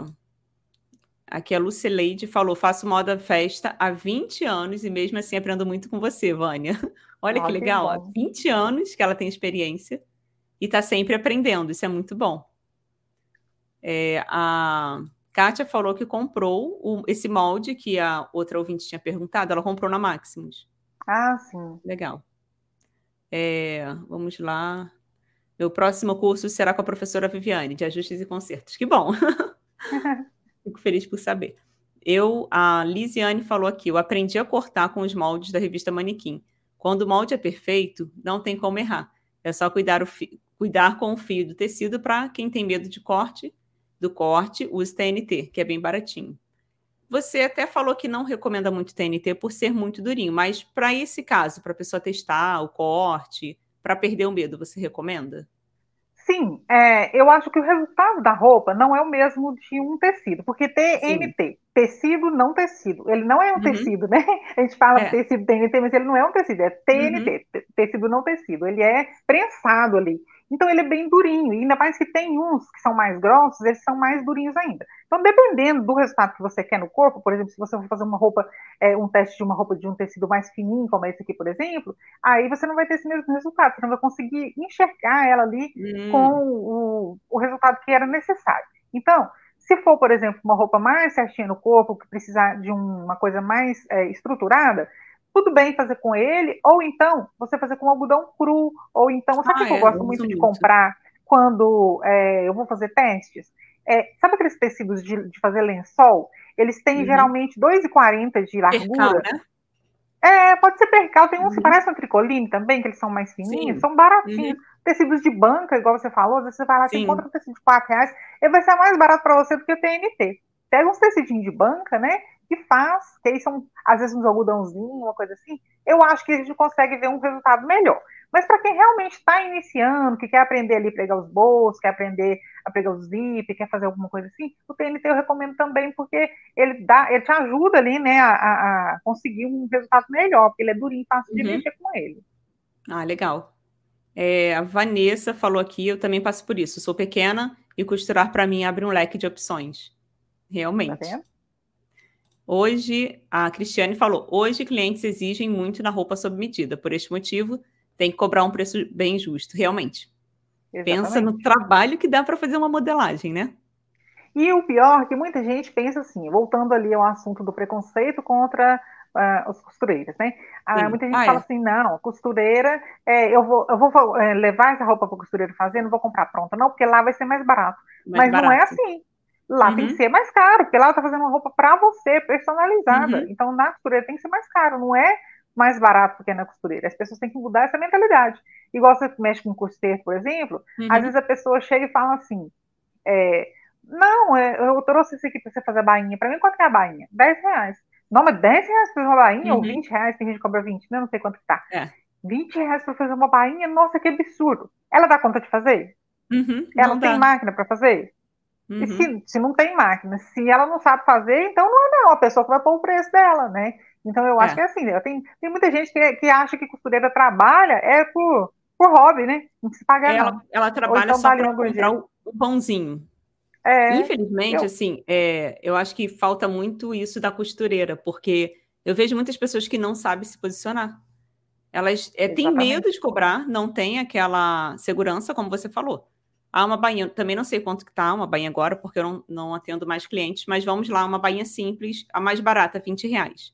Aqui 1.26 1.54
a 1.54 1.58
Lucileide 1.58 2.26
falou: 2.26 2.54
faço 2.54 2.86
moda 2.86 3.18
festa 3.18 3.76
há 3.78 3.90
20 3.90 4.44
anos 4.44 4.84
e 4.84 4.90
mesmo 4.90 5.18
assim 5.18 5.36
aprendo 5.36 5.66
muito 5.66 5.90
com 5.90 6.00
você, 6.00 6.32
Vânia. 6.32 6.72
Olha 7.20 7.42
que 7.42 7.52
legal, 7.52 7.88
há 7.88 7.98
20 7.98 8.48
anos 8.48 8.94
que 8.94 9.02
ela 9.02 9.14
tem 9.14 9.26
experiência 9.26 10.02
e 10.60 10.66
está 10.66 10.82
sempre 10.82 11.14
aprendendo, 11.14 11.72
isso 11.72 11.84
é 11.84 11.88
muito 11.88 12.14
bom. 12.14 12.44
É, 13.82 14.24
a 14.28 15.02
Kátia 15.34 15.66
falou 15.66 15.96
que 15.96 16.06
comprou 16.06 16.78
o, 16.80 17.02
esse 17.08 17.28
molde 17.28 17.74
que 17.74 17.98
a 17.98 18.28
outra 18.32 18.56
ouvinte 18.56 18.86
tinha 18.86 19.00
perguntado, 19.00 19.52
ela 19.52 19.64
comprou 19.64 19.90
na 19.90 19.98
Maximus. 19.98 20.68
Ah, 21.04 21.36
sim. 21.36 21.80
Legal. 21.84 22.24
É, 23.32 23.84
vamos 24.08 24.38
lá. 24.38 24.92
Meu 25.58 25.68
próximo 25.72 26.14
curso 26.14 26.48
será 26.48 26.72
com 26.72 26.82
a 26.82 26.84
professora 26.84 27.26
Viviane, 27.26 27.74
de 27.74 27.84
ajustes 27.84 28.20
e 28.20 28.26
concertos. 28.26 28.76
Que 28.76 28.86
bom! 28.86 29.10
Fico 30.62 30.78
feliz 30.78 31.04
por 31.04 31.18
saber. 31.18 31.56
Eu, 32.00 32.46
a 32.48 32.84
Lisiane 32.84 33.42
falou 33.42 33.66
aqui, 33.66 33.88
eu 33.88 33.98
aprendi 33.98 34.38
a 34.38 34.44
cortar 34.44 34.90
com 34.90 35.00
os 35.00 35.14
moldes 35.14 35.50
da 35.50 35.58
revista 35.58 35.90
Manequim. 35.90 36.44
Quando 36.78 37.02
o 37.02 37.08
molde 37.08 37.34
é 37.34 37.36
perfeito, 37.36 38.08
não 38.22 38.40
tem 38.40 38.56
como 38.56 38.78
errar. 38.78 39.12
É 39.42 39.52
só 39.52 39.68
cuidar, 39.68 40.00
o 40.00 40.06
cuidar 40.56 40.96
com 40.96 41.12
o 41.12 41.16
fio 41.16 41.48
do 41.48 41.56
tecido 41.56 41.98
para 41.98 42.28
quem 42.28 42.48
tem 42.48 42.64
medo 42.64 42.88
de 42.88 43.00
corte 43.00 43.52
do 44.04 44.10
corte, 44.10 44.68
use 44.70 44.94
TNT, 44.94 45.50
que 45.52 45.60
é 45.60 45.64
bem 45.64 45.80
baratinho. 45.80 46.38
Você 47.08 47.40
até 47.40 47.66
falou 47.66 47.96
que 47.96 48.06
não 48.06 48.24
recomenda 48.24 48.70
muito 48.70 48.94
TNT 48.94 49.34
por 49.34 49.50
ser 49.50 49.72
muito 49.72 50.02
durinho, 50.02 50.32
mas 50.32 50.62
para 50.62 50.92
esse 50.92 51.22
caso, 51.22 51.62
para 51.62 51.72
a 51.72 51.74
pessoa 51.74 52.00
testar 52.00 52.60
o 52.60 52.68
corte, 52.68 53.58
para 53.82 53.96
perder 53.96 54.26
o 54.26 54.32
medo, 54.32 54.58
você 54.58 54.78
recomenda? 54.80 55.48
Sim, 56.26 56.62
é, 56.70 57.14
eu 57.18 57.30
acho 57.30 57.50
que 57.50 57.58
o 57.58 57.62
resultado 57.62 58.22
da 58.22 58.32
roupa 58.32 58.72
não 58.72 58.96
é 58.96 59.00
o 59.02 59.10
mesmo 59.10 59.54
de 59.54 59.80
um 59.80 59.98
tecido, 59.98 60.42
porque 60.42 60.68
TNT, 60.68 61.34
Sim. 61.36 61.56
tecido 61.74 62.30
não 62.30 62.54
tecido, 62.54 63.10
ele 63.10 63.24
não 63.24 63.42
é 63.42 63.52
um 63.52 63.56
uhum. 63.56 63.60
tecido, 63.60 64.08
né? 64.08 64.24
A 64.56 64.62
gente 64.62 64.76
fala 64.76 65.00
é. 65.00 65.10
tecido 65.10 65.44
TNT, 65.44 65.80
mas 65.80 65.92
ele 65.92 66.04
não 66.04 66.16
é 66.16 66.24
um 66.24 66.32
tecido, 66.32 66.62
é 66.62 66.70
TNT, 66.70 67.46
uhum. 67.54 67.62
tecido 67.76 68.08
não 68.08 68.22
tecido, 68.22 68.66
ele 68.66 68.82
é 68.82 69.06
prensado 69.26 69.98
ali. 69.98 70.18
Então 70.54 70.70
ele 70.70 70.82
é 70.82 70.88
bem 70.88 71.08
durinho, 71.08 71.52
e 71.52 71.62
ainda 71.62 71.74
mais 71.74 71.98
que 71.98 72.06
tem 72.06 72.38
uns 72.38 72.70
que 72.70 72.80
são 72.80 72.94
mais 72.94 73.18
grossos, 73.18 73.60
eles 73.66 73.82
são 73.82 73.96
mais 73.96 74.24
durinhos 74.24 74.56
ainda. 74.56 74.86
Então, 75.06 75.20
dependendo 75.20 75.82
do 75.82 75.94
resultado 75.94 76.34
que 76.36 76.42
você 76.42 76.62
quer 76.62 76.78
no 76.78 76.88
corpo, 76.88 77.20
por 77.20 77.32
exemplo, 77.32 77.50
se 77.50 77.58
você 77.58 77.76
for 77.76 77.88
fazer 77.88 78.04
uma 78.04 78.16
roupa, 78.16 78.48
é, 78.80 78.96
um 78.96 79.08
teste 79.08 79.36
de 79.36 79.42
uma 79.42 79.54
roupa 79.54 79.74
de 79.74 79.88
um 79.88 79.96
tecido 79.96 80.28
mais 80.28 80.48
fininho, 80.50 80.86
como 80.88 81.06
esse 81.06 81.20
aqui, 81.24 81.34
por 81.34 81.48
exemplo, 81.48 81.96
aí 82.22 82.48
você 82.48 82.68
não 82.68 82.76
vai 82.76 82.86
ter 82.86 82.94
esse 82.94 83.08
mesmo 83.08 83.34
resultado, 83.34 83.74
você 83.74 83.82
não 83.82 83.88
vai 83.88 83.98
conseguir 83.98 84.54
enxergar 84.56 85.26
ela 85.26 85.42
ali 85.42 85.72
hum. 85.76 86.10
com 86.12 86.28
o, 86.28 87.18
o 87.28 87.38
resultado 87.38 87.80
que 87.84 87.90
era 87.90 88.06
necessário. 88.06 88.64
Então, 88.92 89.28
se 89.58 89.76
for, 89.78 89.98
por 89.98 90.12
exemplo, 90.12 90.40
uma 90.44 90.54
roupa 90.54 90.78
mais 90.78 91.14
certinha 91.14 91.48
no 91.48 91.56
corpo, 91.56 91.96
que 91.96 92.06
precisar 92.06 92.60
de 92.60 92.70
uma 92.70 93.16
coisa 93.16 93.40
mais 93.40 93.84
é, 93.90 94.08
estruturada, 94.08 94.88
tudo 95.34 95.52
bem 95.52 95.74
fazer 95.74 95.96
com 95.96 96.14
ele, 96.14 96.60
ou 96.64 96.80
então 96.80 97.28
você 97.36 97.58
fazer 97.58 97.76
com 97.76 97.90
algodão 97.90 98.28
cru, 98.38 98.72
ou 98.94 99.10
então, 99.10 99.42
sabe 99.42 99.60
o 99.60 99.62
ah, 99.64 99.66
que 99.66 99.72
é, 99.72 99.76
eu 99.76 99.80
gosto 99.80 100.04
muito 100.04 100.26
de 100.28 100.36
comprar 100.36 100.96
quando 101.24 102.00
é, 102.04 102.48
eu 102.48 102.54
vou 102.54 102.66
fazer 102.66 102.88
testes? 102.90 103.52
É, 103.86 104.12
sabe 104.20 104.34
aqueles 104.34 104.58
tecidos 104.58 105.02
de, 105.02 105.28
de, 105.28 105.40
fazer 105.40 105.60
lençol? 105.60 106.30
Eles 106.56 106.82
têm 106.84 107.00
uhum. 107.00 107.04
geralmente 107.04 107.58
2,40 107.60 108.44
de 108.44 108.60
largura. 108.60 109.12
Percal, 109.12 109.32
né? 109.32 109.40
É, 110.22 110.56
pode 110.56 110.78
ser 110.78 110.86
percal, 110.86 111.28
tem 111.28 111.38
uns 111.40 111.48
uhum. 111.48 111.56
que 111.56 111.60
parecem 111.60 111.92
um 111.92 111.96
tricoline 111.96 112.48
também, 112.48 112.80
que 112.80 112.88
eles 112.88 112.98
são 112.98 113.10
mais 113.10 113.34
fininhos, 113.34 113.74
Sim. 113.74 113.80
são 113.80 113.94
baratinhos. 113.94 114.56
Uhum. 114.56 114.64
Tecidos 114.82 115.20
de 115.20 115.30
banca, 115.30 115.76
igual 115.76 115.98
você 115.98 116.10
falou, 116.10 116.38
às 116.38 116.44
vezes 116.44 116.56
você 116.56 116.64
vai 116.64 116.78
lá, 116.78 116.86
e 116.92 116.98
encontra 116.98 117.26
um 117.26 117.30
tecido 117.30 117.54
de 117.54 117.60
4 117.60 117.88
reais, 117.88 118.14
ele 118.40 118.52
vai 118.52 118.62
ser 118.62 118.74
mais 118.76 118.96
barato 118.96 119.22
para 119.22 119.44
você 119.44 119.56
do 119.56 119.64
que 119.64 119.72
o 119.72 119.80
TNT. 119.80 120.40
Pega 120.70 120.88
uns 120.88 120.98
tecidinhos 120.98 121.44
de 121.44 121.50
banca, 121.50 121.98
né? 121.98 122.18
Que 122.56 122.64
faz, 122.64 123.04
que 123.22 123.28
aí 123.28 123.40
são, 123.40 123.66
às 123.86 124.00
vezes, 124.00 124.16
uns 124.16 124.24
algodãozinhos, 124.24 125.02
uma 125.02 125.14
coisa 125.14 125.34
assim, 125.34 125.58
eu 125.86 126.02
acho 126.02 126.24
que 126.24 126.32
a 126.32 126.36
gente 126.36 126.54
consegue 126.54 126.96
ver 126.96 127.08
um 127.08 127.18
resultado 127.18 127.66
melhor. 127.66 128.00
Mas 128.32 128.46
para 128.46 128.58
quem 128.60 128.74
realmente 128.74 129.12
está 129.12 129.42
iniciando, 129.44 130.16
que 130.16 130.26
quer 130.26 130.38
aprender 130.38 130.74
ali 130.74 130.88
a 130.88 130.92
pregar 130.92 131.18
os 131.18 131.30
bolsos, 131.30 131.80
quer 131.80 131.90
aprender 131.90 132.40
a 132.64 132.70
pregar 132.70 132.92
os 132.92 133.06
zip, 133.06 133.54
quer 133.54 133.68
fazer 133.68 133.86
alguma 133.86 134.08
coisa 134.08 134.26
assim, 134.26 134.52
o 134.68 134.74
TNT 134.74 135.08
eu 135.08 135.14
recomendo 135.14 135.54
também, 135.54 135.92
porque 135.92 136.30
ele 136.56 136.84
dá, 136.84 137.12
ele 137.12 137.22
te 137.22 137.30
ajuda 137.30 137.78
ali, 137.78 137.98
né, 137.98 138.18
a, 138.18 138.32
a 138.34 138.98
conseguir 139.04 139.46
um 139.46 139.68
resultado 139.70 140.06
melhor, 140.10 140.48
porque 140.48 140.62
ele 140.62 140.70
é 140.70 140.74
durinho, 140.74 141.06
fácil 141.08 141.32
uhum. 141.32 141.42
de 141.42 141.48
mexer 141.48 141.72
com 141.78 141.96
ele. 141.96 142.20
Ah, 142.90 143.04
legal. 143.04 143.54
É, 144.16 144.54
a 144.54 144.62
Vanessa 144.62 145.34
falou 145.34 145.60
aqui, 145.60 145.86
eu 145.86 145.98
também 145.98 146.20
passo 146.20 146.44
por 146.46 146.58
isso. 146.58 146.80
Sou 146.80 146.94
pequena 146.94 147.56
e 147.76 147.84
costurar 147.84 148.30
para 148.32 148.46
mim 148.46 148.64
abre 148.64 148.84
um 148.84 148.90
leque 148.90 149.18
de 149.18 149.26
opções. 149.26 149.92
Realmente. 150.50 151.10
Tá 151.10 151.20
hoje, 152.46 153.20
a 153.30 153.50
Cristiane 153.50 153.94
falou: 153.94 154.26
hoje 154.30 154.64
clientes 154.64 155.04
exigem 155.04 155.48
muito 155.48 155.82
na 155.82 155.90
roupa 155.90 156.16
sob 156.16 156.36
medida. 156.36 156.76
Por 156.76 156.92
este 156.92 157.10
motivo, 157.10 157.60
tem 157.96 158.10
que 158.10 158.16
cobrar 158.16 158.44
um 158.44 158.50
preço 158.50 158.78
bem 158.92 159.18
justo, 159.18 159.56
realmente. 159.56 160.12
Exatamente. 160.72 161.02
Pensa 161.02 161.20
no 161.20 161.38
trabalho 161.38 161.98
que 161.98 162.08
dá 162.08 162.22
para 162.22 162.36
fazer 162.36 162.56
uma 162.56 162.68
modelagem, 162.68 163.32
né? 163.32 163.54
E 164.34 164.52
o 164.52 164.64
pior 164.64 165.02
é 165.02 165.06
que 165.06 165.14
muita 165.14 165.44
gente 165.44 165.70
pensa 165.70 166.00
assim, 166.00 166.28
voltando 166.28 166.74
ali 166.74 166.92
ao 166.92 167.04
assunto 167.04 167.44
do 167.44 167.52
preconceito 167.52 168.20
contra 168.20 168.80
uh, 169.14 169.50
os 169.50 169.60
costureiras, 169.60 170.16
né? 170.18 170.32
Uh, 170.68 170.88
muita 170.90 171.06
gente 171.06 171.16
ah, 171.16 171.24
fala 171.24 171.38
é. 171.38 171.40
assim, 171.40 171.58
não, 171.60 171.98
costureira, 171.98 172.82
é, 173.06 173.34
eu 173.34 173.44
vou, 173.44 173.64
eu 173.68 173.78
vou 173.78 174.16
é, 174.16 174.34
levar 174.34 174.74
essa 174.74 174.84
roupa 174.84 175.06
para 175.06 175.14
o 175.14 175.18
costureiro 175.18 175.54
fazer, 175.54 175.82
não 175.82 175.90
vou 175.90 176.00
comprar 176.00 176.26
pronta, 176.26 176.56
não, 176.56 176.68
porque 176.68 176.84
lá 176.84 177.02
vai 177.02 177.12
ser 177.12 177.24
mais 177.24 177.46
barato. 177.46 177.78
Mais 178.04 178.24
Mas 178.24 178.32
barato. 178.32 178.46
não 178.46 178.52
é 178.52 178.62
assim. 178.62 179.02
Lá 179.48 179.68
uhum. 179.68 179.76
tem 179.76 179.86
que 179.86 179.92
uhum. 179.92 179.96
ser 179.96 180.08
mais 180.08 180.30
caro, 180.30 180.64
porque 180.64 180.78
lá 180.78 180.90
está 180.90 181.02
fazendo 181.02 181.20
uma 181.20 181.30
roupa 181.30 181.50
para 181.54 181.76
você, 181.76 182.20
personalizada. 182.22 183.18
Uhum. 183.18 183.26
Então, 183.28 183.52
na 183.52 183.72
costureira 183.72 184.06
tem 184.06 184.16
que 184.16 184.22
ser 184.22 184.28
mais 184.28 184.48
caro, 184.48 184.78
não 184.78 184.96
é 184.96 185.18
mais 185.54 185.78
barato 185.78 186.16
porque 186.16 186.30
é 186.30 186.34
na 186.34 186.46
costureira. 186.46 186.88
As 186.88 186.96
pessoas 186.96 187.20
têm 187.20 187.30
que 187.30 187.38
mudar 187.38 187.64
essa 187.64 187.78
mentalidade. 187.78 188.40
Igual 188.72 188.94
você 188.94 189.12
mexe 189.18 189.42
com 189.42 189.54
costeiro, 189.54 190.02
por 190.02 190.16
exemplo, 190.16 190.62
uhum. 190.78 190.88
às 190.90 191.00
vezes 191.00 191.16
a 191.16 191.22
pessoa 191.22 191.60
chega 191.60 191.84
e 191.86 191.92
fala 191.92 192.14
assim, 192.14 192.50
é, 193.06 193.48
não, 193.86 194.36
é, 194.36 194.58
eu 194.58 194.80
trouxe 194.82 195.16
isso 195.16 195.26
aqui 195.26 195.38
para 195.38 195.52
você 195.52 195.60
fazer 195.60 195.80
a 195.80 195.82
bainha. 195.82 196.18
Para 196.18 196.30
mim, 196.30 196.38
quanto 196.38 196.60
é 196.60 196.64
a 196.64 196.70
bainha? 196.70 197.06
10 197.12 197.42
reais. 197.42 197.78
Não, 198.10 198.24
mas 198.24 198.40
10 198.40 198.66
reais 198.66 198.92
para 198.92 199.02
fazer 199.02 199.14
uma 199.14 199.22
bainha, 199.22 199.52
uhum. 199.52 199.58
ou 199.58 199.62
20 199.62 199.88
reais, 199.88 200.16
tem 200.16 200.26
gente 200.26 200.36
que 200.36 200.42
cobra 200.42 200.62
20, 200.62 200.86
né? 200.90 201.00
não 201.00 201.08
sei 201.08 201.20
quanto 201.20 201.38
que 201.38 201.46
tá. 201.46 201.62
É. 201.72 201.90
20 202.24 202.54
reais 202.56 202.82
para 202.82 202.94
fazer 202.94 203.12
uma 203.12 203.28
bainha, 203.28 203.68
nossa, 203.68 204.00
que 204.00 204.08
absurdo. 204.08 204.70
Ela 204.90 205.06
dá 205.06 205.18
conta 205.18 205.40
de 205.40 205.48
fazer? 205.48 205.94
Uhum, 206.32 206.66
ela 206.76 206.98
tem 206.98 207.12
dá. 207.12 207.18
máquina 207.18 207.52
para 207.52 207.66
fazer? 207.66 208.13
Uhum. 208.68 208.82
E 208.82 208.86
se, 208.86 209.22
se 209.26 209.38
não 209.38 209.52
tem 209.52 209.76
máquina, 209.76 210.18
se 210.18 210.48
ela 210.48 210.66
não 210.66 210.80
sabe 210.80 211.04
fazer, 211.04 211.50
então 211.50 211.64
não 211.64 211.86
é 211.86 211.90
não, 211.90 212.12
a 212.12 212.16
pessoa 212.16 212.44
que 212.44 212.50
vai 212.50 212.60
pôr 212.60 212.76
o 212.76 212.80
preço 212.80 213.10
dela, 213.12 213.48
né? 213.48 213.74
Então 214.04 214.26
eu 214.26 214.40
acho 214.40 214.52
é. 214.52 214.54
que 214.54 214.60
é 214.60 214.64
assim, 214.64 214.84
né? 214.84 215.00
tem, 215.00 215.22
tem 215.40 215.50
muita 215.50 215.70
gente 215.70 215.92
que, 215.92 216.12
que 216.14 216.26
acha 216.28 216.56
que 216.56 216.66
costureira 216.66 217.10
trabalha 217.10 217.74
é 217.74 218.04
por, 218.04 218.52
por 218.78 218.90
hobby, 218.90 219.26
né? 219.26 219.44
Não 219.62 219.70
se 219.72 219.84
pagar 219.84 220.14
ela, 220.14 220.32
não. 220.32 220.42
Ela 220.50 220.70
trabalha 220.70 221.04
então, 221.04 221.18
só 221.18 221.34
para 221.34 221.54
comprar 221.54 221.92
o, 221.92 222.08
o 222.24 222.36
pãozinho. 222.36 223.06
É, 223.64 223.96
Infelizmente, 223.96 224.56
eu... 224.56 224.64
assim, 224.64 225.02
é, 225.06 225.58
eu 225.62 225.74
acho 225.74 225.94
que 225.94 226.06
falta 226.08 226.46
muito 226.46 226.94
isso 226.94 227.18
da 227.18 227.30
costureira, 227.30 227.96
porque 227.96 228.54
eu 228.84 228.94
vejo 228.94 229.14
muitas 229.14 229.36
pessoas 229.36 229.66
que 229.66 229.78
não 229.78 229.94
sabem 229.94 230.24
se 230.24 230.38
posicionar. 230.38 231.00
Elas 231.72 232.12
é, 232.14 232.28
têm 232.28 232.52
medo 232.54 232.90
de 232.90 233.00
cobrar, 233.00 233.48
não 233.48 233.72
tem 233.72 233.98
aquela 233.98 234.76
segurança, 234.78 235.34
como 235.34 235.50
você 235.50 235.68
falou. 235.68 236.08
Há 236.56 236.64
uma 236.64 236.76
bainha, 236.76 237.08
também 237.08 237.34
não 237.34 237.42
sei 237.42 237.58
quanto 237.58 237.84
que 237.84 237.90
tá 237.90 238.14
uma 238.14 238.28
bainha 238.28 238.48
agora, 238.48 238.76
porque 238.76 239.00
eu 239.00 239.02
não, 239.02 239.24
não 239.28 239.54
atendo 239.56 239.84
mais 239.84 240.06
clientes, 240.06 240.44
mas 240.46 240.64
vamos 240.64 240.88
lá, 240.88 241.04
uma 241.04 241.18
bainha 241.18 241.44
simples, 241.44 242.06
a 242.12 242.20
mais 242.20 242.38
barata, 242.38 242.78
20 242.78 243.08
reais. 243.08 243.52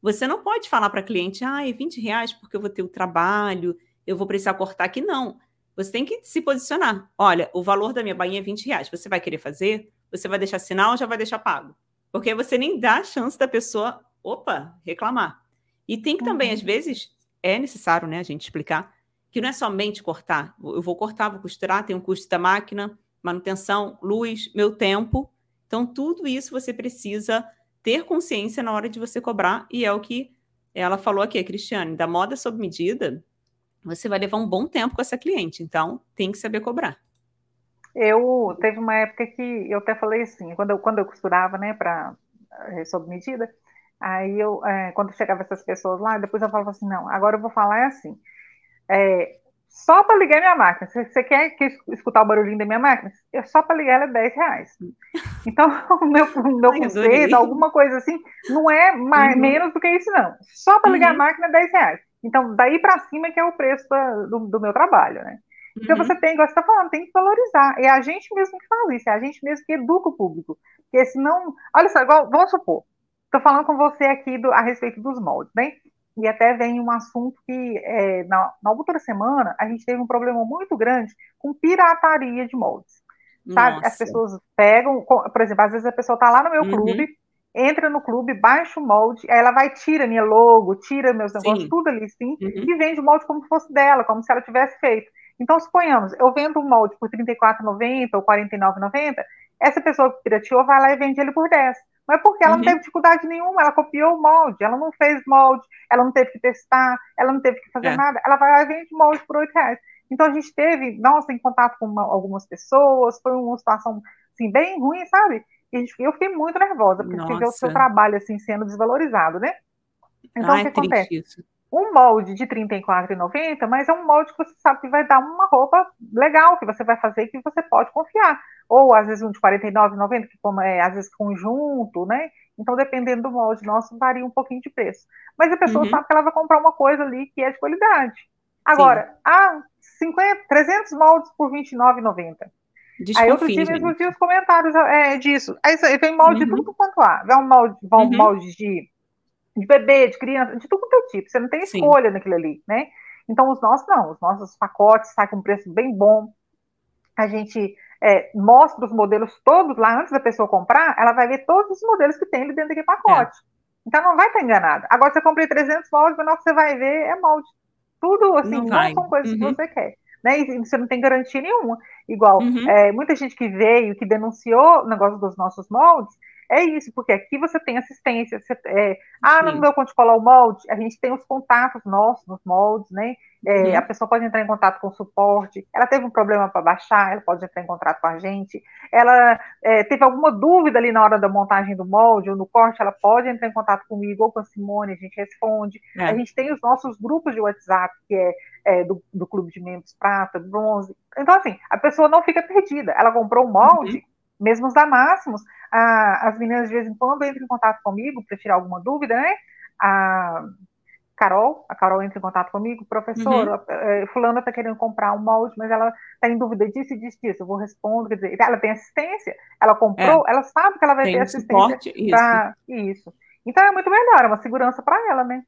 Você 0.00 0.26
não 0.26 0.42
pode 0.42 0.66
falar 0.66 0.88
para 0.88 1.02
cliente, 1.02 1.44
ah, 1.44 1.68
é 1.68 1.70
20 1.74 2.00
reais 2.00 2.32
porque 2.32 2.56
eu 2.56 2.60
vou 2.62 2.70
ter 2.70 2.82
o 2.82 2.88
trabalho, 2.88 3.76
eu 4.06 4.16
vou 4.16 4.26
precisar 4.26 4.54
cortar 4.54 4.84
aqui. 4.84 5.02
Não. 5.02 5.38
Você 5.76 5.92
tem 5.92 6.06
que 6.06 6.22
se 6.22 6.40
posicionar. 6.40 7.10
Olha, 7.18 7.50
o 7.52 7.62
valor 7.62 7.92
da 7.92 8.02
minha 8.02 8.14
bainha 8.14 8.38
é 8.38 8.42
20 8.42 8.64
reais. 8.64 8.88
Você 8.88 9.10
vai 9.10 9.20
querer 9.20 9.36
fazer? 9.36 9.92
Você 10.10 10.26
vai 10.26 10.38
deixar 10.38 10.58
sinal 10.58 10.92
ou 10.92 10.96
já 10.96 11.04
vai 11.04 11.18
deixar 11.18 11.38
pago? 11.40 11.76
Porque 12.10 12.34
você 12.34 12.56
nem 12.56 12.80
dá 12.80 12.94
a 12.94 13.04
chance 13.04 13.38
da 13.38 13.46
pessoa, 13.46 14.00
opa, 14.22 14.74
reclamar. 14.86 15.42
E 15.86 15.98
tem 15.98 16.16
que 16.16 16.24
também, 16.24 16.48
uhum. 16.48 16.54
às 16.54 16.62
vezes, 16.62 17.14
é 17.42 17.58
necessário, 17.58 18.08
né, 18.08 18.20
a 18.20 18.22
gente 18.22 18.40
explicar 18.40 18.96
que 19.38 19.42
não 19.42 19.50
é 19.50 19.52
somente 19.52 20.02
cortar. 20.02 20.52
Eu 20.60 20.82
vou 20.82 20.96
cortar, 20.96 21.28
vou 21.28 21.38
costurar, 21.40 21.86
tem 21.86 21.94
um 21.94 22.00
custo 22.00 22.28
da 22.28 22.40
máquina, 22.40 22.98
manutenção, 23.22 23.96
luz, 24.02 24.52
meu 24.52 24.74
tempo. 24.74 25.30
Então, 25.64 25.86
tudo 25.86 26.26
isso 26.26 26.50
você 26.50 26.72
precisa 26.72 27.46
ter 27.80 28.04
consciência 28.04 28.64
na 28.64 28.72
hora 28.72 28.88
de 28.88 28.98
você 28.98 29.20
cobrar, 29.20 29.64
e 29.70 29.84
é 29.84 29.92
o 29.92 30.00
que 30.00 30.36
ela 30.74 30.98
falou 30.98 31.22
aqui, 31.22 31.38
a 31.38 31.44
Cristiane, 31.44 31.96
da 31.96 32.04
moda 32.04 32.34
sob 32.34 32.58
medida, 32.58 33.24
você 33.84 34.08
vai 34.08 34.18
levar 34.18 34.38
um 34.38 34.48
bom 34.48 34.66
tempo 34.66 34.96
com 34.96 35.00
essa 35.00 35.16
cliente, 35.16 35.62
então 35.62 36.00
tem 36.16 36.32
que 36.32 36.38
saber 36.38 36.60
cobrar. 36.60 36.98
Eu 37.94 38.58
teve 38.60 38.80
uma 38.80 38.94
época 38.96 39.24
que 39.24 39.70
eu 39.70 39.78
até 39.78 39.94
falei 39.94 40.22
assim, 40.22 40.52
quando 40.56 40.70
eu, 40.70 40.80
quando 40.80 40.98
eu 40.98 41.06
costurava, 41.06 41.56
né, 41.56 41.74
para 41.74 42.16
é, 42.70 42.84
sob 42.84 43.08
medida, 43.08 43.48
aí 44.00 44.38
eu, 44.38 44.64
é, 44.66 44.90
quando 44.92 45.12
chegava 45.12 45.42
essas 45.42 45.62
pessoas 45.62 46.00
lá, 46.00 46.18
depois 46.18 46.42
eu 46.42 46.50
falava 46.50 46.70
assim, 46.70 46.88
não, 46.88 47.08
agora 47.08 47.36
eu 47.36 47.40
vou 47.40 47.50
falar 47.50 47.78
é 47.78 47.86
assim, 47.86 48.18
é, 48.90 49.38
só 49.68 50.02
para 50.02 50.18
ligar 50.18 50.40
minha 50.40 50.56
máquina, 50.56 50.90
você, 50.90 51.04
você 51.04 51.22
quer, 51.22 51.50
quer 51.50 51.70
escutar 51.92 52.22
o 52.22 52.26
barulhinho 52.26 52.58
da 52.58 52.64
minha 52.64 52.78
máquina? 52.78 53.12
Eu, 53.32 53.44
só 53.44 53.62
para 53.62 53.76
ligar 53.76 54.02
ela 54.02 54.04
é 54.04 54.12
10 54.12 54.34
reais. 54.34 54.70
Então, 55.46 55.66
o 56.02 56.06
meu, 56.06 56.24
o 56.24 56.60
meu 56.60 56.72
Ai, 56.72 56.80
conceito, 56.80 57.34
alguma 57.34 57.70
coisa 57.70 57.98
assim, 57.98 58.18
não 58.48 58.70
é 58.70 58.96
mais, 58.96 59.34
uhum. 59.34 59.40
menos 59.40 59.72
do 59.72 59.80
que 59.80 59.88
isso, 59.88 60.10
não. 60.10 60.34
Só 60.54 60.80
para 60.80 60.90
ligar 60.90 61.14
uhum. 61.14 61.22
a 61.22 61.26
máquina 61.26 61.46
é 61.46 61.52
10 61.52 61.72
reais. 61.72 62.00
Então, 62.24 62.56
daí 62.56 62.78
para 62.80 62.98
cima 63.08 63.30
que 63.30 63.38
é 63.38 63.44
o 63.44 63.52
preço 63.52 63.88
da, 63.88 64.14
do, 64.26 64.38
do, 64.48 64.60
meu 64.60 64.72
trabalho, 64.72 65.22
né? 65.22 65.38
Então, 65.80 65.96
uhum. 65.96 66.04
você 66.04 66.16
tem, 66.16 66.32
igual 66.32 66.48
você 66.48 66.52
está 66.52 66.62
falando, 66.62 66.90
tem 66.90 67.04
que 67.04 67.12
valorizar. 67.12 67.76
É 67.78 67.88
a 67.88 68.00
gente 68.00 68.34
mesmo 68.34 68.58
que 68.58 68.66
faz 68.66 69.00
isso, 69.00 69.08
é 69.08 69.12
a 69.12 69.20
gente 69.20 69.38
mesmo 69.44 69.64
que 69.64 69.74
educa 69.74 70.08
o 70.08 70.16
público. 70.16 70.58
Porque 70.90 71.06
senão, 71.06 71.54
olha 71.76 71.88
só, 71.88 72.00
igual, 72.00 72.28
vamos 72.28 72.50
supor, 72.50 72.82
estou 73.26 73.40
falando 73.40 73.64
com 73.64 73.76
você 73.76 74.04
aqui 74.04 74.38
do, 74.38 74.50
a 74.52 74.62
respeito 74.62 75.00
dos 75.00 75.20
moldes, 75.20 75.52
né? 75.54 75.72
E 76.22 76.28
até 76.28 76.54
vem 76.54 76.80
um 76.80 76.90
assunto 76.90 77.40
que, 77.46 77.78
é, 77.84 78.24
na, 78.24 78.52
na 78.62 78.72
outra 78.72 78.98
semana, 78.98 79.54
a 79.58 79.68
gente 79.68 79.84
teve 79.84 80.00
um 80.00 80.06
problema 80.06 80.44
muito 80.44 80.76
grande 80.76 81.12
com 81.38 81.54
pirataria 81.54 82.46
de 82.46 82.56
moldes. 82.56 83.02
Sabe? 83.52 83.76
Nossa. 83.76 83.88
As 83.88 83.98
pessoas 83.98 84.40
pegam, 84.56 85.04
por 85.04 85.40
exemplo, 85.40 85.64
às 85.64 85.72
vezes 85.72 85.86
a 85.86 85.92
pessoa 85.92 86.14
está 86.14 86.30
lá 86.30 86.42
no 86.42 86.50
meu 86.50 86.62
uhum. 86.62 86.70
clube, 86.70 87.08
entra 87.54 87.88
no 87.88 88.00
clube, 88.00 88.34
baixa 88.34 88.78
o 88.78 88.86
molde, 88.86 89.30
aí 89.30 89.38
ela 89.38 89.52
vai, 89.52 89.70
tira 89.70 90.06
minha 90.06 90.22
logo, 90.22 90.76
tira 90.76 91.12
meus 91.12 91.32
negócios, 91.32 91.62
sim. 91.62 91.68
tudo 91.68 91.88
ali 91.88 92.08
sim, 92.08 92.36
uhum. 92.40 92.64
e 92.68 92.76
vende 92.76 93.00
o 93.00 93.04
molde 93.04 93.26
como 93.26 93.42
se 93.42 93.48
fosse 93.48 93.72
dela, 93.72 94.04
como 94.04 94.22
se 94.22 94.30
ela 94.30 94.42
tivesse 94.42 94.78
feito. 94.78 95.10
Então, 95.40 95.58
suponhamos, 95.58 96.12
eu 96.18 96.32
vendo 96.32 96.58
um 96.58 96.68
molde 96.68 96.96
por 96.98 97.08
R$ 97.08 97.24
34,90 97.24 98.08
ou 98.14 98.24
R$ 98.28 98.44
49,90, 98.44 99.14
essa 99.62 99.80
pessoa 99.80 100.12
que 100.12 100.22
pirateou 100.22 100.66
vai 100.66 100.80
lá 100.80 100.92
e 100.92 100.96
vende 100.96 101.20
ele 101.20 101.32
por 101.32 101.48
10. 101.48 101.76
Mas 102.08 102.22
porque 102.22 102.42
ela 102.42 102.54
uhum. 102.54 102.60
não 102.60 102.64
teve 102.64 102.78
dificuldade 102.78 103.28
nenhuma, 103.28 103.60
ela 103.60 103.72
copiou 103.72 104.14
o 104.14 104.22
molde, 104.22 104.64
ela 104.64 104.78
não 104.78 104.90
fez 104.92 105.22
molde, 105.26 105.62
ela 105.92 106.02
não 106.02 106.10
teve 106.10 106.30
que 106.30 106.40
testar, 106.40 106.98
ela 107.18 107.32
não 107.32 107.40
teve 107.42 107.60
que 107.60 107.70
fazer 107.70 107.88
é. 107.88 107.96
nada, 107.96 108.18
ela 108.24 108.36
vai 108.36 108.50
lá 108.50 108.62
e 108.62 108.66
vende 108.66 108.88
molde 108.92 109.22
por 109.26 109.36
8 109.36 109.52
reais. 109.52 109.78
Então 110.10 110.26
a 110.26 110.32
gente 110.32 110.54
teve, 110.54 110.98
nossa, 110.98 111.30
em 111.30 111.38
contato 111.38 111.76
com 111.78 111.86
uma, 111.86 112.02
algumas 112.02 112.46
pessoas, 112.46 113.20
foi 113.20 113.32
uma 113.32 113.58
situação 113.58 114.00
assim, 114.32 114.50
bem 114.50 114.80
ruim, 114.80 115.04
sabe? 115.06 115.44
eu 115.70 116.12
fiquei 116.12 116.30
muito 116.30 116.58
nervosa, 116.58 117.02
porque 117.04 117.16
Nossa. 117.16 117.36
ver 117.36 117.44
o 117.44 117.52
seu 117.52 117.70
trabalho 117.70 118.16
assim 118.16 118.38
sendo 118.38 118.64
desvalorizado, 118.64 119.38
né? 119.38 119.52
Então, 120.34 120.50
Ai, 120.50 120.60
o 120.60 120.62
que 120.62 120.68
acontece? 120.68 121.14
Isso. 121.14 121.44
Um 121.70 121.92
molde 121.92 122.32
de 122.32 122.44
R$ 122.44 122.66
34,90, 122.66 123.66
mas 123.68 123.86
é 123.86 123.92
um 123.92 124.06
molde 124.06 124.32
que 124.32 124.42
você 124.42 124.54
sabe 124.58 124.80
que 124.80 124.88
vai 124.88 125.06
dar 125.06 125.18
uma 125.18 125.46
roupa 125.46 125.86
legal, 126.14 126.56
que 126.58 126.64
você 126.64 126.82
vai 126.82 126.98
fazer 126.98 127.24
e 127.24 127.28
que 127.28 127.42
você 127.44 127.60
pode 127.62 127.92
confiar. 127.92 128.40
Ou, 128.68 128.94
às 128.94 129.06
vezes, 129.06 129.22
um 129.22 129.30
de 129.30 129.38
R$ 129.42 129.58
49,90, 129.58 130.28
que 130.28 130.38
como 130.42 130.60
é, 130.60 130.80
às 130.80 130.94
vezes, 130.94 131.14
conjunto, 131.14 132.04
né? 132.06 132.30
Então, 132.58 132.76
dependendo 132.76 133.22
do 133.22 133.30
molde 133.30 133.64
nosso, 133.64 133.96
varia 133.96 134.24
um 134.24 134.30
pouquinho 134.30 134.60
de 134.60 134.68
preço. 134.68 135.06
Mas 135.38 135.52
a 135.52 135.56
pessoa 135.56 135.84
uhum. 135.84 135.90
sabe 135.90 136.06
que 136.06 136.12
ela 136.12 136.22
vai 136.22 136.32
comprar 136.32 136.58
uma 136.58 136.72
coisa 136.72 137.02
ali 137.04 137.26
que 137.26 137.42
é 137.42 137.50
de 137.50 137.58
qualidade. 137.58 138.28
Agora, 138.64 139.06
Sim. 139.06 139.20
ah, 139.24 139.62
50, 139.98 140.44
300 140.48 140.92
moldes 140.92 141.30
por 141.36 141.50
R$ 141.50 141.62
29,90. 141.62 142.36
Desconfie, 142.98 143.24
aí 143.24 143.30
outro 143.30 143.46
dia 143.46 143.64
mesmo 143.64 143.94
vi 143.94 144.06
os 144.06 144.16
comentários 144.16 144.74
é, 144.74 145.16
disso. 145.18 145.56
Aí 145.62 145.76
vem 145.98 146.16
molde 146.16 146.42
uhum. 146.42 146.50
de 146.50 146.56
tudo 146.56 146.74
quanto 146.74 147.00
há. 147.00 147.22
Vem 147.22 147.36
um 147.36 147.46
molde, 147.46 147.76
vão 147.82 148.00
uhum. 148.04 148.16
molde 148.16 148.56
de, 148.56 148.90
de 149.56 149.66
bebê, 149.66 150.08
de 150.08 150.18
criança, 150.18 150.56
de 150.56 150.68
tudo 150.68 150.80
quanto 150.80 150.94
é 150.94 151.06
tipo. 151.12 151.30
Você 151.30 151.38
não 151.38 151.48
tem 151.48 151.62
escolha 151.62 152.08
Sim. 152.08 152.14
naquilo 152.14 152.34
ali, 152.34 152.60
né? 152.66 152.88
Então 153.28 153.50
os 153.50 153.60
nossos 153.60 153.86
não, 153.86 154.10
os 154.10 154.20
nossos 154.20 154.56
pacotes 154.56 155.12
saem 155.12 155.28
com 155.28 155.36
um 155.36 155.42
preço 155.42 155.72
bem 155.72 155.94
bom. 155.94 156.32
A 157.16 157.28
gente 157.28 157.76
é, 158.02 158.30
mostra 158.34 158.84
os 158.84 158.92
modelos 158.92 159.32
todos 159.44 159.76
lá 159.76 160.00
antes 160.00 160.12
da 160.12 160.20
pessoa 160.20 160.48
comprar, 160.48 160.96
ela 160.98 161.12
vai 161.12 161.28
ver 161.28 161.44
todos 161.46 161.70
os 161.70 161.82
modelos 161.82 162.16
que 162.16 162.26
tem 162.26 162.42
ali 162.42 162.54
dentro 162.54 162.68
daquele 162.68 162.86
pacote. 162.86 163.36
É. 163.36 163.58
Então 163.86 164.02
não 164.02 164.16
vai 164.16 164.26
estar 164.26 164.42
enganada. 164.42 164.86
Agora 164.90 165.12
você 165.12 165.20
comprei 165.20 165.46
300 165.46 165.88
moldes, 165.92 166.16
mas 166.16 166.26
não 166.26 166.36
você 166.36 166.52
vai 166.52 166.76
ver 166.76 167.06
é 167.06 167.20
molde. 167.20 167.48
Tudo 168.00 168.36
assim, 168.36 168.50
não, 168.50 168.64
não 168.64 168.94
são 168.94 169.08
coisas 169.08 169.32
uhum. 169.32 169.38
que 169.38 169.44
você 169.44 169.68
quer 169.68 169.94
né? 170.22 170.40
E 170.40 170.58
você 170.58 170.76
não 170.76 170.86
tem 170.86 171.00
garantia 171.00 171.40
nenhuma. 171.40 171.78
Igual, 172.08 172.40
uhum. 172.40 172.68
é, 172.68 172.92
muita 172.92 173.14
gente 173.14 173.34
que 173.34 173.48
veio, 173.48 173.94
que 173.94 174.06
denunciou 174.06 174.84
o 174.84 174.88
negócio 174.88 175.18
dos 175.18 175.36
nossos 175.36 175.68
moldes, 175.70 176.14
é 176.50 176.64
isso, 176.64 176.92
porque 176.94 177.12
aqui 177.12 177.38
você 177.38 177.60
tem 177.60 177.76
assistência. 177.76 178.40
Você, 178.40 178.58
é, 178.66 178.98
ah, 179.22 179.42
não 179.42 179.60
deu 179.60 179.72
conta 179.72 179.90
de 179.90 179.94
colar 179.94 180.16
o 180.16 180.20
molde, 180.20 180.62
a 180.70 180.76
gente 180.76 180.98
tem 180.98 181.12
os 181.12 181.24
contatos 181.24 181.82
nossos 181.84 182.26
nos 182.26 182.40
moldes, 182.44 182.90
né? 182.90 183.14
É, 183.46 183.62
uhum. 183.62 183.78
A 183.78 183.82
pessoa 183.82 184.08
pode 184.08 184.24
entrar 184.24 184.40
em 184.40 184.46
contato 184.46 184.80
com 184.80 184.88
o 184.88 184.92
suporte. 184.92 185.66
Ela 185.72 185.86
teve 185.86 186.04
um 186.04 186.10
problema 186.10 186.48
para 186.48 186.60
baixar, 186.60 187.12
ela 187.12 187.20
pode 187.20 187.44
entrar 187.44 187.62
em 187.62 187.66
contato 187.66 188.00
com 188.00 188.08
a 188.08 188.18
gente. 188.18 188.62
Ela 188.92 189.38
é, 189.62 189.84
teve 189.84 190.02
alguma 190.02 190.32
dúvida 190.32 190.78
ali 190.78 190.90
na 190.90 191.04
hora 191.04 191.18
da 191.18 191.28
montagem 191.28 191.76
do 191.76 191.84
molde 191.84 192.30
ou 192.30 192.36
no 192.36 192.46
corte, 192.46 192.82
ela 192.82 192.92
pode 192.92 193.28
entrar 193.28 193.46
em 193.46 193.52
contato 193.52 193.86
comigo 193.86 194.24
ou 194.24 194.32
com 194.32 194.40
a 194.40 194.44
Simone, 194.44 194.94
a 194.94 194.96
gente 194.96 195.16
responde. 195.16 195.80
É. 195.96 196.04
A 196.04 196.14
gente 196.14 196.34
tem 196.34 196.52
os 196.52 196.60
nossos 196.60 196.96
grupos 196.96 197.34
de 197.34 197.40
WhatsApp, 197.40 197.94
que 198.08 198.14
é 198.14 198.32
é, 198.68 198.84
do, 198.84 199.02
do, 199.12 199.26
clube 199.26 199.50
de 199.50 199.60
membros 199.60 199.94
prata, 199.98 200.38
bronze. 200.38 200.94
Então, 201.16 201.34
assim, 201.34 201.58
a 201.70 201.78
pessoa 201.78 202.06
não 202.06 202.22
fica 202.22 202.42
perdida. 202.42 202.92
Ela 202.92 203.10
comprou 203.10 203.46
um 203.46 203.50
molde, 203.50 203.96
uhum. 203.96 204.02
Mesmo 204.38 204.66
os 204.66 204.74
da 204.74 204.86
Máximos, 204.86 205.42
a, 205.70 206.28
as 206.28 206.38
meninas 206.38 206.68
de 206.68 206.74
vez 206.74 206.86
em 206.86 206.94
quando 206.94 207.24
entram 207.24 207.44
em 207.44 207.48
contato 207.48 207.80
comigo 207.82 208.24
para 208.26 208.36
tirar 208.36 208.54
alguma 208.54 208.80
dúvida, 208.80 209.14
né? 209.14 209.34
A 209.80 210.44
Carol, 211.18 211.66
a 211.68 211.74
Carol 211.74 212.00
entra 212.00 212.18
em 212.18 212.22
contato 212.22 212.52
comigo, 212.52 212.84
professor, 212.84 213.48
uhum. 213.48 213.60
Eh, 213.68 214.06
fulana 214.12 214.38
está 214.38 214.52
querendo 214.52 214.76
comprar 214.76 215.12
um 215.12 215.18
molde, 215.18 215.54
mas 215.58 215.68
ela 215.68 215.92
está 216.14 216.28
em 216.28 216.38
dúvida 216.38 216.68
disso 216.68 216.94
e 216.94 216.98
disso, 216.98 217.18
disso. 217.20 217.42
Eu 217.42 217.46
vou 217.46 217.56
responder, 217.56 218.10
quer 218.10 218.14
dizer, 218.14 218.36
ela 218.40 218.56
tem 218.56 218.70
assistência, 218.70 219.34
ela 219.60 219.74
comprou, 219.74 220.24
é. 220.26 220.30
ela 220.30 220.44
sabe 220.44 220.78
que 220.78 220.84
ela 220.84 220.94
vai 220.94 221.06
tem 221.06 221.14
ter 221.14 221.20
assistência. 221.20 221.92
Pra... 222.08 222.54
Isso. 222.68 222.90
isso. 222.90 223.14
Então 223.44 223.64
é 223.64 223.72
muito 223.72 223.90
melhor, 223.90 224.24
é 224.24 224.26
uma 224.28 224.40
segurança 224.40 224.80
para 224.80 225.10
ela, 225.10 225.24
né? 225.24 225.42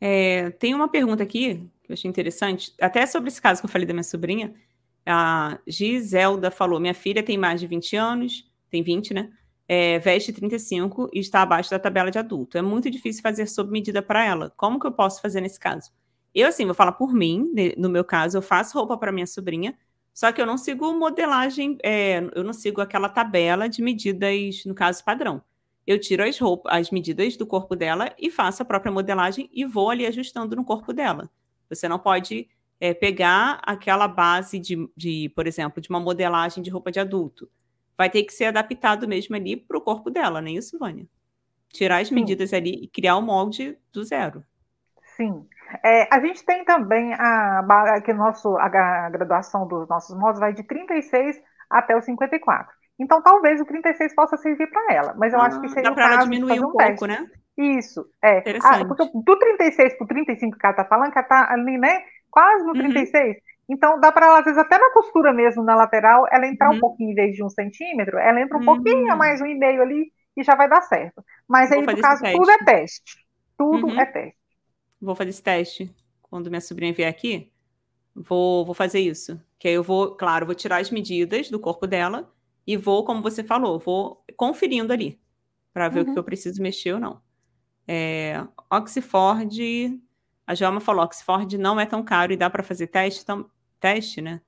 É, 0.00 0.50
tem 0.50 0.74
uma 0.74 0.88
pergunta 0.88 1.22
aqui 1.22 1.70
que 1.82 1.92
eu 1.92 1.94
achei 1.94 2.08
interessante, 2.08 2.74
até 2.80 3.06
sobre 3.06 3.28
esse 3.28 3.40
caso 3.40 3.60
que 3.60 3.66
eu 3.66 3.70
falei 3.70 3.86
da 3.86 3.94
minha 3.94 4.02
sobrinha. 4.02 4.54
A 5.06 5.58
Giselda 5.66 6.50
falou: 6.50 6.80
minha 6.80 6.94
filha 6.94 7.22
tem 7.22 7.38
mais 7.38 7.60
de 7.60 7.66
20 7.66 7.96
anos, 7.96 8.50
tem 8.70 8.82
20, 8.82 9.14
né? 9.14 9.30
É, 9.68 9.98
veste 9.98 10.32
35 10.32 11.10
e 11.12 11.18
está 11.18 11.42
abaixo 11.42 11.70
da 11.70 11.78
tabela 11.78 12.10
de 12.10 12.18
adulto. 12.18 12.58
É 12.58 12.62
muito 12.62 12.90
difícil 12.90 13.22
fazer 13.22 13.46
sob 13.46 13.70
medida 13.70 14.02
para 14.02 14.24
ela. 14.24 14.52
Como 14.56 14.78
que 14.78 14.86
eu 14.86 14.92
posso 14.92 15.20
fazer 15.20 15.40
nesse 15.40 15.58
caso? 15.58 15.90
Eu, 16.34 16.48
assim, 16.48 16.64
vou 16.66 16.74
falar 16.74 16.92
por 16.92 17.12
mim, 17.12 17.52
no 17.76 17.88
meu 17.88 18.04
caso, 18.04 18.36
eu 18.36 18.42
faço 18.42 18.76
roupa 18.76 18.96
para 18.96 19.10
minha 19.10 19.26
sobrinha, 19.26 19.76
só 20.12 20.30
que 20.30 20.40
eu 20.40 20.46
não 20.46 20.58
sigo 20.58 20.92
modelagem, 20.92 21.78
é, 21.82 22.18
eu 22.34 22.44
não 22.44 22.52
sigo 22.52 22.80
aquela 22.80 23.08
tabela 23.08 23.68
de 23.68 23.82
medidas, 23.82 24.64
no 24.66 24.74
caso, 24.74 25.02
padrão 25.04 25.42
eu 25.86 26.00
tiro 26.00 26.24
as 26.24 26.38
roupas, 26.38 26.72
as 26.74 26.90
medidas 26.90 27.36
do 27.36 27.46
corpo 27.46 27.76
dela 27.76 28.12
e 28.18 28.30
faço 28.30 28.62
a 28.62 28.64
própria 28.64 28.90
modelagem 28.90 29.48
e 29.52 29.64
vou 29.64 29.88
ali 29.88 30.04
ajustando 30.04 30.56
no 30.56 30.64
corpo 30.64 30.92
dela. 30.92 31.30
Você 31.70 31.88
não 31.88 31.98
pode 31.98 32.48
é, 32.80 32.92
pegar 32.94 33.60
aquela 33.62 34.06
base 34.06 34.58
de, 34.58 34.88
de, 34.96 35.30
por 35.34 35.46
exemplo, 35.46 35.80
de 35.80 35.88
uma 35.88 36.00
modelagem 36.00 36.62
de 36.62 36.70
roupa 36.70 36.90
de 36.90 37.00
adulto. 37.00 37.48
Vai 37.96 38.10
ter 38.10 38.22
que 38.24 38.32
ser 38.32 38.46
adaptado 38.46 39.08
mesmo 39.08 39.34
ali 39.34 39.56
para 39.56 39.78
o 39.78 39.80
corpo 39.80 40.10
dela, 40.10 40.40
não 40.40 40.48
é 40.48 40.52
isso, 40.52 40.78
Vânia? 40.78 41.06
Tirar 41.72 42.00
as 42.00 42.08
Sim. 42.08 42.14
medidas 42.14 42.52
ali 42.52 42.84
e 42.84 42.88
criar 42.88 43.16
o 43.16 43.22
molde 43.22 43.76
do 43.92 44.04
zero. 44.04 44.44
Sim. 45.16 45.46
É, 45.82 46.14
a 46.14 46.20
gente 46.20 46.44
tem 46.44 46.64
também 46.64 47.12
a, 47.14 48.00
que 48.04 48.12
nosso, 48.12 48.56
a 48.56 48.68
graduação 49.08 49.66
dos 49.66 49.88
nossos 49.88 50.16
moldes 50.16 50.38
vai 50.38 50.52
de 50.52 50.62
36 50.62 51.40
até 51.68 51.96
os 51.96 52.04
54. 52.04 52.72
Então, 52.98 53.20
talvez 53.20 53.60
o 53.60 53.64
36 53.64 54.14
possa 54.14 54.36
servir 54.36 54.68
para 54.68 54.94
ela, 54.94 55.14
mas 55.18 55.32
eu 55.32 55.40
ah, 55.40 55.46
acho 55.46 55.60
que 55.60 55.66
ah, 55.66 55.70
seria 55.70 55.90
dá 55.90 55.94
para 55.94 56.12
ela 56.14 56.22
diminuir 56.22 56.60
um, 56.60 56.68
um 56.68 56.72
pouco, 56.72 57.06
né? 57.06 57.26
Isso, 57.58 58.06
é. 58.22 58.42
Ah, 58.62 58.84
porque 58.84 59.10
do 59.14 59.38
36 59.38 59.94
para 59.96 60.04
o 60.04 60.08
35 60.08 60.58
que 60.58 60.66
ela 60.66 60.72
está 60.72 60.84
falando, 60.84 61.12
que 61.12 61.18
ela 61.18 61.26
está 61.26 61.52
ali, 61.52 61.78
né? 61.78 62.02
Quase 62.36 62.66
no 62.66 62.74
36. 62.74 63.28
Uhum. 63.28 63.34
Então, 63.66 63.98
dá 63.98 64.12
para 64.12 64.26
ela, 64.26 64.40
às 64.40 64.44
vezes, 64.44 64.58
até 64.58 64.76
na 64.76 64.92
costura 64.92 65.32
mesmo, 65.32 65.62
na 65.62 65.74
lateral, 65.74 66.26
ela 66.30 66.46
entrar 66.46 66.68
uhum. 66.68 66.76
um 66.76 66.80
pouquinho 66.80 67.12
em 67.12 67.14
vez 67.14 67.34
de 67.34 67.42
um 67.42 67.48
centímetro, 67.48 68.18
ela 68.18 68.38
entra 68.42 68.58
um 68.58 68.60
uhum. 68.60 68.66
pouquinho 68.66 69.10
a 69.10 69.16
mais, 69.16 69.40
um 69.40 69.46
e 69.46 69.54
meio 69.54 69.80
ali, 69.80 70.12
e 70.36 70.44
já 70.44 70.54
vai 70.54 70.68
dar 70.68 70.82
certo. 70.82 71.24
Mas 71.48 71.72
aí, 71.72 71.80
no 71.80 71.98
caso, 71.98 72.22
tudo 72.30 72.50
é 72.50 72.58
teste. 72.58 73.26
Tudo 73.56 73.86
uhum. 73.86 73.98
é 73.98 74.04
teste. 74.04 74.38
Vou 75.00 75.14
fazer 75.14 75.30
esse 75.30 75.42
teste. 75.42 75.96
Quando 76.20 76.50
minha 76.50 76.60
sobrinha 76.60 76.92
vier 76.92 77.08
aqui, 77.08 77.50
vou, 78.14 78.66
vou 78.66 78.74
fazer 78.74 79.00
isso. 79.00 79.40
Que 79.58 79.68
aí 79.68 79.74
eu 79.74 79.82
vou, 79.82 80.14
claro, 80.14 80.44
vou 80.44 80.54
tirar 80.54 80.82
as 80.82 80.90
medidas 80.90 81.48
do 81.48 81.58
corpo 81.58 81.86
dela 81.86 82.30
e 82.66 82.76
vou, 82.76 83.02
como 83.02 83.22
você 83.22 83.42
falou, 83.42 83.78
vou 83.78 84.22
conferindo 84.36 84.92
ali 84.92 85.18
para 85.72 85.88
ver 85.88 86.00
uhum. 86.00 86.02
o 86.02 86.04
que 86.04 86.10
uhum. 86.10 86.18
eu 86.18 86.24
preciso 86.24 86.60
mexer 86.60 86.92
ou 86.92 87.00
não. 87.00 87.18
É, 87.88 88.44
Oxford, 88.70 89.98
a 90.46 90.54
Joama 90.54 90.80
falou, 90.80 91.04
Oxford 91.04 91.58
não 91.58 91.80
é 91.80 91.84
tão 91.84 92.02
caro 92.02 92.32
e 92.32 92.36
dá 92.36 92.48
para 92.48 92.62
fazer 92.62 92.86
teste, 92.86 93.22
então, 93.22 93.50
teste, 93.80 94.22
né? 94.22 94.40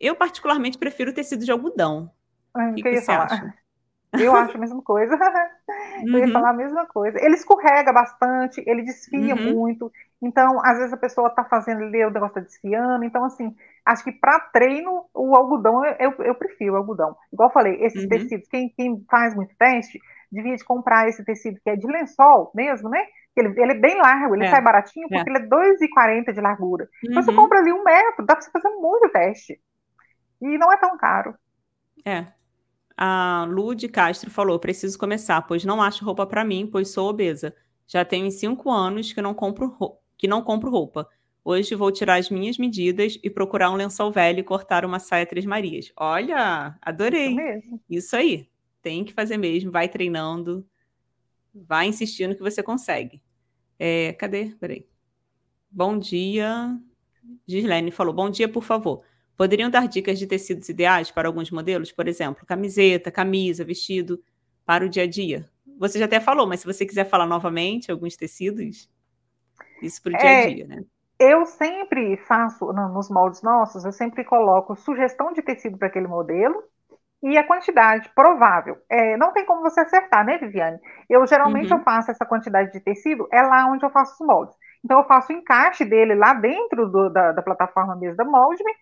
Eu 0.00 0.16
particularmente 0.16 0.78
prefiro 0.78 1.12
tecido 1.12 1.44
de 1.44 1.52
algodão. 1.52 2.10
o 2.54 2.74
que, 2.74 2.82
que 2.82 2.96
você 2.96 3.06
falar. 3.06 3.24
acha? 3.24 3.54
Eu 4.18 4.34
acho 4.34 4.56
a 4.56 4.60
mesma 4.60 4.82
coisa. 4.82 5.14
Uhum. 5.14 6.08
Eu 6.14 6.18
ia 6.18 6.26
uhum. 6.26 6.32
falar 6.32 6.50
a 6.50 6.54
mesma 6.54 6.86
coisa. 6.86 7.18
Ele 7.22 7.34
escorrega 7.34 7.92
bastante, 7.92 8.62
ele 8.66 8.82
desfia 8.82 9.36
uhum. 9.36 9.54
muito. 9.54 9.92
Então, 10.20 10.58
às 10.64 10.78
vezes 10.78 10.92
a 10.92 10.96
pessoa 10.96 11.28
está 11.28 11.44
fazendo 11.44 11.84
ali, 11.84 12.04
o 12.04 12.10
negócio 12.10 12.38
está 12.38 12.40
desfiando. 12.40 13.04
Então, 13.04 13.24
assim, 13.24 13.54
acho 13.84 14.02
que 14.02 14.12
para 14.12 14.40
treino, 14.40 15.04
o 15.14 15.36
algodão, 15.36 15.84
eu, 15.84 16.12
eu 16.24 16.34
prefiro 16.34 16.72
o 16.72 16.76
algodão. 16.76 17.16
Igual 17.32 17.50
eu 17.50 17.52
falei, 17.52 17.84
esses 17.84 18.02
uhum. 18.02 18.08
tecidos, 18.08 18.48
quem, 18.48 18.68
quem 18.70 19.04
faz 19.08 19.34
muito 19.34 19.54
teste, 19.56 20.00
devia 20.30 20.56
de 20.56 20.64
comprar 20.64 21.08
esse 21.08 21.24
tecido 21.24 21.60
que 21.62 21.70
é 21.70 21.76
de 21.76 21.86
lençol 21.86 22.50
mesmo, 22.54 22.88
né? 22.88 23.04
Ele, 23.36 23.48
ele 23.60 23.72
é 23.72 23.78
bem 23.78 23.96
largo, 23.96 24.34
ele 24.34 24.44
é. 24.44 24.50
sai 24.50 24.60
baratinho, 24.60 25.08
porque 25.08 25.30
é. 25.30 25.32
ele 25.32 25.44
é 25.44 25.48
2,40 25.48 26.32
de 26.32 26.40
largura. 26.40 26.84
Uhum. 26.84 27.10
Então, 27.10 27.22
você 27.22 27.30
uhum. 27.30 27.36
compra 27.36 27.58
ali 27.60 27.72
um 27.72 27.84
metro, 27.84 28.26
dá 28.26 28.34
para 28.34 28.42
você 28.42 28.50
fazer 28.50 28.68
muito 28.70 29.08
teste. 29.10 29.60
E 30.40 30.58
não 30.58 30.72
é 30.72 30.76
tão 30.76 30.96
caro. 30.96 31.34
É. 32.04 32.26
A 32.96 33.46
Lu 33.48 33.74
de 33.74 33.88
Castro 33.88 34.30
falou: 34.30 34.58
preciso 34.58 34.98
começar, 34.98 35.40
pois 35.42 35.64
não 35.64 35.82
acho 35.82 36.04
roupa 36.04 36.26
para 36.26 36.44
mim, 36.44 36.68
pois 36.70 36.90
sou 36.90 37.08
obesa. 37.08 37.54
Já 37.86 38.04
tenho 38.04 38.30
cinco 38.30 38.70
anos 38.70 39.12
que 39.12 39.22
não 39.22 39.34
compro, 39.34 39.76
que 40.16 40.28
não 40.28 40.42
compro 40.42 40.70
roupa. 40.70 41.08
Hoje 41.42 41.74
vou 41.74 41.90
tirar 41.90 42.16
as 42.16 42.28
minhas 42.28 42.58
medidas 42.58 43.18
e 43.22 43.30
procurar 43.30 43.70
um 43.70 43.74
lençol 43.74 44.12
velho 44.12 44.40
e 44.40 44.44
cortar 44.44 44.84
uma 44.84 44.98
saia 44.98 45.24
Três 45.24 45.46
Marias. 45.46 45.90
Olha, 45.96 46.76
adorei. 46.82 47.34
Isso, 47.34 47.80
Isso 47.88 48.16
aí. 48.16 48.48
Tem 48.82 49.04
que 49.04 49.14
fazer 49.14 49.38
mesmo. 49.38 49.70
Vai 49.70 49.88
treinando. 49.88 50.66
Vai 51.54 51.86
insistindo 51.86 52.34
que 52.34 52.42
você 52.42 52.62
consegue. 52.62 53.22
É, 53.78 54.12
cadê? 54.14 54.54
Peraí. 54.58 54.86
Bom 55.70 55.98
dia. 55.98 56.78
Gislene 57.46 57.90
falou: 57.90 58.14
Bom 58.14 58.30
dia, 58.30 58.48
por 58.48 58.62
favor. 58.62 59.02
Poderiam 59.36 59.70
dar 59.70 59.88
dicas 59.88 60.18
de 60.18 60.26
tecidos 60.26 60.68
ideais 60.68 61.10
para 61.10 61.28
alguns 61.28 61.50
modelos? 61.50 61.90
Por 61.90 62.06
exemplo, 62.06 62.44
camiseta, 62.44 63.10
camisa, 63.10 63.64
vestido, 63.64 64.22
para 64.66 64.84
o 64.84 64.88
dia 64.88 65.04
a 65.04 65.06
dia? 65.06 65.48
Você 65.78 65.98
já 65.98 66.04
até 66.04 66.20
falou, 66.20 66.46
mas 66.46 66.60
se 66.60 66.66
você 66.66 66.84
quiser 66.84 67.08
falar 67.08 67.26
novamente 67.26 67.90
alguns 67.90 68.16
tecidos, 68.16 68.90
isso 69.80 70.02
para 70.02 70.14
o 70.14 70.18
dia 70.18 70.30
a 70.30 70.48
dia, 70.48 70.66
né? 70.66 70.84
eu 71.20 71.44
sempre 71.44 72.16
faço, 72.16 72.72
nos 72.72 73.10
moldes 73.10 73.42
nossos, 73.42 73.84
eu 73.84 73.92
sempre 73.92 74.24
coloco 74.24 74.74
sugestão 74.74 75.34
de 75.34 75.42
tecido 75.42 75.76
para 75.76 75.88
aquele 75.88 76.08
modelo 76.08 76.64
e 77.22 77.36
a 77.36 77.46
quantidade 77.46 78.10
provável. 78.14 78.78
É, 78.88 79.16
não 79.16 79.32
tem 79.32 79.44
como 79.44 79.62
você 79.62 79.80
acertar, 79.80 80.24
né, 80.24 80.38
Viviane? 80.38 80.78
Eu 81.08 81.26
geralmente 81.26 81.72
uhum. 81.72 81.78
eu 81.78 81.84
faço 81.84 82.10
essa 82.10 82.24
quantidade 82.24 82.72
de 82.72 82.80
tecido, 82.80 83.28
é 83.32 83.42
lá 83.42 83.66
onde 83.66 83.84
eu 83.84 83.90
faço 83.90 84.14
os 84.14 84.26
moldes. 84.26 84.54
Então 84.84 84.98
eu 84.98 85.04
faço 85.04 85.32
o 85.32 85.36
encaixe 85.36 85.84
dele 85.84 86.14
lá 86.14 86.32
dentro 86.32 86.88
do, 86.88 87.10
da, 87.10 87.32
da, 87.32 87.42
plataforma 87.42 87.94
mesmo 87.96 88.16
da 88.16 88.24
Moldme, 88.24 88.72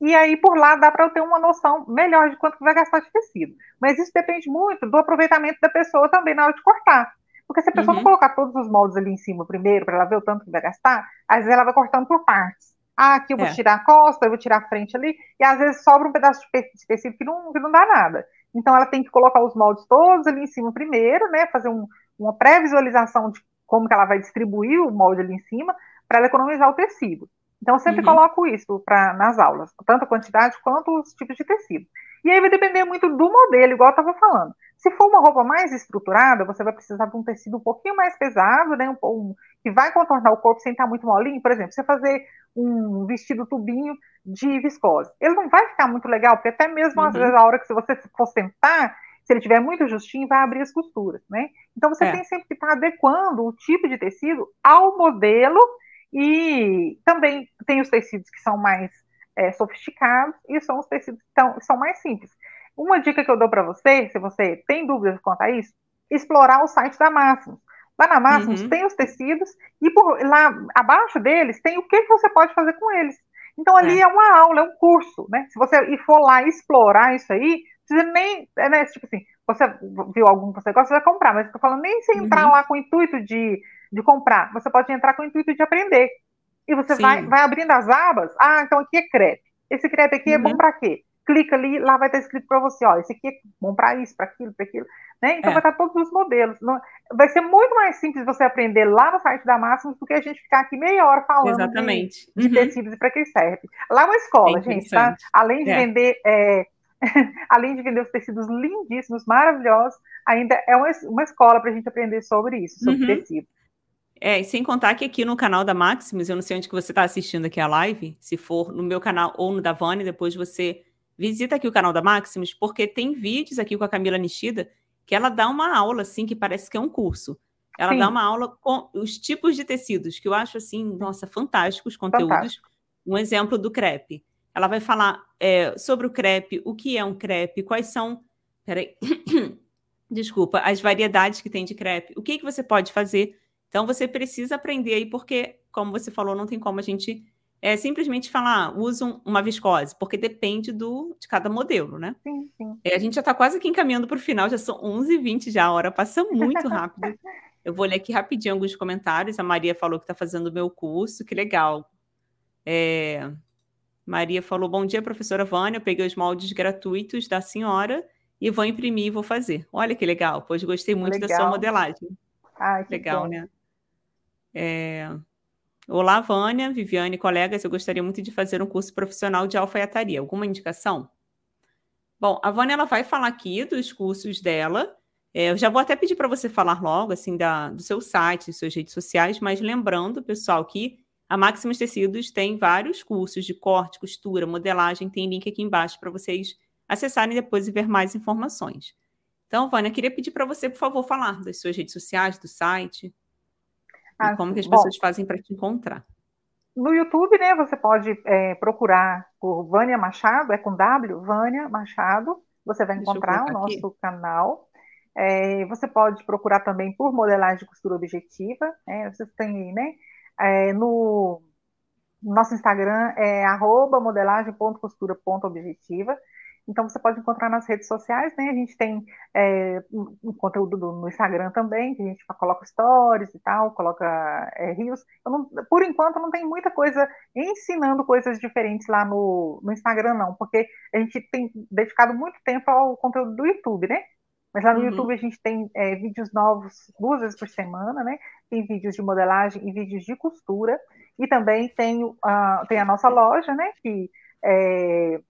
e 0.00 0.14
aí 0.14 0.36
por 0.36 0.56
lá 0.56 0.76
dá 0.76 0.90
para 0.90 1.04
eu 1.04 1.10
ter 1.10 1.20
uma 1.20 1.38
noção 1.38 1.84
melhor 1.88 2.30
de 2.30 2.36
quanto 2.36 2.58
vai 2.60 2.74
gastar 2.74 3.00
de 3.00 3.10
tecido. 3.10 3.54
Mas 3.80 3.98
isso 3.98 4.12
depende 4.14 4.48
muito 4.48 4.88
do 4.88 4.96
aproveitamento 4.96 5.58
da 5.60 5.68
pessoa 5.68 6.08
também 6.08 6.34
na 6.34 6.44
hora 6.44 6.54
de 6.54 6.62
cortar. 6.62 7.12
Porque 7.46 7.62
se 7.62 7.70
a 7.70 7.72
pessoa 7.72 7.96
uhum. 7.96 8.02
não 8.02 8.04
colocar 8.04 8.30
todos 8.30 8.54
os 8.54 8.70
moldes 8.70 8.96
ali 8.96 9.10
em 9.10 9.16
cima 9.16 9.44
primeiro, 9.44 9.84
para 9.84 9.96
ela 9.96 10.04
ver 10.04 10.16
o 10.16 10.22
tanto 10.22 10.44
que 10.44 10.50
vai 10.50 10.60
gastar, 10.60 11.06
às 11.28 11.38
vezes 11.38 11.52
ela 11.52 11.64
vai 11.64 11.74
cortando 11.74 12.06
por 12.06 12.24
partes. 12.24 12.72
Ah, 12.96 13.16
aqui 13.16 13.32
eu 13.32 13.38
vou 13.38 13.46
é. 13.46 13.52
tirar 13.52 13.74
a 13.74 13.84
costa, 13.84 14.26
eu 14.26 14.30
vou 14.30 14.38
tirar 14.38 14.58
a 14.58 14.68
frente 14.68 14.96
ali, 14.96 15.16
e 15.40 15.44
às 15.44 15.58
vezes 15.58 15.82
sobra 15.82 16.08
um 16.08 16.12
pedaço 16.12 16.40
de 16.52 16.86
tecido 16.86 17.16
que 17.16 17.24
não, 17.24 17.52
que 17.52 17.58
não 17.58 17.70
dá 17.70 17.86
nada. 17.86 18.26
Então 18.54 18.74
ela 18.76 18.86
tem 18.86 19.02
que 19.02 19.10
colocar 19.10 19.42
os 19.42 19.54
moldes 19.54 19.86
todos 19.86 20.26
ali 20.26 20.42
em 20.42 20.46
cima 20.46 20.72
primeiro, 20.72 21.30
né? 21.30 21.46
Fazer 21.46 21.68
um, 21.68 21.86
uma 22.18 22.36
pré-visualização 22.36 23.30
de 23.30 23.40
como 23.66 23.88
que 23.88 23.94
ela 23.94 24.04
vai 24.04 24.18
distribuir 24.18 24.80
o 24.80 24.90
molde 24.90 25.22
ali 25.22 25.34
em 25.34 25.42
cima, 25.44 25.74
para 26.06 26.18
ela 26.18 26.26
economizar 26.26 26.68
o 26.68 26.74
tecido. 26.74 27.28
Então, 27.62 27.76
eu 27.76 27.78
sempre 27.78 28.00
uhum. 28.00 28.06
coloco 28.06 28.46
isso 28.46 28.82
pra, 28.84 29.14
nas 29.14 29.38
aulas, 29.38 29.72
tanto 29.86 30.02
a 30.02 30.06
quantidade 30.06 30.56
quanto 30.62 30.90
os 31.00 31.14
tipos 31.14 31.36
de 31.36 31.44
tecido. 31.44 31.86
E 32.24 32.30
aí 32.30 32.40
vai 32.40 32.50
depender 32.50 32.84
muito 32.84 33.08
do 33.08 33.32
modelo, 33.32 33.72
igual 33.72 33.90
eu 33.90 33.96
estava 33.96 34.12
falando. 34.14 34.54
Se 34.76 34.90
for 34.92 35.08
uma 35.08 35.20
roupa 35.20 35.44
mais 35.44 35.72
estruturada, 35.72 36.44
você 36.44 36.62
vai 36.64 36.72
precisar 36.72 37.06
de 37.06 37.16
um 37.16 37.22
tecido 37.22 37.56
um 37.56 37.60
pouquinho 37.60 37.96
mais 37.96 38.18
pesado, 38.18 38.76
né? 38.76 38.90
Um, 38.90 39.06
um, 39.08 39.34
que 39.62 39.70
vai 39.70 39.92
contornar 39.92 40.32
o 40.32 40.36
corpo 40.36 40.60
sem 40.60 40.72
estar 40.72 40.86
muito 40.86 41.06
molinho. 41.06 41.40
Por 41.40 41.52
exemplo, 41.52 41.72
você 41.72 41.84
fazer 41.84 42.26
um 42.54 43.06
vestido 43.06 43.46
tubinho 43.46 43.94
de 44.24 44.60
viscose. 44.60 45.10
Ele 45.20 45.34
não 45.34 45.48
vai 45.48 45.68
ficar 45.68 45.88
muito 45.88 46.06
legal, 46.06 46.36
porque 46.36 46.48
até 46.48 46.68
mesmo 46.68 47.00
uhum. 47.00 47.08
às 47.08 47.14
vezes 47.14 47.34
a 47.34 47.44
hora 47.44 47.58
que 47.58 47.72
você 47.72 47.96
for 48.16 48.26
sentar, 48.26 48.96
se 49.24 49.32
ele 49.32 49.40
tiver 49.40 49.60
muito 49.60 49.88
justinho, 49.88 50.28
vai 50.28 50.38
abrir 50.38 50.60
as 50.60 50.72
costuras, 50.72 51.22
né? 51.30 51.48
Então 51.76 51.90
você 51.90 52.04
é. 52.04 52.12
tem 52.12 52.24
sempre 52.24 52.46
que 52.48 52.54
estar 52.54 52.72
adequando 52.72 53.44
o 53.44 53.52
tipo 53.52 53.88
de 53.88 53.98
tecido 53.98 54.48
ao 54.62 54.96
modelo 54.96 55.60
e 56.12 56.98
também 57.04 57.48
tem 57.66 57.80
os 57.80 57.88
tecidos 57.88 58.28
que 58.30 58.40
são 58.40 58.56
mais 58.56 58.90
é, 59.36 59.50
sofisticados 59.52 60.34
e 60.48 60.60
são 60.60 60.78
os 60.78 60.86
tecidos 60.86 61.20
que 61.20 61.40
são, 61.40 61.60
são 61.60 61.76
mais 61.76 61.98
simples. 62.00 62.30
Uma 62.76 63.00
dica 63.00 63.24
que 63.24 63.30
eu 63.30 63.38
dou 63.38 63.48
para 63.48 63.62
você, 63.62 64.08
se 64.10 64.18
você 64.18 64.62
tem 64.66 64.86
dúvidas 64.86 65.20
quanto 65.20 65.42
a 65.42 65.50
isso, 65.50 65.72
explorar 66.10 66.62
o 66.62 66.68
site 66.68 66.98
da 66.98 67.10
Máximos. 67.10 67.60
Lá 68.02 68.08
na 68.08 68.20
Máximos 68.20 68.62
uhum. 68.62 68.68
tem 68.68 68.84
os 68.84 68.94
tecidos 68.94 69.48
e 69.80 69.88
por 69.90 70.20
lá 70.26 70.52
abaixo 70.74 71.20
deles 71.20 71.60
tem 71.62 71.78
o 71.78 71.86
que, 71.86 72.02
que 72.02 72.08
você 72.08 72.28
pode 72.30 72.52
fazer 72.52 72.72
com 72.74 72.90
eles. 72.96 73.14
Então 73.56 73.76
ali 73.76 74.00
é. 74.00 74.02
é 74.02 74.06
uma 74.06 74.38
aula, 74.38 74.60
é 74.60 74.62
um 74.64 74.74
curso, 74.76 75.26
né? 75.30 75.46
Se 75.50 75.58
você 75.58 75.96
for 75.98 76.18
lá 76.18 76.42
explorar 76.42 77.14
isso 77.14 77.32
aí, 77.32 77.62
você 77.86 78.02
nem, 78.02 78.48
é, 78.58 78.68
né, 78.68 78.84
tipo 78.86 79.06
assim, 79.06 79.24
você 79.46 79.66
viu 80.14 80.26
algum 80.26 80.52
que 80.52 80.60
você 80.60 80.72
gosta, 80.72 80.88
você 80.88 80.94
vai 80.94 81.04
comprar, 81.04 81.34
mas 81.34 81.46
eu 81.46 81.52
tô 81.52 81.58
falando 81.58 81.82
nem 81.82 82.00
se 82.02 82.16
entrar 82.16 82.46
uhum. 82.46 82.52
lá 82.52 82.64
com 82.64 82.74
o 82.74 82.76
intuito 82.76 83.20
de, 83.20 83.60
de 83.92 84.02
comprar, 84.02 84.52
você 84.52 84.70
pode 84.70 84.92
entrar 84.92 85.14
com 85.14 85.22
o 85.22 85.26
intuito 85.26 85.54
de 85.54 85.62
aprender. 85.62 86.08
E 86.66 86.74
você 86.74 86.94
vai, 86.96 87.24
vai 87.26 87.40
abrindo 87.40 87.70
as 87.72 87.88
abas. 87.88 88.32
Ah, 88.40 88.62
então 88.62 88.78
aqui 88.78 88.96
é 88.96 89.08
crepe. 89.08 89.42
Esse 89.68 89.88
crepe 89.88 90.16
aqui 90.16 90.30
uhum. 90.30 90.36
é 90.36 90.38
bom 90.38 90.50
uhum. 90.50 90.56
para 90.56 90.72
quê? 90.72 91.02
Clica 91.26 91.54
ali, 91.54 91.78
lá 91.78 91.98
vai 91.98 92.08
estar 92.08 92.18
escrito 92.18 92.46
para 92.48 92.58
você, 92.58 92.84
ó, 92.84 92.98
esse 92.98 93.12
aqui 93.12 93.28
é 93.28 93.32
bom 93.60 93.74
para 93.74 93.94
isso, 93.96 94.16
para 94.16 94.26
aquilo, 94.26 94.52
para 94.54 94.64
aquilo. 94.64 94.86
Né? 95.22 95.38
Então 95.38 95.50
é. 95.50 95.54
vai 95.54 95.60
estar 95.60 95.72
todos 95.72 95.94
os 95.94 96.10
modelos. 96.10 96.58
Vai 97.14 97.28
ser 97.28 97.40
muito 97.42 97.74
mais 97.76 97.96
simples 97.96 98.26
você 98.26 98.42
aprender 98.42 98.84
lá 98.84 99.12
no 99.12 99.20
site 99.20 99.44
da 99.44 99.56
Máximos 99.56 99.96
do 99.96 100.04
que 100.04 100.14
a 100.14 100.20
gente 100.20 100.40
ficar 100.40 100.60
aqui 100.60 100.76
meia 100.76 101.06
hora 101.06 101.22
falando 101.22 101.60
Exatamente. 101.60 102.26
de, 102.36 102.48
de 102.48 102.58
uhum. 102.58 102.64
tecidos 102.64 102.92
e 102.92 102.96
para 102.96 103.10
que 103.10 103.24
serve. 103.26 103.68
Lá 103.88 104.02
é 104.02 104.04
uma 104.06 104.16
escola, 104.16 104.58
é 104.58 104.62
gente, 104.62 104.90
tá? 104.90 105.14
Além 105.32 105.62
de 105.62 105.70
é. 105.70 105.76
vender 105.76 106.16
é, 106.26 106.66
além 107.48 107.76
de 107.76 107.82
vender 107.82 108.02
os 108.02 108.10
tecidos 108.10 108.48
lindíssimos, 108.48 109.24
maravilhosos, 109.24 109.96
ainda 110.26 110.60
é 110.66 110.74
uma, 110.74 110.90
uma 111.04 111.22
escola 111.22 111.60
para 111.60 111.70
a 111.70 111.74
gente 111.74 111.88
aprender 111.88 112.22
sobre 112.22 112.58
isso, 112.58 112.80
sobre 112.80 113.00
uhum. 113.02 113.06
tecido. 113.06 113.46
É, 114.20 114.40
e 114.40 114.44
sem 114.44 114.62
contar 114.62 114.94
que 114.94 115.04
aqui 115.04 115.24
no 115.24 115.36
canal 115.36 115.64
da 115.64 115.74
Maximus, 115.74 116.28
eu 116.28 116.36
não 116.36 116.42
sei 116.42 116.56
onde 116.56 116.68
que 116.68 116.74
você 116.74 116.92
está 116.92 117.02
assistindo 117.02 117.46
aqui 117.46 117.60
a 117.60 117.66
live, 117.66 118.16
se 118.20 118.36
for 118.36 118.72
no 118.72 118.82
meu 118.82 119.00
canal 119.00 119.32
ou 119.36 119.52
no 119.52 119.60
da 119.60 119.72
Vani, 119.72 120.04
depois 120.04 120.34
você 120.34 120.82
visita 121.18 121.56
aqui 121.56 121.66
o 121.66 121.72
canal 121.72 121.92
da 121.92 122.02
Maximus, 122.02 122.54
porque 122.54 122.86
tem 122.86 123.14
vídeos 123.14 123.58
aqui 123.58 123.76
com 123.76 123.82
a 123.84 123.88
Camila 123.88 124.18
Nishida 124.18 124.68
que 125.06 125.14
ela 125.14 125.28
dá 125.28 125.48
uma 125.48 125.76
aula, 125.76 126.02
assim, 126.02 126.26
que 126.26 126.36
parece 126.36 126.70
que 126.70 126.76
é 126.76 126.80
um 126.80 126.88
curso. 126.88 127.38
Ela 127.78 127.92
Sim. 127.92 127.98
dá 127.98 128.08
uma 128.08 128.22
aula 128.22 128.48
com 128.60 128.88
os 128.94 129.18
tipos 129.18 129.56
de 129.56 129.64
tecidos, 129.64 130.18
que 130.18 130.28
eu 130.28 130.34
acho, 130.34 130.58
assim, 130.58 130.84
nossa, 130.84 131.26
fantásticos 131.26 131.96
conteúdos. 131.96 132.28
Fantástico. 132.28 132.70
Um 133.06 133.16
exemplo 133.16 133.58
do 133.58 133.70
crepe. 133.70 134.24
Ela 134.54 134.68
vai 134.68 134.80
falar 134.80 135.24
é, 135.40 135.76
sobre 135.78 136.06
o 136.06 136.10
crepe, 136.10 136.60
o 136.64 136.74
que 136.74 136.96
é 136.96 137.04
um 137.04 137.14
crepe, 137.14 137.62
quais 137.62 137.86
são. 137.86 138.22
Peraí. 138.64 138.94
Desculpa, 140.10 140.60
as 140.60 140.80
variedades 140.80 141.40
que 141.40 141.48
tem 141.48 141.64
de 141.64 141.74
crepe, 141.74 142.12
o 142.16 142.22
que, 142.22 142.38
que 142.38 142.44
você 142.44 142.62
pode 142.62 142.92
fazer. 142.92 143.38
Então, 143.68 143.86
você 143.86 144.06
precisa 144.06 144.56
aprender 144.56 144.92
aí, 144.92 145.06
porque, 145.06 145.60
como 145.72 145.90
você 145.90 146.10
falou, 146.10 146.34
não 146.34 146.46
tem 146.46 146.60
como 146.60 146.78
a 146.78 146.82
gente 146.82 147.24
é, 147.62 147.76
simplesmente 147.76 148.28
falar, 148.28 148.66
ah, 148.66 148.72
usa 148.76 149.20
uma 149.24 149.40
viscose, 149.40 149.94
porque 149.96 150.16
depende 150.16 150.72
do, 150.72 151.16
de 151.20 151.28
cada 151.28 151.48
modelo, 151.48 151.96
né? 151.96 152.16
Sim, 152.24 152.50
sim. 152.58 152.80
É, 152.82 152.96
a 152.96 152.98
gente 152.98 153.14
já 153.14 153.20
está 153.20 153.32
quase 153.32 153.60
que 153.60 153.68
encaminhando 153.68 154.08
para 154.08 154.16
o 154.16 154.20
final, 154.20 154.50
já 154.50 154.58
são 154.58 154.82
11h20 154.82 155.52
já, 155.52 155.66
a 155.66 155.72
hora 155.72 155.92
passa 155.92 156.24
muito 156.24 156.66
rápido. 156.66 157.16
Eu 157.64 157.72
vou 157.72 157.86
ler 157.86 157.94
aqui 157.94 158.12
rapidinho 158.12 158.54
alguns 158.54 158.74
comentários. 158.74 159.38
A 159.38 159.42
Maria 159.44 159.72
falou 159.72 160.00
que 160.00 160.02
está 160.02 160.14
fazendo 160.14 160.48
o 160.48 160.52
meu 160.52 160.68
curso, 160.68 161.24
que 161.24 161.32
legal. 161.32 161.88
É, 162.66 163.30
Maria 164.04 164.42
falou: 164.42 164.68
Bom 164.68 164.84
dia, 164.84 165.00
professora 165.00 165.44
Vânia. 165.44 165.76
Eu 165.78 165.80
peguei 165.80 166.04
os 166.04 166.16
moldes 166.16 166.50
gratuitos 166.50 167.28
da 167.28 167.40
senhora 167.40 168.04
e 168.40 168.50
vou 168.50 168.64
imprimir 168.64 169.06
e 169.06 169.10
vou 169.10 169.22
fazer. 169.22 169.64
Olha 169.72 169.94
que 169.94 170.04
legal, 170.04 170.42
pois 170.42 170.64
gostei 170.64 170.96
muito 170.96 171.14
legal. 171.14 171.28
da 171.28 171.36
sua 171.36 171.48
modelagem. 171.48 172.08
Ai, 172.58 172.84
legal, 172.90 173.22
bom. 173.22 173.28
né? 173.28 173.48
É... 174.52 175.16
Olá, 175.88 176.20
Vânia, 176.20 176.72
Viviane, 176.72 177.18
colegas. 177.18 177.64
Eu 177.64 177.70
gostaria 177.70 178.02
muito 178.02 178.22
de 178.22 178.30
fazer 178.30 178.62
um 178.62 178.66
curso 178.66 178.94
profissional 178.94 179.48
de 179.48 179.56
alfaiataria. 179.56 180.20
Alguma 180.20 180.46
indicação? 180.46 181.10
Bom, 182.20 182.40
a 182.42 182.52
Vânia 182.52 182.74
ela 182.74 182.84
vai 182.84 183.02
falar 183.02 183.26
aqui 183.26 183.64
dos 183.64 183.92
cursos 183.92 184.40
dela. 184.40 184.96
É, 185.34 185.50
eu 185.50 185.56
já 185.56 185.68
vou 185.68 185.80
até 185.80 185.96
pedir 185.96 186.14
para 186.14 186.28
você 186.28 186.48
falar 186.48 186.80
logo 186.80 187.12
assim 187.12 187.36
da, 187.36 187.70
do 187.70 187.82
seu 187.82 188.00
site, 188.00 188.46
das 188.46 188.58
suas 188.58 188.72
redes 188.72 188.94
sociais, 188.94 189.40
mas 189.40 189.60
lembrando, 189.60 190.22
pessoal, 190.22 190.64
que 190.64 190.98
a 191.28 191.36
Maximus 191.36 191.78
Tecidos 191.78 192.30
tem 192.30 192.56
vários 192.56 193.02
cursos 193.02 193.44
de 193.44 193.54
corte, 193.54 193.98
costura, 193.98 194.46
modelagem, 194.46 195.10
tem 195.10 195.28
link 195.28 195.48
aqui 195.48 195.62
embaixo 195.62 195.98
para 195.98 196.10
vocês 196.10 196.54
acessarem 196.86 197.34
depois 197.34 197.66
e 197.66 197.72
ver 197.72 197.88
mais 197.88 198.14
informações. 198.14 198.94
Então, 199.48 199.68
Vânia, 199.68 199.90
queria 199.90 200.14
pedir 200.14 200.30
para 200.30 200.44
você, 200.44 200.70
por 200.70 200.78
favor, 200.78 201.02
falar 201.02 201.40
das 201.40 201.60
suas 201.60 201.76
redes 201.76 201.92
sociais, 201.92 202.38
do 202.38 202.46
site, 202.46 203.12
ah, 204.18 204.32
e 204.32 204.36
como 204.36 204.54
que 204.54 204.60
as 204.60 204.66
bom, 204.66 204.76
pessoas 204.76 204.96
fazem 204.96 205.26
para 205.26 205.38
te 205.38 205.52
encontrar. 205.52 206.04
No 206.76 206.94
YouTube, 206.94 207.38
né, 207.38 207.54
você 207.54 207.76
pode 207.76 208.18
é, 208.24 208.54
procurar 208.54 209.26
por 209.40 209.64
Vânia 209.64 209.98
Machado, 209.98 210.52
é 210.52 210.58
com 210.58 210.74
W, 210.74 211.20
Vânia 211.20 211.68
Machado, 211.68 212.42
você 212.64 212.86
vai 212.86 212.96
encontrar 212.96 213.44
o 213.44 213.52
nosso 213.52 213.86
aqui. 213.86 213.96
canal. 214.00 214.68
É, 215.14 215.66
você 215.66 215.86
pode 215.86 216.24
procurar 216.24 216.60
também 216.60 216.96
por 216.96 217.12
modelagem 217.12 217.58
de 217.58 217.66
costura 217.66 217.96
objetiva, 217.96 218.72
né, 218.86 219.12
vocês 219.12 219.28
têm, 219.36 219.74
né, 219.74 219.92
é, 220.40 220.72
no 220.72 221.42
nosso 222.22 222.54
Instagram 222.54 223.12
é 223.16 223.44
modelagem.costura.objetiva. 224.00 226.16
Então 226.68 226.88
você 226.88 226.98
pode 226.98 227.18
encontrar 227.18 227.48
nas 227.48 227.66
redes 227.66 227.88
sociais, 227.88 228.32
né? 228.36 228.50
A 228.50 228.54
gente 228.54 228.76
tem 228.76 229.04
é, 229.34 229.82
um 229.92 230.32
conteúdo 230.32 230.76
do, 230.76 230.92
no 230.92 231.08
Instagram 231.08 231.50
também, 231.50 231.94
que 231.94 232.02
a 232.02 232.06
gente 232.06 232.24
coloca 232.38 232.64
stories 232.64 233.34
e 233.34 233.38
tal, 233.40 233.72
coloca 233.72 234.04
é, 234.56 234.72
rios. 234.72 235.00
Não, 235.26 235.48
por 235.68 235.82
enquanto 235.82 236.20
não 236.20 236.30
tem 236.30 236.44
muita 236.44 236.70
coisa 236.70 237.08
ensinando 237.34 238.04
coisas 238.04 238.38
diferentes 238.38 238.86
lá 238.86 239.04
no, 239.04 239.60
no 239.62 239.72
Instagram, 239.72 240.14
não, 240.14 240.34
porque 240.34 240.66
a 240.94 240.98
gente 240.98 241.20
tem 241.30 241.50
dedicado 241.70 242.14
muito 242.14 242.38
tempo 242.44 242.70
ao 242.70 242.96
conteúdo 242.96 243.34
do 243.34 243.46
YouTube, 243.46 243.88
né? 243.88 244.00
Mas 244.54 244.64
lá 244.64 244.74
no 244.74 244.80
uhum. 244.80 244.86
YouTube 244.86 245.14
a 245.14 245.16
gente 245.16 245.40
tem 245.42 245.70
é, 245.74 245.96
vídeos 245.96 246.32
novos 246.32 246.74
duas 246.98 247.22
vezes 247.22 247.38
por 247.38 247.48
semana, 247.48 248.04
né? 248.04 248.18
Tem 248.50 248.66
vídeos 248.66 248.94
de 248.94 249.02
modelagem 249.02 249.66
e 249.66 249.72
vídeos 249.72 250.04
de 250.04 250.14
costura. 250.14 250.78
E 251.18 251.26
também 251.26 251.68
tem, 251.74 252.04
uh, 252.04 252.66
tem 252.68 252.78
a 252.78 252.84
nossa 252.84 253.08
loja, 253.08 253.54
né? 253.54 253.72
Que 253.82 254.10
é, 254.44 255.20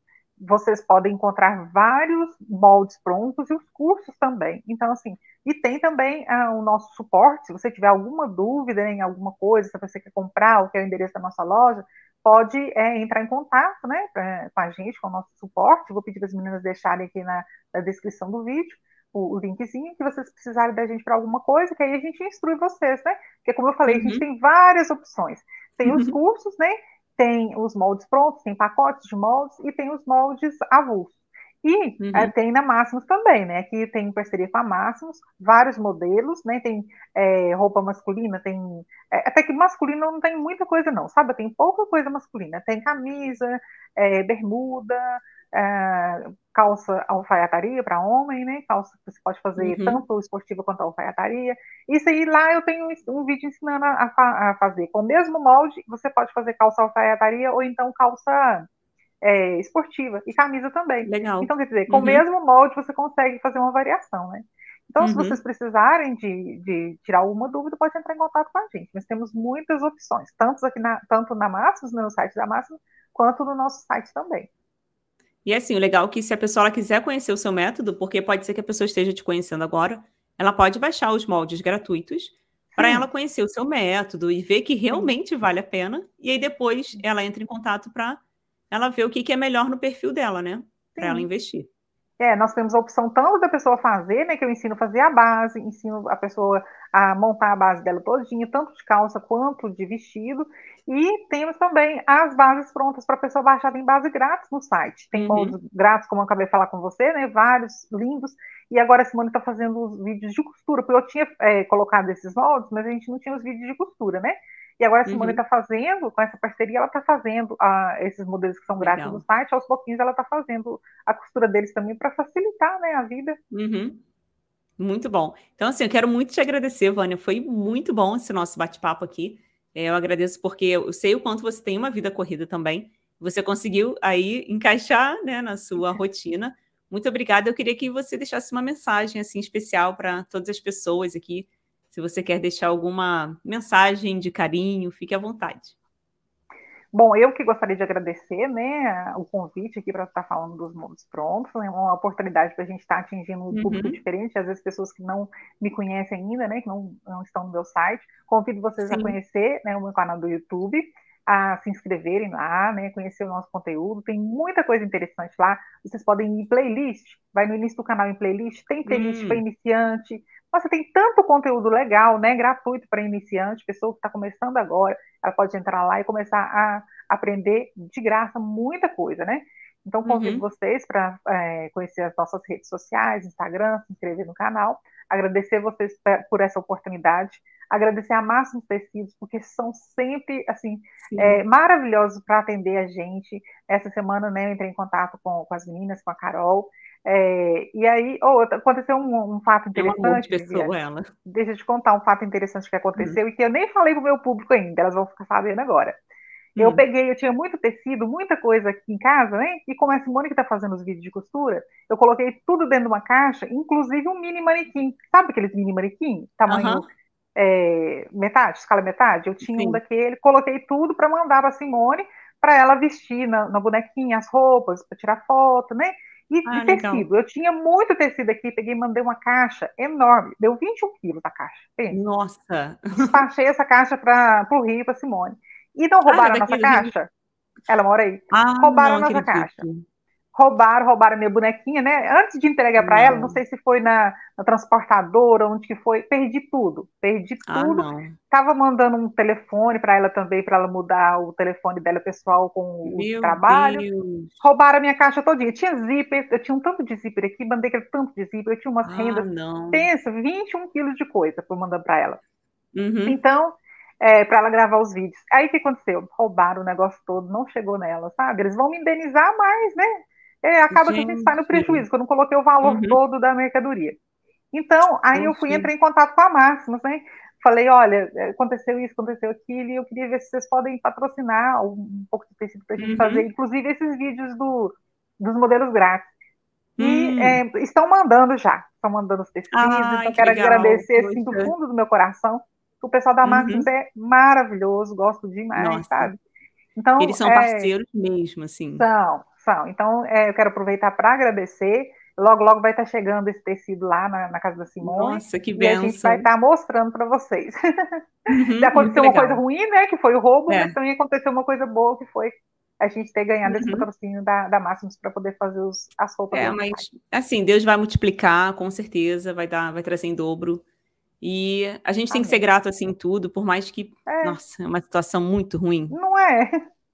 vocês 0.46 0.84
podem 0.84 1.14
encontrar 1.14 1.70
vários 1.72 2.36
moldes 2.48 2.98
prontos 3.02 3.48
e 3.50 3.54
os 3.54 3.68
cursos 3.72 4.14
também. 4.18 4.62
Então, 4.68 4.90
assim, 4.90 5.16
e 5.46 5.54
tem 5.54 5.78
também 5.78 6.24
uh, 6.24 6.58
o 6.58 6.62
nosso 6.62 6.92
suporte. 6.94 7.46
Se 7.46 7.52
você 7.52 7.70
tiver 7.70 7.88
alguma 7.88 8.28
dúvida 8.28 8.82
em 8.88 9.00
alguma 9.00 9.32
coisa, 9.32 9.68
se 9.68 9.78
você 9.78 10.00
quer 10.00 10.12
comprar, 10.12 10.62
o 10.62 10.70
que 10.70 10.78
é 10.78 10.82
o 10.82 10.86
endereço 10.86 11.14
da 11.14 11.20
nossa 11.20 11.42
loja, 11.42 11.84
pode 12.22 12.58
é, 12.76 12.98
entrar 12.98 13.22
em 13.22 13.26
contato 13.26 13.86
né, 13.86 14.08
pra, 14.12 14.50
com 14.54 14.60
a 14.60 14.70
gente, 14.70 15.00
com 15.00 15.08
o 15.08 15.12
nosso 15.12 15.30
suporte. 15.36 15.92
Vou 15.92 16.02
pedir 16.02 16.18
para 16.18 16.26
as 16.26 16.34
meninas 16.34 16.62
deixarem 16.62 17.06
aqui 17.06 17.22
na, 17.22 17.44
na 17.74 17.80
descrição 17.80 18.30
do 18.30 18.44
vídeo 18.44 18.76
o, 19.12 19.36
o 19.36 19.38
linkzinho 19.38 19.94
que 19.94 20.02
vocês 20.02 20.32
precisarem 20.32 20.74
da 20.74 20.86
gente 20.86 21.04
para 21.04 21.14
alguma 21.14 21.40
coisa, 21.40 21.74
que 21.74 21.82
aí 21.82 21.94
a 21.94 21.98
gente 21.98 22.22
instrui 22.24 22.56
vocês, 22.56 23.02
né? 23.04 23.14
Porque, 23.36 23.52
como 23.54 23.68
eu 23.68 23.74
falei, 23.74 23.96
uhum. 23.96 24.00
a 24.00 24.02
gente 24.04 24.14
uhum. 24.14 24.20
tem 24.20 24.38
várias 24.38 24.90
opções. 24.90 25.40
Tem 25.76 25.90
uhum. 25.90 25.96
os 25.96 26.08
cursos, 26.08 26.54
né? 26.58 26.70
Tem 27.22 27.56
os 27.56 27.72
moldes 27.76 28.04
prontos, 28.08 28.42
tem 28.42 28.52
pacotes 28.52 29.08
de 29.08 29.14
moldes 29.14 29.56
e 29.60 29.70
tem 29.70 29.92
os 29.92 30.04
moldes 30.04 30.56
avulsos. 30.68 31.14
E 31.62 32.02
uhum. 32.02 32.10
é, 32.16 32.28
tem 32.32 32.50
na 32.50 32.60
Máximos 32.60 33.06
também, 33.06 33.46
né? 33.46 33.60
Aqui 33.60 33.86
tem 33.86 34.10
parceria 34.10 34.50
com 34.50 34.58
a 34.58 34.64
Máximos, 34.64 35.20
vários 35.38 35.78
modelos, 35.78 36.42
né? 36.44 36.58
Tem 36.58 36.84
é, 37.14 37.54
roupa 37.54 37.80
masculina, 37.80 38.40
tem. 38.40 38.58
É, 39.12 39.28
até 39.28 39.44
que 39.44 39.52
masculino 39.52 40.00
não 40.00 40.20
tem 40.20 40.36
muita 40.36 40.66
coisa, 40.66 40.90
não, 40.90 41.08
sabe? 41.08 41.32
Tem 41.34 41.48
pouca 41.48 41.86
coisa 41.86 42.10
masculina. 42.10 42.60
Tem 42.66 42.82
camisa, 42.82 43.60
é, 43.94 44.24
bermuda, 44.24 45.00
é, 45.54 46.30
calça 46.54 47.04
alfaiataria 47.08 47.82
para 47.82 48.00
homem, 48.00 48.44
né? 48.44 48.62
Calça 48.68 48.96
que 48.96 49.10
você 49.10 49.20
pode 49.22 49.40
fazer 49.40 49.78
uhum. 49.78 49.84
tanto 49.84 50.18
esportiva 50.18 50.62
quanto 50.62 50.82
alfaiataria. 50.82 51.56
Isso 51.88 52.08
aí 52.08 52.24
lá 52.24 52.52
eu 52.54 52.62
tenho 52.62 52.88
um 53.08 53.24
vídeo 53.24 53.48
ensinando 53.48 53.84
a, 53.84 54.12
a, 54.16 54.56
fazer. 54.58 54.88
Com 54.88 55.00
o 55.00 55.06
mesmo 55.06 55.38
molde, 55.40 55.82
você 55.88 56.10
pode 56.10 56.32
fazer 56.32 56.54
calça 56.54 56.82
alfaiataria 56.82 57.52
ou 57.52 57.62
então 57.62 57.92
calça 57.94 58.66
é, 59.22 59.58
esportiva 59.60 60.22
e 60.26 60.34
camisa 60.34 60.70
também. 60.70 61.06
Legal. 61.08 61.42
Então, 61.42 61.56
quer 61.56 61.66
dizer, 61.66 61.86
com 61.86 61.96
uhum. 61.96 62.02
o 62.02 62.06
mesmo 62.06 62.44
molde 62.44 62.74
você 62.74 62.92
consegue 62.92 63.38
fazer 63.40 63.58
uma 63.58 63.72
variação, 63.72 64.28
né? 64.28 64.42
Então, 64.90 65.02
uhum. 65.02 65.08
se 65.08 65.14
vocês 65.14 65.42
precisarem 65.42 66.14
de, 66.16 66.60
de, 66.62 66.98
tirar 67.02 67.20
alguma 67.20 67.48
dúvida, 67.48 67.76
pode 67.78 67.96
entrar 67.96 68.14
em 68.14 68.18
contato 68.18 68.50
com 68.52 68.58
a 68.58 68.66
gente. 68.74 68.90
Nós 68.92 69.06
temos 69.06 69.32
muitas 69.32 69.82
opções, 69.82 70.28
tanto 70.36 70.64
aqui 70.66 70.78
na, 70.80 71.00
tanto 71.08 71.34
na 71.34 71.48
Máximos, 71.48 71.94
no 71.94 72.10
site 72.10 72.34
da 72.34 72.46
Máximos, 72.46 72.80
quanto 73.12 73.44
no 73.44 73.54
nosso 73.54 73.86
site 73.86 74.12
também. 74.12 74.50
E 75.44 75.52
assim, 75.52 75.74
o 75.74 75.78
legal 75.78 76.06
é 76.06 76.08
que 76.08 76.22
se 76.22 76.32
a 76.32 76.36
pessoa 76.36 76.70
quiser 76.70 77.02
conhecer 77.02 77.32
o 77.32 77.36
seu 77.36 77.52
método, 77.52 77.94
porque 77.94 78.22
pode 78.22 78.46
ser 78.46 78.54
que 78.54 78.60
a 78.60 78.64
pessoa 78.64 78.86
esteja 78.86 79.12
te 79.12 79.24
conhecendo 79.24 79.64
agora, 79.64 80.02
ela 80.38 80.52
pode 80.52 80.78
baixar 80.78 81.12
os 81.12 81.26
moldes 81.26 81.60
gratuitos 81.60 82.30
para 82.74 82.88
ela 82.88 83.06
conhecer 83.06 83.42
o 83.42 83.48
seu 83.48 83.64
método 83.64 84.30
e 84.30 84.40
ver 84.40 84.62
que 84.62 84.74
realmente 84.74 85.36
vale 85.36 85.60
a 85.60 85.62
pena. 85.62 86.08
E 86.18 86.30
aí 86.30 86.38
depois 86.38 86.96
ela 87.02 87.24
entra 87.24 87.42
em 87.42 87.46
contato 87.46 87.90
para 87.92 88.18
ela 88.70 88.88
ver 88.88 89.04
o 89.04 89.10
que, 89.10 89.22
que 89.22 89.32
é 89.32 89.36
melhor 89.36 89.68
no 89.68 89.78
perfil 89.78 90.12
dela, 90.12 90.40
né? 90.40 90.62
Para 90.94 91.08
ela 91.08 91.20
investir. 91.20 91.68
É, 92.18 92.36
nós 92.36 92.54
temos 92.54 92.74
a 92.74 92.78
opção 92.78 93.10
tanto 93.10 93.40
da 93.40 93.48
pessoa 93.48 93.76
fazer, 93.78 94.24
né, 94.24 94.36
que 94.36 94.44
eu 94.44 94.50
ensino 94.50 94.74
a 94.74 94.78
fazer 94.78 95.00
a 95.00 95.10
base, 95.10 95.60
ensino 95.60 96.08
a 96.08 96.16
pessoa 96.16 96.62
a 96.92 97.14
montar 97.14 97.52
a 97.52 97.56
base 97.56 97.82
dela 97.82 98.00
todinha, 98.00 98.48
tanto 98.50 98.72
de 98.74 98.84
calça 98.84 99.18
quanto 99.18 99.70
de 99.70 99.84
vestido, 99.86 100.46
e 100.86 101.26
temos 101.28 101.56
também 101.56 102.02
as 102.06 102.36
bases 102.36 102.72
prontas 102.72 103.04
para 103.04 103.16
a 103.16 103.18
pessoa 103.18 103.42
baixar 103.42 103.74
em 103.74 103.84
base 103.84 104.10
grátis 104.10 104.48
no 104.52 104.60
site. 104.60 105.08
Tem 105.10 105.22
uhum. 105.22 105.28
moldes 105.28 105.60
grátis, 105.72 106.06
como 106.06 106.20
eu 106.20 106.24
acabei 106.24 106.46
de 106.46 106.52
falar 106.52 106.66
com 106.68 106.80
você, 106.80 107.12
né, 107.12 107.26
vários 107.26 107.90
lindos, 107.90 108.32
e 108.70 108.78
agora 108.78 109.02
a 109.02 109.04
Simone 109.04 109.28
está 109.28 109.40
fazendo 109.40 109.78
os 109.82 110.02
vídeos 110.02 110.32
de 110.32 110.42
costura, 110.44 110.82
porque 110.82 111.02
eu 111.02 111.06
tinha 111.06 111.26
é, 111.40 111.64
colocado 111.64 112.08
esses 112.10 112.34
moldes, 112.34 112.70
mas 112.70 112.86
a 112.86 112.90
gente 112.90 113.10
não 113.10 113.18
tinha 113.18 113.34
os 113.34 113.42
vídeos 113.42 113.68
de 113.68 113.76
costura, 113.76 114.20
né? 114.20 114.32
E 114.78 114.84
agora 114.84 115.02
a 115.02 115.04
Simone 115.04 115.32
está 115.32 115.42
uhum. 115.42 115.48
fazendo, 115.48 116.10
com 116.10 116.22
essa 116.22 116.36
parceria, 116.36 116.78
ela 116.78 116.86
está 116.86 117.02
fazendo 117.02 117.52
uh, 117.52 117.96
esses 118.00 118.26
modelos 118.26 118.58
que 118.58 118.66
são 118.66 118.78
grátis 118.78 119.10
no 119.10 119.20
site, 119.20 119.52
aos 119.52 119.66
pouquinhos 119.66 120.00
ela 120.00 120.10
está 120.10 120.24
fazendo 120.24 120.80
a 121.06 121.14
costura 121.14 121.46
deles 121.46 121.72
também 121.72 121.96
para 121.96 122.10
facilitar 122.10 122.80
né, 122.80 122.94
a 122.94 123.02
vida. 123.02 123.36
Uhum. 123.50 123.98
Muito 124.78 125.08
bom. 125.08 125.34
Então, 125.54 125.68
assim, 125.68 125.84
eu 125.84 125.90
quero 125.90 126.08
muito 126.08 126.32
te 126.32 126.40
agradecer, 126.40 126.90
Vânia. 126.90 127.16
Foi 127.16 127.40
muito 127.40 127.94
bom 127.94 128.16
esse 128.16 128.32
nosso 128.32 128.58
bate-papo 128.58 129.04
aqui. 129.04 129.38
É, 129.74 129.84
eu 129.84 129.94
agradeço 129.94 130.40
porque 130.40 130.64
eu 130.66 130.92
sei 130.92 131.14
o 131.14 131.20
quanto 131.20 131.42
você 131.42 131.62
tem 131.62 131.78
uma 131.78 131.90
vida 131.90 132.10
corrida 132.10 132.46
também. 132.46 132.90
Você 133.20 133.42
conseguiu 133.42 133.94
aí 134.02 134.44
encaixar 134.48 135.16
né, 135.24 135.40
na 135.40 135.56
sua 135.56 135.92
rotina. 135.92 136.54
Muito 136.90 137.08
obrigada. 137.08 137.48
Eu 137.48 137.54
queria 137.54 137.76
que 137.76 137.90
você 137.90 138.16
deixasse 138.16 138.52
uma 138.52 138.60
mensagem 138.60 139.20
assim 139.20 139.38
especial 139.38 139.96
para 139.96 140.24
todas 140.24 140.48
as 140.48 140.58
pessoas 140.58 141.14
aqui. 141.14 141.46
Se 141.92 142.00
você 142.00 142.22
quer 142.22 142.38
deixar 142.38 142.68
alguma 142.68 143.38
mensagem 143.44 144.18
de 144.18 144.30
carinho, 144.30 144.90
fique 144.90 145.14
à 145.14 145.18
vontade. 145.18 145.76
Bom, 146.90 147.14
eu 147.14 147.32
que 147.32 147.44
gostaria 147.44 147.76
de 147.76 147.82
agradecer 147.82 148.48
né, 148.48 149.14
o 149.16 149.26
convite 149.26 149.78
aqui 149.78 149.92
para 149.92 150.04
estar 150.04 150.22
falando 150.24 150.56
dos 150.56 150.74
mundos 150.74 151.06
prontos, 151.10 151.54
é 151.54 151.68
uma 151.68 151.92
oportunidade 151.92 152.54
para 152.54 152.64
a 152.64 152.66
gente 152.66 152.80
estar 152.80 153.00
atingindo 153.00 153.46
um 153.46 153.62
público 153.62 153.88
uhum. 153.88 153.92
diferente, 153.92 154.38
às 154.38 154.46
vezes 154.46 154.62
pessoas 154.62 154.90
que 154.90 155.02
não 155.02 155.28
me 155.60 155.70
conhecem 155.70 156.18
ainda, 156.18 156.48
né, 156.48 156.62
que 156.62 156.66
não, 156.66 156.94
não 157.06 157.22
estão 157.22 157.44
no 157.44 157.52
meu 157.52 157.64
site. 157.64 158.02
Convido 158.26 158.62
vocês 158.62 158.88
Sim. 158.88 158.94
a 158.94 159.00
conhecer 159.00 159.60
né, 159.62 159.76
o 159.76 159.82
meu 159.82 159.92
canal 159.92 160.18
do 160.18 160.28
YouTube, 160.28 160.82
a 161.26 161.56
se 161.58 161.70
inscreverem 161.70 162.30
lá, 162.30 162.72
né, 162.72 162.90
conhecer 162.90 163.24
o 163.24 163.28
nosso 163.28 163.48
conteúdo, 163.50 164.02
tem 164.02 164.18
muita 164.18 164.64
coisa 164.64 164.84
interessante 164.84 165.34
lá. 165.38 165.58
Vocês 165.84 166.04
podem 166.04 166.26
ir 166.26 166.42
em 166.42 166.46
playlist, 166.46 167.16
vai 167.32 167.46
no 167.46 167.54
início 167.54 167.76
do 167.76 167.84
canal 167.84 168.08
em 168.08 168.14
playlist, 168.14 168.64
tem 168.66 168.82
playlist 168.82 169.24
hum. 169.24 169.28
para 169.28 169.36
iniciante. 169.36 170.24
Nossa, 170.52 170.68
tem 170.68 170.90
tanto 170.92 171.24
conteúdo 171.24 171.68
legal, 171.68 172.18
né, 172.18 172.34
gratuito 172.34 172.86
para 172.90 173.02
iniciante, 173.02 173.64
pessoa 173.64 173.92
que 173.92 173.98
está 173.98 174.10
começando 174.10 174.56
agora, 174.56 174.96
ela 175.22 175.32
pode 175.32 175.56
entrar 175.56 175.84
lá 175.84 176.00
e 176.00 176.04
começar 176.04 176.38
a 176.38 176.82
aprender 177.08 177.68
de 177.76 178.00
graça 178.00 178.38
muita 178.38 178.88
coisa, 178.88 179.24
né? 179.24 179.40
Então, 179.86 180.02
convido 180.02 180.34
uhum. 180.34 180.40
vocês 180.40 180.86
para 180.86 181.18
é, 181.28 181.68
conhecer 181.70 182.02
as 182.02 182.14
nossas 182.16 182.40
redes 182.48 182.68
sociais, 182.68 183.26
Instagram, 183.26 183.80
se 183.80 183.92
inscrever 183.92 184.26
no 184.26 184.34
canal. 184.34 184.78
Agradecer 185.12 185.60
vocês 185.60 185.92
por 186.30 186.40
essa 186.40 186.58
oportunidade. 186.58 187.38
Agradecer 187.68 188.14
a 188.14 188.22
Máximos 188.22 188.64
Tecidos, 188.66 189.14
porque 189.20 189.42
são 189.42 189.72
sempre, 189.74 190.42
assim, 190.48 190.78
é, 191.18 191.42
maravilhosos 191.42 192.22
para 192.24 192.38
atender 192.38 192.78
a 192.78 192.86
gente. 192.86 193.42
Essa 193.68 193.90
semana, 193.90 194.30
né, 194.30 194.46
eu 194.46 194.52
entrei 194.52 194.70
em 194.70 194.74
contato 194.74 195.18
com, 195.22 195.44
com 195.44 195.54
as 195.54 195.66
meninas, 195.66 196.02
com 196.02 196.10
a 196.10 196.14
Carol. 196.14 196.68
É, 197.04 197.70
e 197.74 197.86
aí, 197.86 198.18
oh, 198.22 198.40
aconteceu 198.40 198.96
um, 198.96 199.36
um 199.36 199.40
fato 199.42 199.68
interessante. 199.68 200.28
Pessoa, 200.28 200.78
ela. 200.78 201.04
Deixa 201.26 201.50
eu 201.50 201.56
te 201.56 201.64
contar 201.64 201.94
um 201.94 202.00
fato 202.00 202.24
interessante 202.24 202.70
que 202.70 202.76
aconteceu 202.76 203.26
hum. 203.26 203.28
e 203.28 203.32
que 203.32 203.42
eu 203.42 203.50
nem 203.50 203.68
falei 203.68 203.92
para 203.92 204.00
o 204.00 204.04
meu 204.04 204.18
público 204.18 204.54
ainda, 204.54 204.80
elas 204.80 204.94
vão 204.94 205.06
ficar 205.06 205.26
sabendo 205.26 205.60
agora. 205.60 205.94
Eu 206.54 206.68
hum. 206.68 206.76
peguei, 206.76 207.10
eu 207.10 207.16
tinha 207.16 207.32
muito 207.32 207.56
tecido, 207.56 208.06
muita 208.06 208.36
coisa 208.36 208.70
aqui 208.70 208.92
em 208.92 208.98
casa, 208.98 209.38
né? 209.38 209.58
E 209.66 209.74
como 209.74 209.92
a 209.92 210.00
Simone 210.00 210.28
que 210.28 210.34
está 210.34 210.44
fazendo 210.44 210.74
os 210.74 210.84
vídeos 210.84 211.02
de 211.02 211.10
costura, 211.10 211.62
eu 211.88 211.96
coloquei 211.96 212.40
tudo 212.46 212.68
dentro 212.68 212.84
de 212.84 212.88
uma 212.88 213.00
caixa, 213.00 213.48
inclusive 213.50 214.06
um 214.08 214.20
mini 214.20 214.40
manequim. 214.40 214.94
Sabe 215.10 215.30
aqueles 215.30 215.54
mini 215.54 215.72
manequim? 215.72 216.28
Tamanho 216.36 216.78
uhum. 216.78 216.86
é, 217.34 218.06
metade, 218.12 218.58
escala 218.58 218.82
metade? 218.82 219.28
Eu 219.28 219.34
tinha 219.34 219.58
Sim. 219.58 219.68
um 219.68 219.70
daquele, 219.70 220.16
coloquei 220.16 220.60
tudo 220.60 220.94
para 220.94 221.08
mandar 221.08 221.40
para 221.40 221.52
Simone, 221.52 222.04
para 222.38 222.54
ela 222.54 222.74
vestir 222.74 223.26
na, 223.26 223.48
na, 223.48 223.58
bonequinha 223.58 224.18
as 224.18 224.28
roupas, 224.28 224.86
para 224.86 224.98
tirar 224.98 225.24
foto, 225.24 225.74
né? 225.74 225.90
E, 226.30 226.42
ah, 226.48 226.64
tecido. 226.66 226.92
Legal. 226.92 227.16
Eu 227.16 227.26
tinha 227.26 227.52
muito 227.52 227.94
tecido 227.94 228.30
aqui, 228.30 228.50
peguei 228.52 228.74
e 228.74 228.78
mandei 228.78 229.02
uma 229.02 229.14
caixa 229.14 229.70
enorme, 229.78 230.34
deu 230.38 230.56
21 230.56 230.94
quilos 231.00 231.22
a 231.24 231.30
caixa. 231.30 231.62
Pensa. 231.76 232.02
Nossa! 232.02 232.78
Despachei 232.96 233.46
essa 233.46 233.64
caixa 233.64 233.96
para 233.96 234.46
o 234.50 234.62
Rio, 234.62 234.84
para 234.84 234.94
Simone. 234.94 235.36
E 235.74 235.88
não 235.88 236.00
roubaram 236.00 236.34
ah, 236.34 236.36
a 236.36 236.38
nossa 236.38 236.58
caixa? 236.58 237.10
Ela 237.68 237.82
mora 237.82 238.02
aí. 238.02 238.20
Ah, 238.32 238.54
roubaram 238.60 238.98
não, 238.98 239.06
a 239.06 239.10
nossa 239.10 239.24
caixa. 239.24 239.62
Roubaram, 240.34 240.86
roubaram 240.86 241.14
a 241.14 241.18
minha 241.18 241.28
bonequinha, 241.28 241.82
né? 241.82 242.08
Antes 242.10 242.40
de 242.40 242.46
entregar 242.46 242.82
para 242.84 242.98
ela, 242.98 243.18
não 243.18 243.28
sei 243.28 243.44
se 243.44 243.54
foi 243.58 243.80
na, 243.80 244.14
na, 244.36 244.42
transportadora, 244.42 245.46
onde 245.46 245.68
que 245.68 245.76
foi, 245.76 246.02
perdi 246.04 246.40
tudo. 246.50 246.88
Perdi 247.02 247.36
ah, 247.46 247.62
tudo. 247.62 247.82
Ah, 247.82 248.00
Tava 248.30 248.54
mandando 248.54 248.96
um 248.96 249.10
telefone 249.10 249.78
para 249.78 249.96
ela 249.96 250.08
também, 250.08 250.42
para 250.42 250.56
ela 250.56 250.68
mudar 250.68 251.18
o 251.18 251.34
telefone 251.34 251.80
dela 251.80 252.00
pessoal 252.00 252.48
com 252.48 252.62
o 252.62 252.96
Meu 252.96 253.20
trabalho. 253.20 253.78
Deus. 253.78 254.28
Roubaram 254.42 254.78
a 254.78 254.80
minha 254.80 254.96
caixa 254.96 255.22
todinha. 255.22 255.52
Tinha 255.52 255.76
zíper, 255.76 256.26
eu 256.30 256.42
tinha 256.42 256.54
um 256.54 256.60
tanto 256.60 256.82
de 256.82 256.96
zíper 256.96 257.26
aqui, 257.26 257.44
mandei 257.44 257.68
aquele 257.68 257.84
tanto 257.90 258.14
de 258.14 258.24
zíper, 258.24 258.54
eu 258.54 258.60
tinha 258.60 258.72
umas 258.72 258.88
ah, 258.88 258.96
rendas. 258.96 259.30
Não. 259.30 259.70
Pensa, 259.70 260.10
21 260.10 260.70
quilos 260.70 260.94
de 260.94 261.04
coisa 261.04 261.42
para 261.42 261.56
mandar 261.58 261.80
para 261.80 261.98
ela. 261.98 262.20
Uhum. 262.74 263.08
Então, 263.08 263.52
é, 264.02 264.24
para 264.24 264.38
ela 264.38 264.50
gravar 264.50 264.80
os 264.80 264.92
vídeos. 264.92 265.22
Aí 265.32 265.46
o 265.46 265.48
que 265.48 265.58
aconteceu? 265.58 266.08
Roubaram 266.18 266.62
o 266.62 266.64
negócio 266.64 267.00
todo, 267.06 267.32
não 267.32 267.46
chegou 267.46 267.78
nela, 267.78 268.10
sabe? 268.16 268.42
Eles 268.42 268.56
vão 268.56 268.68
me 268.68 268.78
indenizar 268.78 269.36
mais, 269.38 269.76
né? 269.76 269.86
É, 270.42 270.62
acaba 270.62 270.92
gente. 270.92 271.06
que 271.06 271.12
a 271.12 271.14
gente 271.14 271.22
sai 271.22 271.36
no 271.36 271.46
prejuízo, 271.46 271.88
que 271.88 271.94
eu 271.94 272.00
não 272.00 272.06
coloquei 272.06 272.36
o 272.36 272.42
valor 272.42 272.74
uhum. 272.74 272.82
todo 272.82 273.20
da 273.20 273.32
mercadoria. 273.32 273.92
Então, 274.52 274.98
aí 275.04 275.24
eu 275.24 275.32
fui 275.34 275.54
entrar 275.54 275.72
em 275.72 275.78
contato 275.78 276.16
com 276.16 276.20
a 276.20 276.28
Máximos, 276.28 276.80
né? 276.82 277.00
Falei, 277.44 277.68
olha, 277.68 278.10
aconteceu 278.30 278.78
isso, 278.80 278.92
aconteceu 278.92 279.30
aquilo, 279.30 279.70
e 279.70 279.76
eu 279.76 279.84
queria 279.84 280.08
ver 280.08 280.20
se 280.20 280.30
vocês 280.30 280.48
podem 280.48 280.80
patrocinar 280.80 281.64
um 281.64 282.04
pouco 282.10 282.26
de 282.28 282.36
tecido 282.36 282.64
para 282.66 282.74
a 282.74 282.78
gente 282.80 282.90
uhum. 282.90 282.96
fazer, 282.96 283.22
inclusive 283.22 283.68
esses 283.68 283.96
vídeos 283.96 284.36
do, 284.36 284.74
dos 285.18 285.34
modelos 285.36 285.72
grátis. 285.72 286.10
E 286.76 286.84
hum. 286.84 287.20
é, 287.20 287.62
estão 287.62 287.88
mandando 287.88 288.36
já, 288.38 288.64
estão 288.74 288.90
mandando 288.90 289.22
os 289.22 289.30
tecidos, 289.30 289.60
Ai, 289.60 290.00
então 290.00 290.12
quero 290.12 290.30
legal. 290.30 290.46
agradecer 290.46 291.04
assim, 291.04 291.22
do 291.22 291.32
fundo 291.44 291.68
do 291.68 291.74
meu 291.74 291.86
coração 291.86 292.40
o 292.82 292.88
pessoal 292.88 293.14
da 293.14 293.26
Maximus 293.26 293.66
uhum. 293.66 293.72
é 293.72 293.88
maravilhoso, 293.94 294.94
gosto 294.94 295.28
demais, 295.28 295.68
Nossa. 295.68 295.84
sabe? 295.84 296.18
Então, 296.76 297.00
Eles 297.00 297.16
são 297.16 297.30
é, 297.30 297.34
parceiros 297.34 297.88
mesmo, 297.94 298.44
assim. 298.44 298.76
São, 298.76 299.24
são. 299.38 299.68
Então, 299.68 300.04
é, 300.06 300.28
eu 300.28 300.34
quero 300.34 300.50
aproveitar 300.50 300.90
para 300.90 301.14
agradecer. 301.14 301.90
Logo, 302.18 302.44
logo 302.44 302.60
vai 302.60 302.72
estar 302.72 302.84
chegando 302.84 303.28
esse 303.28 303.42
tecido 303.42 303.86
lá 303.86 304.08
na, 304.08 304.28
na 304.30 304.40
casa 304.40 304.58
da 304.58 304.66
Simone. 304.66 305.14
Nossa, 305.14 305.38
que 305.38 305.54
benção. 305.54 305.84
E 305.84 305.86
a 305.86 305.88
gente 305.88 306.02
vai 306.02 306.16
estar 306.18 306.38
mostrando 306.38 306.92
para 306.92 307.06
vocês. 307.06 307.54
Uhum, 308.28 308.58
Já 308.60 308.68
aconteceu 308.68 309.02
uma 309.02 309.12
coisa 309.12 309.34
ruim, 309.34 309.66
né? 309.70 309.86
Que 309.86 309.96
foi 309.96 310.14
o 310.14 310.20
roubo, 310.20 310.52
é. 310.52 310.64
mas 310.64 310.74
também 310.74 310.92
aconteceu 310.92 311.32
uma 311.32 311.44
coisa 311.44 311.64
boa, 311.64 311.98
que 311.98 312.06
foi 312.06 312.30
a 312.78 312.88
gente 312.88 313.12
ter 313.12 313.24
ganhado 313.24 313.54
uhum. 313.54 313.60
esse 313.60 313.70
patrocínio 313.70 314.22
da, 314.22 314.48
da 314.48 314.58
Máximos 314.58 314.96
para 314.96 315.10
poder 315.10 315.36
fazer 315.38 315.60
os, 315.60 315.88
as 315.96 316.14
roupas. 316.16 316.40
É, 316.40 316.50
mas 316.50 316.72
assim, 317.10 317.44
Deus 317.44 317.64
vai 317.64 317.76
multiplicar, 317.76 318.52
com 318.54 318.70
certeza, 318.70 319.32
vai 319.32 319.46
dar, 319.46 319.72
vai 319.72 319.82
trazer 319.82 320.08
em 320.08 320.14
dobro. 320.14 320.62
E 321.24 321.66
a 321.84 321.92
gente 321.92 322.08
tem 322.10 322.18
Amém. 322.18 322.22
que 322.22 322.28
ser 322.28 322.40
grato 322.40 322.68
assim 322.68 322.86
em 322.86 322.94
tudo, 322.94 323.30
por 323.30 323.44
mais 323.44 323.70
que, 323.70 323.92
é. 324.04 324.24
nossa, 324.24 324.60
é 324.60 324.66
uma 324.66 324.80
situação 324.80 325.20
muito 325.20 325.56
ruim. 325.56 325.88
Não 325.88 326.18
é? 326.18 326.50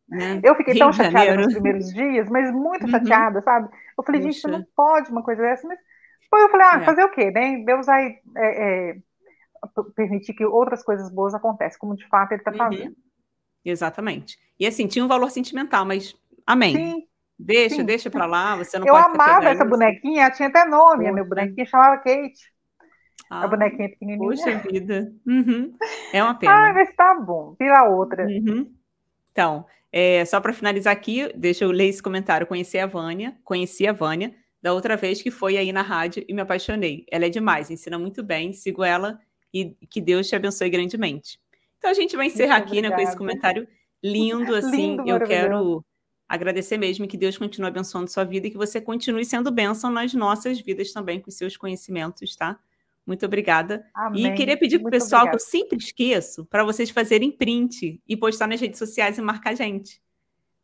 Né? 0.07 0.41
Eu 0.45 0.55
fiquei 0.55 0.75
Rio 0.75 0.85
tão 0.85 0.93
chateada 0.93 1.19
Janeiro. 1.19 1.45
nos 1.45 1.55
primeiros 1.55 1.93
dias, 1.93 2.29
mas 2.29 2.53
muito 2.53 2.85
uhum. 2.85 2.91
chateada, 2.91 3.41
sabe? 3.41 3.69
Eu 3.97 4.05
falei, 4.05 4.21
Puxa. 4.21 4.33
gente, 4.33 4.51
não 4.51 4.67
pode 4.77 5.11
uma 5.11 5.23
coisa 5.23 5.41
dessa, 5.41 5.67
mas 5.67 5.79
depois 6.23 6.43
eu 6.43 6.51
falei, 6.51 6.67
ah, 6.67 6.83
é. 6.83 6.85
fazer 6.85 7.05
o 7.05 7.11
quê, 7.11 7.31
né? 7.31 7.63
Deus 7.65 7.87
vai 7.87 8.19
é, 8.37 8.91
é, 8.91 8.97
permitir 9.97 10.35
que 10.35 10.45
outras 10.45 10.83
coisas 10.83 11.11
boas 11.11 11.35
aconteçam, 11.35 11.79
como 11.79 11.97
de 11.97 12.07
fato 12.09 12.33
ele 12.33 12.43
está 12.43 12.51
uhum. 12.51 12.59
fazendo. 12.59 12.97
Exatamente. 13.65 14.39
E 14.61 14.67
assim, 14.67 14.87
tinha 14.87 15.05
um 15.05 15.09
valor 15.09 15.31
sentimental, 15.31 15.87
mas 15.87 16.15
amém. 16.47 16.77
Sim. 16.77 17.09
Deixa, 17.39 17.77
sim. 17.77 17.85
deixa 17.85 18.11
pra 18.11 18.27
lá, 18.27 18.57
você 18.57 18.79
não 18.79 18.87
eu 18.87 18.93
pode 18.93 19.07
Eu 19.07 19.15
amava 19.15 19.49
essa 19.49 19.65
bonequinha, 19.65 20.23
ela 20.23 20.31
tinha 20.33 20.49
até 20.49 20.65
nome, 20.65 21.07
a 21.07 21.13
minha 21.13 21.25
bonequinha 21.25 21.65
chamava 21.65 21.97
Kate. 21.99 22.58
Ah, 23.31 23.45
a 23.45 23.49
bonequinha 23.49 23.89
pequenininha. 23.89 24.29
Poxa 24.29 24.59
vida. 24.59 25.13
Uhum. 25.27 25.75
É 26.13 26.23
uma 26.23 26.35
pena. 26.39 26.71
Ah, 26.71 26.73
mas 26.73 26.95
tá 26.95 27.15
bom. 27.15 27.55
Vira 27.59 27.85
outra. 27.85 28.25
Uhum. 28.27 28.73
Então, 29.33 29.67
é, 29.93 30.25
só 30.25 30.41
para 30.41 30.53
finalizar 30.53 30.93
aqui, 30.93 31.31
deixa 31.35 31.65
eu 31.65 31.71
ler 31.71 31.89
esse 31.89 32.03
comentário. 32.03 32.47
Conheci 32.47 32.79
a 32.79 32.87
Vânia, 32.87 33.37
conheci 33.45 33.87
a 33.87 33.93
Vânia 33.93 34.35
da 34.61 34.73
outra 34.73 34.97
vez 34.97 35.23
que 35.23 35.31
foi 35.31 35.57
aí 35.57 35.73
na 35.73 35.83
rádio 35.83 36.25
e 36.29 36.35
me 36.35 36.41
apaixonei. 36.41 37.07
Ela 37.11 37.27
é 37.27 37.29
demais, 37.29 37.71
ensina 37.71 37.99
muito 37.99 38.23
bem, 38.23 38.53
sigo 38.53 38.83
ela 38.83 39.21
e 39.53 39.77
que 39.89 40.01
Deus 40.01 40.29
te 40.29 40.37
abençoe 40.37 40.69
grandemente. 40.69 41.41
Então 41.79 41.91
a 41.91 41.95
gente 41.95 42.17
vai 42.17 42.27
encerrar 42.27 42.59
muito 42.59 42.73
aqui 42.73 42.83
né, 42.83 42.91
com 42.91 43.01
esse 43.01 43.17
comentário 43.17 43.69
lindo, 44.03 44.55
assim. 44.57 44.97
Lindo, 44.97 45.09
eu 45.09 45.21
quero 45.21 45.85
agradecer 46.29 46.77
mesmo 46.77 47.07
que 47.07 47.17
Deus 47.17 47.39
continue 47.39 47.69
abençoando 47.69 48.11
sua 48.11 48.25
vida 48.25 48.49
e 48.49 48.51
que 48.51 48.57
você 48.57 48.81
continue 48.81 49.25
sendo 49.25 49.51
bênção 49.51 49.91
nas 49.91 50.13
nossas 50.13 50.61
vidas 50.61 50.93
também 50.93 51.21
com 51.21 51.31
seus 51.31 51.57
conhecimentos, 51.57 52.37
tá? 52.37 52.59
Muito 53.09 53.25
obrigada. 53.25 53.83
Amém. 53.95 54.27
E 54.27 54.35
queria 54.35 54.55
pedir 54.55 54.79
para 54.81 54.89
o 54.89 54.91
pessoal, 54.91 55.23
obrigada. 55.23 55.39
que 55.39 55.43
eu 55.43 55.49
sempre 55.49 55.79
esqueço, 55.79 56.45
para 56.45 56.63
vocês 56.63 56.91
fazerem 56.91 57.33
print 57.33 58.03
e 58.07 58.15
postar 58.15 58.47
nas 58.47 58.61
redes 58.61 58.79
sociais 58.79 59.17
e 59.17 59.23
marcar 59.23 59.53
a 59.53 59.55
gente. 59.55 60.03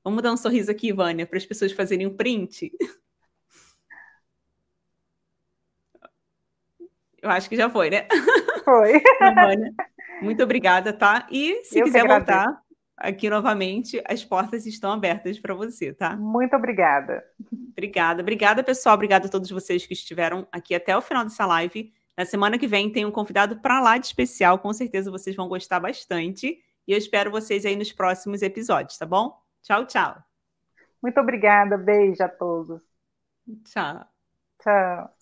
Vamos 0.04 0.22
dar 0.22 0.30
um 0.30 0.36
sorriso 0.36 0.70
aqui, 0.70 0.92
Vânia, 0.92 1.26
para 1.26 1.38
as 1.38 1.46
pessoas 1.46 1.72
fazerem 1.72 2.06
um 2.06 2.14
print. 2.14 2.70
Eu 7.22 7.30
acho 7.30 7.48
que 7.48 7.56
já 7.56 7.70
foi, 7.70 7.88
né? 7.88 8.06
Foi. 8.62 8.96
Então, 8.98 9.34
Vânia, 9.34 9.72
muito 10.20 10.42
obrigada, 10.42 10.92
tá? 10.92 11.26
E 11.30 11.64
se 11.64 11.78
eu 11.78 11.84
quiser 11.84 12.06
voltar 12.06 12.60
aqui 12.94 13.30
novamente, 13.30 14.02
as 14.06 14.22
portas 14.22 14.66
estão 14.66 14.92
abertas 14.92 15.38
para 15.38 15.54
você, 15.54 15.94
tá? 15.94 16.14
Muito 16.14 16.54
obrigada. 16.54 17.24
Obrigada, 17.72 18.20
obrigada, 18.20 18.62
pessoal. 18.62 18.96
Obrigada 18.96 19.28
a 19.28 19.30
todos 19.30 19.50
vocês 19.50 19.86
que 19.86 19.94
estiveram 19.94 20.46
aqui 20.52 20.74
até 20.74 20.94
o 20.94 21.00
final 21.00 21.24
dessa 21.24 21.46
live. 21.46 21.90
Na 22.16 22.24
semana 22.24 22.58
que 22.58 22.66
vem 22.66 22.90
tem 22.90 23.04
um 23.04 23.10
convidado 23.10 23.60
para 23.60 23.80
lá 23.80 23.98
de 23.98 24.06
especial, 24.06 24.58
com 24.58 24.72
certeza 24.72 25.10
vocês 25.10 25.34
vão 25.34 25.48
gostar 25.48 25.80
bastante. 25.80 26.62
E 26.86 26.92
eu 26.92 26.98
espero 26.98 27.30
vocês 27.30 27.64
aí 27.64 27.76
nos 27.76 27.92
próximos 27.92 28.42
episódios, 28.42 28.98
tá 28.98 29.06
bom? 29.06 29.36
Tchau, 29.62 29.86
tchau. 29.86 30.22
Muito 31.02 31.20
obrigada, 31.20 31.76
beijo 31.76 32.22
a 32.22 32.28
todos. 32.28 32.82
Tchau. 33.64 34.06
Tchau. 34.62 35.13